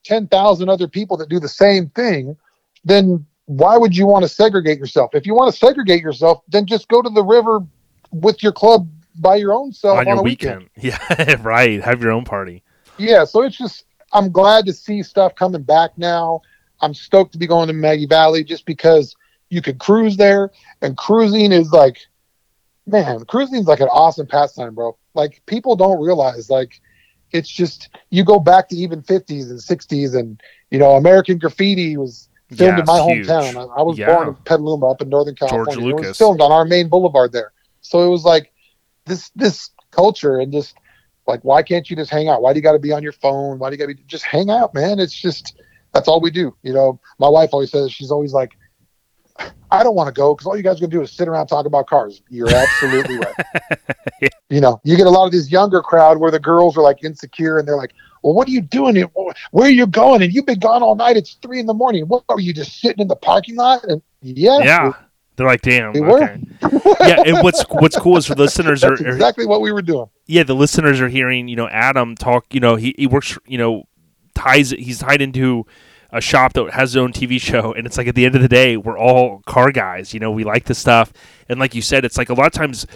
ten 0.04 0.26
thousand 0.26 0.68
other 0.68 0.88
people 0.88 1.16
that 1.18 1.28
do 1.28 1.40
the 1.40 1.48
same 1.48 1.88
thing, 1.90 2.36
then 2.84 3.26
why 3.46 3.76
would 3.76 3.96
you 3.96 4.06
want 4.06 4.22
to 4.22 4.28
segregate 4.28 4.78
yourself? 4.78 5.14
If 5.14 5.26
you 5.26 5.34
want 5.34 5.52
to 5.52 5.58
segregate 5.58 6.02
yourself, 6.02 6.42
then 6.48 6.66
just 6.66 6.88
go 6.88 7.02
to 7.02 7.10
the 7.10 7.24
river 7.24 7.60
with 8.12 8.42
your 8.42 8.52
club 8.52 8.88
by 9.18 9.36
your 9.36 9.52
own 9.52 9.72
self 9.72 9.98
on 9.98 10.06
on, 10.06 10.14
your 10.14 10.18
a 10.18 10.22
weekend. 10.22 10.68
weekend. 10.76 10.94
Yeah, 11.18 11.36
right. 11.42 11.82
Have 11.82 12.02
your 12.02 12.12
own 12.12 12.24
party. 12.24 12.62
Yeah, 12.96 13.24
so 13.24 13.42
it's 13.42 13.56
just 13.56 13.84
I'm 14.12 14.30
glad 14.30 14.66
to 14.66 14.72
see 14.72 15.02
stuff 15.02 15.34
coming 15.34 15.62
back 15.62 15.96
now. 15.96 16.42
I'm 16.80 16.94
stoked 16.94 17.32
to 17.32 17.38
be 17.38 17.46
going 17.46 17.68
to 17.68 17.72
Maggie 17.72 18.06
Valley 18.06 18.42
just 18.42 18.66
because 18.66 19.14
you 19.50 19.60
could 19.60 19.78
cruise 19.78 20.16
there, 20.16 20.50
and 20.80 20.96
cruising 20.96 21.52
is 21.52 21.72
like, 21.72 21.98
man, 22.86 23.24
cruising 23.26 23.60
is 23.60 23.66
like 23.66 23.80
an 23.80 23.88
awesome 23.88 24.26
pastime, 24.26 24.74
bro. 24.74 24.96
Like 25.14 25.42
people 25.46 25.76
don't 25.76 26.02
realize, 26.02 26.50
like, 26.50 26.80
it's 27.32 27.48
just 27.48 27.88
you 28.10 28.24
go 28.24 28.40
back 28.40 28.68
to 28.68 28.76
even 28.76 29.02
50s 29.02 29.50
and 29.50 29.58
60s, 29.58 30.18
and 30.18 30.40
you 30.70 30.78
know, 30.78 30.92
American 30.92 31.38
Graffiti 31.38 31.96
was 31.96 32.28
filmed 32.50 32.78
Yeah, 32.78 32.80
in 32.80 32.86
my 32.86 32.98
hometown. 32.98 33.56
I, 33.56 33.80
I 33.80 33.82
was 33.82 33.98
Yeah. 33.98 34.06
born 34.12 34.28
in 34.28 34.34
Petaluma, 34.44 34.90
up 34.90 35.02
in 35.02 35.08
Northern 35.08 35.34
California. 35.34 35.74
It 35.88 35.94
Lucas. 35.94 36.08
was 36.08 36.18
filmed 36.18 36.40
on 36.40 36.50
our 36.50 36.64
main 36.64 36.88
boulevard 36.88 37.32
there, 37.32 37.52
so 37.80 38.04
it 38.04 38.08
was 38.08 38.24
like 38.24 38.52
this 39.06 39.30
this 39.30 39.70
culture 39.90 40.38
and 40.38 40.52
just 40.52 40.74
like 41.26 41.40
why 41.42 41.62
can't 41.62 41.90
you 41.90 41.96
just 41.96 42.10
hang 42.10 42.28
out 42.28 42.42
why 42.42 42.52
do 42.52 42.58
you 42.58 42.62
got 42.62 42.72
to 42.72 42.78
be 42.78 42.92
on 42.92 43.02
your 43.02 43.12
phone 43.12 43.58
why 43.58 43.68
do 43.68 43.74
you 43.74 43.78
got 43.78 43.88
to 43.88 43.94
be 43.94 44.02
just 44.06 44.24
hang 44.24 44.50
out 44.50 44.72
man 44.72 44.98
it's 45.00 45.12
just 45.14 45.60
that's 45.92 46.06
all 46.08 46.20
we 46.20 46.30
do 46.30 46.54
you 46.62 46.72
know 46.72 47.00
my 47.18 47.28
wife 47.28 47.50
always 47.52 47.70
says 47.70 47.90
she's 47.92 48.10
always 48.12 48.32
like 48.32 48.52
i 49.70 49.82
don't 49.82 49.94
want 49.94 50.06
to 50.06 50.12
go 50.12 50.34
because 50.34 50.46
all 50.46 50.56
you 50.56 50.62
guys 50.62 50.76
are 50.76 50.80
going 50.80 50.90
to 50.90 50.96
do 50.96 51.02
is 51.02 51.12
sit 51.12 51.28
around 51.28 51.40
and 51.40 51.48
talk 51.48 51.66
about 51.66 51.86
cars 51.86 52.22
you're 52.28 52.52
absolutely 52.52 53.18
right 53.18 53.34
Yeah. 54.20 54.28
you 54.50 54.60
know 54.60 54.80
you 54.84 54.96
get 54.96 55.06
a 55.06 55.10
lot 55.10 55.26
of 55.26 55.32
this 55.32 55.50
younger 55.50 55.80
crowd 55.80 56.18
where 56.18 56.30
the 56.30 56.40
girls 56.40 56.76
are 56.76 56.82
like 56.82 57.02
insecure 57.02 57.58
and 57.58 57.66
they're 57.66 57.76
like 57.76 57.92
well 58.22 58.34
what 58.34 58.46
are 58.48 58.50
you 58.50 58.60
doing 58.60 58.96
here? 58.96 59.06
where 59.50 59.66
are 59.66 59.70
you 59.70 59.86
going 59.86 60.22
and 60.22 60.32
you've 60.32 60.46
been 60.46 60.58
gone 60.58 60.82
all 60.82 60.94
night 60.94 61.16
it's 61.16 61.34
three 61.42 61.58
in 61.58 61.66
the 61.66 61.74
morning 61.74 62.06
what 62.06 62.22
are 62.28 62.40
you 62.40 62.52
just 62.52 62.80
sitting 62.80 63.00
in 63.00 63.08
the 63.08 63.16
parking 63.16 63.56
lot 63.56 63.82
and 63.84 64.02
yeah 64.22 64.58
Yeah. 64.58 64.92
They're 65.36 65.46
like, 65.46 65.62
damn. 65.62 65.96
Okay. 65.96 66.38
yeah, 67.00 67.22
and 67.24 67.42
what's 67.42 67.62
what's 67.70 67.98
cool 67.98 68.18
is 68.18 68.26
for 68.26 68.34
listeners 68.34 68.84
are, 68.84 68.90
that's 68.90 69.00
are 69.00 69.08
exactly 69.08 69.46
what 69.46 69.62
we 69.62 69.72
were 69.72 69.80
doing 69.80 70.06
yeah, 70.26 70.44
the 70.44 70.54
listeners 70.54 71.00
are 71.00 71.08
hearing, 71.08 71.48
you 71.48 71.56
know, 71.56 71.66
Adam 71.68 72.14
talk, 72.14 72.52
you 72.54 72.60
know, 72.60 72.76
he, 72.76 72.94
he 72.96 73.06
works, 73.06 73.36
you 73.46 73.56
know, 73.58 73.84
ties 74.34 74.70
he's 74.70 74.98
tied 74.98 75.20
into 75.22 75.66
a 76.12 76.20
shop 76.20 76.52
that 76.54 76.70
has 76.72 76.90
his 76.90 76.96
own 76.96 77.12
TV 77.12 77.40
show 77.40 77.72
and 77.72 77.86
it's 77.86 77.96
like 77.98 78.06
at 78.08 78.14
the 78.14 78.24
end 78.26 78.34
of 78.34 78.42
the 78.42 78.48
day, 78.48 78.76
we're 78.76 78.98
all 78.98 79.40
car 79.46 79.70
guys, 79.72 80.12
you 80.14 80.20
know, 80.20 80.30
we 80.30 80.44
like 80.44 80.64
the 80.64 80.74
stuff. 80.74 81.12
And 81.48 81.58
like 81.60 81.74
you 81.74 81.82
said, 81.82 82.04
it's 82.04 82.16
like 82.18 82.28
a 82.28 82.34
lot 82.34 82.46
of 82.46 82.52
times 82.52 82.86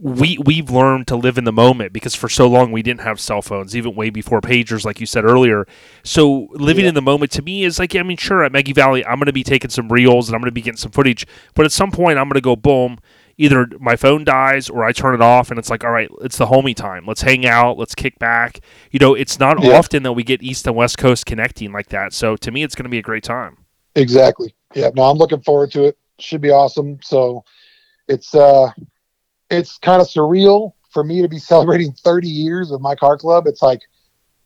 we 0.00 0.36
we've 0.44 0.70
learned 0.70 1.06
to 1.06 1.14
live 1.14 1.38
in 1.38 1.44
the 1.44 1.52
moment 1.52 1.92
because 1.92 2.16
for 2.16 2.28
so 2.28 2.48
long 2.48 2.72
we 2.72 2.82
didn't 2.82 3.02
have 3.02 3.20
cell 3.20 3.40
phones, 3.40 3.76
even 3.76 3.94
way 3.94 4.10
before 4.10 4.40
pagers, 4.40 4.84
like 4.84 4.98
you 4.98 5.06
said 5.06 5.24
earlier. 5.24 5.66
So 6.02 6.48
living 6.50 6.84
Yeah. 6.84 6.88
in 6.88 6.94
the 6.94 7.02
moment 7.02 7.30
to 7.32 7.42
me 7.42 7.62
is 7.62 7.78
like, 7.78 7.94
I 7.94 8.02
mean, 8.02 8.16
sure, 8.16 8.42
at 8.42 8.50
Maggie 8.50 8.72
Valley, 8.72 9.04
I'm 9.06 9.16
going 9.20 9.26
to 9.26 9.32
be 9.32 9.44
taking 9.44 9.70
some 9.70 9.88
reels 9.88 10.28
and 10.28 10.34
I'm 10.34 10.40
going 10.40 10.48
to 10.48 10.52
be 10.52 10.62
getting 10.62 10.78
some 10.78 10.90
footage, 10.90 11.26
but 11.54 11.64
at 11.64 11.70
some 11.72 11.92
point, 11.92 12.18
I'm 12.18 12.24
going 12.24 12.34
to 12.34 12.40
go 12.40 12.56
boom. 12.56 12.98
Either 13.36 13.66
my 13.80 13.96
phone 13.96 14.24
dies 14.24 14.70
or 14.70 14.84
I 14.84 14.92
turn 14.92 15.14
it 15.14 15.20
off, 15.20 15.50
and 15.50 15.58
it's 15.58 15.70
like, 15.70 15.84
all 15.84 15.90
right, 15.90 16.08
it's 16.22 16.38
the 16.38 16.46
homie 16.46 16.74
time. 16.74 17.04
Let's 17.06 17.22
hang 17.22 17.46
out. 17.46 17.76
Let's 17.78 17.94
kick 17.94 18.18
back. 18.18 18.60
You 18.90 18.98
know, 18.98 19.14
it's 19.14 19.38
not 19.40 19.62
Yeah. 19.62 19.76
often 19.78 20.02
that 20.04 20.12
we 20.12 20.22
get 20.22 20.42
East 20.42 20.66
and 20.66 20.76
West 20.76 20.98
Coast 20.98 21.26
connecting 21.26 21.72
like 21.72 21.88
that. 21.88 22.12
So 22.12 22.36
to 22.36 22.50
me, 22.50 22.62
it's 22.62 22.74
going 22.74 22.84
to 22.84 22.90
be 22.90 22.98
a 22.98 23.02
great 23.02 23.24
time. 23.24 23.58
Exactly. 23.96 24.54
Yeah. 24.74 24.90
No, 24.94 25.02
I'm 25.04 25.18
looking 25.18 25.40
forward 25.42 25.70
to 25.72 25.84
it. 25.84 25.98
Should 26.18 26.40
be 26.40 26.50
awesome. 26.50 26.98
So 27.02 27.44
it's 28.08 28.34
uh 28.34 28.70
it's 29.50 29.78
kind 29.78 30.00
of 30.00 30.08
surreal 30.08 30.72
for 30.90 31.02
me 31.04 31.22
to 31.22 31.28
be 31.28 31.38
celebrating 31.52 31.92
30 31.92 32.28
years 32.28 32.70
of 32.70 32.80
my 32.80 32.94
car 32.94 33.16
club. 33.16 33.46
It's 33.46 33.62
like 33.62 33.82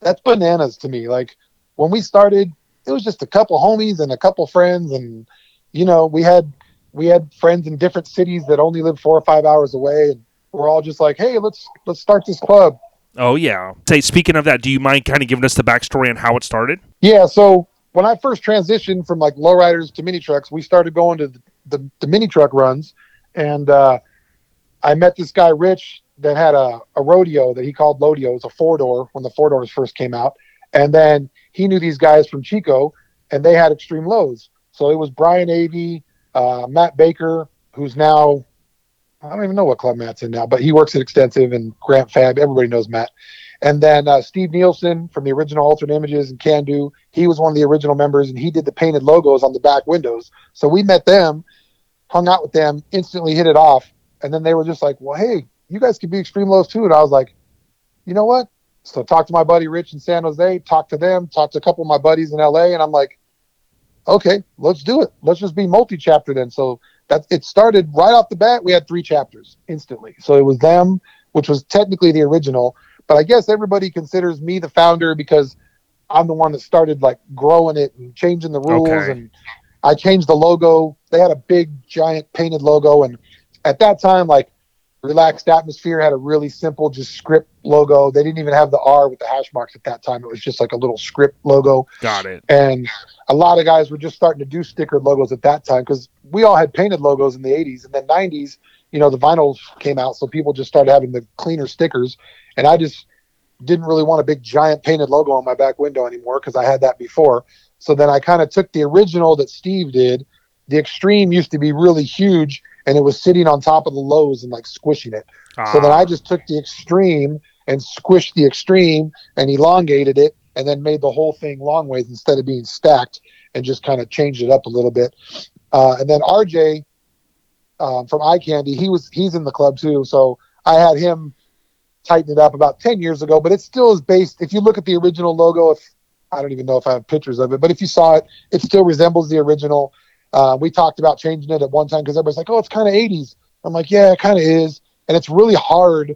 that's 0.01 0.21
bananas 0.21 0.77
to 0.77 0.89
me. 0.89 1.07
Like 1.07 1.35
when 1.75 1.91
we 1.91 2.01
started, 2.01 2.51
it 2.87 2.91
was 2.91 3.03
just 3.03 3.21
a 3.21 3.27
couple 3.27 3.59
homies 3.59 3.99
and 3.99 4.11
a 4.11 4.17
couple 4.17 4.45
friends 4.47 4.91
and 4.91 5.27
you 5.71 5.85
know, 5.85 6.07
we 6.07 6.23
had 6.23 6.51
we 6.91 7.05
had 7.05 7.33
friends 7.33 7.67
in 7.67 7.77
different 7.77 8.07
cities 8.07 8.45
that 8.47 8.59
only 8.59 8.81
lived 8.81 8.99
four 8.99 9.17
or 9.17 9.21
five 9.21 9.45
hours 9.45 9.73
away 9.73 10.11
and 10.11 10.23
we're 10.51 10.69
all 10.69 10.81
just 10.81 10.99
like, 10.99 11.17
hey, 11.17 11.37
let's 11.37 11.67
let's 11.85 11.99
start 11.99 12.23
this 12.25 12.39
club. 12.39 12.79
Oh 13.17 13.35
yeah. 13.35 13.73
Say, 13.87 14.01
speaking 14.01 14.35
of 14.35 14.45
that, 14.45 14.61
do 14.61 14.69
you 14.69 14.79
mind 14.79 15.05
kind 15.05 15.21
of 15.21 15.27
giving 15.27 15.45
us 15.45 15.53
the 15.53 15.63
backstory 15.63 16.09
on 16.09 16.15
how 16.15 16.35
it 16.37 16.43
started? 16.43 16.79
Yeah, 17.01 17.25
so 17.25 17.67
when 17.93 18.05
I 18.05 18.15
first 18.17 18.43
transitioned 18.43 19.07
from 19.07 19.19
like 19.19 19.35
lowriders 19.35 19.93
to 19.93 20.03
mini 20.03 20.19
trucks, 20.19 20.51
we 20.51 20.61
started 20.61 20.93
going 20.93 21.17
to 21.19 21.27
the, 21.27 21.41
the, 21.67 21.91
the 21.99 22.07
mini 22.07 22.27
truck 22.27 22.53
runs, 22.53 22.93
and 23.35 23.69
uh, 23.69 23.99
I 24.83 24.95
met 24.95 25.15
this 25.15 25.31
guy 25.31 25.49
Rich 25.49 26.03
that 26.19 26.35
had 26.35 26.53
a, 26.53 26.79
a 26.95 27.01
rodeo 27.01 27.53
that 27.53 27.63
he 27.63 27.73
called 27.73 27.99
Lodeo. 28.01 28.29
It 28.29 28.33
was 28.33 28.43
a 28.43 28.49
four 28.49 28.77
door 28.77 29.09
when 29.13 29.23
the 29.23 29.29
four 29.31 29.49
doors 29.49 29.69
first 29.69 29.95
came 29.95 30.13
out, 30.13 30.35
and 30.73 30.93
then 30.93 31.29
he 31.51 31.67
knew 31.67 31.79
these 31.79 31.97
guys 31.97 32.27
from 32.27 32.43
Chico, 32.43 32.93
and 33.31 33.43
they 33.43 33.53
had 33.53 33.71
Xtreme 33.71 34.05
Lowz. 34.05 34.49
So 34.71 34.89
it 34.91 34.95
was 34.95 35.09
Brian 35.09 35.49
Avey, 35.49 36.03
uh, 36.35 36.67
Matt 36.67 36.97
Baker, 36.97 37.47
who's 37.73 37.95
now 37.95 38.45
I 39.21 39.29
don't 39.29 39.43
even 39.43 39.55
know 39.55 39.65
what 39.65 39.79
club 39.79 39.97
Matt's 39.97 40.23
in 40.23 40.31
now, 40.31 40.45
but 40.45 40.61
he 40.61 40.71
works 40.71 40.95
at 40.95 41.01
Extensive 41.01 41.51
and 41.51 41.77
Grant 41.81 42.09
Fab. 42.09 42.39
Everybody 42.39 42.67
knows 42.69 42.87
Matt. 42.87 43.11
And 43.61 43.83
then 43.83 44.07
uh, 44.07 44.21
Steve 44.21 44.51
Nielsen 44.51 45.09
from 45.09 45.25
the 45.25 45.33
original 45.33 45.65
Alternate 45.65 45.95
Images 45.95 46.29
and 46.29 46.39
Can 46.39 46.63
Do, 46.63 46.93
he 47.11 47.27
was 47.27 47.39
one 47.39 47.51
of 47.51 47.55
the 47.55 47.65
original 47.65 47.95
members 47.95 48.29
and 48.29 48.39
he 48.39 48.49
did 48.49 48.63
the 48.63 48.71
painted 48.71 49.03
logos 49.03 49.43
on 49.43 49.51
the 49.51 49.59
back 49.59 49.85
windows. 49.85 50.31
So 50.53 50.69
we 50.69 50.83
met 50.83 51.05
them, 51.05 51.43
hung 52.07 52.29
out 52.29 52.41
with 52.41 52.53
them, 52.53 52.81
instantly 52.91 53.35
hit 53.35 53.47
it 53.47 53.57
off. 53.57 53.91
And 54.23 54.33
then 54.33 54.43
they 54.43 54.53
were 54.53 54.63
just 54.63 54.81
like, 54.81 54.95
well, 54.99 55.19
hey, 55.19 55.45
you 55.67 55.81
guys 55.81 55.99
could 55.99 56.09
be 56.09 56.19
Xtreme 56.19 56.47
Lowz 56.47 56.69
too. 56.69 56.85
And 56.85 56.93
I 56.93 57.01
was 57.01 57.11
like, 57.11 57.35
you 58.05 58.13
know 58.13 58.25
what? 58.25 58.47
So 58.83 59.03
talked 59.03 59.27
to 59.27 59.33
my 59.33 59.43
buddy 59.43 59.67
Rich 59.67 59.91
in 59.91 59.99
San 59.99 60.23
Jose, 60.23 60.59
talked 60.59 60.91
to 60.91 60.97
them, 60.97 61.27
talked 61.27 61.53
to 61.53 61.59
a 61.59 61.61
couple 61.61 61.81
of 61.81 61.87
my 61.89 61.97
buddies 61.97 62.31
in 62.31 62.39
LA, 62.39 62.67
and 62.67 62.81
I'm 62.81 62.91
like, 62.91 63.18
okay, 64.09 64.43
let's 64.57 64.83
do 64.83 65.01
it. 65.01 65.09
Let's 65.21 65.39
just 65.39 65.55
be 65.55 65.67
multi-chapter 65.67 66.33
then. 66.33 66.49
So 66.49 66.79
that 67.09 67.25
it 67.31 67.43
started 67.43 67.89
right 67.93 68.11
off 68.11 68.29
the 68.29 68.35
bat. 68.35 68.63
We 68.63 68.71
had 68.71 68.87
three 68.87 69.03
chapters 69.03 69.57
instantly. 69.67 70.15
So 70.19 70.35
it 70.35 70.45
was 70.45 70.57
them, 70.59 71.01
which 71.31 71.49
was 71.49 71.63
technically 71.63 72.11
the 72.11 72.21
original, 72.21 72.75
but 73.07 73.15
I 73.15 73.23
guess 73.23 73.49
everybody 73.49 73.89
considers 73.89 74.41
me 74.41 74.59
the 74.59 74.69
founder 74.69 75.15
because 75.15 75.55
I'm 76.09 76.27
the 76.27 76.33
one 76.33 76.51
that 76.53 76.59
started 76.61 77.01
like 77.01 77.19
growing 77.35 77.77
it 77.77 77.93
and 77.97 78.15
changing 78.15 78.51
the 78.51 78.59
rules 78.59 79.07
Okay. 79.07 79.11
and 79.11 79.29
I 79.83 79.95
changed 79.95 80.27
the 80.27 80.35
logo. 80.35 80.97
They 81.11 81.19
had 81.19 81.31
a 81.31 81.35
big 81.35 81.69
giant 81.87 82.31
painted 82.33 82.61
logo 82.61 83.03
and 83.03 83.17
at 83.65 83.79
that 83.79 83.99
time 83.99 84.27
like 84.27 84.51
relaxed 85.01 85.47
atmosphere 85.47 85.99
had 85.99 86.11
a 86.11 86.17
really 86.17 86.49
simple 86.49 86.89
just 86.89 87.13
script 87.13 87.49
logo. 87.63 88.11
They 88.11 88.21
didn't 88.23 88.39
even 88.39 88.53
have 88.53 88.71
the 88.71 88.79
R 88.79 89.07
with 89.07 89.19
the 89.19 89.27
hash 89.27 89.53
marks 89.53 89.75
at 89.75 89.83
that 89.85 90.03
time. 90.03 90.23
It 90.23 90.27
was 90.27 90.41
just 90.41 90.59
like 90.59 90.71
a 90.73 90.75
little 90.75 90.97
script 90.97 91.37
logo 91.43 91.87
Got 92.01 92.25
it. 92.25 92.43
and 92.49 92.87
a 93.29 93.33
lot 93.33 93.59
of 93.59 93.65
guys 93.65 93.89
were 93.91 93.97
just 93.97 94.15
starting 94.15 94.39
to 94.39 94.45
do 94.45 94.59
stickered 94.59 95.03
logos 95.03 95.31
at 95.31 95.41
that 95.43 95.63
time 95.63 95.81
because 95.81 96.09
we 96.31 96.43
all 96.43 96.55
had 96.55 96.73
painted 96.73 96.99
logos 96.99 97.35
in 97.35 97.41
the 97.41 97.51
80s 97.51 97.85
and 97.85 97.93
then 97.93 98.05
90s 98.07 98.57
you 98.91 98.99
know 98.99 99.09
the 99.09 99.17
vinyls 99.17 99.57
came 99.79 99.97
out 99.99 100.15
so 100.15 100.27
people 100.27 100.51
just 100.51 100.67
started 100.67 100.91
having 100.91 101.11
the 101.11 101.25
cleaner 101.37 101.67
stickers 101.67 102.17
and 102.57 102.65
i 102.67 102.75
just 102.75 103.05
didn't 103.65 103.85
really 103.85 104.03
want 104.03 104.19
a 104.19 104.23
big 104.23 104.41
giant 104.41 104.83
painted 104.83 105.09
logo 105.09 105.31
on 105.31 105.45
my 105.45 105.53
back 105.53 105.77
window 105.79 106.05
anymore 106.07 106.39
because 106.39 106.55
i 106.55 106.63
had 106.63 106.81
that 106.81 106.97
before 106.97 107.45
so 107.77 107.93
then 107.95 108.09
i 108.09 108.19
kind 108.19 108.41
of 108.41 108.49
took 108.49 108.71
the 108.71 108.81
original 108.83 109.35
that 109.35 109.49
steve 109.49 109.91
did 109.91 110.25
the 110.67 110.77
extreme 110.77 111.31
used 111.31 111.51
to 111.51 111.59
be 111.59 111.71
really 111.71 112.03
huge 112.03 112.61
and 112.85 112.97
it 112.97 113.01
was 113.01 113.21
sitting 113.21 113.47
on 113.47 113.61
top 113.61 113.87
of 113.87 113.93
the 113.93 113.99
lows 113.99 114.43
and 114.43 114.51
like 114.51 114.65
squishing 114.65 115.13
it 115.13 115.25
so 115.65 115.79
then 115.79 115.91
Ah, 115.91 115.97
I 115.97 116.05
just 116.05 116.25
took 116.25 116.45
the 116.47 116.57
extreme 116.57 117.39
and 117.67 117.79
squished 117.79 118.33
the 118.33 118.45
extreme 118.45 119.11
and 119.37 119.49
elongated 119.49 120.17
it 120.17 120.35
and 120.55 120.67
then 120.67 120.81
made 120.81 121.01
the 121.01 121.11
whole 121.11 121.33
thing 121.33 121.59
long 121.59 121.87
ways 121.87 122.09
instead 122.09 122.39
of 122.39 122.45
being 122.45 122.65
stacked 122.65 123.21
and 123.53 123.65
just 123.65 123.83
kind 123.83 124.01
of 124.01 124.09
changed 124.09 124.41
it 124.41 124.49
up 124.49 124.65
a 124.65 124.69
little 124.69 124.91
bit. 124.91 125.15
Uh, 125.71 125.95
and 125.99 126.09
then 126.09 126.21
RJ 126.21 126.83
um, 127.79 128.07
from 128.07 128.21
Eye 128.21 128.39
Candy, 128.39 128.73
he 128.73 128.89
was 128.89 129.09
he's 129.11 129.35
in 129.35 129.43
the 129.43 129.51
club 129.51 129.77
too. 129.77 130.03
So 130.05 130.37
I 130.65 130.75
had 130.75 130.97
him 130.97 131.33
tighten 132.05 132.31
it 132.31 132.39
up 132.39 132.53
about 132.53 132.79
10 132.79 133.01
years 133.01 133.21
ago, 133.21 133.39
but 133.39 133.51
it 133.51 133.61
still 133.61 133.93
is 133.93 134.01
based. 134.01 134.41
If 134.41 134.53
you 134.53 134.61
look 134.61 134.77
at 134.77 134.85
the 134.85 134.95
original 134.95 135.35
logo, 135.35 135.71
if 135.71 135.79
I 136.31 136.41
don't 136.41 136.51
even 136.51 136.65
know 136.65 136.77
if 136.77 136.87
I 136.87 136.93
have 136.93 137.07
pictures 137.07 137.39
of 137.39 137.53
it, 137.53 137.61
but 137.61 137.71
if 137.71 137.81
you 137.81 137.87
saw 137.87 138.15
it, 138.15 138.25
it 138.51 138.61
still 138.61 138.83
resembles 138.83 139.29
the 139.29 139.37
original. 139.37 139.93
Uh, 140.33 140.57
we 140.59 140.69
talked 140.69 140.99
about 140.99 141.17
changing 141.17 141.49
it 141.51 141.61
at 141.61 141.71
one 141.71 141.87
time 141.87 142.03
because 142.03 142.15
everybody's 142.15 142.37
like, 142.37 142.49
oh, 142.49 142.59
it's 142.59 142.69
kind 142.69 142.87
of 142.87 142.93
80s. 142.93 143.35
I'm 143.63 143.73
like, 143.73 143.89
yeah, 143.89 144.11
it 144.13 144.19
kind 144.19 144.37
of 144.37 144.43
is. 144.43 144.81
And 145.07 145.17
it's 145.17 145.29
really 145.29 145.55
hard 145.55 146.15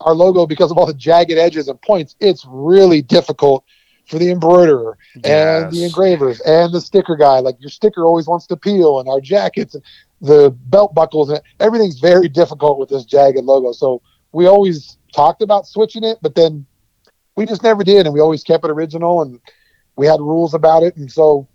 our 0.00 0.14
logo 0.14 0.46
because 0.46 0.70
of 0.70 0.78
all 0.78 0.86
the 0.86 0.94
jagged 0.94 1.32
edges 1.32 1.68
and 1.68 1.80
points 1.82 2.14
it's 2.20 2.46
really 2.48 3.02
difficult 3.02 3.64
for 4.06 4.18
the 4.18 4.30
embroiderer 4.30 4.96
and 5.24 5.70
the 5.72 5.84
engravers 5.84 6.40
and 6.40 6.72
the 6.72 6.80
sticker 6.80 7.14
guy. 7.14 7.40
Like 7.40 7.56
your 7.58 7.68
sticker 7.68 8.04
always 8.04 8.26
wants 8.26 8.46
to 8.46 8.56
peel 8.56 9.00
and 9.00 9.08
our 9.08 9.20
jackets 9.20 9.74
and 9.74 9.84
the 10.20 10.50
belt 10.66 10.94
buckles 10.94 11.28
and 11.30 11.40
everything's 11.60 12.00
very 12.00 12.28
difficult 12.28 12.78
with 12.78 12.88
this 12.88 13.04
jagged 13.04 13.44
logo. 13.44 13.72
So 13.72 14.00
we 14.32 14.46
always 14.46 14.96
talked 15.12 15.42
about 15.42 15.66
switching 15.66 16.04
it 16.04 16.18
but 16.22 16.34
then 16.34 16.64
we 17.36 17.44
just 17.44 17.62
never 17.62 17.84
did 17.84 18.06
and 18.06 18.14
we 18.14 18.20
always 18.20 18.42
kept 18.42 18.64
it 18.64 18.70
original 18.70 19.22
and 19.22 19.40
we 19.96 20.06
had 20.06 20.20
rules 20.20 20.54
about 20.54 20.82
it 20.82 20.96
and 20.96 21.10
so 21.10 21.46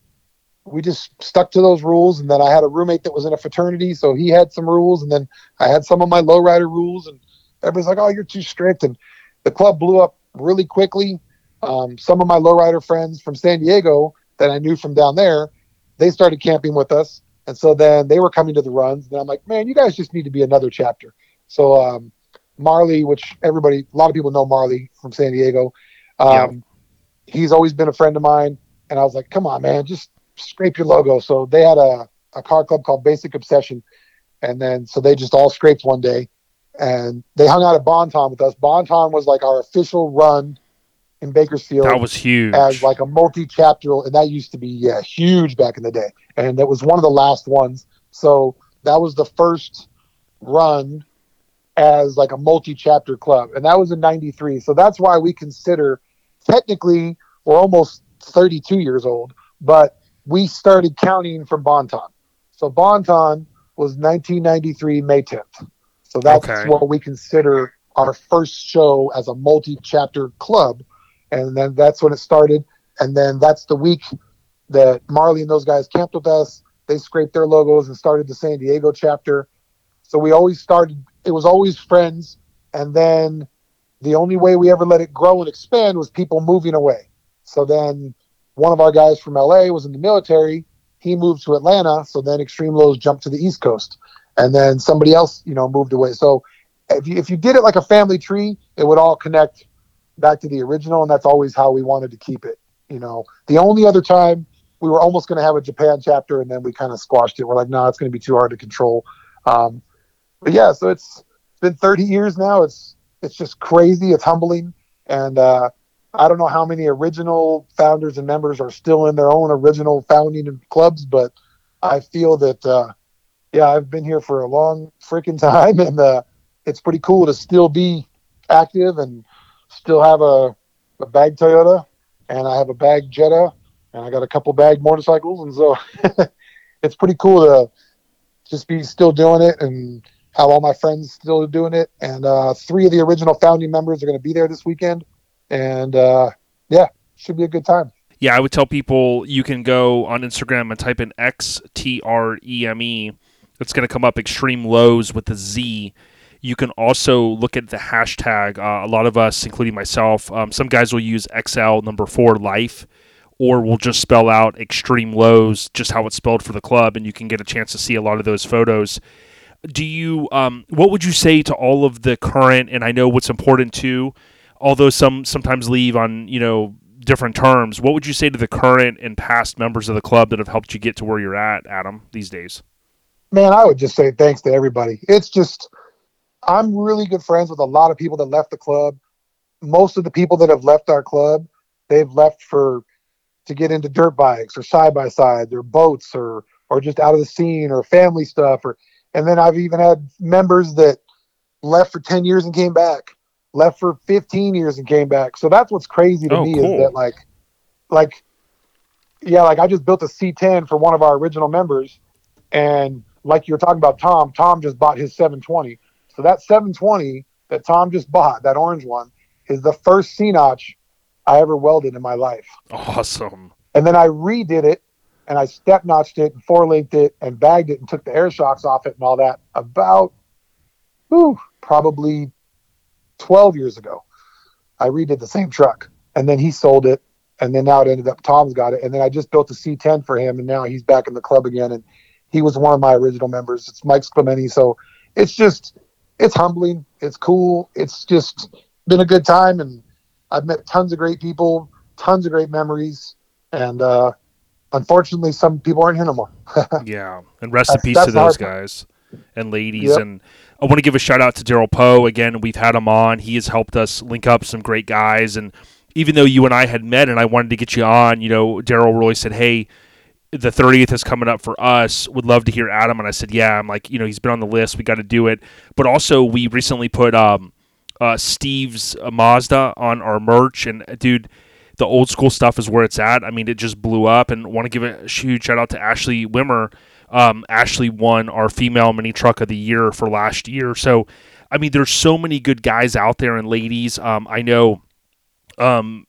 we 0.65 0.81
just 0.81 1.11
stuck 1.21 1.51
to 1.51 1.61
those 1.61 1.83
rules 1.83 2.19
and 2.19 2.29
then 2.29 2.41
i 2.41 2.49
had 2.49 2.63
a 2.63 2.67
roommate 2.67 3.03
that 3.03 3.13
was 3.13 3.25
in 3.25 3.33
a 3.33 3.37
fraternity 3.37 3.93
so 3.93 4.13
he 4.13 4.29
had 4.29 4.51
some 4.51 4.67
rules 4.67 5.03
and 5.03 5.11
then 5.11 5.27
I 5.59 5.67
had 5.67 5.85
some 5.85 6.01
of 6.01 6.09
my 6.09 6.21
lowrider 6.21 6.69
rules, 6.69 7.07
and 7.07 7.19
everybody's 7.61 7.87
like, 7.87 7.97
"Oh, 7.97 8.09
you're 8.09 8.23
too 8.23 8.41
strict." 8.41 8.83
And 8.83 8.97
the 9.43 9.51
club 9.51 9.79
blew 9.79 9.99
up 9.99 10.17
really 10.33 10.65
quickly. 10.65 11.19
Um, 11.61 11.97
some 11.97 12.21
of 12.21 12.27
my 12.27 12.37
lowrider 12.37 12.83
friends 12.83 13.21
from 13.21 13.35
San 13.35 13.59
Diego 13.59 14.13
that 14.37 14.49
I 14.49 14.59
knew 14.59 14.75
from 14.75 14.93
down 14.93 15.15
there, 15.15 15.49
they 15.97 16.09
started 16.09 16.41
camping 16.41 16.73
with 16.73 16.91
us, 16.91 17.21
and 17.47 17.57
so 17.57 17.73
then 17.73 18.07
they 18.07 18.19
were 18.19 18.29
coming 18.29 18.55
to 18.55 18.61
the 18.61 18.71
runs. 18.71 19.07
And 19.07 19.19
I'm 19.19 19.27
like, 19.27 19.47
"Man, 19.47 19.67
you 19.67 19.73
guys 19.73 19.95
just 19.95 20.13
need 20.13 20.23
to 20.23 20.31
be 20.31 20.41
another 20.41 20.69
chapter." 20.69 21.13
So 21.47 21.79
um, 21.81 22.11
Marley, 22.57 23.03
which 23.03 23.35
everybody, 23.43 23.85
a 23.93 23.97
lot 23.97 24.09
of 24.09 24.15
people 24.15 24.31
know 24.31 24.45
Marley 24.45 24.89
from 25.01 25.11
San 25.11 25.31
Diego, 25.31 25.71
um, 26.19 26.63
he's 27.27 27.51
always 27.51 27.73
been 27.73 27.87
a 27.87 27.93
friend 27.93 28.15
of 28.15 28.21
mine, 28.21 28.57
and 28.89 28.99
I 28.99 29.03
was 29.03 29.13
like, 29.13 29.29
"Come 29.29 29.47
on, 29.47 29.61
man, 29.61 29.85
just 29.85 30.09
scrape 30.35 30.77
your 30.77 30.87
logo." 30.87 31.19
So 31.19 31.45
they 31.45 31.61
had 31.61 31.77
a 31.77 32.09
a 32.35 32.43
car 32.43 32.63
club 32.63 32.83
called 32.83 33.03
Basic 33.03 33.35
Obsession. 33.35 33.83
And 34.41 34.61
then 34.61 34.85
so 34.85 34.99
they 34.99 35.15
just 35.15 35.33
all 35.33 35.49
scraped 35.49 35.83
one 35.83 36.01
day. 36.01 36.29
And 36.79 37.23
they 37.35 37.47
hung 37.47 37.63
out 37.63 37.75
at 37.75 37.85
Bonton 37.85 38.31
with 38.31 38.41
us. 38.41 38.55
Bonton 38.55 39.11
was 39.11 39.25
like 39.25 39.43
our 39.43 39.59
official 39.59 40.09
run 40.11 40.57
in 41.21 41.31
Bakersfield 41.31 41.85
That 41.85 41.99
was 41.99 42.13
huge. 42.13 42.53
as 42.53 42.83
like 42.83 42.99
a 42.99 43.05
multi-chapter 43.05 43.89
and 44.03 44.13
that 44.13 44.29
used 44.29 44.51
to 44.51 44.57
be 44.57 44.67
yeah 44.67 45.01
huge 45.01 45.55
back 45.55 45.77
in 45.77 45.83
the 45.83 45.91
day. 45.91 46.11
And 46.35 46.57
that 46.59 46.67
was 46.67 46.83
one 46.83 46.97
of 46.99 47.03
the 47.03 47.09
last 47.09 47.47
ones. 47.47 47.85
So 48.11 48.55
that 48.83 48.99
was 48.99 49.15
the 49.15 49.25
first 49.25 49.87
run 50.41 51.05
as 51.77 52.17
like 52.17 52.31
a 52.31 52.37
multi-chapter 52.37 53.17
club. 53.17 53.51
And 53.55 53.63
that 53.65 53.79
was 53.79 53.91
in 53.91 53.99
93 53.99 54.59
so 54.59 54.73
that's 54.73 54.99
why 54.99 55.17
we 55.17 55.31
consider 55.31 56.01
technically 56.43 57.17
we're 57.45 57.55
almost 57.55 58.03
32 58.21 58.79
years 58.79 59.05
old. 59.05 59.33
But 59.61 59.97
we 60.25 60.47
started 60.47 60.95
counting 60.97 61.45
from 61.45 61.63
bonton 61.63 61.99
so 62.51 62.69
bonton 62.69 63.45
was 63.75 63.95
1993 63.97 65.01
may 65.01 65.21
10th 65.21 65.67
so 66.03 66.19
that's 66.19 66.47
Okay. 66.47 66.67
what 66.69 66.87
we 66.87 66.99
consider 66.99 67.73
our 67.95 68.13
first 68.13 68.53
show 68.53 69.11
as 69.15 69.27
a 69.27 69.35
multi-chapter 69.35 70.29
club 70.39 70.83
and 71.33 71.57
then 71.57 71.73
that's 71.75 72.01
when 72.01 72.13
it 72.13 72.17
started. 72.17 72.63
And 72.99 73.17
then 73.17 73.39
that's 73.39 73.65
the 73.65 73.75
week 73.75 74.03
that 74.69 75.01
Marley 75.09 75.41
and 75.41 75.49
those 75.49 75.65
guys 75.65 75.87
camped 75.87 76.13
with 76.13 76.27
us. 76.27 76.61
They 76.87 76.97
scraped 76.97 77.33
their 77.33 77.47
logos 77.47 77.87
and 77.87 77.97
started 77.97 78.27
the 78.27 78.35
San 78.35 78.59
Diego 78.59 78.91
chapter. 78.91 79.47
So 80.03 80.19
we 80.19 80.31
always 80.31 80.59
started. 80.59 81.03
It 81.25 81.31
was 81.31 81.45
always 81.45 81.77
friends, 81.77 82.37
and 82.73 82.93
then 82.93 83.47
the 84.01 84.15
only 84.15 84.35
way 84.35 84.55
we 84.57 84.69
ever 84.69 84.85
let 84.85 85.01
it 85.01 85.13
grow 85.13 85.39
and 85.39 85.49
expand 85.49 85.97
was 85.97 86.09
people 86.09 86.39
moving 86.41 86.75
away. 86.75 87.09
So 87.45 87.65
then 87.65 88.13
one 88.55 88.71
of 88.71 88.79
our 88.79 88.91
guys 88.91 89.19
from 89.19 89.33
LA 89.33 89.67
was 89.67 89.85
in 89.85 89.91
the 89.91 89.97
military. 89.97 90.65
He 90.99 91.15
moved 91.15 91.43
to 91.43 91.55
Atlanta. 91.55 92.05
So 92.05 92.21
then 92.21 92.39
Xtreme 92.39 92.73
Lowz 92.73 92.99
jumped 92.99 93.23
to 93.23 93.29
the 93.29 93.37
East 93.37 93.61
Coast, 93.61 93.97
and 94.37 94.53
then 94.53 94.79
somebody 94.79 95.13
else, 95.13 95.41
you 95.45 95.53
know, 95.53 95.67
moved 95.67 95.93
away. 95.93 96.13
So 96.13 96.43
if 96.89 97.07
you 97.07 97.17
if 97.17 97.29
you 97.29 97.37
did 97.37 97.55
it 97.55 97.63
like 97.63 97.75
a 97.75 97.81
family 97.81 98.17
tree, 98.17 98.57
it 98.77 98.85
would 98.85 98.97
all 98.97 99.15
connect 99.15 99.65
back 100.17 100.39
to 100.41 100.49
the 100.49 100.61
original, 100.61 101.01
and 101.01 101.09
that's 101.09 101.25
always 101.25 101.55
how 101.55 101.71
we 101.71 101.81
wanted 101.81 102.11
to 102.11 102.17
keep 102.17 102.45
it. 102.45 102.59
You 102.89 102.99
know, 102.99 103.25
the 103.47 103.57
only 103.57 103.85
other 103.85 104.01
time 104.01 104.45
we 104.79 104.89
were 104.89 105.01
almost 105.01 105.27
going 105.27 105.37
to 105.37 105.43
have 105.43 105.55
a 105.55 105.61
Japan 105.61 105.99
chapter, 106.01 106.41
and 106.41 106.51
then 106.51 106.61
we 106.61 106.73
kind 106.73 106.91
of 106.91 106.99
squashed 106.99 107.39
it. 107.39 107.45
We're 107.45 107.55
like, 107.55 107.69
no, 107.69 107.87
it's 107.87 107.97
going 107.97 108.11
to 108.11 108.13
be 108.13 108.19
too 108.19 108.35
hard 108.35 108.51
to 108.51 108.57
control. 108.57 109.05
Um, 109.45 109.81
but 110.41 110.51
yeah, 110.51 110.73
so 110.73 110.89
it's 110.89 111.23
been 111.61 111.73
30 111.73 112.03
years 112.03 112.37
now. 112.37 112.63
It's 112.63 112.95
it's 113.21 113.35
just 113.35 113.59
crazy. 113.59 114.11
It's 114.11 114.23
humbling, 114.23 114.73
and 115.07 115.39
uh, 115.39 115.69
I 116.13 116.27
don't 116.27 116.37
know 116.37 116.47
how 116.47 116.65
many 116.65 116.85
original 116.87 117.67
founders 117.75 118.17
and 118.17 118.27
members 118.27 118.59
are 118.59 118.69
still 118.69 119.07
in 119.07 119.15
their 119.15 119.31
own 119.31 119.49
original 119.49 120.03
founding 120.03 120.61
clubs, 120.69 121.05
but 121.05 121.33
I 121.81 122.01
feel 122.01 122.37
that 122.37 122.65
uh, 122.65 122.93
yeah, 123.51 123.69
I've 123.69 123.89
been 123.89 124.03
here 124.03 124.21
for 124.21 124.41
a 124.41 124.47
long 124.47 124.91
freaking 125.01 125.39
time, 125.39 125.79
and 125.79 125.99
uh, 125.99 126.23
it's 126.65 126.81
pretty 126.81 126.99
cool 126.99 127.25
to 127.25 127.33
still 127.33 127.69
be 127.69 128.07
active 128.49 128.97
and 128.97 129.25
still 129.69 130.03
have 130.03 130.21
a, 130.21 130.55
a 131.01 131.05
bag 131.07 131.35
Toyota, 131.35 131.85
and 132.29 132.47
I 132.47 132.57
have 132.57 132.69
a 132.69 132.73
bag 132.73 133.09
Jetta, 133.09 133.51
and 133.93 134.05
I 134.05 134.09
got 134.09 134.23
a 134.23 134.27
couple 134.27 134.53
bag 134.53 134.81
motorcycles, 134.81 135.41
and 135.41 135.53
so 135.53 135.75
it's 136.83 136.95
pretty 136.95 137.15
cool 137.17 137.41
to 137.45 137.71
just 138.49 138.67
be 138.67 138.83
still 138.83 139.11
doing 139.11 139.41
it 139.41 139.55
and 139.61 140.03
have 140.33 140.49
all 140.49 140.61
my 140.61 140.73
friends 140.73 141.13
still 141.13 141.47
doing 141.47 141.73
it. 141.73 141.89
And 142.01 142.25
uh, 142.25 142.53
three 142.53 142.85
of 142.85 142.91
the 142.91 142.99
original 142.99 143.33
founding 143.35 143.71
members 143.71 144.03
are 144.03 144.05
going 144.05 144.17
to 144.17 144.23
be 144.23 144.33
there 144.33 144.47
this 144.47 144.65
weekend, 144.65 145.05
and 145.49 145.95
uh, 145.95 146.31
yeah, 146.69 146.87
should 147.15 147.37
be 147.37 147.43
a 147.43 147.47
good 147.47 147.65
time. 147.65 147.91
Yeah, 148.19 148.35
I 148.35 148.39
would 148.39 148.51
tell 148.51 148.65
people 148.65 149.25
you 149.27 149.43
can 149.43 149.63
go 149.63 150.05
on 150.05 150.21
Instagram 150.21 150.69
and 150.69 150.79
type 150.79 151.01
in 151.01 151.11
X 151.17 151.61
T 151.73 151.99
R 152.05 152.37
E 152.41 152.65
M 152.65 152.81
E. 152.81 153.11
It's 153.59 153.73
going 153.73 153.87
to 153.87 153.91
come 153.91 154.03
up 154.05 154.17
extreme 154.17 154.65
lows 154.65 155.13
with 155.13 155.25
the 155.25 155.35
Z. 155.35 155.93
You 156.41 156.55
can 156.55 156.71
also 156.71 157.21
look 157.21 157.55
at 157.55 157.69
the 157.69 157.77
hashtag. 157.77 158.57
Uh, 158.57 158.85
a 158.85 158.89
lot 158.89 159.05
of 159.05 159.17
us, 159.17 159.45
including 159.45 159.73
myself, 159.73 160.31
um, 160.31 160.51
some 160.51 160.67
guys 160.67 160.91
will 160.91 160.99
use 160.99 161.27
XL 161.47 161.79
number 161.81 162.05
four 162.05 162.35
life, 162.35 162.85
or 163.39 163.61
we'll 163.61 163.77
just 163.77 164.01
spell 164.01 164.29
out 164.29 164.59
extreme 164.59 165.13
lows, 165.13 165.69
just 165.73 165.91
how 165.91 166.05
it's 166.05 166.15
spelled 166.15 166.43
for 166.43 166.51
the 166.51 166.61
club, 166.61 166.97
and 166.97 167.05
you 167.05 167.13
can 167.13 167.27
get 167.27 167.39
a 167.39 167.45
chance 167.45 167.71
to 167.71 167.77
see 167.77 167.95
a 167.95 168.01
lot 168.01 168.19
of 168.19 168.25
those 168.25 168.45
photos. 168.45 168.99
Do 169.65 169.85
you? 169.85 170.27
Um, 170.31 170.65
what 170.69 170.91
would 170.91 171.05
you 171.05 171.13
say 171.13 171.41
to 171.43 171.53
all 171.53 171.85
of 171.85 172.01
the 172.01 172.17
current? 172.17 172.69
And 172.69 172.83
I 172.83 172.91
know 172.91 173.07
what's 173.07 173.29
important 173.29 173.73
too, 173.73 174.13
although 174.63 174.89
some 174.89 175.25
sometimes 175.25 175.69
leave 175.69 175.95
on 175.95 176.27
you 176.27 176.39
know 176.39 176.75
different 176.99 177.35
terms. 177.35 177.81
What 177.81 177.93
would 177.93 178.07
you 178.07 178.13
say 178.13 178.29
to 178.29 178.39
the 178.39 178.47
current 178.47 178.97
and 179.01 179.17
past 179.17 179.59
members 179.59 179.89
of 179.89 179.95
the 179.95 180.01
club 180.01 180.29
that 180.29 180.39
have 180.39 180.47
helped 180.47 180.73
you 180.73 180.79
get 180.79 180.95
to 180.95 181.05
where 181.05 181.19
you're 181.19 181.35
at, 181.35 181.67
Adam, 181.67 182.03
these 182.13 182.29
days? 182.29 182.63
man, 183.33 183.51
I 183.51 183.65
would 183.65 183.77
just 183.79 183.95
say 183.95 184.11
thanks 184.11 184.41
to 184.43 184.53
everybody. 184.53 184.99
It's 185.09 185.27
just, 185.27 185.67
I'm 186.47 186.77
really 186.77 187.07
good 187.07 187.23
friends 187.23 187.49
with 187.49 187.59
a 187.59 187.65
lot 187.65 187.89
of 187.89 187.97
people 187.97 188.15
that 188.17 188.25
left 188.25 188.51
the 188.51 188.57
club. 188.57 188.95
Most 189.61 189.97
of 189.97 190.03
the 190.03 190.11
people 190.11 190.37
that 190.37 190.49
have 190.49 190.63
left 190.63 190.89
our 190.89 191.01
club, 191.01 191.47
they've 191.89 192.11
left 192.11 192.43
for 192.43 192.83
to 193.47 193.55
get 193.55 193.71
into 193.71 193.89
dirt 193.89 194.11
bikes 194.11 194.55
or 194.55 194.63
side 194.63 194.93
by 194.93 195.09
sides 195.09 195.51
or 195.51 195.63
boats 195.63 196.15
or 196.15 196.45
or 196.69 196.79
just 196.79 196.99
out 196.99 197.13
of 197.13 197.19
the 197.19 197.25
scene 197.25 197.71
or 197.71 197.83
family 197.83 198.23
stuff 198.23 198.61
or 198.63 198.77
and 199.13 199.27
then 199.27 199.37
I've 199.37 199.57
even 199.57 199.79
had 199.79 200.09
members 200.19 200.73
that 200.75 200.99
left 201.61 201.91
for 201.91 201.99
10 201.99 202.23
years 202.25 202.45
and 202.45 202.53
came 202.53 202.73
back, 202.73 203.15
left 203.53 203.79
for 203.79 203.95
15 204.05 204.55
years 204.55 204.77
and 204.77 204.87
came 204.87 205.07
back. 205.07 205.37
So 205.37 205.47
that's 205.47 205.71
what's 205.71 205.87
crazy 205.87 206.27
to 206.27 206.35
Oh, 206.35 206.43
me 206.45 206.55
cool. 206.55 206.65
is 206.65 206.79
that 206.85 206.93
like 206.93 207.15
like 207.89 208.23
yeah, 209.21 209.43
like 209.43 209.59
I 209.59 209.67
just 209.67 209.85
built 209.85 210.01
a 210.01 210.07
C10 210.07 210.67
for 210.67 210.77
one 210.77 210.93
of 210.93 211.01
our 211.01 211.17
original 211.17 211.47
members 211.47 211.99
and 212.51 213.03
like 213.23 213.47
you 213.47 213.53
were 213.53 213.57
talking 213.57 213.77
about 213.77 213.99
Tom, 213.99 214.33
Tom 214.33 214.61
just 214.61 214.77
bought 214.77 214.97
his 214.97 215.15
720. 215.15 215.79
So 216.15 216.21
that 216.23 216.41
720 216.41 217.25
that 217.49 217.65
Tom 217.65 217.91
just 217.91 218.11
bought, 218.11 218.43
that 218.43 218.57
orange 218.57 218.83
one, 218.85 219.11
is 219.47 219.61
the 219.61 219.73
first 219.73 220.11
C 220.15 220.31
notch 220.31 220.75
I 221.25 221.39
ever 221.39 221.55
welded 221.55 221.95
in 221.95 222.01
my 222.01 222.15
life. 222.15 222.47
Awesome. 222.71 223.53
And 223.75 223.85
then 223.87 223.95
I 223.95 224.07
redid 224.07 224.63
it 224.65 224.81
and 225.27 225.37
I 225.37 225.45
step 225.45 225.85
notched 225.85 226.17
it 226.17 226.33
and 226.33 226.43
four 226.43 226.67
linked 226.67 226.93
it 226.93 227.15
and 227.21 227.39
bagged 227.39 227.69
it 227.69 227.79
and 227.79 227.87
took 227.87 228.03
the 228.03 228.13
air 228.13 228.29
shocks 228.29 228.65
off 228.65 228.85
it 228.85 228.95
and 228.95 229.03
all 229.03 229.15
that 229.17 229.39
about 229.55 230.11
whew, 231.09 231.37
probably 231.61 232.31
12 233.23 233.55
years 233.55 233.77
ago. 233.77 234.03
I 234.79 234.89
redid 234.89 235.19
the 235.19 235.27
same 235.27 235.49
truck 235.49 235.89
and 236.13 236.27
then 236.27 236.39
he 236.39 236.51
sold 236.51 236.85
it 236.85 237.01
and 237.39 237.55
then 237.55 237.63
now 237.63 237.81
it 237.81 237.87
ended 237.87 238.09
up 238.09 238.21
Tom's 238.21 238.53
got 238.53 238.73
it 238.73 238.83
and 238.83 238.93
then 238.93 239.01
I 239.01 239.07
just 239.07 239.31
built 239.31 239.49
a 239.49 239.53
C10 239.53 240.05
for 240.05 240.19
him 240.19 240.39
and 240.39 240.45
now 240.45 240.65
he's 240.65 240.83
back 240.83 241.07
in 241.07 241.13
the 241.13 241.21
club 241.21 241.45
again 241.45 241.71
and 241.71 241.85
he 242.31 242.41
was 242.41 242.57
one 242.57 242.73
of 242.73 242.81
my 242.81 242.93
original 242.93 243.29
members. 243.29 243.69
It's 243.69 243.85
Mike 243.85 244.03
Clementi. 244.03 244.49
So 244.49 244.75
it's 245.15 245.33
just 245.33 245.77
it's 246.19 246.35
humbling. 246.35 246.85
It's 246.99 247.15
cool. 247.15 247.69
It's 247.75 248.03
just 248.03 248.53
been 248.87 248.99
a 248.99 249.05
good 249.05 249.25
time 249.25 249.61
and 249.61 249.81
I've 250.29 250.45
met 250.45 250.65
tons 250.65 250.91
of 250.91 250.99
great 250.99 251.21
people, 251.21 251.71
tons 251.95 252.25
of 252.25 252.33
great 252.33 252.49
memories, 252.49 253.15
and 253.53 253.81
uh, 253.81 254.11
unfortunately, 254.73 255.31
some 255.31 255.59
people 255.59 255.83
aren't 255.83 255.95
here 255.95 256.05
no 256.05 256.13
more. 256.13 256.31
Yeah, 256.85 257.21
and 257.41 257.53
rest 257.53 257.71
in 257.73 257.79
peace 257.81 258.03
to 258.03 258.11
those 258.11 258.35
guys 258.35 258.85
and 259.35 259.51
ladies. 259.51 259.91
Yep. 259.91 259.99
And 259.99 260.21
I 260.61 260.65
want 260.65 260.77
to 260.77 260.81
give 260.81 260.95
a 260.95 260.99
shout 260.99 261.21
out 261.21 261.35
to 261.35 261.43
Daryl 261.43 261.69
Poe 261.69 262.05
again. 262.05 262.41
We've 262.41 262.55
had 262.55 262.75
him 262.75 262.87
on. 262.87 263.19
He 263.19 263.35
has 263.35 263.47
helped 263.47 263.75
us 263.75 264.01
link 264.01 264.27
up 264.27 264.45
some 264.45 264.61
great 264.61 264.85
guys. 264.85 265.35
And 265.35 265.53
even 265.95 266.15
though 266.15 266.23
you 266.23 266.45
and 266.45 266.53
I 266.53 266.65
had 266.65 266.83
met, 266.83 267.09
and 267.09 267.19
I 267.19 267.25
wanted 267.25 267.49
to 267.49 267.55
get 267.55 267.75
you 267.75 267.83
on, 267.83 268.21
you 268.21 268.29
know, 268.29 268.55
Daryl 268.55 268.97
really 268.97 269.15
said, 269.15 269.33
"Hey." 269.33 269.67
The 270.31 270.49
30th 270.49 270.91
is 270.91 271.03
coming 271.03 271.29
up 271.29 271.43
for 271.43 271.53
us. 271.61 272.09
Would 272.09 272.25
love 272.25 272.43
to 272.45 272.51
hear 272.51 272.67
Adam. 272.67 272.97
And 272.97 273.07
I 273.07 273.11
said, 273.11 273.31
Yeah, 273.31 273.59
I'm 273.59 273.67
like, 273.67 273.91
you 273.91 273.99
know, 273.99 274.07
he's 274.07 274.17
been 274.17 274.31
on 274.31 274.39
the 274.39 274.47
list. 274.47 274.79
We 274.79 274.83
got 274.83 274.95
to 274.95 275.03
do 275.03 275.27
it. 275.27 275.43
But 275.75 275.85
also, 275.85 276.23
we 276.23 276.47
recently 276.47 276.89
put 276.89 277.13
um, 277.13 277.53
uh, 278.01 278.17
Steve's 278.17 278.95
uh, 278.95 279.11
Mazda 279.11 279.75
on 279.77 280.01
our 280.01 280.19
merch. 280.19 280.65
And 280.65 280.83
uh, 280.89 280.95
dude, 280.95 281.29
the 281.77 281.85
old 281.85 282.09
school 282.09 282.31
stuff 282.31 282.57
is 282.57 282.67
where 282.67 282.83
it's 282.83 282.97
at. 282.97 283.23
I 283.23 283.29
mean, 283.29 283.47
it 283.47 283.57
just 283.57 283.79
blew 283.79 284.05
up. 284.05 284.31
And 284.31 284.51
want 284.51 284.65
to 284.65 284.69
give 284.69 284.81
a 284.81 285.07
huge 285.07 285.43
shout 285.43 285.59
out 285.59 285.69
to 285.69 285.79
Ashley 285.79 286.25
Wimmer. 286.25 286.73
Um, 287.13 287.45
Ashley 287.47 287.89
won 287.89 288.27
our 288.27 288.49
female 288.49 288.91
mini 288.91 289.13
truck 289.13 289.39
of 289.39 289.47
the 289.47 289.55
year 289.55 289.91
for 289.91 290.09
last 290.09 290.47
year. 290.47 290.73
So, 290.73 291.07
I 291.51 291.59
mean, 291.59 291.71
there's 291.71 291.91
so 291.91 292.17
many 292.17 292.39
good 292.39 292.63
guys 292.63 292.95
out 292.95 293.19
there 293.19 293.37
and 293.37 293.47
ladies. 293.47 293.99
Um, 293.99 294.27
I 294.29 294.41
know. 294.41 294.81
Um, 295.59 296.07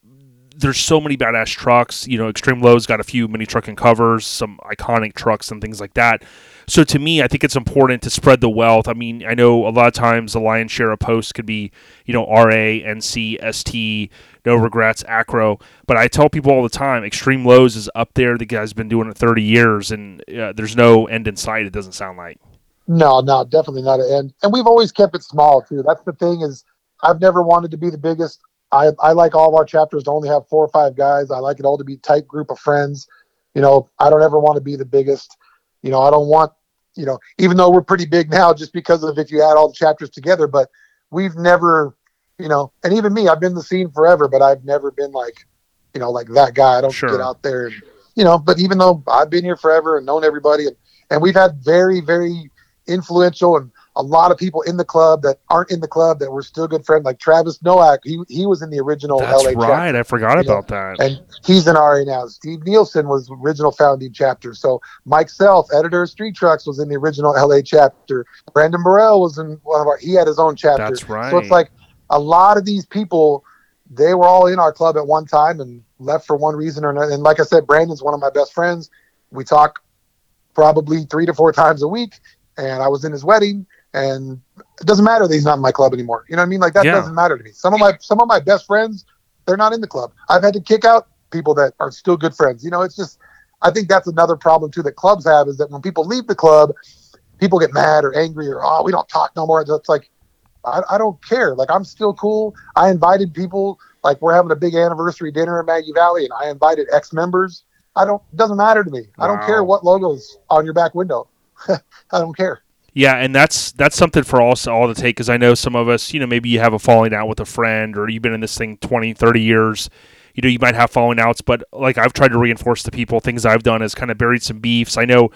there's 0.56 0.78
so 0.78 1.00
many 1.00 1.16
badass 1.16 1.48
trucks. 1.48 2.08
You 2.08 2.16
know, 2.16 2.28
Extreme 2.28 2.62
Low's 2.62 2.86
got 2.86 3.00
a 3.00 3.04
few 3.04 3.28
mini 3.28 3.44
trucking 3.44 3.76
covers, 3.76 4.26
some 4.26 4.58
iconic 4.64 5.14
trucks 5.14 5.50
and 5.50 5.60
things 5.60 5.80
like 5.80 5.94
that. 5.94 6.22
So 6.66 6.84
to 6.84 6.98
me, 6.98 7.22
I 7.22 7.28
think 7.28 7.44
it's 7.44 7.56
important 7.56 8.02
to 8.02 8.10
spread 8.10 8.40
the 8.40 8.48
wealth. 8.48 8.88
I 8.88 8.94
mean, 8.94 9.24
I 9.26 9.34
know 9.34 9.66
a 9.66 9.70
lot 9.70 9.86
of 9.86 9.92
times 9.92 10.32
the 10.32 10.40
lion's 10.40 10.72
share 10.72 10.90
of 10.90 10.98
posts 10.98 11.32
could 11.32 11.46
be, 11.46 11.70
you 12.06 12.14
know, 12.14 12.26
RA, 12.26 12.50
NC, 12.50 13.54
ST, 13.54 14.10
no 14.44 14.54
regrets, 14.56 15.04
acro. 15.06 15.58
But 15.86 15.96
I 15.96 16.08
tell 16.08 16.28
people 16.30 16.52
all 16.52 16.62
the 16.62 16.68
time, 16.68 17.02
Xtreme 17.02 17.44
Lowz 17.44 17.76
is 17.76 17.90
up 17.94 18.14
there. 18.14 18.38
The 18.38 18.46
guy's 18.46 18.72
been 18.72 18.88
doing 18.88 19.08
it 19.08 19.16
30 19.16 19.42
years, 19.42 19.90
and 19.90 20.22
uh, 20.30 20.52
there's 20.52 20.76
no 20.76 21.06
end 21.06 21.28
in 21.28 21.36
sight. 21.36 21.66
It 21.66 21.72
doesn't 21.72 21.92
sound 21.92 22.18
like. 22.18 22.38
no, 22.86 23.20
no, 23.20 23.44
definitely 23.44 23.82
not 23.82 24.00
an 24.00 24.12
end. 24.12 24.34
And 24.42 24.52
we've 24.52 24.66
always 24.66 24.92
kept 24.92 25.14
it 25.14 25.22
small 25.22 25.62
too. 25.62 25.82
That's 25.86 26.02
the 26.02 26.12
thing 26.12 26.42
is, 26.42 26.64
I've 27.02 27.20
never 27.20 27.42
wanted 27.42 27.70
to 27.72 27.76
be 27.76 27.90
the 27.90 27.98
biggest. 27.98 28.40
I, 28.72 28.90
I 28.98 29.12
like 29.12 29.34
all 29.34 29.48
of 29.48 29.54
our 29.54 29.64
chapters 29.64 30.04
to 30.04 30.10
only 30.10 30.28
have 30.28 30.48
four 30.48 30.64
or 30.64 30.68
five 30.68 30.96
guys. 30.96 31.30
I 31.30 31.38
like 31.38 31.58
it 31.60 31.64
all 31.64 31.78
to 31.78 31.84
be 31.84 31.96
tight 31.98 32.26
group 32.26 32.50
of 32.50 32.58
friends. 32.58 33.06
You 33.54 33.62
know, 33.62 33.88
I 33.98 34.10
don't 34.10 34.22
ever 34.22 34.38
want 34.38 34.56
to 34.56 34.60
be 34.60 34.76
the 34.76 34.84
biggest. 34.84 35.36
You 35.84 35.90
know, 35.90 36.00
I 36.00 36.10
don't 36.10 36.28
want, 36.28 36.50
you 36.96 37.04
know, 37.04 37.18
even 37.36 37.58
though 37.58 37.70
we're 37.70 37.82
pretty 37.82 38.06
big 38.06 38.30
now, 38.30 38.54
just 38.54 38.72
because 38.72 39.04
of 39.04 39.18
if 39.18 39.30
you 39.30 39.42
add 39.42 39.54
all 39.58 39.68
the 39.68 39.74
chapters 39.74 40.08
together, 40.08 40.46
but 40.46 40.70
we've 41.10 41.36
never, 41.36 41.94
you 42.38 42.48
know, 42.48 42.72
and 42.82 42.94
even 42.94 43.12
me, 43.12 43.28
I've 43.28 43.38
been 43.38 43.50
in 43.50 43.56
the 43.56 43.62
scene 43.62 43.90
forever, 43.90 44.26
but 44.26 44.40
I've 44.40 44.64
never 44.64 44.90
been 44.90 45.12
like, 45.12 45.46
you 45.92 46.00
know, 46.00 46.10
like 46.10 46.28
that 46.28 46.54
guy. 46.54 46.78
I 46.78 46.80
don't 46.80 46.90
Sure. 46.90 47.10
get 47.10 47.20
out 47.20 47.42
there 47.42 47.66
and, 47.66 47.74
you 48.14 48.24
know, 48.24 48.38
but 48.38 48.58
even 48.58 48.78
though 48.78 49.02
I've 49.06 49.28
been 49.28 49.44
here 49.44 49.58
forever 49.58 49.98
and 49.98 50.06
known 50.06 50.24
everybody 50.24 50.66
and, 50.66 50.76
and 51.10 51.20
we've 51.20 51.34
had 51.34 51.62
very, 51.62 52.00
very 52.00 52.50
influential 52.86 53.58
and 53.58 53.70
a 53.96 54.02
lot 54.02 54.32
of 54.32 54.38
people 54.38 54.62
in 54.62 54.76
the 54.76 54.84
club 54.84 55.22
that 55.22 55.38
aren't 55.50 55.70
in 55.70 55.80
the 55.80 55.88
club 55.88 56.18
that 56.18 56.30
were 56.30 56.42
still 56.42 56.66
good 56.66 56.84
friends, 56.84 57.04
like 57.04 57.18
Travis 57.18 57.58
Noack. 57.58 57.98
He 58.02 58.20
he 58.28 58.46
was 58.46 58.60
in 58.60 58.70
the 58.70 58.80
original 58.80 59.20
That's 59.20 59.44
LA 59.44 59.50
chapter 59.50 59.58
right. 59.58 59.94
I 59.94 60.02
forgot 60.02 60.38
about 60.38 60.66
that. 60.68 61.00
and 61.00 61.20
he's 61.44 61.66
in 61.68 61.74
RA 61.74 62.02
now. 62.04 62.26
Steve 62.26 62.64
Nielsen 62.64 63.08
was 63.08 63.30
original 63.30 63.70
founding 63.70 64.12
chapter. 64.12 64.54
So 64.54 64.80
Mike 65.04 65.30
Self, 65.30 65.68
editor 65.72 66.02
of 66.02 66.10
Street 66.10 66.34
Trucks, 66.34 66.66
was 66.66 66.78
in 66.80 66.88
the 66.88 66.96
original 66.96 67.32
LA 67.32 67.60
chapter. 67.62 68.26
Brandon 68.52 68.82
Burrell 68.82 69.20
was 69.20 69.38
in 69.38 69.60
one 69.62 69.80
of 69.80 69.86
our. 69.86 69.98
He 69.98 70.14
had 70.14 70.26
his 70.26 70.38
own 70.38 70.56
chapter. 70.56 70.84
That's 70.84 71.08
right. 71.08 71.30
So 71.30 71.38
it's 71.38 71.50
like 71.50 71.70
a 72.10 72.18
lot 72.18 72.56
of 72.56 72.64
these 72.64 72.86
people, 72.86 73.44
they 73.90 74.14
were 74.14 74.26
all 74.26 74.46
in 74.46 74.58
our 74.58 74.72
club 74.72 74.96
at 74.96 75.06
one 75.06 75.26
time 75.26 75.60
and 75.60 75.82
left 75.98 76.26
for 76.26 76.36
one 76.36 76.56
reason 76.56 76.84
or 76.84 76.90
another. 76.90 77.12
And 77.12 77.22
like 77.22 77.40
I 77.40 77.44
said, 77.44 77.66
Brandon's 77.66 78.02
one 78.02 78.14
of 78.14 78.20
my 78.20 78.30
best 78.30 78.52
friends. 78.52 78.90
We 79.30 79.44
talk 79.44 79.80
probably 80.54 81.04
three 81.04 81.26
to 81.26 81.34
four 81.34 81.52
times 81.52 81.82
a 81.82 81.88
week. 81.88 82.14
And 82.56 82.82
I 82.82 82.88
was 82.88 83.04
in 83.04 83.10
his 83.10 83.24
wedding, 83.24 83.66
and 83.94 84.40
it 84.56 84.86
doesn't 84.86 85.04
matter 85.04 85.26
that 85.26 85.32
he's 85.32 85.44
not 85.44 85.54
in 85.54 85.60
my 85.60 85.72
club 85.72 85.94
anymore. 85.94 86.24
You 86.28 86.36
know 86.36 86.42
what 86.42 86.46
I 86.46 86.50
mean? 86.50 86.60
Like 86.60 86.74
that 86.74 86.84
Yeah. 86.84 86.92
doesn't 86.92 87.14
matter 87.14 87.38
to 87.38 87.44
me. 87.44 87.52
Some 87.52 87.72
of 87.72 87.80
my 87.80 87.96
some 88.00 88.20
of 88.20 88.26
my 88.28 88.40
best 88.40 88.66
friends, 88.66 89.06
they're 89.46 89.56
not 89.56 89.72
in 89.72 89.80
the 89.80 89.86
club. 89.86 90.12
I've 90.28 90.42
had 90.42 90.52
to 90.54 90.60
kick 90.60 90.84
out 90.84 91.06
people 91.30 91.54
that 91.54 91.72
are 91.80 91.90
still 91.90 92.16
good 92.16 92.34
friends. 92.34 92.64
You 92.64 92.70
know, 92.70 92.82
it's 92.82 92.96
just 92.96 93.18
I 93.62 93.70
think 93.70 93.88
that's 93.88 94.08
another 94.08 94.36
problem 94.36 94.70
too 94.70 94.82
that 94.82 94.96
clubs 94.96 95.24
have 95.26 95.48
is 95.48 95.56
that 95.58 95.70
when 95.70 95.80
people 95.80 96.04
leave 96.04 96.26
the 96.26 96.34
club, 96.34 96.72
people 97.38 97.58
get 97.58 97.72
mad 97.72 98.04
or 98.04 98.14
angry 98.18 98.48
or 98.48 98.60
oh 98.64 98.82
we 98.82 98.92
don't 98.92 99.08
talk 99.08 99.30
no 99.36 99.46
more. 99.46 99.62
It's 99.62 99.88
like 99.88 100.10
I, 100.64 100.82
I 100.90 100.98
don't 100.98 101.22
care. 101.24 101.54
Like 101.54 101.70
I'm 101.70 101.84
still 101.84 102.12
cool. 102.14 102.54
I 102.74 102.90
invited 102.90 103.32
people. 103.32 103.78
Like 104.02 104.20
we're 104.20 104.34
having 104.34 104.50
a 104.50 104.56
big 104.56 104.74
anniversary 104.74 105.30
dinner 105.30 105.60
in 105.60 105.66
Maggie 105.66 105.92
Valley, 105.94 106.24
and 106.24 106.32
I 106.38 106.50
invited 106.50 106.88
ex 106.92 107.12
members. 107.12 107.64
I 107.96 108.04
don't. 108.04 108.20
It 108.32 108.36
doesn't 108.36 108.56
matter 108.56 108.82
to 108.82 108.90
me. 108.90 109.04
I 109.20 109.28
don't 109.28 109.42
care 109.42 109.62
what 109.62 109.84
logos 109.84 110.36
on 110.50 110.64
your 110.64 110.74
back 110.74 110.94
window. 110.94 111.28
I 111.68 111.78
don't 112.10 112.36
care. 112.36 112.63
Yeah, 112.94 113.16
and 113.16 113.34
that's 113.34 113.72
that's 113.72 113.96
something 113.96 114.22
for 114.22 114.40
us 114.40 114.66
all 114.68 114.86
to 114.92 114.94
take 114.94 115.16
because 115.16 115.28
I 115.28 115.36
know 115.36 115.54
some 115.54 115.74
of 115.76 115.88
us, 115.88 116.12
you 116.14 116.20
know, 116.20 116.26
maybe 116.26 116.48
you 116.48 116.60
have 116.60 116.72
a 116.74 116.78
falling 116.78 117.12
out 117.12 117.28
with 117.28 117.40
a 117.40 117.44
friend 117.44 117.96
or 117.96 118.08
you've 118.08 118.22
been 118.22 118.34
in 118.34 118.40
this 118.40 118.56
thing 118.56 118.78
20, 118.78 119.14
30 119.14 119.40
years. 119.42 119.90
You 120.34 120.42
know, 120.42 120.48
you 120.48 120.58
might 120.60 120.76
have 120.76 120.90
falling 120.90 121.20
outs, 121.20 121.40
but 121.42 121.64
like 121.72 121.98
I've 121.98 122.12
tried 122.12 122.32
to 122.32 122.38
reinforce 122.38 122.82
to 122.84 122.92
people, 122.92 123.20
things 123.20 123.44
I've 123.46 123.64
done 123.64 123.82
is 123.82 123.94
kind 123.94 124.10
of 124.12 124.18
buried 124.18 124.42
some 124.42 124.60
beefs. 124.60 124.96
I 124.96 125.04
know 125.06 125.30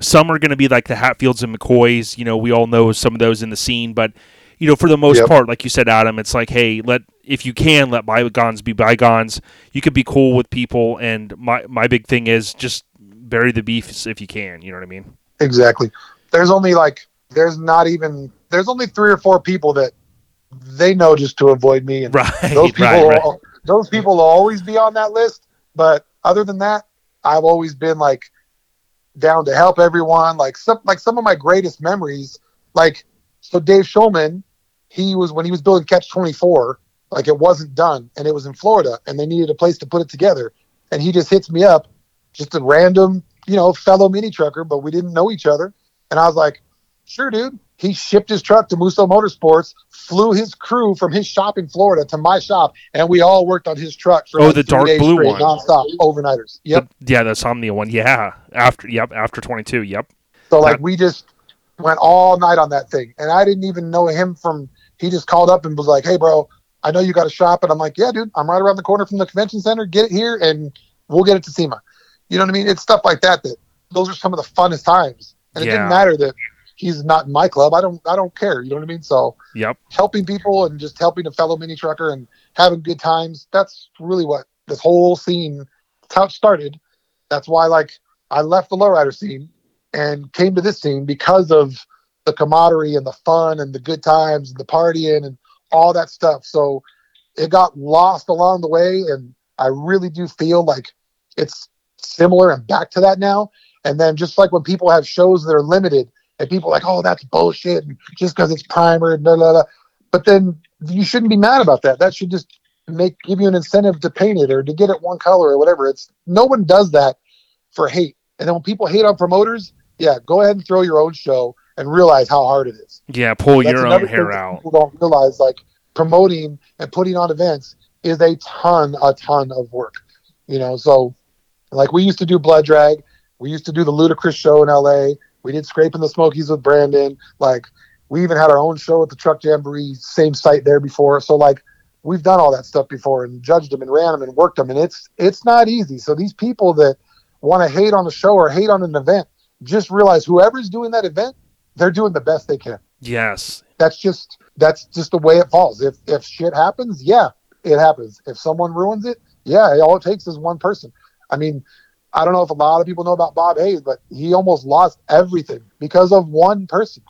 some 0.00 0.30
are 0.30 0.38
going 0.40 0.50
to 0.50 0.56
be 0.56 0.68
like 0.68 0.88
the 0.88 0.96
Hatfields 0.96 1.42
and 1.42 1.56
McCoys. 1.56 2.18
You 2.18 2.24
know, 2.24 2.36
we 2.36 2.52
all 2.52 2.66
know 2.66 2.92
some 2.92 3.14
of 3.14 3.20
those 3.20 3.42
in 3.42 3.50
the 3.50 3.56
scene, 3.56 3.94
but 3.94 4.12
you 4.58 4.68
know, 4.68 4.76
for 4.76 4.88
the 4.88 4.98
most 4.98 5.18
Yep. 5.20 5.26
part, 5.26 5.48
like 5.48 5.64
you 5.64 5.70
said, 5.70 5.88
Adam, 5.88 6.18
it's 6.18 6.34
like, 6.34 6.50
hey, 6.50 6.80
let 6.82 7.02
if 7.24 7.46
you 7.46 7.54
can 7.54 7.90
let 7.90 8.06
bygones 8.06 8.62
be 8.62 8.72
bygones. 8.72 9.40
You 9.72 9.80
could 9.80 9.94
be 9.94 10.04
cool 10.04 10.36
with 10.36 10.50
people, 10.50 10.98
and 10.98 11.36
my 11.38 11.64
my 11.68 11.86
big 11.88 12.06
thing 12.06 12.26
is 12.26 12.54
just 12.54 12.84
bury 12.98 13.52
the 13.52 13.62
beefs 13.62 14.06
if 14.06 14.20
you 14.20 14.26
can. 14.26 14.62
You 14.62 14.72
know 14.72 14.78
what 14.78 14.84
I 14.84 14.88
mean? 14.88 15.16
Exactly. 15.40 15.90
There's 16.34 16.50
only 16.50 16.74
like 16.74 17.06
there's 17.30 17.56
not 17.56 17.86
even 17.86 18.32
there's 18.50 18.68
only 18.68 18.86
three 18.86 19.12
or 19.12 19.16
four 19.16 19.40
people 19.40 19.72
that 19.74 19.92
they 20.50 20.92
know 20.92 21.14
just 21.14 21.38
to 21.38 21.50
avoid 21.50 21.84
me, 21.86 22.04
and 22.04 22.12
Right, 22.12 22.32
those 22.52 22.72
people 22.72 23.06
right, 23.08 23.14
right. 23.14 23.22
will, 23.22 23.40
those 23.64 23.88
people 23.88 24.16
will 24.16 24.24
always 24.24 24.60
be 24.60 24.76
on 24.76 24.94
that 24.94 25.12
list. 25.12 25.46
But 25.76 26.06
other 26.24 26.42
than 26.42 26.58
that, 26.58 26.88
I've 27.22 27.44
always 27.44 27.76
been 27.76 27.98
like 27.98 28.24
down 29.16 29.44
to 29.44 29.54
help 29.54 29.78
everyone. 29.78 30.36
Like 30.36 30.56
some 30.56 30.80
like 30.82 30.98
some 30.98 31.18
of 31.18 31.24
my 31.24 31.36
greatest 31.36 31.80
memories, 31.80 32.40
like 32.74 33.04
so 33.40 33.60
Dave 33.60 33.84
Schulman, 33.84 34.42
he 34.88 35.14
was 35.14 35.32
when 35.32 35.44
he 35.44 35.52
was 35.52 35.62
building 35.62 35.86
Catch 35.86 36.10
Twenty 36.10 36.32
Four, 36.32 36.80
like 37.12 37.28
it 37.28 37.38
wasn't 37.38 37.76
done, 37.76 38.10
and 38.16 38.26
it 38.26 38.34
was 38.34 38.46
in 38.46 38.54
Florida, 38.54 38.98
and 39.06 39.20
they 39.20 39.26
needed 39.26 39.50
a 39.50 39.54
place 39.54 39.78
to 39.78 39.86
put 39.86 40.02
it 40.02 40.08
together, 40.08 40.52
and 40.90 41.00
he 41.00 41.12
just 41.12 41.30
hits 41.30 41.48
me 41.48 41.62
up, 41.62 41.86
just 42.32 42.56
a 42.56 42.60
random, 42.60 43.22
you 43.46 43.54
know, 43.54 43.72
fellow 43.72 44.08
mini 44.08 44.32
trucker, 44.32 44.64
but 44.64 44.78
we 44.78 44.90
didn't 44.90 45.12
know 45.12 45.30
each 45.30 45.46
other, 45.46 45.72
and 46.10 46.20
I 46.20 46.26
was 46.26 46.34
like, 46.36 46.60
sure, 47.04 47.30
dude. 47.30 47.58
He 47.76 47.92
shipped 47.92 48.28
his 48.28 48.40
truck 48.40 48.68
to 48.68 48.76
Musso 48.76 49.04
Motorsports, 49.06 49.74
flew 49.90 50.32
his 50.32 50.54
crew 50.54 50.94
from 50.94 51.10
his 51.12 51.26
shop 51.26 51.58
in 51.58 51.66
Florida 51.68 52.04
to 52.06 52.16
my 52.16 52.38
shop, 52.38 52.74
and 52.94 53.08
we 53.08 53.20
all 53.20 53.46
worked 53.46 53.66
on 53.66 53.76
his 53.76 53.96
truck 53.96 54.28
for 54.28 54.40
Oh, 54.40 54.46
like 54.46 54.54
the 54.54 54.62
dark 54.62 54.86
blue 54.98 55.14
straight, 55.16 55.26
one. 55.26 55.40
nonstop, 55.40 55.86
overnighters. 55.98 56.60
Yep. 56.64 56.88
The- 57.00 57.12
yeah, 57.12 57.22
the 57.24 57.30
Somnia 57.32 57.72
one. 57.72 57.90
Yeah, 57.90 58.34
after 58.52 58.88
yep, 58.88 59.12
after 59.12 59.40
twenty 59.40 59.64
two. 59.64 59.82
Yep. 59.82 60.06
So 60.50 60.60
like 60.60 60.74
That- 60.74 60.80
we 60.82 60.96
just 60.96 61.26
went 61.80 61.98
all 62.00 62.38
night 62.38 62.58
on 62.58 62.70
that 62.70 62.90
thing, 62.90 63.12
and 63.18 63.30
I 63.32 63.44
didn't 63.44 63.64
even 63.64 63.90
know 63.90 64.06
him 64.06 64.36
from. 64.36 64.68
He 64.98 65.10
just 65.10 65.26
called 65.26 65.50
up 65.50 65.66
and 65.66 65.76
was 65.76 65.88
like, 65.88 66.04
"Hey, 66.04 66.16
bro, 66.16 66.48
I 66.84 66.92
know 66.92 67.00
you 67.00 67.12
got 67.12 67.26
a 67.26 67.30
shop," 67.30 67.64
and 67.64 67.72
I'm 67.72 67.78
like, 67.78 67.98
"Yeah, 67.98 68.12
dude, 68.12 68.30
I'm 68.36 68.48
right 68.48 68.62
around 68.62 68.76
the 68.76 68.82
corner 68.82 69.04
from 69.04 69.18
the 69.18 69.26
convention 69.26 69.60
center. 69.60 69.84
Get 69.84 70.06
it 70.06 70.12
here." 70.12 70.36
And 70.40 70.70
we'll 71.08 71.24
get 71.24 71.36
it 71.36 71.42
to 71.42 71.50
SEMA. 71.50 71.82
You 72.28 72.38
know 72.38 72.44
what 72.44 72.50
I 72.50 72.52
mean? 72.52 72.68
It's 72.68 72.80
stuff 72.82 73.00
like 73.04 73.20
that 73.22 73.42
that 73.42 73.56
those 73.90 74.08
are 74.08 74.14
some 74.14 74.32
of 74.32 74.36
the 74.38 74.48
funnest 74.48 74.84
times. 74.84 75.34
And 75.54 75.62
it 75.62 75.66
Yeah. 75.68 75.72
didn't 75.72 75.88
matter 75.88 76.16
that 76.16 76.34
he's 76.76 77.04
not 77.04 77.26
in 77.26 77.32
my 77.32 77.48
club. 77.48 77.74
I 77.74 77.80
don't 77.80 78.00
I 78.06 78.16
don't 78.16 78.34
care. 78.36 78.62
You 78.62 78.70
know 78.70 78.76
what 78.76 78.82
I 78.82 78.86
mean? 78.86 79.02
So 79.02 79.36
Yep. 79.54 79.78
helping 79.92 80.26
people 80.26 80.64
and 80.64 80.78
just 80.80 80.98
helping 80.98 81.26
a 81.26 81.30
fellow 81.30 81.56
mini 81.56 81.76
trucker 81.76 82.10
and 82.12 82.26
having 82.54 82.82
good 82.82 82.98
times. 82.98 83.46
That's 83.52 83.90
really 84.00 84.24
what 84.24 84.46
this 84.66 84.80
whole 84.80 85.16
scene 85.16 85.64
how 86.14 86.24
it 86.24 86.32
started. 86.32 86.78
That's 87.30 87.48
why 87.48 87.66
like 87.66 87.92
I 88.30 88.42
left 88.42 88.70
the 88.70 88.76
lowrider 88.76 89.14
scene 89.14 89.48
and 89.92 90.32
came 90.32 90.54
to 90.54 90.60
this 90.60 90.80
scene 90.80 91.04
because 91.04 91.50
of 91.50 91.74
the 92.24 92.32
camaraderie 92.32 92.94
and 92.94 93.06
the 93.06 93.12
fun 93.24 93.60
and 93.60 93.74
the 93.74 93.80
good 93.80 94.02
times 94.02 94.50
and 94.50 94.58
the 94.58 94.64
partying 94.64 95.24
and 95.24 95.36
all 95.72 95.92
that 95.92 96.08
stuff. 96.08 96.44
So 96.44 96.82
it 97.36 97.50
got 97.50 97.76
lost 97.76 98.28
along 98.28 98.60
the 98.60 98.68
way 98.68 99.02
and 99.08 99.34
I 99.58 99.66
really 99.66 100.10
do 100.10 100.26
feel 100.26 100.64
like 100.64 100.92
it's 101.36 101.68
similar 101.98 102.50
and 102.50 102.66
back 102.66 102.90
to 102.92 103.00
that 103.00 103.18
now. 103.18 103.50
And 103.84 104.00
then 104.00 104.16
just 104.16 104.38
like 104.38 104.52
when 104.52 104.62
people 104.62 104.90
have 104.90 105.06
shows 105.06 105.44
that 105.44 105.52
are 105.52 105.62
limited 105.62 106.10
and 106.38 106.48
people 106.48 106.70
are 106.70 106.72
like, 106.72 106.86
oh, 106.86 107.02
that's 107.02 107.24
bullshit, 107.24 107.84
just 108.16 108.34
because 108.34 108.50
it's 108.50 108.62
primer 108.62 109.12
and 109.12 109.22
blah, 109.22 109.36
blah, 109.36 109.52
blah. 109.52 109.64
But 110.10 110.24
then 110.24 110.60
you 110.88 111.04
shouldn't 111.04 111.30
be 111.30 111.36
mad 111.36 111.60
about 111.60 111.82
that. 111.82 111.98
That 111.98 112.14
should 112.14 112.30
just 112.30 112.58
make 112.86 113.16
give 113.22 113.40
you 113.40 113.48
an 113.48 113.54
incentive 113.54 114.00
to 114.00 114.10
paint 114.10 114.38
it 114.38 114.50
or 114.50 114.62
to 114.62 114.72
get 114.72 114.90
it 114.90 115.02
one 115.02 115.18
color 115.18 115.48
or 115.48 115.58
whatever. 115.58 115.88
It's 115.88 116.10
no 116.26 116.44
one 116.44 116.64
does 116.64 116.90
that 116.92 117.16
for 117.72 117.88
hate. 117.88 118.16
And 118.38 118.48
then 118.48 118.54
when 118.54 118.62
people 118.62 118.86
hate 118.86 119.04
on 119.04 119.16
promoters, 119.16 119.72
yeah, 119.98 120.16
go 120.26 120.42
ahead 120.42 120.56
and 120.56 120.66
throw 120.66 120.82
your 120.82 121.00
own 121.00 121.12
show 121.12 121.54
and 121.76 121.90
realize 121.90 122.28
how 122.28 122.44
hard 122.44 122.68
it 122.68 122.74
is. 122.74 123.02
Yeah. 123.08 123.34
Pull 123.34 123.62
That's 123.62 123.72
your 123.72 123.86
own 123.86 124.06
hair 124.06 124.32
out. 124.32 124.56
People 124.56 124.70
don't 124.72 125.00
realize 125.00 125.38
like 125.40 125.56
promoting 125.94 126.58
and 126.78 126.90
putting 126.90 127.16
on 127.16 127.30
events 127.30 127.76
is 128.02 128.20
a 128.20 128.36
ton, 128.36 128.96
a 129.02 129.14
ton 129.14 129.50
of 129.52 129.72
work. 129.72 129.94
You 130.46 130.58
know, 130.58 130.76
so 130.76 131.14
like 131.72 131.92
we 131.92 132.02
used 132.02 132.18
to 132.18 132.26
do 132.26 132.38
Blood 132.38 132.66
Drag, 132.66 133.02
we 133.38 133.50
used 133.50 133.66
to 133.66 133.72
do 133.72 133.84
the 133.84 133.90
Ludicrous 133.90 134.34
show 134.34 134.62
in 134.62 134.68
LA. 134.68 135.14
We 135.42 135.52
did 135.52 135.66
Scraping 135.66 136.00
the 136.00 136.08
Smokies 136.08 136.50
with 136.50 136.62
Brandon. 136.62 137.16
Like 137.38 137.66
we 138.08 138.22
even 138.22 138.36
had 138.36 138.50
our 138.50 138.58
own 138.58 138.76
show 138.76 139.02
at 139.02 139.08
the 139.08 139.16
Truck 139.16 139.42
Jamboree, 139.42 139.94
same 139.94 140.34
site 140.34 140.64
there 140.64 140.80
before. 140.80 141.20
So 141.20 141.36
like 141.36 141.62
we've 142.02 142.22
done 142.22 142.40
all 142.40 142.52
that 142.56 142.64
stuff 142.64 142.88
before 142.88 143.24
and 143.24 143.42
judged 143.42 143.70
them 143.70 143.82
and 143.82 143.90
ran 143.90 144.12
them 144.12 144.22
and 144.22 144.36
worked 144.36 144.56
them, 144.56 144.70
and 144.70 144.78
it's 144.78 145.08
it's 145.18 145.44
not 145.44 145.68
easy. 145.68 145.98
So 145.98 146.14
these 146.14 146.32
people 146.32 146.74
that 146.74 146.96
want 147.40 147.62
to 147.62 147.74
hate 147.74 147.92
on 147.92 148.04
the 148.04 148.10
show 148.10 148.34
or 148.34 148.48
hate 148.48 148.70
on 148.70 148.82
an 148.82 148.94
event, 148.94 149.28
just 149.62 149.90
realize 149.90 150.24
whoever's 150.24 150.70
doing 150.70 150.90
that 150.92 151.04
event, 151.04 151.36
they're 151.76 151.90
doing 151.90 152.12
the 152.12 152.20
best 152.20 152.48
they 152.48 152.56
can 152.56 152.78
Yes. 153.00 153.62
that's 153.78 153.98
just 153.98 154.38
that's 154.56 154.86
just 154.86 155.10
the 155.10 155.18
way 155.18 155.38
it 155.38 155.50
falls. 155.50 155.82
If 155.82 155.96
if 156.06 156.24
shit 156.24 156.54
happens, 156.54 157.02
yeah, 157.02 157.28
it 157.64 157.78
happens. 157.78 158.20
If 158.26 158.38
someone 158.38 158.72
ruins 158.72 159.04
it, 159.04 159.18
yeah, 159.44 159.78
all 159.82 159.96
it 159.96 160.02
takes 160.02 160.26
is 160.26 160.38
one 160.38 160.58
person. 160.58 160.92
I 161.30 161.36
mean, 161.36 161.64
I 162.14 162.24
don't 162.24 162.32
know 162.32 162.42
if 162.42 162.50
a 162.50 162.54
lot 162.54 162.80
of 162.80 162.86
people 162.86 163.04
know 163.04 163.12
about 163.12 163.34
Bob 163.34 163.58
Hayes, 163.58 163.80
but 163.80 163.98
he 164.10 164.32
almost 164.34 164.64
lost 164.64 165.00
everything 165.08 165.60
because 165.80 166.12
of 166.12 166.28
one 166.28 166.66
person. 166.66 167.02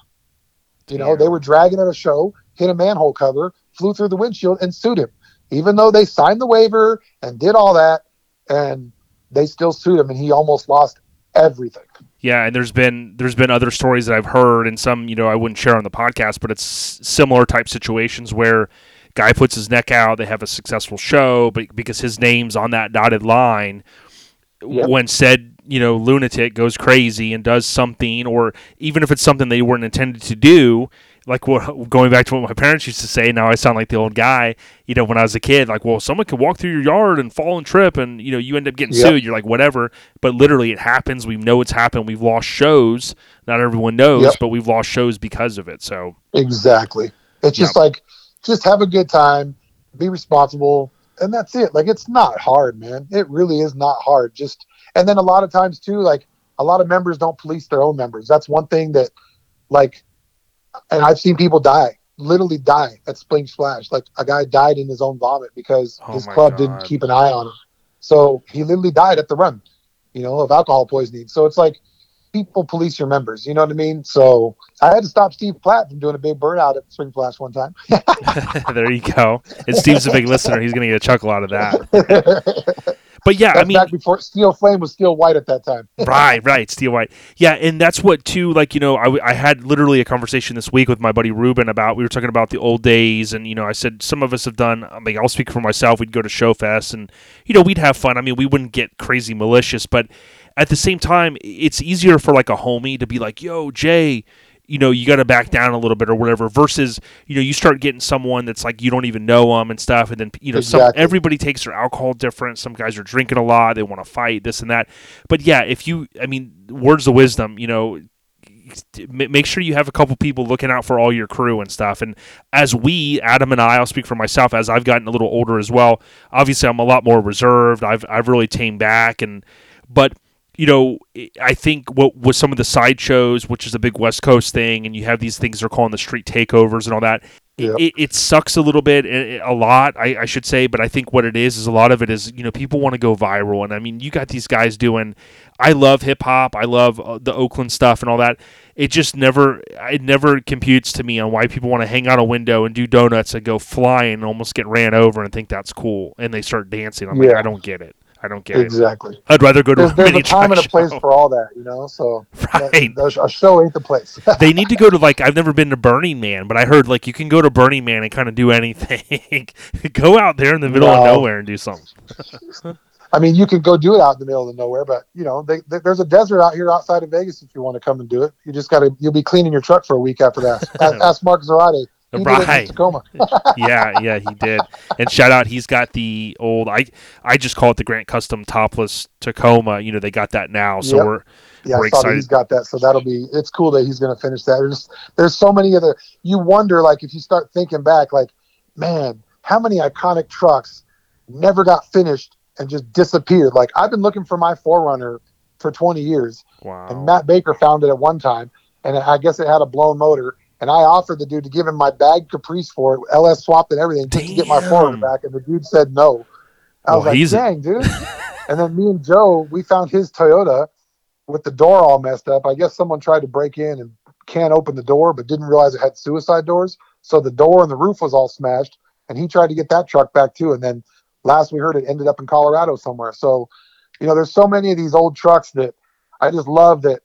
You 0.89 0.99
know, 0.99 1.11
Yeah. 1.11 1.17
they 1.17 1.29
were 1.29 1.39
dragging 1.39 1.79
at 1.81 1.87
a 1.87 1.95
show, 1.95 2.33
hit 2.55 2.71
a 2.71 2.75
manhole 2.75 3.13
cover, 3.13 3.53
flew 3.73 3.95
through 3.95 4.09
the 4.09 4.17
windshield, 4.17 4.59
and 4.61 4.75
sued 4.75 4.99
him. 4.99 5.11
Even 5.51 5.77
though 5.77 5.91
they 5.91 6.05
signed 6.05 6.41
the 6.41 6.47
waiver 6.47 7.01
and 7.23 7.39
did 7.39 7.55
all 7.55 7.75
that, 7.75 8.03
and 8.49 8.93
they 9.31 9.47
still 9.47 9.73
sued 9.73 9.99
him, 10.01 10.11
and 10.11 10.19
he 10.19 10.31
almost 10.33 10.69
lost 10.69 10.99
everything. 11.35 11.83
Yeah, 12.21 12.47
and 12.47 12.55
there's 12.55 12.73
been 12.73 13.15
there's 13.19 13.35
been 13.35 13.51
other 13.51 13.71
stories 13.71 14.07
that 14.07 14.17
I've 14.17 14.27
heard, 14.27 14.67
and 14.67 14.79
some 14.79 15.09
you 15.09 15.15
know 15.15 15.27
I 15.27 15.35
wouldn't 15.35 15.59
share 15.59 15.77
on 15.77 15.85
the 15.85 15.91
podcast, 15.91 16.41
but 16.41 16.51
it's 16.51 16.65
similar 16.65 17.45
type 17.45 17.69
situations 17.69 18.33
where 18.33 18.69
guy 19.15 19.33
puts 19.33 19.55
his 19.55 19.71
neck 19.71 19.91
out, 19.91 20.19
they 20.19 20.27
have 20.27 20.43
a 20.43 20.47
successful 20.47 20.97
show, 20.99 21.51
but 21.53 21.75
because 21.77 22.01
his 22.01 22.19
name's 22.19 22.57
on 22.57 22.71
that 22.71 22.93
dotted 22.93 23.23
line, 23.23 23.85
Yep. 24.69 24.89
when 24.89 25.07
said 25.07 25.51
you 25.67 25.81
know 25.81 25.97
lunatic 25.97 26.53
goes 26.55 26.77
crazy 26.77 27.33
and 27.33 27.43
does 27.43 27.65
something, 27.67 28.27
or 28.27 28.53
even 28.79 29.03
if 29.03 29.11
it's 29.11 29.23
something 29.23 29.49
they 29.49 29.63
weren't 29.63 29.85
intended 29.85 30.21
to 30.23 30.37
do, 30.37 30.91
like 31.27 31.49
what 31.49 31.89
going 31.89 32.11
back 32.11 32.27
to 32.27 32.35
what 32.35 32.49
my 32.49 32.53
parents 32.55 32.87
used 32.87 33.01
to 33.01 33.07
say. 33.07 33.33
Now 33.33 33.49
I 33.49 33.55
sound 33.55 33.77
like 33.77 33.89
the 33.89 33.97
old 33.97 34.15
guy. 34.15 34.57
You 34.87 34.95
know, 34.95 35.05
when 35.05 35.17
I 35.17 35.23
was 35.23 35.35
a 35.35 35.41
kid, 35.41 35.69
like, 35.69 35.83
well, 35.85 36.01
someone 36.01 36.27
could 36.27 36.39
walk 36.39 36.59
through 36.59 36.73
your 36.73 36.83
yard 36.83 37.19
and 37.19 37.33
fall 37.33 37.57
and 37.57 37.67
trip, 37.67 37.97
and 37.97 38.21
you 38.21 38.31
know, 38.31 38.39
you 38.39 38.57
end 38.59 38.69
up 38.69 38.77
getting 38.77 38.95
Yep. 38.95 39.07
sued. 39.07 39.25
You're 39.25 39.33
like, 39.33 39.47
whatever. 39.47 39.91
But 40.21 40.35
literally, 40.35 40.71
it 40.73 40.79
happens. 40.81 41.27
We 41.27 41.37
know 41.37 41.61
it's 41.63 41.73
happened. 41.73 42.07
We've 42.07 42.21
lost 42.21 42.47
shows. 42.47 43.15
Not 43.47 43.61
everyone 43.61 43.97
knows, 43.97 44.23
Yep. 44.25 44.35
but 44.41 44.49
we've 44.49 44.67
lost 44.67 44.91
shows 44.91 45.17
because 45.19 45.57
of 45.57 45.69
it. 45.69 45.83
So 45.83 46.17
Exactly. 46.35 47.11
It's 47.43 47.57
just 47.57 47.77
like, 47.77 48.03
just 48.43 48.65
have 48.65 48.81
a 48.83 48.87
good 48.87 49.09
time, 49.09 49.55
be 49.99 50.09
responsible, 50.11 50.93
and 51.21 51.33
that's 51.33 51.55
it. 51.55 51.75
Like, 51.75 51.89
it's 51.89 52.09
not 52.09 52.39
hard, 52.41 52.79
man. 52.79 53.07
It 53.11 53.29
really 53.29 53.61
is 53.61 53.75
not 53.75 53.97
hard. 54.01 54.35
Just, 54.35 54.67
and 54.95 55.09
then 55.09 55.17
a 55.17 55.23
lot 55.23 55.45
of 55.45 55.51
times, 55.51 55.81
too, 55.81 55.99
like, 55.99 56.27
a 56.59 56.65
lot 56.65 56.81
of 56.81 56.89
members 56.89 57.19
don't 57.19 57.39
police 57.39 57.67
their 57.69 57.83
own 57.83 57.97
members. 57.97 58.29
That's 58.29 58.49
one 58.49 58.67
thing 58.67 58.93
that, 58.93 59.11
like, 59.71 60.05
and 60.91 61.03
I've 61.03 61.19
seen 61.19 61.37
people 61.37 61.61
die, 61.61 61.99
literally 62.19 62.59
die 62.59 63.01
at 63.07 63.19
Spring 63.19 63.47
Splash. 63.47 63.91
Like, 63.91 64.05
a 64.19 64.25
guy 64.25 64.45
died 64.45 64.79
in 64.79 64.89
his 64.89 65.01
own 65.01 65.19
vomit 65.19 65.51
because 65.55 66.01
Oh 66.07 66.13
his 66.13 66.27
club 66.27 66.53
God. 66.53 66.59
didn't 66.59 66.85
keep 66.85 67.03
an 67.03 67.11
eye 67.11 67.31
on 67.31 67.47
him. 67.47 67.53
So 68.01 68.43
he 68.51 68.65
literally 68.65 68.91
died 68.91 69.19
at 69.19 69.29
the 69.29 69.37
run, 69.37 69.63
you 70.13 70.23
know, 70.23 70.41
of 70.41 70.51
alcohol 70.51 70.87
poisoning. 70.87 71.29
So 71.29 71.47
it's 71.47 71.57
like, 71.57 71.81
people 72.35 72.65
police 72.65 72.99
your 72.99 73.09
members. 73.09 73.47
You 73.47 73.55
know 73.55 73.63
what 73.63 73.71
I 73.71 73.75
mean? 73.75 74.05
So 74.05 74.57
I 74.83 74.93
had 74.95 75.03
to 75.03 75.09
stop 75.09 75.33
Steve 75.33 75.55
Platt 75.63 75.89
from 75.89 76.01
doing 76.01 76.17
a 76.17 76.19
big 76.19 76.39
burnout 76.39 76.77
at 76.77 76.93
Spring 76.93 77.11
Splash 77.11 77.39
one 77.39 77.53
time. 77.53 77.75
there 78.75 78.91
you 78.91 79.01
go. 79.01 79.43
And 79.67 79.77
Steve's 79.77 80.07
a 80.07 80.13
big 80.13 80.27
listener. 80.27 80.61
He's 80.61 80.73
going 80.73 80.83
to 80.83 80.89
get 80.89 80.97
a 80.97 81.07
chuckle 81.07 81.31
out 81.31 81.45
of 81.45 81.51
that. 81.51 82.97
But 83.25 83.37
yeah, 83.37 83.55
That's 83.55 83.65
I 83.65 83.65
mean, 83.65 83.79
back 83.79 83.91
before 83.91 84.21
Steel 84.21 84.53
Flame 84.53 84.81
was 84.81 84.93
Steel 84.93 85.17
white 85.17 85.35
at 85.35 85.47
that 85.47 85.65
time. 85.65 85.89
right, 86.07 86.45
right, 86.45 86.71
Steel 86.71 86.91
White. 86.91 87.11
Yeah, 87.39 87.55
and 87.55 87.81
that's 87.81 88.05
what 88.05 88.23
too. 88.27 88.53
Like 88.53 88.75
you 88.75 88.81
know, 88.81 88.97
I, 88.97 89.31
I 89.31 89.33
had 89.33 89.65
literally 89.65 90.01
a 90.01 90.05
conversation 90.05 90.55
this 90.57 90.71
week 90.71 90.91
with 90.91 91.01
my 91.01 91.11
buddy 91.11 91.31
Ruben 91.31 91.71
about. 91.71 91.97
We 91.97 92.05
were 92.05 92.09
talking 92.11 92.29
about 92.29 92.51
the 92.51 92.59
old 92.59 92.83
days, 92.83 93.33
and 93.33 93.47
you 93.47 93.55
know, 93.55 93.65
I 93.65 93.73
said 93.73 94.03
some 94.03 94.23
of 94.23 94.35
us 94.35 94.45
have 94.45 94.57
done. 94.57 94.85
I 94.85 94.99
mean, 94.99 95.17
I'll 95.17 95.31
speak 95.31 95.51
for 95.51 95.63
myself. 95.63 96.01
We'd 96.01 96.13
go 96.13 96.21
to 96.21 96.29
show 96.29 96.53
fest, 96.53 96.93
and 96.93 97.11
you 97.47 97.55
know, 97.55 97.63
we'd 97.63 97.79
have 97.79 97.97
fun. 97.97 98.19
I 98.19 98.21
mean, 98.21 98.37
we 98.37 98.45
wouldn't 98.45 98.73
get 98.73 98.99
crazy 98.99 99.33
malicious, 99.33 99.87
but 99.87 100.07
at 100.57 100.69
the 100.69 100.77
same 100.77 100.99
time, 100.99 101.37
it's 101.43 101.83
easier 101.83 102.19
for 102.19 102.33
like 102.33 102.49
a 102.49 102.57
homie 102.57 102.99
to 102.99 103.07
be 103.07 103.19
like, 103.19 103.43
"Yo, 103.43 103.71
Jay." 103.71 104.25
You 104.67 104.79
know, 104.79 104.93
you 104.93 105.05
got 105.07 105.17
to 105.17 105.27
back 105.27 105.51
down 105.51 105.75
a 105.75 105.79
little 105.79 105.95
bit 105.95 106.09
or 106.09 106.15
whatever. 106.15 106.49
Versus, 106.49 106.99
you 107.27 107.35
know, 107.35 107.43
you 107.43 107.53
start 107.53 107.81
getting 107.81 108.01
someone 108.01 108.47
that's 108.47 108.65
like 108.65 108.81
you 108.81 108.91
don't 108.91 109.05
even 109.05 109.27
know 109.27 109.59
them 109.59 109.71
and 109.71 109.79
stuff, 109.79 110.11
and 110.11 110.19
then 110.19 110.31
you 110.41 110.55
know, 110.55 110.63
some 110.63 110.91
everybody 110.97 111.37
takes 111.37 111.65
their 111.65 111.75
alcohol 111.75 112.15
different. 112.15 112.59
Some 112.59 112.73
guys 112.73 112.97
are 112.97 113.03
drinking 113.03 113.37
a 113.37 113.45
lot, 113.45 113.75
they 113.75 113.83
want 113.83 114.03
to 114.03 114.11
fight 114.11 114.43
this 114.43 114.61
and 114.61 114.71
that. 114.71 114.89
But 115.29 115.43
yeah, 115.43 115.65
if 115.65 115.87
you, 115.87 116.07
I 116.19 116.25
mean, 116.25 116.67
words 116.71 117.07
of 117.07 117.13
wisdom, 117.13 117.59
you 117.59 117.67
know, 117.67 118.01
make 119.09 119.47
sure 119.47 119.63
you 119.63 119.75
have 119.75 119.89
a 119.89 119.93
couple 119.93 120.17
people 120.17 120.47
looking 120.47 120.71
out 120.71 120.85
for 120.85 120.99
all 120.99 121.13
your 121.13 121.27
crew 121.27 121.61
and 121.61 121.71
stuff. 121.71 122.01
And 122.01 122.17
as 122.53 122.75
we, 122.75 123.21
Adam 123.21 123.53
and 123.53 123.61
I, 123.61 123.77
I'll 123.77 123.87
speak 123.87 124.07
for 124.07 124.15
myself, 124.15 124.55
as 124.55 124.69
I've 124.69 124.85
gotten 124.85 125.07
a 125.07 125.11
little 125.11 125.29
older 125.29 125.59
as 125.59 125.71
well. 125.71 126.01
Obviously, 126.33 126.69
I'm 126.69 126.79
a 126.79 126.85
lot 126.85 127.05
more 127.05 127.21
reserved. 127.21 127.85
I've 127.85 128.05
I've 128.09 128.29
really 128.29 128.47
tamed 128.47 128.79
back, 128.79 129.21
and 129.21 129.45
but 129.89 130.15
you 130.57 130.67
know, 130.67 130.99
I 131.41 131.55
think 131.55 131.91
what 131.95 132.17
was 132.17 132.37
some 132.37 132.53
of 132.53 132.59
the 132.59 132.65
sideshows, 132.65 133.49
which 133.49 133.67
is 133.67 133.75
a 133.75 133.79
big 133.79 133.99
West 133.99 134.23
Coast 134.23 134.55
thing, 134.55 134.87
and 134.87 134.95
you 134.95 135.05
have 135.05 135.19
these 135.19 135.39
things 135.39 135.61
they're 135.61 135.69
calling 135.69 135.91
the 135.91 135.99
street 135.99 136.27
takeovers 136.27 136.85
and 136.85 136.95
all 136.95 137.01
that. 137.01 137.25
It, 137.79 137.93
it 137.97 138.15
sucks 138.15 138.57
a 138.57 138.63
little 138.63 138.83
bit, 138.83 139.07
eh, 139.07 139.39
a 139.43 139.53
lot, 139.53 139.97
I, 139.97 140.23
I 140.23 140.25
should 140.25 140.45
say. 140.45 140.67
But 140.67 140.81
I 140.81 140.89
think 140.89 141.13
what 141.13 141.25
it 141.25 141.37
is 141.37 141.57
is 141.57 141.69
a 141.69 141.73
lot 141.73 141.93
of 141.93 142.03
it 142.03 142.11
is 142.11 142.33
you 142.35 142.43
know 142.43 142.51
people 142.51 142.81
want 142.81 142.95
to 142.95 142.99
go 142.99 143.15
viral, 143.17 143.65
and 143.65 143.73
I 143.73 143.79
mean 143.79 144.01
you 144.01 144.11
got 144.11 144.29
these 144.29 144.47
guys 144.47 144.77
doing. 144.77 145.15
I 145.59 145.73
love 145.73 146.03
hip 146.03 146.23
hop, 146.23 146.57
I 146.57 146.65
love 146.65 146.99
uh, 147.01 147.19
the 147.21 147.33
Oakland 147.35 147.71
stuff 147.71 148.03
and 148.03 148.11
all 148.11 148.19
that. 148.19 148.39
It 148.75 148.91
just 148.91 149.17
never, 149.17 149.63
it 149.71 150.03
never 150.03 150.41
computes 150.41 150.93
to 150.95 151.05
me 151.05 151.21
on 151.21 151.31
why 151.31 151.47
people 151.47 151.71
want 151.71 151.83
to 151.83 151.87
hang 151.87 152.09
out 152.09 152.19
a 152.19 152.25
window 152.25 152.65
and 152.65 152.75
do 152.75 152.89
donuts 152.89 153.35
and 153.35 153.45
go 153.45 153.61
flying 153.61 154.15
and 154.15 154.25
almost 154.25 154.55
get 154.57 154.67
ran 154.67 154.95
over 154.95 155.23
and 155.23 155.33
think 155.33 155.49
that's 155.49 155.73
cool, 155.73 156.15
and 156.19 156.35
they 156.35 156.43
start 156.43 156.71
dancing. 156.71 157.09
I'm 157.09 157.17
like, 157.19 157.37
I 157.39 157.43
don't 157.43 157.63
get 157.63 157.81
it. 157.81 157.95
I 158.25 158.29
don't 158.29 158.45
get 158.45 158.57
it. 158.57 158.63
Exactly. 158.63 159.21
I'd 159.29 159.43
rather 159.43 159.63
go 159.63 159.75
to 159.75 159.83
There's, 159.83 159.93
a 159.93 159.95
there's 159.95 160.09
mini 160.13 160.21
a 160.21 160.23
time 160.23 160.51
and 160.51 160.59
a 160.65 160.69
place 160.69 160.91
show. 160.91 160.99
for 160.99 161.13
all 161.13 161.29
that, 161.29 161.51
you 161.55 161.63
know. 161.63 161.87
So 161.87 162.27
Right. 162.55 162.95
that- 162.95 163.21
a 163.23 163.29
show 163.29 163.63
ain't 163.63 163.75
the 163.75 163.81
place. 163.81 164.19
they 164.41 164.53
need 164.55 164.71
to 164.71 164.77
go 164.77 164.89
to 164.89 164.97
like 164.97 165.21
I've 165.21 165.35
never 165.37 165.53
been 165.53 165.69
to 165.71 165.77
Burning 165.77 166.21
Man, 166.21 166.47
but 166.49 166.57
I 166.57 166.65
heard 166.65 166.89
like 166.89 167.07
you 167.07 167.13
can 167.13 167.29
go 167.29 167.43
to 167.43 167.51
Burning 167.51 167.85
Man 167.85 168.03
and 168.03 168.11
kind 168.11 168.29
of 168.29 168.35
do 168.35 168.51
anything. 168.51 169.49
go 169.93 170.19
out 170.19 170.39
there 170.39 170.55
in 170.55 170.61
the 170.63 170.69
middle 170.71 170.89
of 170.89 171.05
nowhere 171.05 171.39
and 171.39 171.47
do 171.47 171.57
something. 171.59 171.87
I 173.13 173.19
mean, 173.21 173.35
you 173.37 173.47
can 173.47 173.61
go 173.61 173.77
do 173.77 173.95
it 173.95 174.01
out 174.01 174.15
in 174.15 174.21
the 174.21 174.27
middle 174.27 174.49
of 174.49 174.57
nowhere, 174.57 174.85
but 174.85 175.05
you 175.15 175.23
know, 175.23 175.43
they, 175.43 175.61
they, 175.69 175.79
there's 175.79 176.01
a 176.01 176.05
desert 176.05 176.43
out 176.43 176.55
here 176.55 176.71
outside 176.73 177.03
of 177.05 177.11
Vegas 177.11 177.43
if 177.43 177.51
you 177.55 177.63
want 177.63 177.77
to 177.77 177.81
come 177.81 178.01
and 178.01 178.09
do 178.09 178.25
it. 178.25 178.33
You 178.45 178.53
just 178.53 178.71
got 178.71 178.81
to 178.81 178.97
you'll 178.99 179.13
be 179.13 179.23
cleaning 179.23 179.53
your 179.53 179.61
truck 179.61 179.85
for 179.85 179.95
a 179.97 180.01
week 180.01 180.21
after 180.21 180.41
that. 180.41 180.69
ask, 180.81 180.95
ask 180.97 181.23
Mark 181.23 181.43
Zarate. 181.43 181.87
He 182.19 182.25
did 182.25 182.33
it 182.33 182.43
in 182.43 182.49
Right. 182.49 182.69
Tacoma. 182.69 183.03
yeah, 183.57 184.01
yeah, 184.01 184.19
he 184.19 184.35
did. 184.35 184.61
And 184.99 185.11
shout 185.11 185.31
out, 185.33 185.47
he's 185.47 185.67
got 185.67 185.93
the 185.93 186.37
old 186.41 186.69
I 186.69 186.85
I 187.23 187.37
just 187.37 187.57
call 187.57 187.71
it 187.71 187.77
the 187.77 187.85
Grant 187.85 188.07
Custom 188.07 188.45
Topless 188.45 189.09
Tacoma. 189.21 189.81
You 189.81 189.93
know, 189.93 190.01
they 190.01 190.11
got 190.11 190.31
that 190.31 190.51
now, 190.51 190.81
so 190.81 190.97
Yep. 190.97 191.07
we're 191.07 191.23
Yeah, 191.65 191.79
We're 191.79 191.87
excited. 191.87 192.15
he's 192.15 192.27
got 192.27 192.49
that. 192.51 192.67
So 192.67 192.79
that'll 192.79 193.01
be. 193.05 193.27
It's 193.33 193.51
cool 193.51 193.71
that 193.73 193.87
he's 193.87 193.99
going 193.99 194.15
to 194.15 194.21
finish 194.21 194.43
that. 194.45 194.57
There's 194.59 194.89
there's 195.17 195.37
so 195.37 195.53
many 195.53 195.75
other. 195.77 195.97
You 196.23 196.39
wonder 196.39 196.83
like 196.83 197.03
if 197.03 197.15
you 197.15 197.21
start 197.21 197.51
thinking 197.55 197.83
back, 197.83 198.13
like, 198.13 198.31
man, 198.77 199.23
how 199.43 199.59
many 199.59 199.77
iconic 199.79 200.29
trucks 200.29 200.83
never 201.29 201.65
got 201.65 201.91
finished 201.93 202.37
and 202.59 202.69
just 202.69 202.91
disappeared. 202.93 203.55
Like 203.55 203.71
I've 203.77 203.91
been 203.91 204.03
looking 204.03 204.25
for 204.25 204.37
my 204.37 204.53
4Runner 204.55 205.19
for 205.59 205.71
20 205.73 206.01
years, 206.01 206.45
Wow. 206.63 206.87
and 206.89 207.07
Matt 207.07 207.27
Baker 207.27 207.55
found 207.55 207.83
it 207.83 207.89
at 207.89 207.99
one 207.99 208.19
time, 208.19 208.51
and 208.85 208.99
I 208.99 209.17
guess 209.19 209.41
it 209.41 209.47
had 209.49 209.63
a 209.63 209.67
blown 209.67 209.97
motor. 209.99 210.37
And 210.65 210.71
I 210.71 210.77
offered 210.77 211.19
the 211.19 211.27
dude 211.27 211.45
to 211.45 211.51
give 211.51 211.67
him 211.67 211.75
my 211.75 211.91
bag 211.91 212.31
Caprice 212.31 212.71
for 212.71 212.95
it, 212.95 213.01
LS 213.13 213.45
swapped 213.45 213.71
and 213.71 213.79
everything, 213.79 214.09
just 214.09 214.29
to 214.29 214.35
get 214.35 214.47
my 214.47 214.61
Damn. 214.61 214.99
Back. 214.99 215.23
And 215.23 215.31
the 215.31 215.41
dude 215.41 215.67
said 215.67 215.93
no. 215.93 216.25
I 216.87 216.97
was 216.97 217.05
like, 217.05 217.17
he's 217.17 217.35
a- 217.35 217.37
dang, 217.37 217.61
dude. 217.61 217.85
and 218.49 218.59
then 218.59 218.75
me 218.75 218.87
and 218.87 219.05
Joe, 219.05 219.47
we 219.51 219.63
found 219.63 219.91
his 219.91 220.11
Toyota 220.11 220.69
with 221.27 221.45
the 221.45 221.51
door 221.51 221.81
all 221.81 221.99
messed 221.99 222.29
up. 222.29 222.47
I 222.47 222.55
guess 222.55 222.75
someone 222.75 222.99
tried 222.99 223.21
to 223.21 223.27
break 223.27 223.59
in 223.59 223.79
and 223.79 223.91
can't 224.25 224.55
open 224.55 224.75
the 224.75 224.83
door, 224.83 225.13
but 225.13 225.27
didn't 225.27 225.45
realize 225.45 225.75
it 225.75 225.83
had 225.83 225.99
suicide 225.99 226.47
doors. 226.47 226.79
So 227.03 227.21
the 227.21 227.31
door 227.31 227.61
and 227.61 227.71
the 227.71 227.77
roof 227.77 228.01
was 228.01 228.15
all 228.15 228.29
smashed. 228.29 228.79
And 229.11 229.19
he 229.19 229.29
tried 229.29 229.49
to 229.49 229.55
get 229.55 229.69
that 229.69 229.87
truck 229.87 230.15
back 230.15 230.35
too. 230.35 230.55
And 230.55 230.63
then 230.63 230.83
last 231.25 231.53
we 231.53 231.59
heard, 231.59 231.77
it 231.77 231.85
ended 231.87 232.07
up 232.07 232.21
in 232.21 232.27
Colorado 232.27 232.77
somewhere. 232.77 233.13
So, 233.13 233.51
you 234.01 234.07
know, 234.07 234.15
there's 234.15 234.33
so 234.33 234.49
many 234.49 234.71
of 234.71 234.79
these 234.79 234.95
old 234.95 235.15
trucks 235.15 235.51
that 235.51 235.75
I 236.23 236.31
just 236.31 236.49
love 236.49 236.81
that 236.83 237.03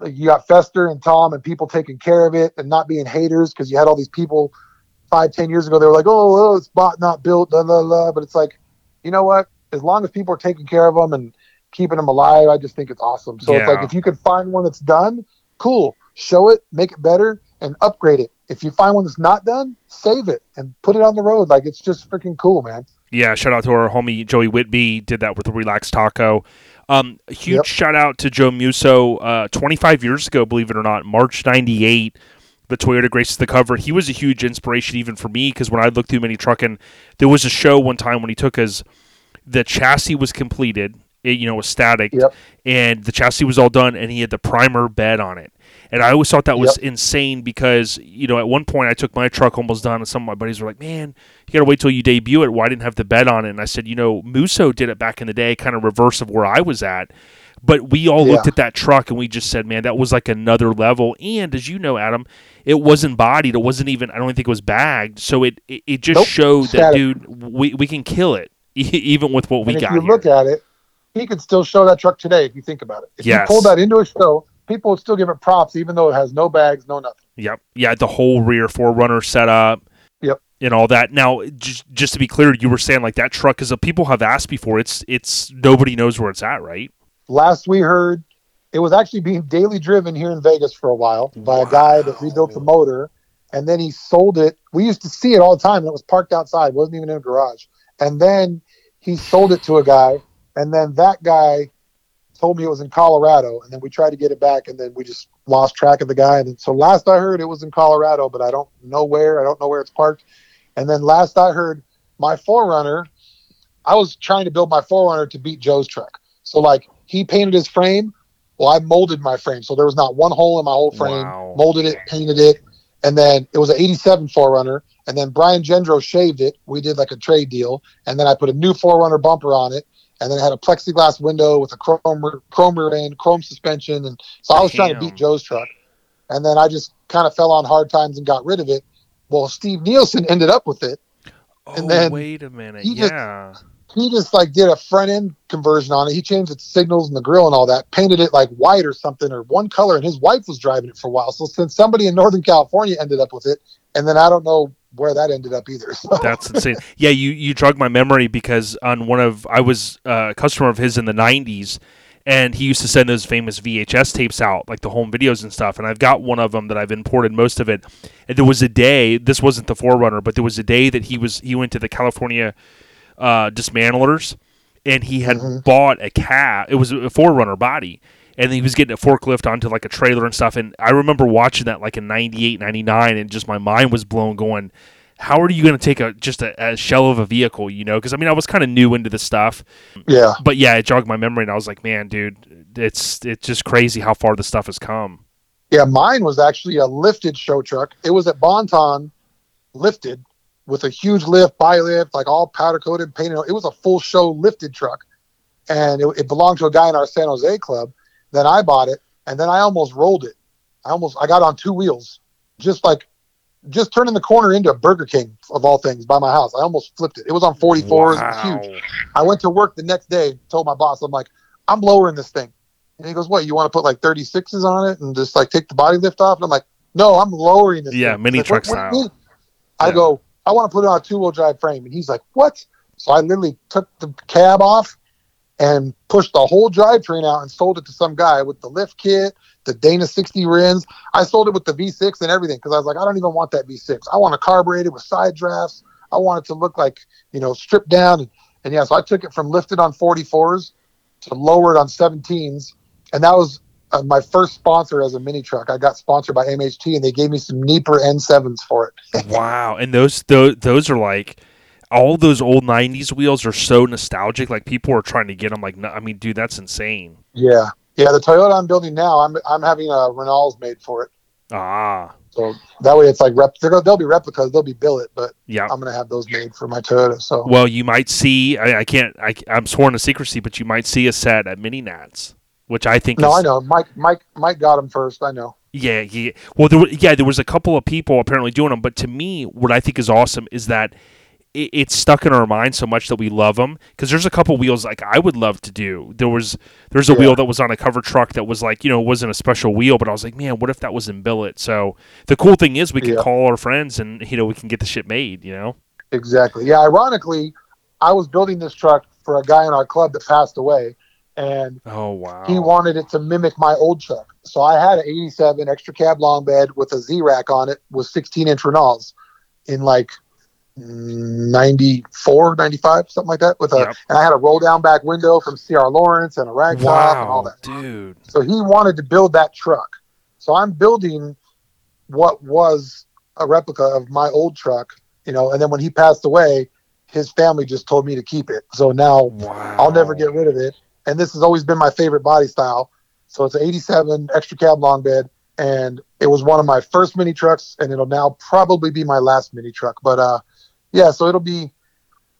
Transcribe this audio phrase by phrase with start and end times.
[0.00, 3.06] like, you got Fester and Tom and people taking care of it and not being
[3.06, 4.52] haters because you had all these people
[5.10, 5.78] five, ten years ago.
[5.78, 8.12] They were like, oh, oh, it's bought, not built, blah, blah, blah.
[8.12, 8.58] But it's like,
[9.04, 9.48] you know what?
[9.72, 11.34] As long as people are taking care of them and
[11.72, 13.38] keeping them alive, I just think it's awesome.
[13.40, 15.24] So it's like if you could find one that's done,
[15.58, 15.96] cool.
[16.14, 18.32] Show it, make it better, and upgrade it.
[18.48, 21.48] If you find one that's not done, save it and put it on the road.
[21.48, 22.84] Like it's just freaking cool, man.
[23.12, 25.00] Yeah, shout out to our homie Joey Whitby.
[25.00, 26.44] Did that with the Relax Taco.
[26.90, 27.64] Um, a huge Yep.
[27.66, 29.16] shout out to Joe Musso.
[29.18, 32.18] Uh, 25 years ago, believe it or not, March 98,
[32.68, 33.76] the Toyota graces the cover.
[33.76, 36.78] He was a huge inspiration even for me because when I looked through Mini Trucking,
[37.18, 38.82] there was a show one time when he took his,
[39.46, 42.34] the chassis was completed, it, you know, was static, Yep.
[42.66, 45.52] and the chassis was all done, and he had the primer bed on it.
[45.92, 49.14] And I always thought that was insane because, you know, at one point I took
[49.16, 51.14] my truck almost done, and some of my buddies were like, man,
[51.46, 52.52] you got to wait till you debut it.
[52.52, 53.50] Why didn't have the bed on it?
[53.50, 56.20] And I said, you know, Musso did it back in the day, kind of reverse
[56.20, 57.10] of where I was at.
[57.62, 60.28] But we all looked at that truck and we just said, man, that was like
[60.28, 61.14] another level.
[61.20, 62.24] And as you know, Adam,
[62.64, 63.54] it wasn't bodied.
[63.54, 65.18] It wasn't even, I don't think it was bagged.
[65.18, 66.26] So it, it, it just Nope.
[66.26, 69.94] showed that, dude, we, we can kill it, even with what we and if got
[69.94, 70.08] you here.
[70.10, 70.64] look at it,
[71.12, 73.10] he could still show that truck today if you think about it.
[73.18, 73.40] If Yes.
[73.50, 76.14] you pull that into a show, people would still give it props, even though it
[76.14, 77.26] has no bags, no nothing.
[77.36, 77.60] Yep.
[77.74, 79.82] Yeah, the whole rear 4Runner setup.
[80.22, 80.40] Yep.
[80.60, 81.12] And all that.
[81.12, 84.04] Now, just just to be clear, you were saying like that truck is a people
[84.06, 84.78] have asked before.
[84.78, 86.90] It's it's nobody knows where it's at, right?
[87.28, 88.22] Last we heard,
[88.72, 92.02] it was actually being daily driven here in Vegas for a while by a guy
[92.02, 93.10] that rebuilt the motor,
[93.52, 94.58] and then he sold it.
[94.72, 97.08] We used to see it all the time, and it was parked outside, wasn't even
[97.08, 97.64] in a garage.
[97.98, 98.60] And then
[98.98, 100.18] he sold it to a guy,
[100.56, 101.70] and then that guy
[102.40, 104.80] told me it was in Colorado, and then we tried to get it back, and
[104.80, 106.40] then we just lost track of the guy.
[106.40, 109.40] And so last I heard, it was in Colorado, but I don't know where.
[109.40, 110.24] I don't know where it's parked.
[110.76, 111.82] And then last I heard,
[112.18, 113.04] my 4Runner,
[113.84, 116.18] I was trying to build my 4Runner to beat Joe's truck.
[116.42, 118.14] So like he painted his frame.
[118.58, 121.24] Well, I molded my frame, so there was not one hole in my whole frame.
[121.24, 121.54] Wow.
[121.56, 122.62] Molded it, painted it,
[123.02, 124.80] and then it was an '87 4Runner.
[125.06, 126.58] And then Brian Gendro shaved it.
[126.66, 129.72] We did like a trade deal, and then I put a new 4Runner bumper on
[129.72, 129.86] it,
[130.20, 134.04] and then it had a plexiglass window with a chrome chrome rear end, chrome suspension,
[134.04, 135.68] and so I was trying to beat Joe's truck.
[136.28, 138.84] And then I just kind of fell on hard times and got rid of it.
[139.30, 141.00] Well, Steve Nielsen ended up with it.
[141.66, 142.84] Oh, And then wait a minute.
[142.84, 143.54] he just- Yeah.
[143.94, 146.14] he just like did a front end conversion on it.
[146.14, 148.92] He changed its signals and the grill and all that, painted it like white or
[148.92, 149.96] something or one color.
[149.96, 151.32] And his wife was driving it for a while.
[151.32, 153.58] So since somebody in Northern California ended up with it,
[153.96, 155.92] and then I don't know where that ended up either.
[155.94, 156.76] So That's insane.
[156.96, 160.68] Yeah, you you jog my memory because on one of I was uh, a customer
[160.68, 161.78] of his in the '90s,
[162.26, 165.52] and he used to send those famous VHS tapes out, like the home videos and
[165.52, 165.78] stuff.
[165.78, 167.84] And I've got one of them that I've imported most of it.
[168.28, 169.16] And there was a day.
[169.18, 171.78] This wasn't the 4Runner, but there was a day that he was he went to
[171.78, 172.54] the California
[173.18, 174.36] uh, dismantlers,
[174.86, 175.64] and he had Mhm.
[175.64, 176.66] bought a cab.
[176.70, 178.00] It was a 4Runner body.
[178.40, 180.56] And he was getting a forklift onto like a trailer and stuff.
[180.56, 184.36] And I remember watching that like in 98, 99, and just my mind was blown
[184.36, 184.72] going,
[185.18, 187.84] how are you going to take a just a, a shell of a vehicle you
[187.84, 189.62] know because i mean i was kind of new into this stuff
[190.08, 193.46] yeah, but yeah it jogged my memory and i was like man dude it's it's
[193.46, 195.26] just crazy how far the stuff has come
[195.70, 197.94] yeah, mine was actually a lifted show truck.
[198.04, 199.12] It was at Bonton,
[199.72, 200.24] lifted
[200.66, 203.38] with a huge lift, bi lift, like all powder coated, painted.
[203.48, 205.06] It was a full show lifted truck,
[205.68, 207.92] and it, it belonged to a guy in our San Jose club.
[208.32, 210.34] Then I bought it, and then I almost rolled it.
[210.84, 212.20] I almost I got on two wheels,
[212.58, 213.06] just like
[213.68, 216.54] just turning the corner into a Burger King of all things by my house.
[216.54, 217.26] I almost flipped it.
[217.26, 217.82] It was on 44s.
[217.82, 218.82] It was huge.
[219.14, 221.28] I went to work the next day, told my boss, I'm like,
[221.68, 222.52] I'm lowering this thing.
[222.98, 225.50] And he goes, What, you want to put like 36s on it and just like
[225.50, 226.38] take the body lift off?
[226.38, 228.22] And I'm like, No, I'm lowering this Yeah, thing.
[228.22, 229.02] mini He's truck "What- what do style.
[229.02, 229.10] mean?"
[229.78, 231.84] I go, I want to put it on a two wheel drive frame.
[231.84, 232.64] And he's like, What?
[232.96, 234.96] So I literally took the cab off
[235.60, 238.96] and pushed the whole drivetrain out and sold it to some guy with the lift
[238.96, 239.34] kit,
[239.66, 240.86] the Dana 60 rims.
[241.12, 243.34] I sold it with the V6 and everything because I was like, I don't even
[243.34, 244.00] want that V6.
[244.10, 245.84] I want a carbureted with side drafts.
[246.10, 247.00] I want it to look like,
[247.32, 248.20] you know, stripped down.
[248.20, 248.30] And,
[248.64, 250.72] and yeah, so I took it from lifted on 44s
[251.22, 252.72] to lowered on 17s.
[253.12, 253.60] And that was
[253.92, 255.68] uh, my first sponsor as a mini truck.
[255.68, 259.26] I got sponsored by MHT and they gave me some Neeper N7s for it.
[259.26, 261.42] wow and those, those those are like
[261.90, 264.50] all those old '90s wheels are so nostalgic.
[264.50, 265.60] Like people are trying to get them.
[265.60, 267.16] Like, no, I mean, dude, that's insane.
[267.34, 268.12] Yeah, yeah.
[268.12, 271.10] The Toyota I'm building now, I'm I'm having a Renault's made for it.
[271.52, 273.54] Ah, So that way, it's like rep.
[273.60, 274.52] They'll be replicas.
[274.52, 275.66] They'll be billet, but yeah.
[275.70, 277.20] I'm gonna have those made for my Toyota.
[277.20, 278.56] So Well, you might see.
[278.56, 279.16] I, I can't.
[279.20, 282.36] I, I'm sworn to secrecy, but you might see a set at Mini Nats,
[282.68, 283.18] which I think.
[283.18, 283.60] no, is, I know.
[283.62, 285.24] Mike Mike Mike got them first.
[285.24, 285.56] I know.
[285.72, 286.32] Yeah, yeah.
[286.56, 289.08] Well, there, were- yeah, there was a couple of people apparently doing them, but to
[289.08, 290.94] me, what I think is awesome is that
[291.54, 293.78] it, it's stuck in our mind so much that we love them.
[293.90, 296.12] Because there's a couple wheels like I would love to do.
[296.16, 296.56] There was
[296.90, 297.18] there's a Yeah.
[297.18, 299.34] wheel that was on a cover truck that was like you know it wasn't a
[299.34, 301.58] special wheel, but I was like, man, what if that was in billet?
[301.58, 301.96] So
[302.26, 303.22] the cool thing is we can Yeah.
[303.22, 305.44] call our friends and you know we can get the shit made.
[305.44, 305.76] You know.
[306.12, 306.64] Exactly.
[306.66, 306.80] Yeah.
[306.80, 307.54] Ironically,
[308.00, 310.96] I was building this truck for a guy in our club that passed away,
[311.36, 312.44] and Oh wow.
[312.46, 314.34] he wanted it to mimic my old truck.
[314.44, 317.78] So I had an 87 extra cab long bed with a Z rack on it
[317.90, 319.12] with 16 inch Renaults
[319.66, 320.10] in like
[320.80, 323.58] 94, 95, something like that.
[323.60, 323.96] With a, Yep.
[324.08, 327.16] and I had a roll down back window from CR Laurence and a rag top
[327.18, 327.60] and all that.
[327.62, 328.16] dude.
[328.22, 329.96] So he wanted to build that truck.
[330.38, 331.36] So I'm building
[332.08, 334.94] what was a replica of my old truck,
[335.24, 336.68] you know, and then when he passed away,
[337.06, 338.64] his family just told me to keep it.
[338.74, 339.76] So now Wow.
[339.78, 340.74] I'll never get rid of it.
[341.06, 342.90] And this has always been my favorite body style.
[343.28, 345.28] So it's an 87 extra cab long bed.
[345.58, 349.18] And it was one of my first mini trucks, and it'll now probably be my
[349.18, 349.96] last mini truck.
[350.02, 350.40] But uh,
[350.92, 351.70] yeah, so it'll be,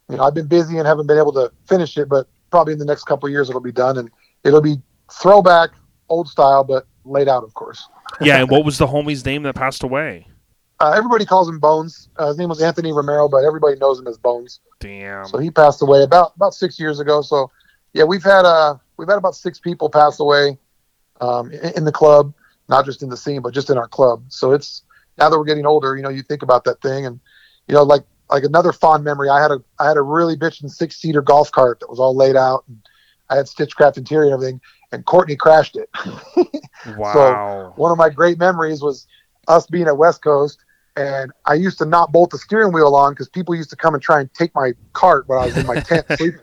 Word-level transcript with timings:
you 0.09 0.17
know, 0.17 0.23
I've 0.23 0.35
been 0.35 0.47
busy 0.47 0.79
and 0.79 0.87
haven't 0.87 1.07
been 1.07 1.19
able 1.19 1.33
to 1.35 1.53
finish 1.69 1.97
it, 1.97 2.09
but 2.09 2.29
probably 2.51 2.73
in 2.73 2.79
the 2.79 2.85
next 2.85 3.05
couple 3.05 3.27
of 3.27 3.33
years 3.33 3.49
it'll 3.49 3.61
be 3.61 3.73
done. 3.73 3.99
And 3.99 4.11
it'll 4.45 4.61
be 4.61 4.77
throwback, 5.13 5.71
old 6.09 6.29
style, 6.29 6.65
but 6.65 6.87
laid 7.05 7.29
out, 7.29 7.45
of 7.45 7.55
course. 7.55 7.89
yeah, 8.21 8.41
and 8.41 8.51
what 8.51 8.65
was 8.65 8.79
the 8.79 8.87
homie's 8.87 9.25
name 9.25 9.43
that 9.45 9.55
passed 9.55 9.83
away? 9.83 10.27
Uh, 10.81 10.95
everybody 10.97 11.27
calls 11.27 11.49
him 11.49 11.59
Bones. 11.59 12.09
Uh, 12.17 12.29
his 12.29 12.39
name 12.39 12.49
was 12.49 12.63
Anthony 12.63 12.93
Romero, 12.93 13.29
but 13.29 13.45
everybody 13.45 13.77
knows 13.77 13.99
him 13.99 14.07
as 14.07 14.17
Bones. 14.17 14.61
Damn. 14.81 15.27
So 15.27 15.39
he 15.39 15.51
passed 15.51 15.83
away 15.83 16.03
about 16.03 16.33
about 16.37 16.55
six 16.55 16.81
years 16.81 17.01
ago. 17.01 17.21
So 17.21 17.51
yeah, 17.93 18.05
we've 18.05 18.23
had 18.23 18.47
uh 18.47 18.77
we've 18.97 19.09
had 19.09 19.19
about 19.19 19.35
six 19.35 19.61
people 19.61 19.91
pass 19.91 20.19
away 20.21 20.57
um, 21.21 21.51
in, 21.51 21.73
in 21.77 21.85
the 21.85 21.93
club, 21.93 22.33
not 22.69 22.87
just 22.87 23.03
in 23.03 23.11
the 23.11 23.17
scene, 23.17 23.43
but 23.43 23.53
just 23.53 23.69
in 23.69 23.77
our 23.77 23.89
club. 23.89 24.25
So 24.29 24.53
it's 24.53 24.83
now 25.19 25.29
that 25.29 25.39
we're 25.39 25.45
getting 25.45 25.67
older, 25.67 25.97
you 25.97 26.03
know, 26.03 26.09
you 26.09 26.23
think 26.23 26.43
about 26.43 26.65
that 26.65 26.81
thing, 26.81 27.05
and 27.05 27.21
you 27.69 27.75
know, 27.75 27.83
like 27.83 28.05
like 28.31 28.45
another 28.45 28.73
fond 28.73 29.05
memory. 29.05 29.29
I 29.29 29.41
had 29.43 29.51
a 29.51 29.63
I 29.79 29.89
had 29.89 29.97
a 29.97 30.03
really 30.03 30.37
bitchin' 30.37 30.71
six 30.71 30.97
seater 30.97 31.23
golf 31.23 31.51
cart 31.53 31.81
that 31.81 31.91
was 31.91 31.99
all 31.99 32.15
laid 32.15 32.37
out, 32.37 32.65
and 32.69 32.79
I 33.29 33.37
had 33.37 33.49
Stitchcraft 33.49 33.99
interior 33.99 34.27
and 34.27 34.35
everything, 34.35 34.61
and 34.93 35.05
Courtney 35.05 35.37
crashed 35.37 35.77
it. 35.77 35.89
wow. 36.87 37.13
So 37.13 37.73
One 37.77 37.93
of 37.93 37.99
my 37.99 38.11
great 38.11 38.39
memories 38.39 38.83
was 38.83 39.07
us 39.49 39.67
being 39.67 39.87
at 39.87 39.97
West 39.97 40.23
Coast. 40.23 40.65
And 40.97 41.31
I 41.47 41.55
used 41.55 41.79
to 41.79 41.85
not 41.85 42.13
bolt 42.13 42.31
the 42.31 42.39
steering 42.39 42.73
wheel 42.73 42.95
on 42.97 43.13
because 43.13 43.29
people 43.29 43.55
used 43.55 43.71
to 43.71 43.77
come 43.77 43.95
and 43.95 44.03
try 44.03 44.21
and 44.21 44.33
take 44.35 44.55
my 44.55 44.73
cart 44.93 45.25
when 45.29 45.39
I 45.39 45.47
was 45.47 45.57
in 45.57 45.67
my 45.67 45.81
tent 45.81 46.05
sleeping. 46.17 46.41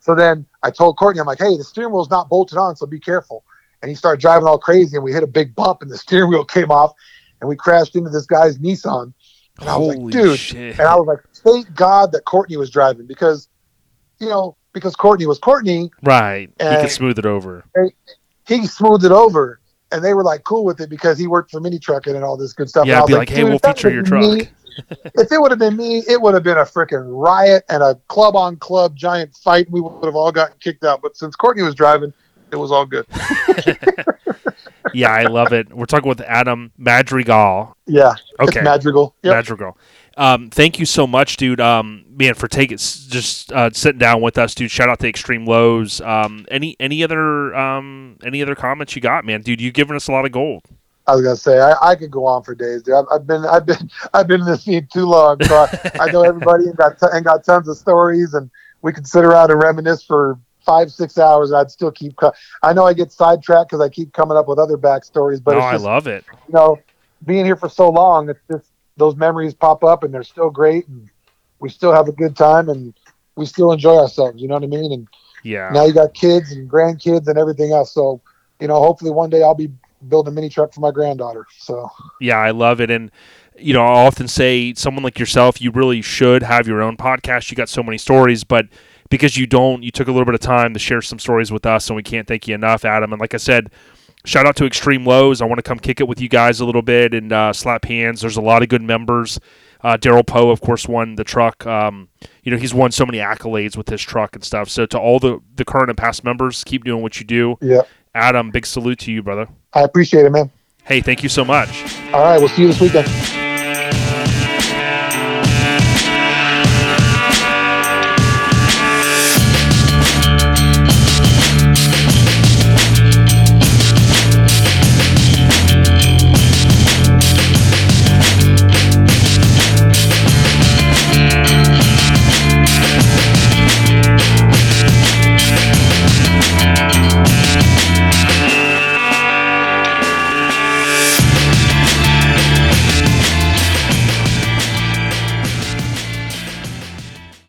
So 0.00 0.14
then 0.14 0.46
I 0.62 0.70
told 0.70 0.96
Courtney, 0.96 1.20
I'm 1.20 1.26
like, 1.26 1.38
hey, 1.38 1.56
the 1.56 1.64
steering 1.64 1.92
wheel's 1.92 2.10
not 2.10 2.28
bolted 2.28 2.58
on, 2.58 2.76
so 2.76 2.86
be 2.86 3.00
careful. 3.00 3.44
And 3.82 3.88
he 3.88 3.94
started 3.94 4.20
driving 4.20 4.46
all 4.46 4.58
crazy, 4.58 4.96
and 4.96 5.04
we 5.04 5.12
hit 5.12 5.22
a 5.22 5.28
big 5.28 5.54
bump, 5.54 5.82
and 5.82 5.90
the 5.90 5.98
steering 5.98 6.30
wheel 6.30 6.44
came 6.44 6.70
off, 6.70 6.92
and 7.40 7.48
we 7.48 7.56
crashed 7.56 7.94
into 7.94 8.10
this 8.10 8.26
guy's 8.26 8.58
Nissan. 8.58 9.14
And 9.60 9.68
I 9.68 9.76
was 9.76 9.94
Holy 9.94 10.04
like, 10.04 10.12
dude. 10.12 10.38
shit. 10.38 10.78
And 10.78 10.88
I 10.88 10.96
was 10.96 11.06
like, 11.06 11.20
thank 11.34 11.74
God 11.74 12.12
that 12.12 12.24
Courtney 12.24 12.56
was 12.56 12.70
driving 12.70 13.06
because, 13.06 13.48
you 14.18 14.28
know, 14.28 14.56
because 14.72 14.96
Courtney 14.96 15.26
was 15.26 15.38
Courtney, 15.38 15.90
right. 16.02 16.50
he 16.58 16.64
could 16.64 16.90
smooth 16.90 17.18
it 17.18 17.26
over. 17.26 17.64
he 18.46 18.66
smoothed 18.66 19.04
it 19.04 19.12
over. 19.12 19.60
And 19.92 20.04
they 20.04 20.12
were 20.12 20.24
like 20.24 20.42
cool 20.42 20.64
with 20.64 20.80
it 20.80 20.90
because 20.90 21.18
he 21.18 21.28
worked 21.28 21.52
for 21.52 21.60
Mini 21.60 21.78
Trucking 21.78 22.16
and 22.16 22.24
all 22.24 22.36
this 22.36 22.52
good 22.52 22.68
stuff. 22.68 22.86
Yeah, 22.86 22.98
I 22.98 23.02
I'd 23.02 23.06
be 23.06 23.14
like, 23.14 23.28
hey, 23.28 23.44
we'll 23.44 23.60
feature 23.60 23.90
your 23.90 24.02
truck. 24.02 24.22
me- 24.22 24.48
if 25.14 25.30
it 25.30 25.40
would 25.40 25.52
have 25.52 25.60
been 25.60 25.76
me, 25.76 25.98
it 26.08 26.20
would 26.20 26.34
have 26.34 26.42
been 26.42 26.58
a 26.58 26.64
freaking 26.64 27.04
riot 27.06 27.62
and 27.68 27.80
a 27.80 27.94
club 28.08 28.34
on 28.34 28.56
club 28.56 28.96
giant 28.96 29.36
fight. 29.36 29.70
We 29.70 29.80
would 29.80 30.04
have 30.04 30.16
all 30.16 30.32
gotten 30.32 30.56
kicked 30.58 30.82
out. 30.82 31.00
But 31.00 31.16
since 31.16 31.36
Courtney 31.36 31.62
was 31.62 31.76
driving, 31.76 32.12
it 32.50 32.56
was 32.56 32.72
all 32.72 32.84
good. 32.86 33.06
yeah, 34.94 35.12
I 35.12 35.24
love 35.24 35.52
it. 35.52 35.72
We're 35.72 35.86
talking 35.86 36.08
with 36.08 36.20
Adam 36.20 36.72
Madrigal. 36.76 37.76
Yeah. 37.86 38.14
Okay. 38.40 38.60
It's 38.60 38.64
Madrigal. 38.64 39.14
Yep. 39.22 39.34
Madrigal. 39.34 39.78
Um, 40.16 40.50
thank 40.50 40.78
you 40.78 40.86
so 40.86 41.06
much, 41.06 41.36
dude. 41.36 41.60
Um, 41.60 42.04
man, 42.08 42.34
for 42.34 42.46
taking 42.46 42.78
just 42.78 43.52
uh, 43.52 43.70
sitting 43.72 43.98
down 43.98 44.20
with 44.20 44.38
us, 44.38 44.54
dude. 44.54 44.70
Shout 44.70 44.88
out 44.88 45.00
to 45.00 45.12
Xtreme 45.12 45.46
Lowz. 45.46 46.04
Um, 46.06 46.46
any 46.50 46.76
any 46.78 47.02
other 47.02 47.54
um 47.54 48.18
any 48.24 48.40
other 48.42 48.54
comments 48.54 48.94
you 48.94 49.02
got, 49.02 49.24
man, 49.24 49.42
dude? 49.42 49.60
You've 49.60 49.74
given 49.74 49.96
us 49.96 50.08
a 50.08 50.12
lot 50.12 50.24
of 50.24 50.32
gold. 50.32 50.62
I 51.06 51.14
was 51.14 51.22
gonna 51.22 51.36
say 51.36 51.60
I, 51.60 51.74
I 51.82 51.94
could 51.96 52.10
go 52.10 52.26
on 52.26 52.42
for 52.42 52.54
days, 52.54 52.82
dude. 52.82 52.94
I've, 52.94 53.04
I've 53.10 53.26
been 53.26 53.44
I've 53.44 53.66
been 53.66 53.90
I've 54.14 54.28
been 54.28 54.40
in 54.40 54.46
this 54.46 54.64
scene 54.64 54.88
too 54.92 55.06
long, 55.06 55.42
so 55.42 55.54
I, 55.54 55.90
I 56.00 56.12
know 56.12 56.22
everybody 56.22 56.64
and 56.64 56.76
got 56.76 56.98
t- 56.98 57.06
and 57.12 57.24
got 57.24 57.44
tons 57.44 57.68
of 57.68 57.76
stories, 57.76 58.34
and 58.34 58.50
we 58.82 58.92
could 58.92 59.06
sit 59.06 59.24
around 59.24 59.50
and 59.50 59.60
reminisce 59.62 60.02
for 60.02 60.38
five 60.64 60.90
six 60.90 61.18
hours. 61.18 61.50
And 61.50 61.58
I'd 61.58 61.70
still 61.70 61.90
keep. 61.90 62.16
Co- 62.16 62.32
I 62.62 62.72
know 62.72 62.84
I 62.84 62.92
get 62.92 63.12
sidetracked 63.12 63.70
because 63.70 63.80
I 63.80 63.88
keep 63.88 64.12
coming 64.12 64.36
up 64.36 64.48
with 64.48 64.58
other 64.58 64.76
backstories, 64.76 65.42
but 65.42 65.52
no, 65.52 65.58
it's 65.58 65.66
I 65.66 65.76
love 65.76 66.06
it. 66.06 66.24
you 66.48 66.54
know, 66.54 66.78
being 67.24 67.44
here 67.44 67.56
for 67.56 67.68
so 67.68 67.90
long, 67.90 68.28
it's 68.28 68.40
just 68.50 68.70
those 68.96 69.16
memories 69.16 69.54
pop 69.54 69.82
up 69.84 70.02
and 70.02 70.12
they're 70.12 70.22
still 70.22 70.50
great, 70.50 70.86
and 70.88 71.08
we 71.60 71.68
still 71.68 71.92
have 71.92 72.08
a 72.08 72.12
good 72.12 72.36
time, 72.36 72.68
and 72.68 72.94
we 73.36 73.46
still 73.46 73.72
enjoy 73.72 73.96
ourselves. 73.96 74.40
You 74.40 74.48
know 74.48 74.54
what 74.54 74.62
I 74.62 74.68
mean? 74.68 74.92
And 74.92 75.08
Yeah. 75.42 75.70
now 75.72 75.84
you 75.84 75.92
got 75.92 76.14
kids 76.14 76.52
and 76.52 76.70
grandkids 76.70 77.26
and 77.28 77.36
everything 77.38 77.72
else. 77.72 77.92
So, 77.92 78.20
you 78.60 78.68
know, 78.68 78.78
hopefully 78.80 79.10
one 79.10 79.30
day 79.30 79.42
I'll 79.42 79.54
be 79.54 79.70
building 80.08 80.32
a 80.32 80.34
mini 80.34 80.48
truck 80.48 80.72
for 80.72 80.80
my 80.80 80.90
granddaughter. 80.90 81.46
So. 81.58 81.90
Yeah, 82.20 82.38
I 82.38 82.50
love 82.50 82.80
it. 82.80 82.90
And, 82.90 83.10
you 83.58 83.72
know, 83.72 83.84
I 83.84 84.04
often 84.06 84.28
say 84.28 84.74
someone 84.74 85.02
like 85.02 85.18
yourself, 85.18 85.60
you 85.60 85.70
really 85.70 86.02
should 86.02 86.42
have 86.42 86.66
your 86.68 86.80
own 86.82 86.96
podcast. 86.96 87.50
You 87.50 87.56
got 87.56 87.68
so 87.68 87.82
many 87.82 87.98
stories, 87.98 88.44
but 88.44 88.66
because 89.10 89.36
you 89.36 89.46
don't, 89.46 89.82
you 89.82 89.90
took 89.90 90.08
a 90.08 90.12
little 90.12 90.24
bit 90.24 90.34
of 90.34 90.40
time 90.40 90.72
to 90.74 90.78
share 90.78 91.02
some 91.02 91.18
stories 91.18 91.52
with 91.52 91.66
us, 91.66 91.88
and 91.88 91.96
we 91.96 92.02
can't 92.02 92.26
thank 92.26 92.48
you 92.48 92.54
enough, 92.54 92.84
Adam. 92.84 93.12
And 93.12 93.20
like 93.20 93.34
I 93.34 93.38
said, 93.38 93.70
shout 94.24 94.46
out 94.46 94.56
to 94.56 94.64
Xtreme 94.64 95.04
Lowz. 95.04 95.42
I 95.42 95.44
want 95.44 95.58
to 95.58 95.62
come 95.62 95.78
kick 95.78 96.00
it 96.00 96.08
with 96.08 96.20
you 96.20 96.28
guys 96.28 96.60
a 96.60 96.64
little 96.64 96.82
bit 96.82 97.14
and 97.14 97.32
uh, 97.32 97.52
slap 97.52 97.84
hands. 97.84 98.20
There's 98.20 98.36
a 98.36 98.42
lot 98.42 98.62
of 98.62 98.68
good 98.68 98.82
members. 98.82 99.38
Uh, 99.82 99.98
Daryl 99.98 100.26
Poe, 100.26 100.50
of 100.50 100.62
course, 100.62 100.88
won 100.88 101.16
the 101.16 101.24
truck. 101.24 101.66
Um, 101.66 102.08
you 102.42 102.50
know, 102.50 102.56
he's 102.56 102.72
won 102.72 102.90
so 102.90 103.04
many 103.04 103.18
accolades 103.18 103.76
with 103.76 103.88
his 103.88 104.00
truck 104.00 104.34
and 104.34 104.42
stuff. 104.42 104.70
So 104.70 104.86
to 104.86 104.98
all 104.98 105.18
the, 105.18 105.40
the 105.56 105.64
current 105.64 105.90
and 105.90 105.98
past 105.98 106.24
members, 106.24 106.64
keep 106.64 106.84
doing 106.84 107.02
what 107.02 107.20
you 107.20 107.26
do. 107.26 107.58
Yeah. 107.60 107.82
Adam, 108.14 108.50
big 108.50 108.64
salute 108.64 109.00
to 109.00 109.12
you, 109.12 109.22
brother. 109.22 109.48
I 109.74 109.82
appreciate 109.82 110.24
it, 110.24 110.30
man. 110.30 110.50
Hey, 110.84 111.00
thank 111.00 111.22
you 111.22 111.28
so 111.28 111.44
much. 111.44 111.84
All 112.12 112.22
right, 112.22 112.38
we'll 112.38 112.48
see 112.48 112.62
you 112.62 112.68
this 112.68 112.80
weekend. 112.80 113.43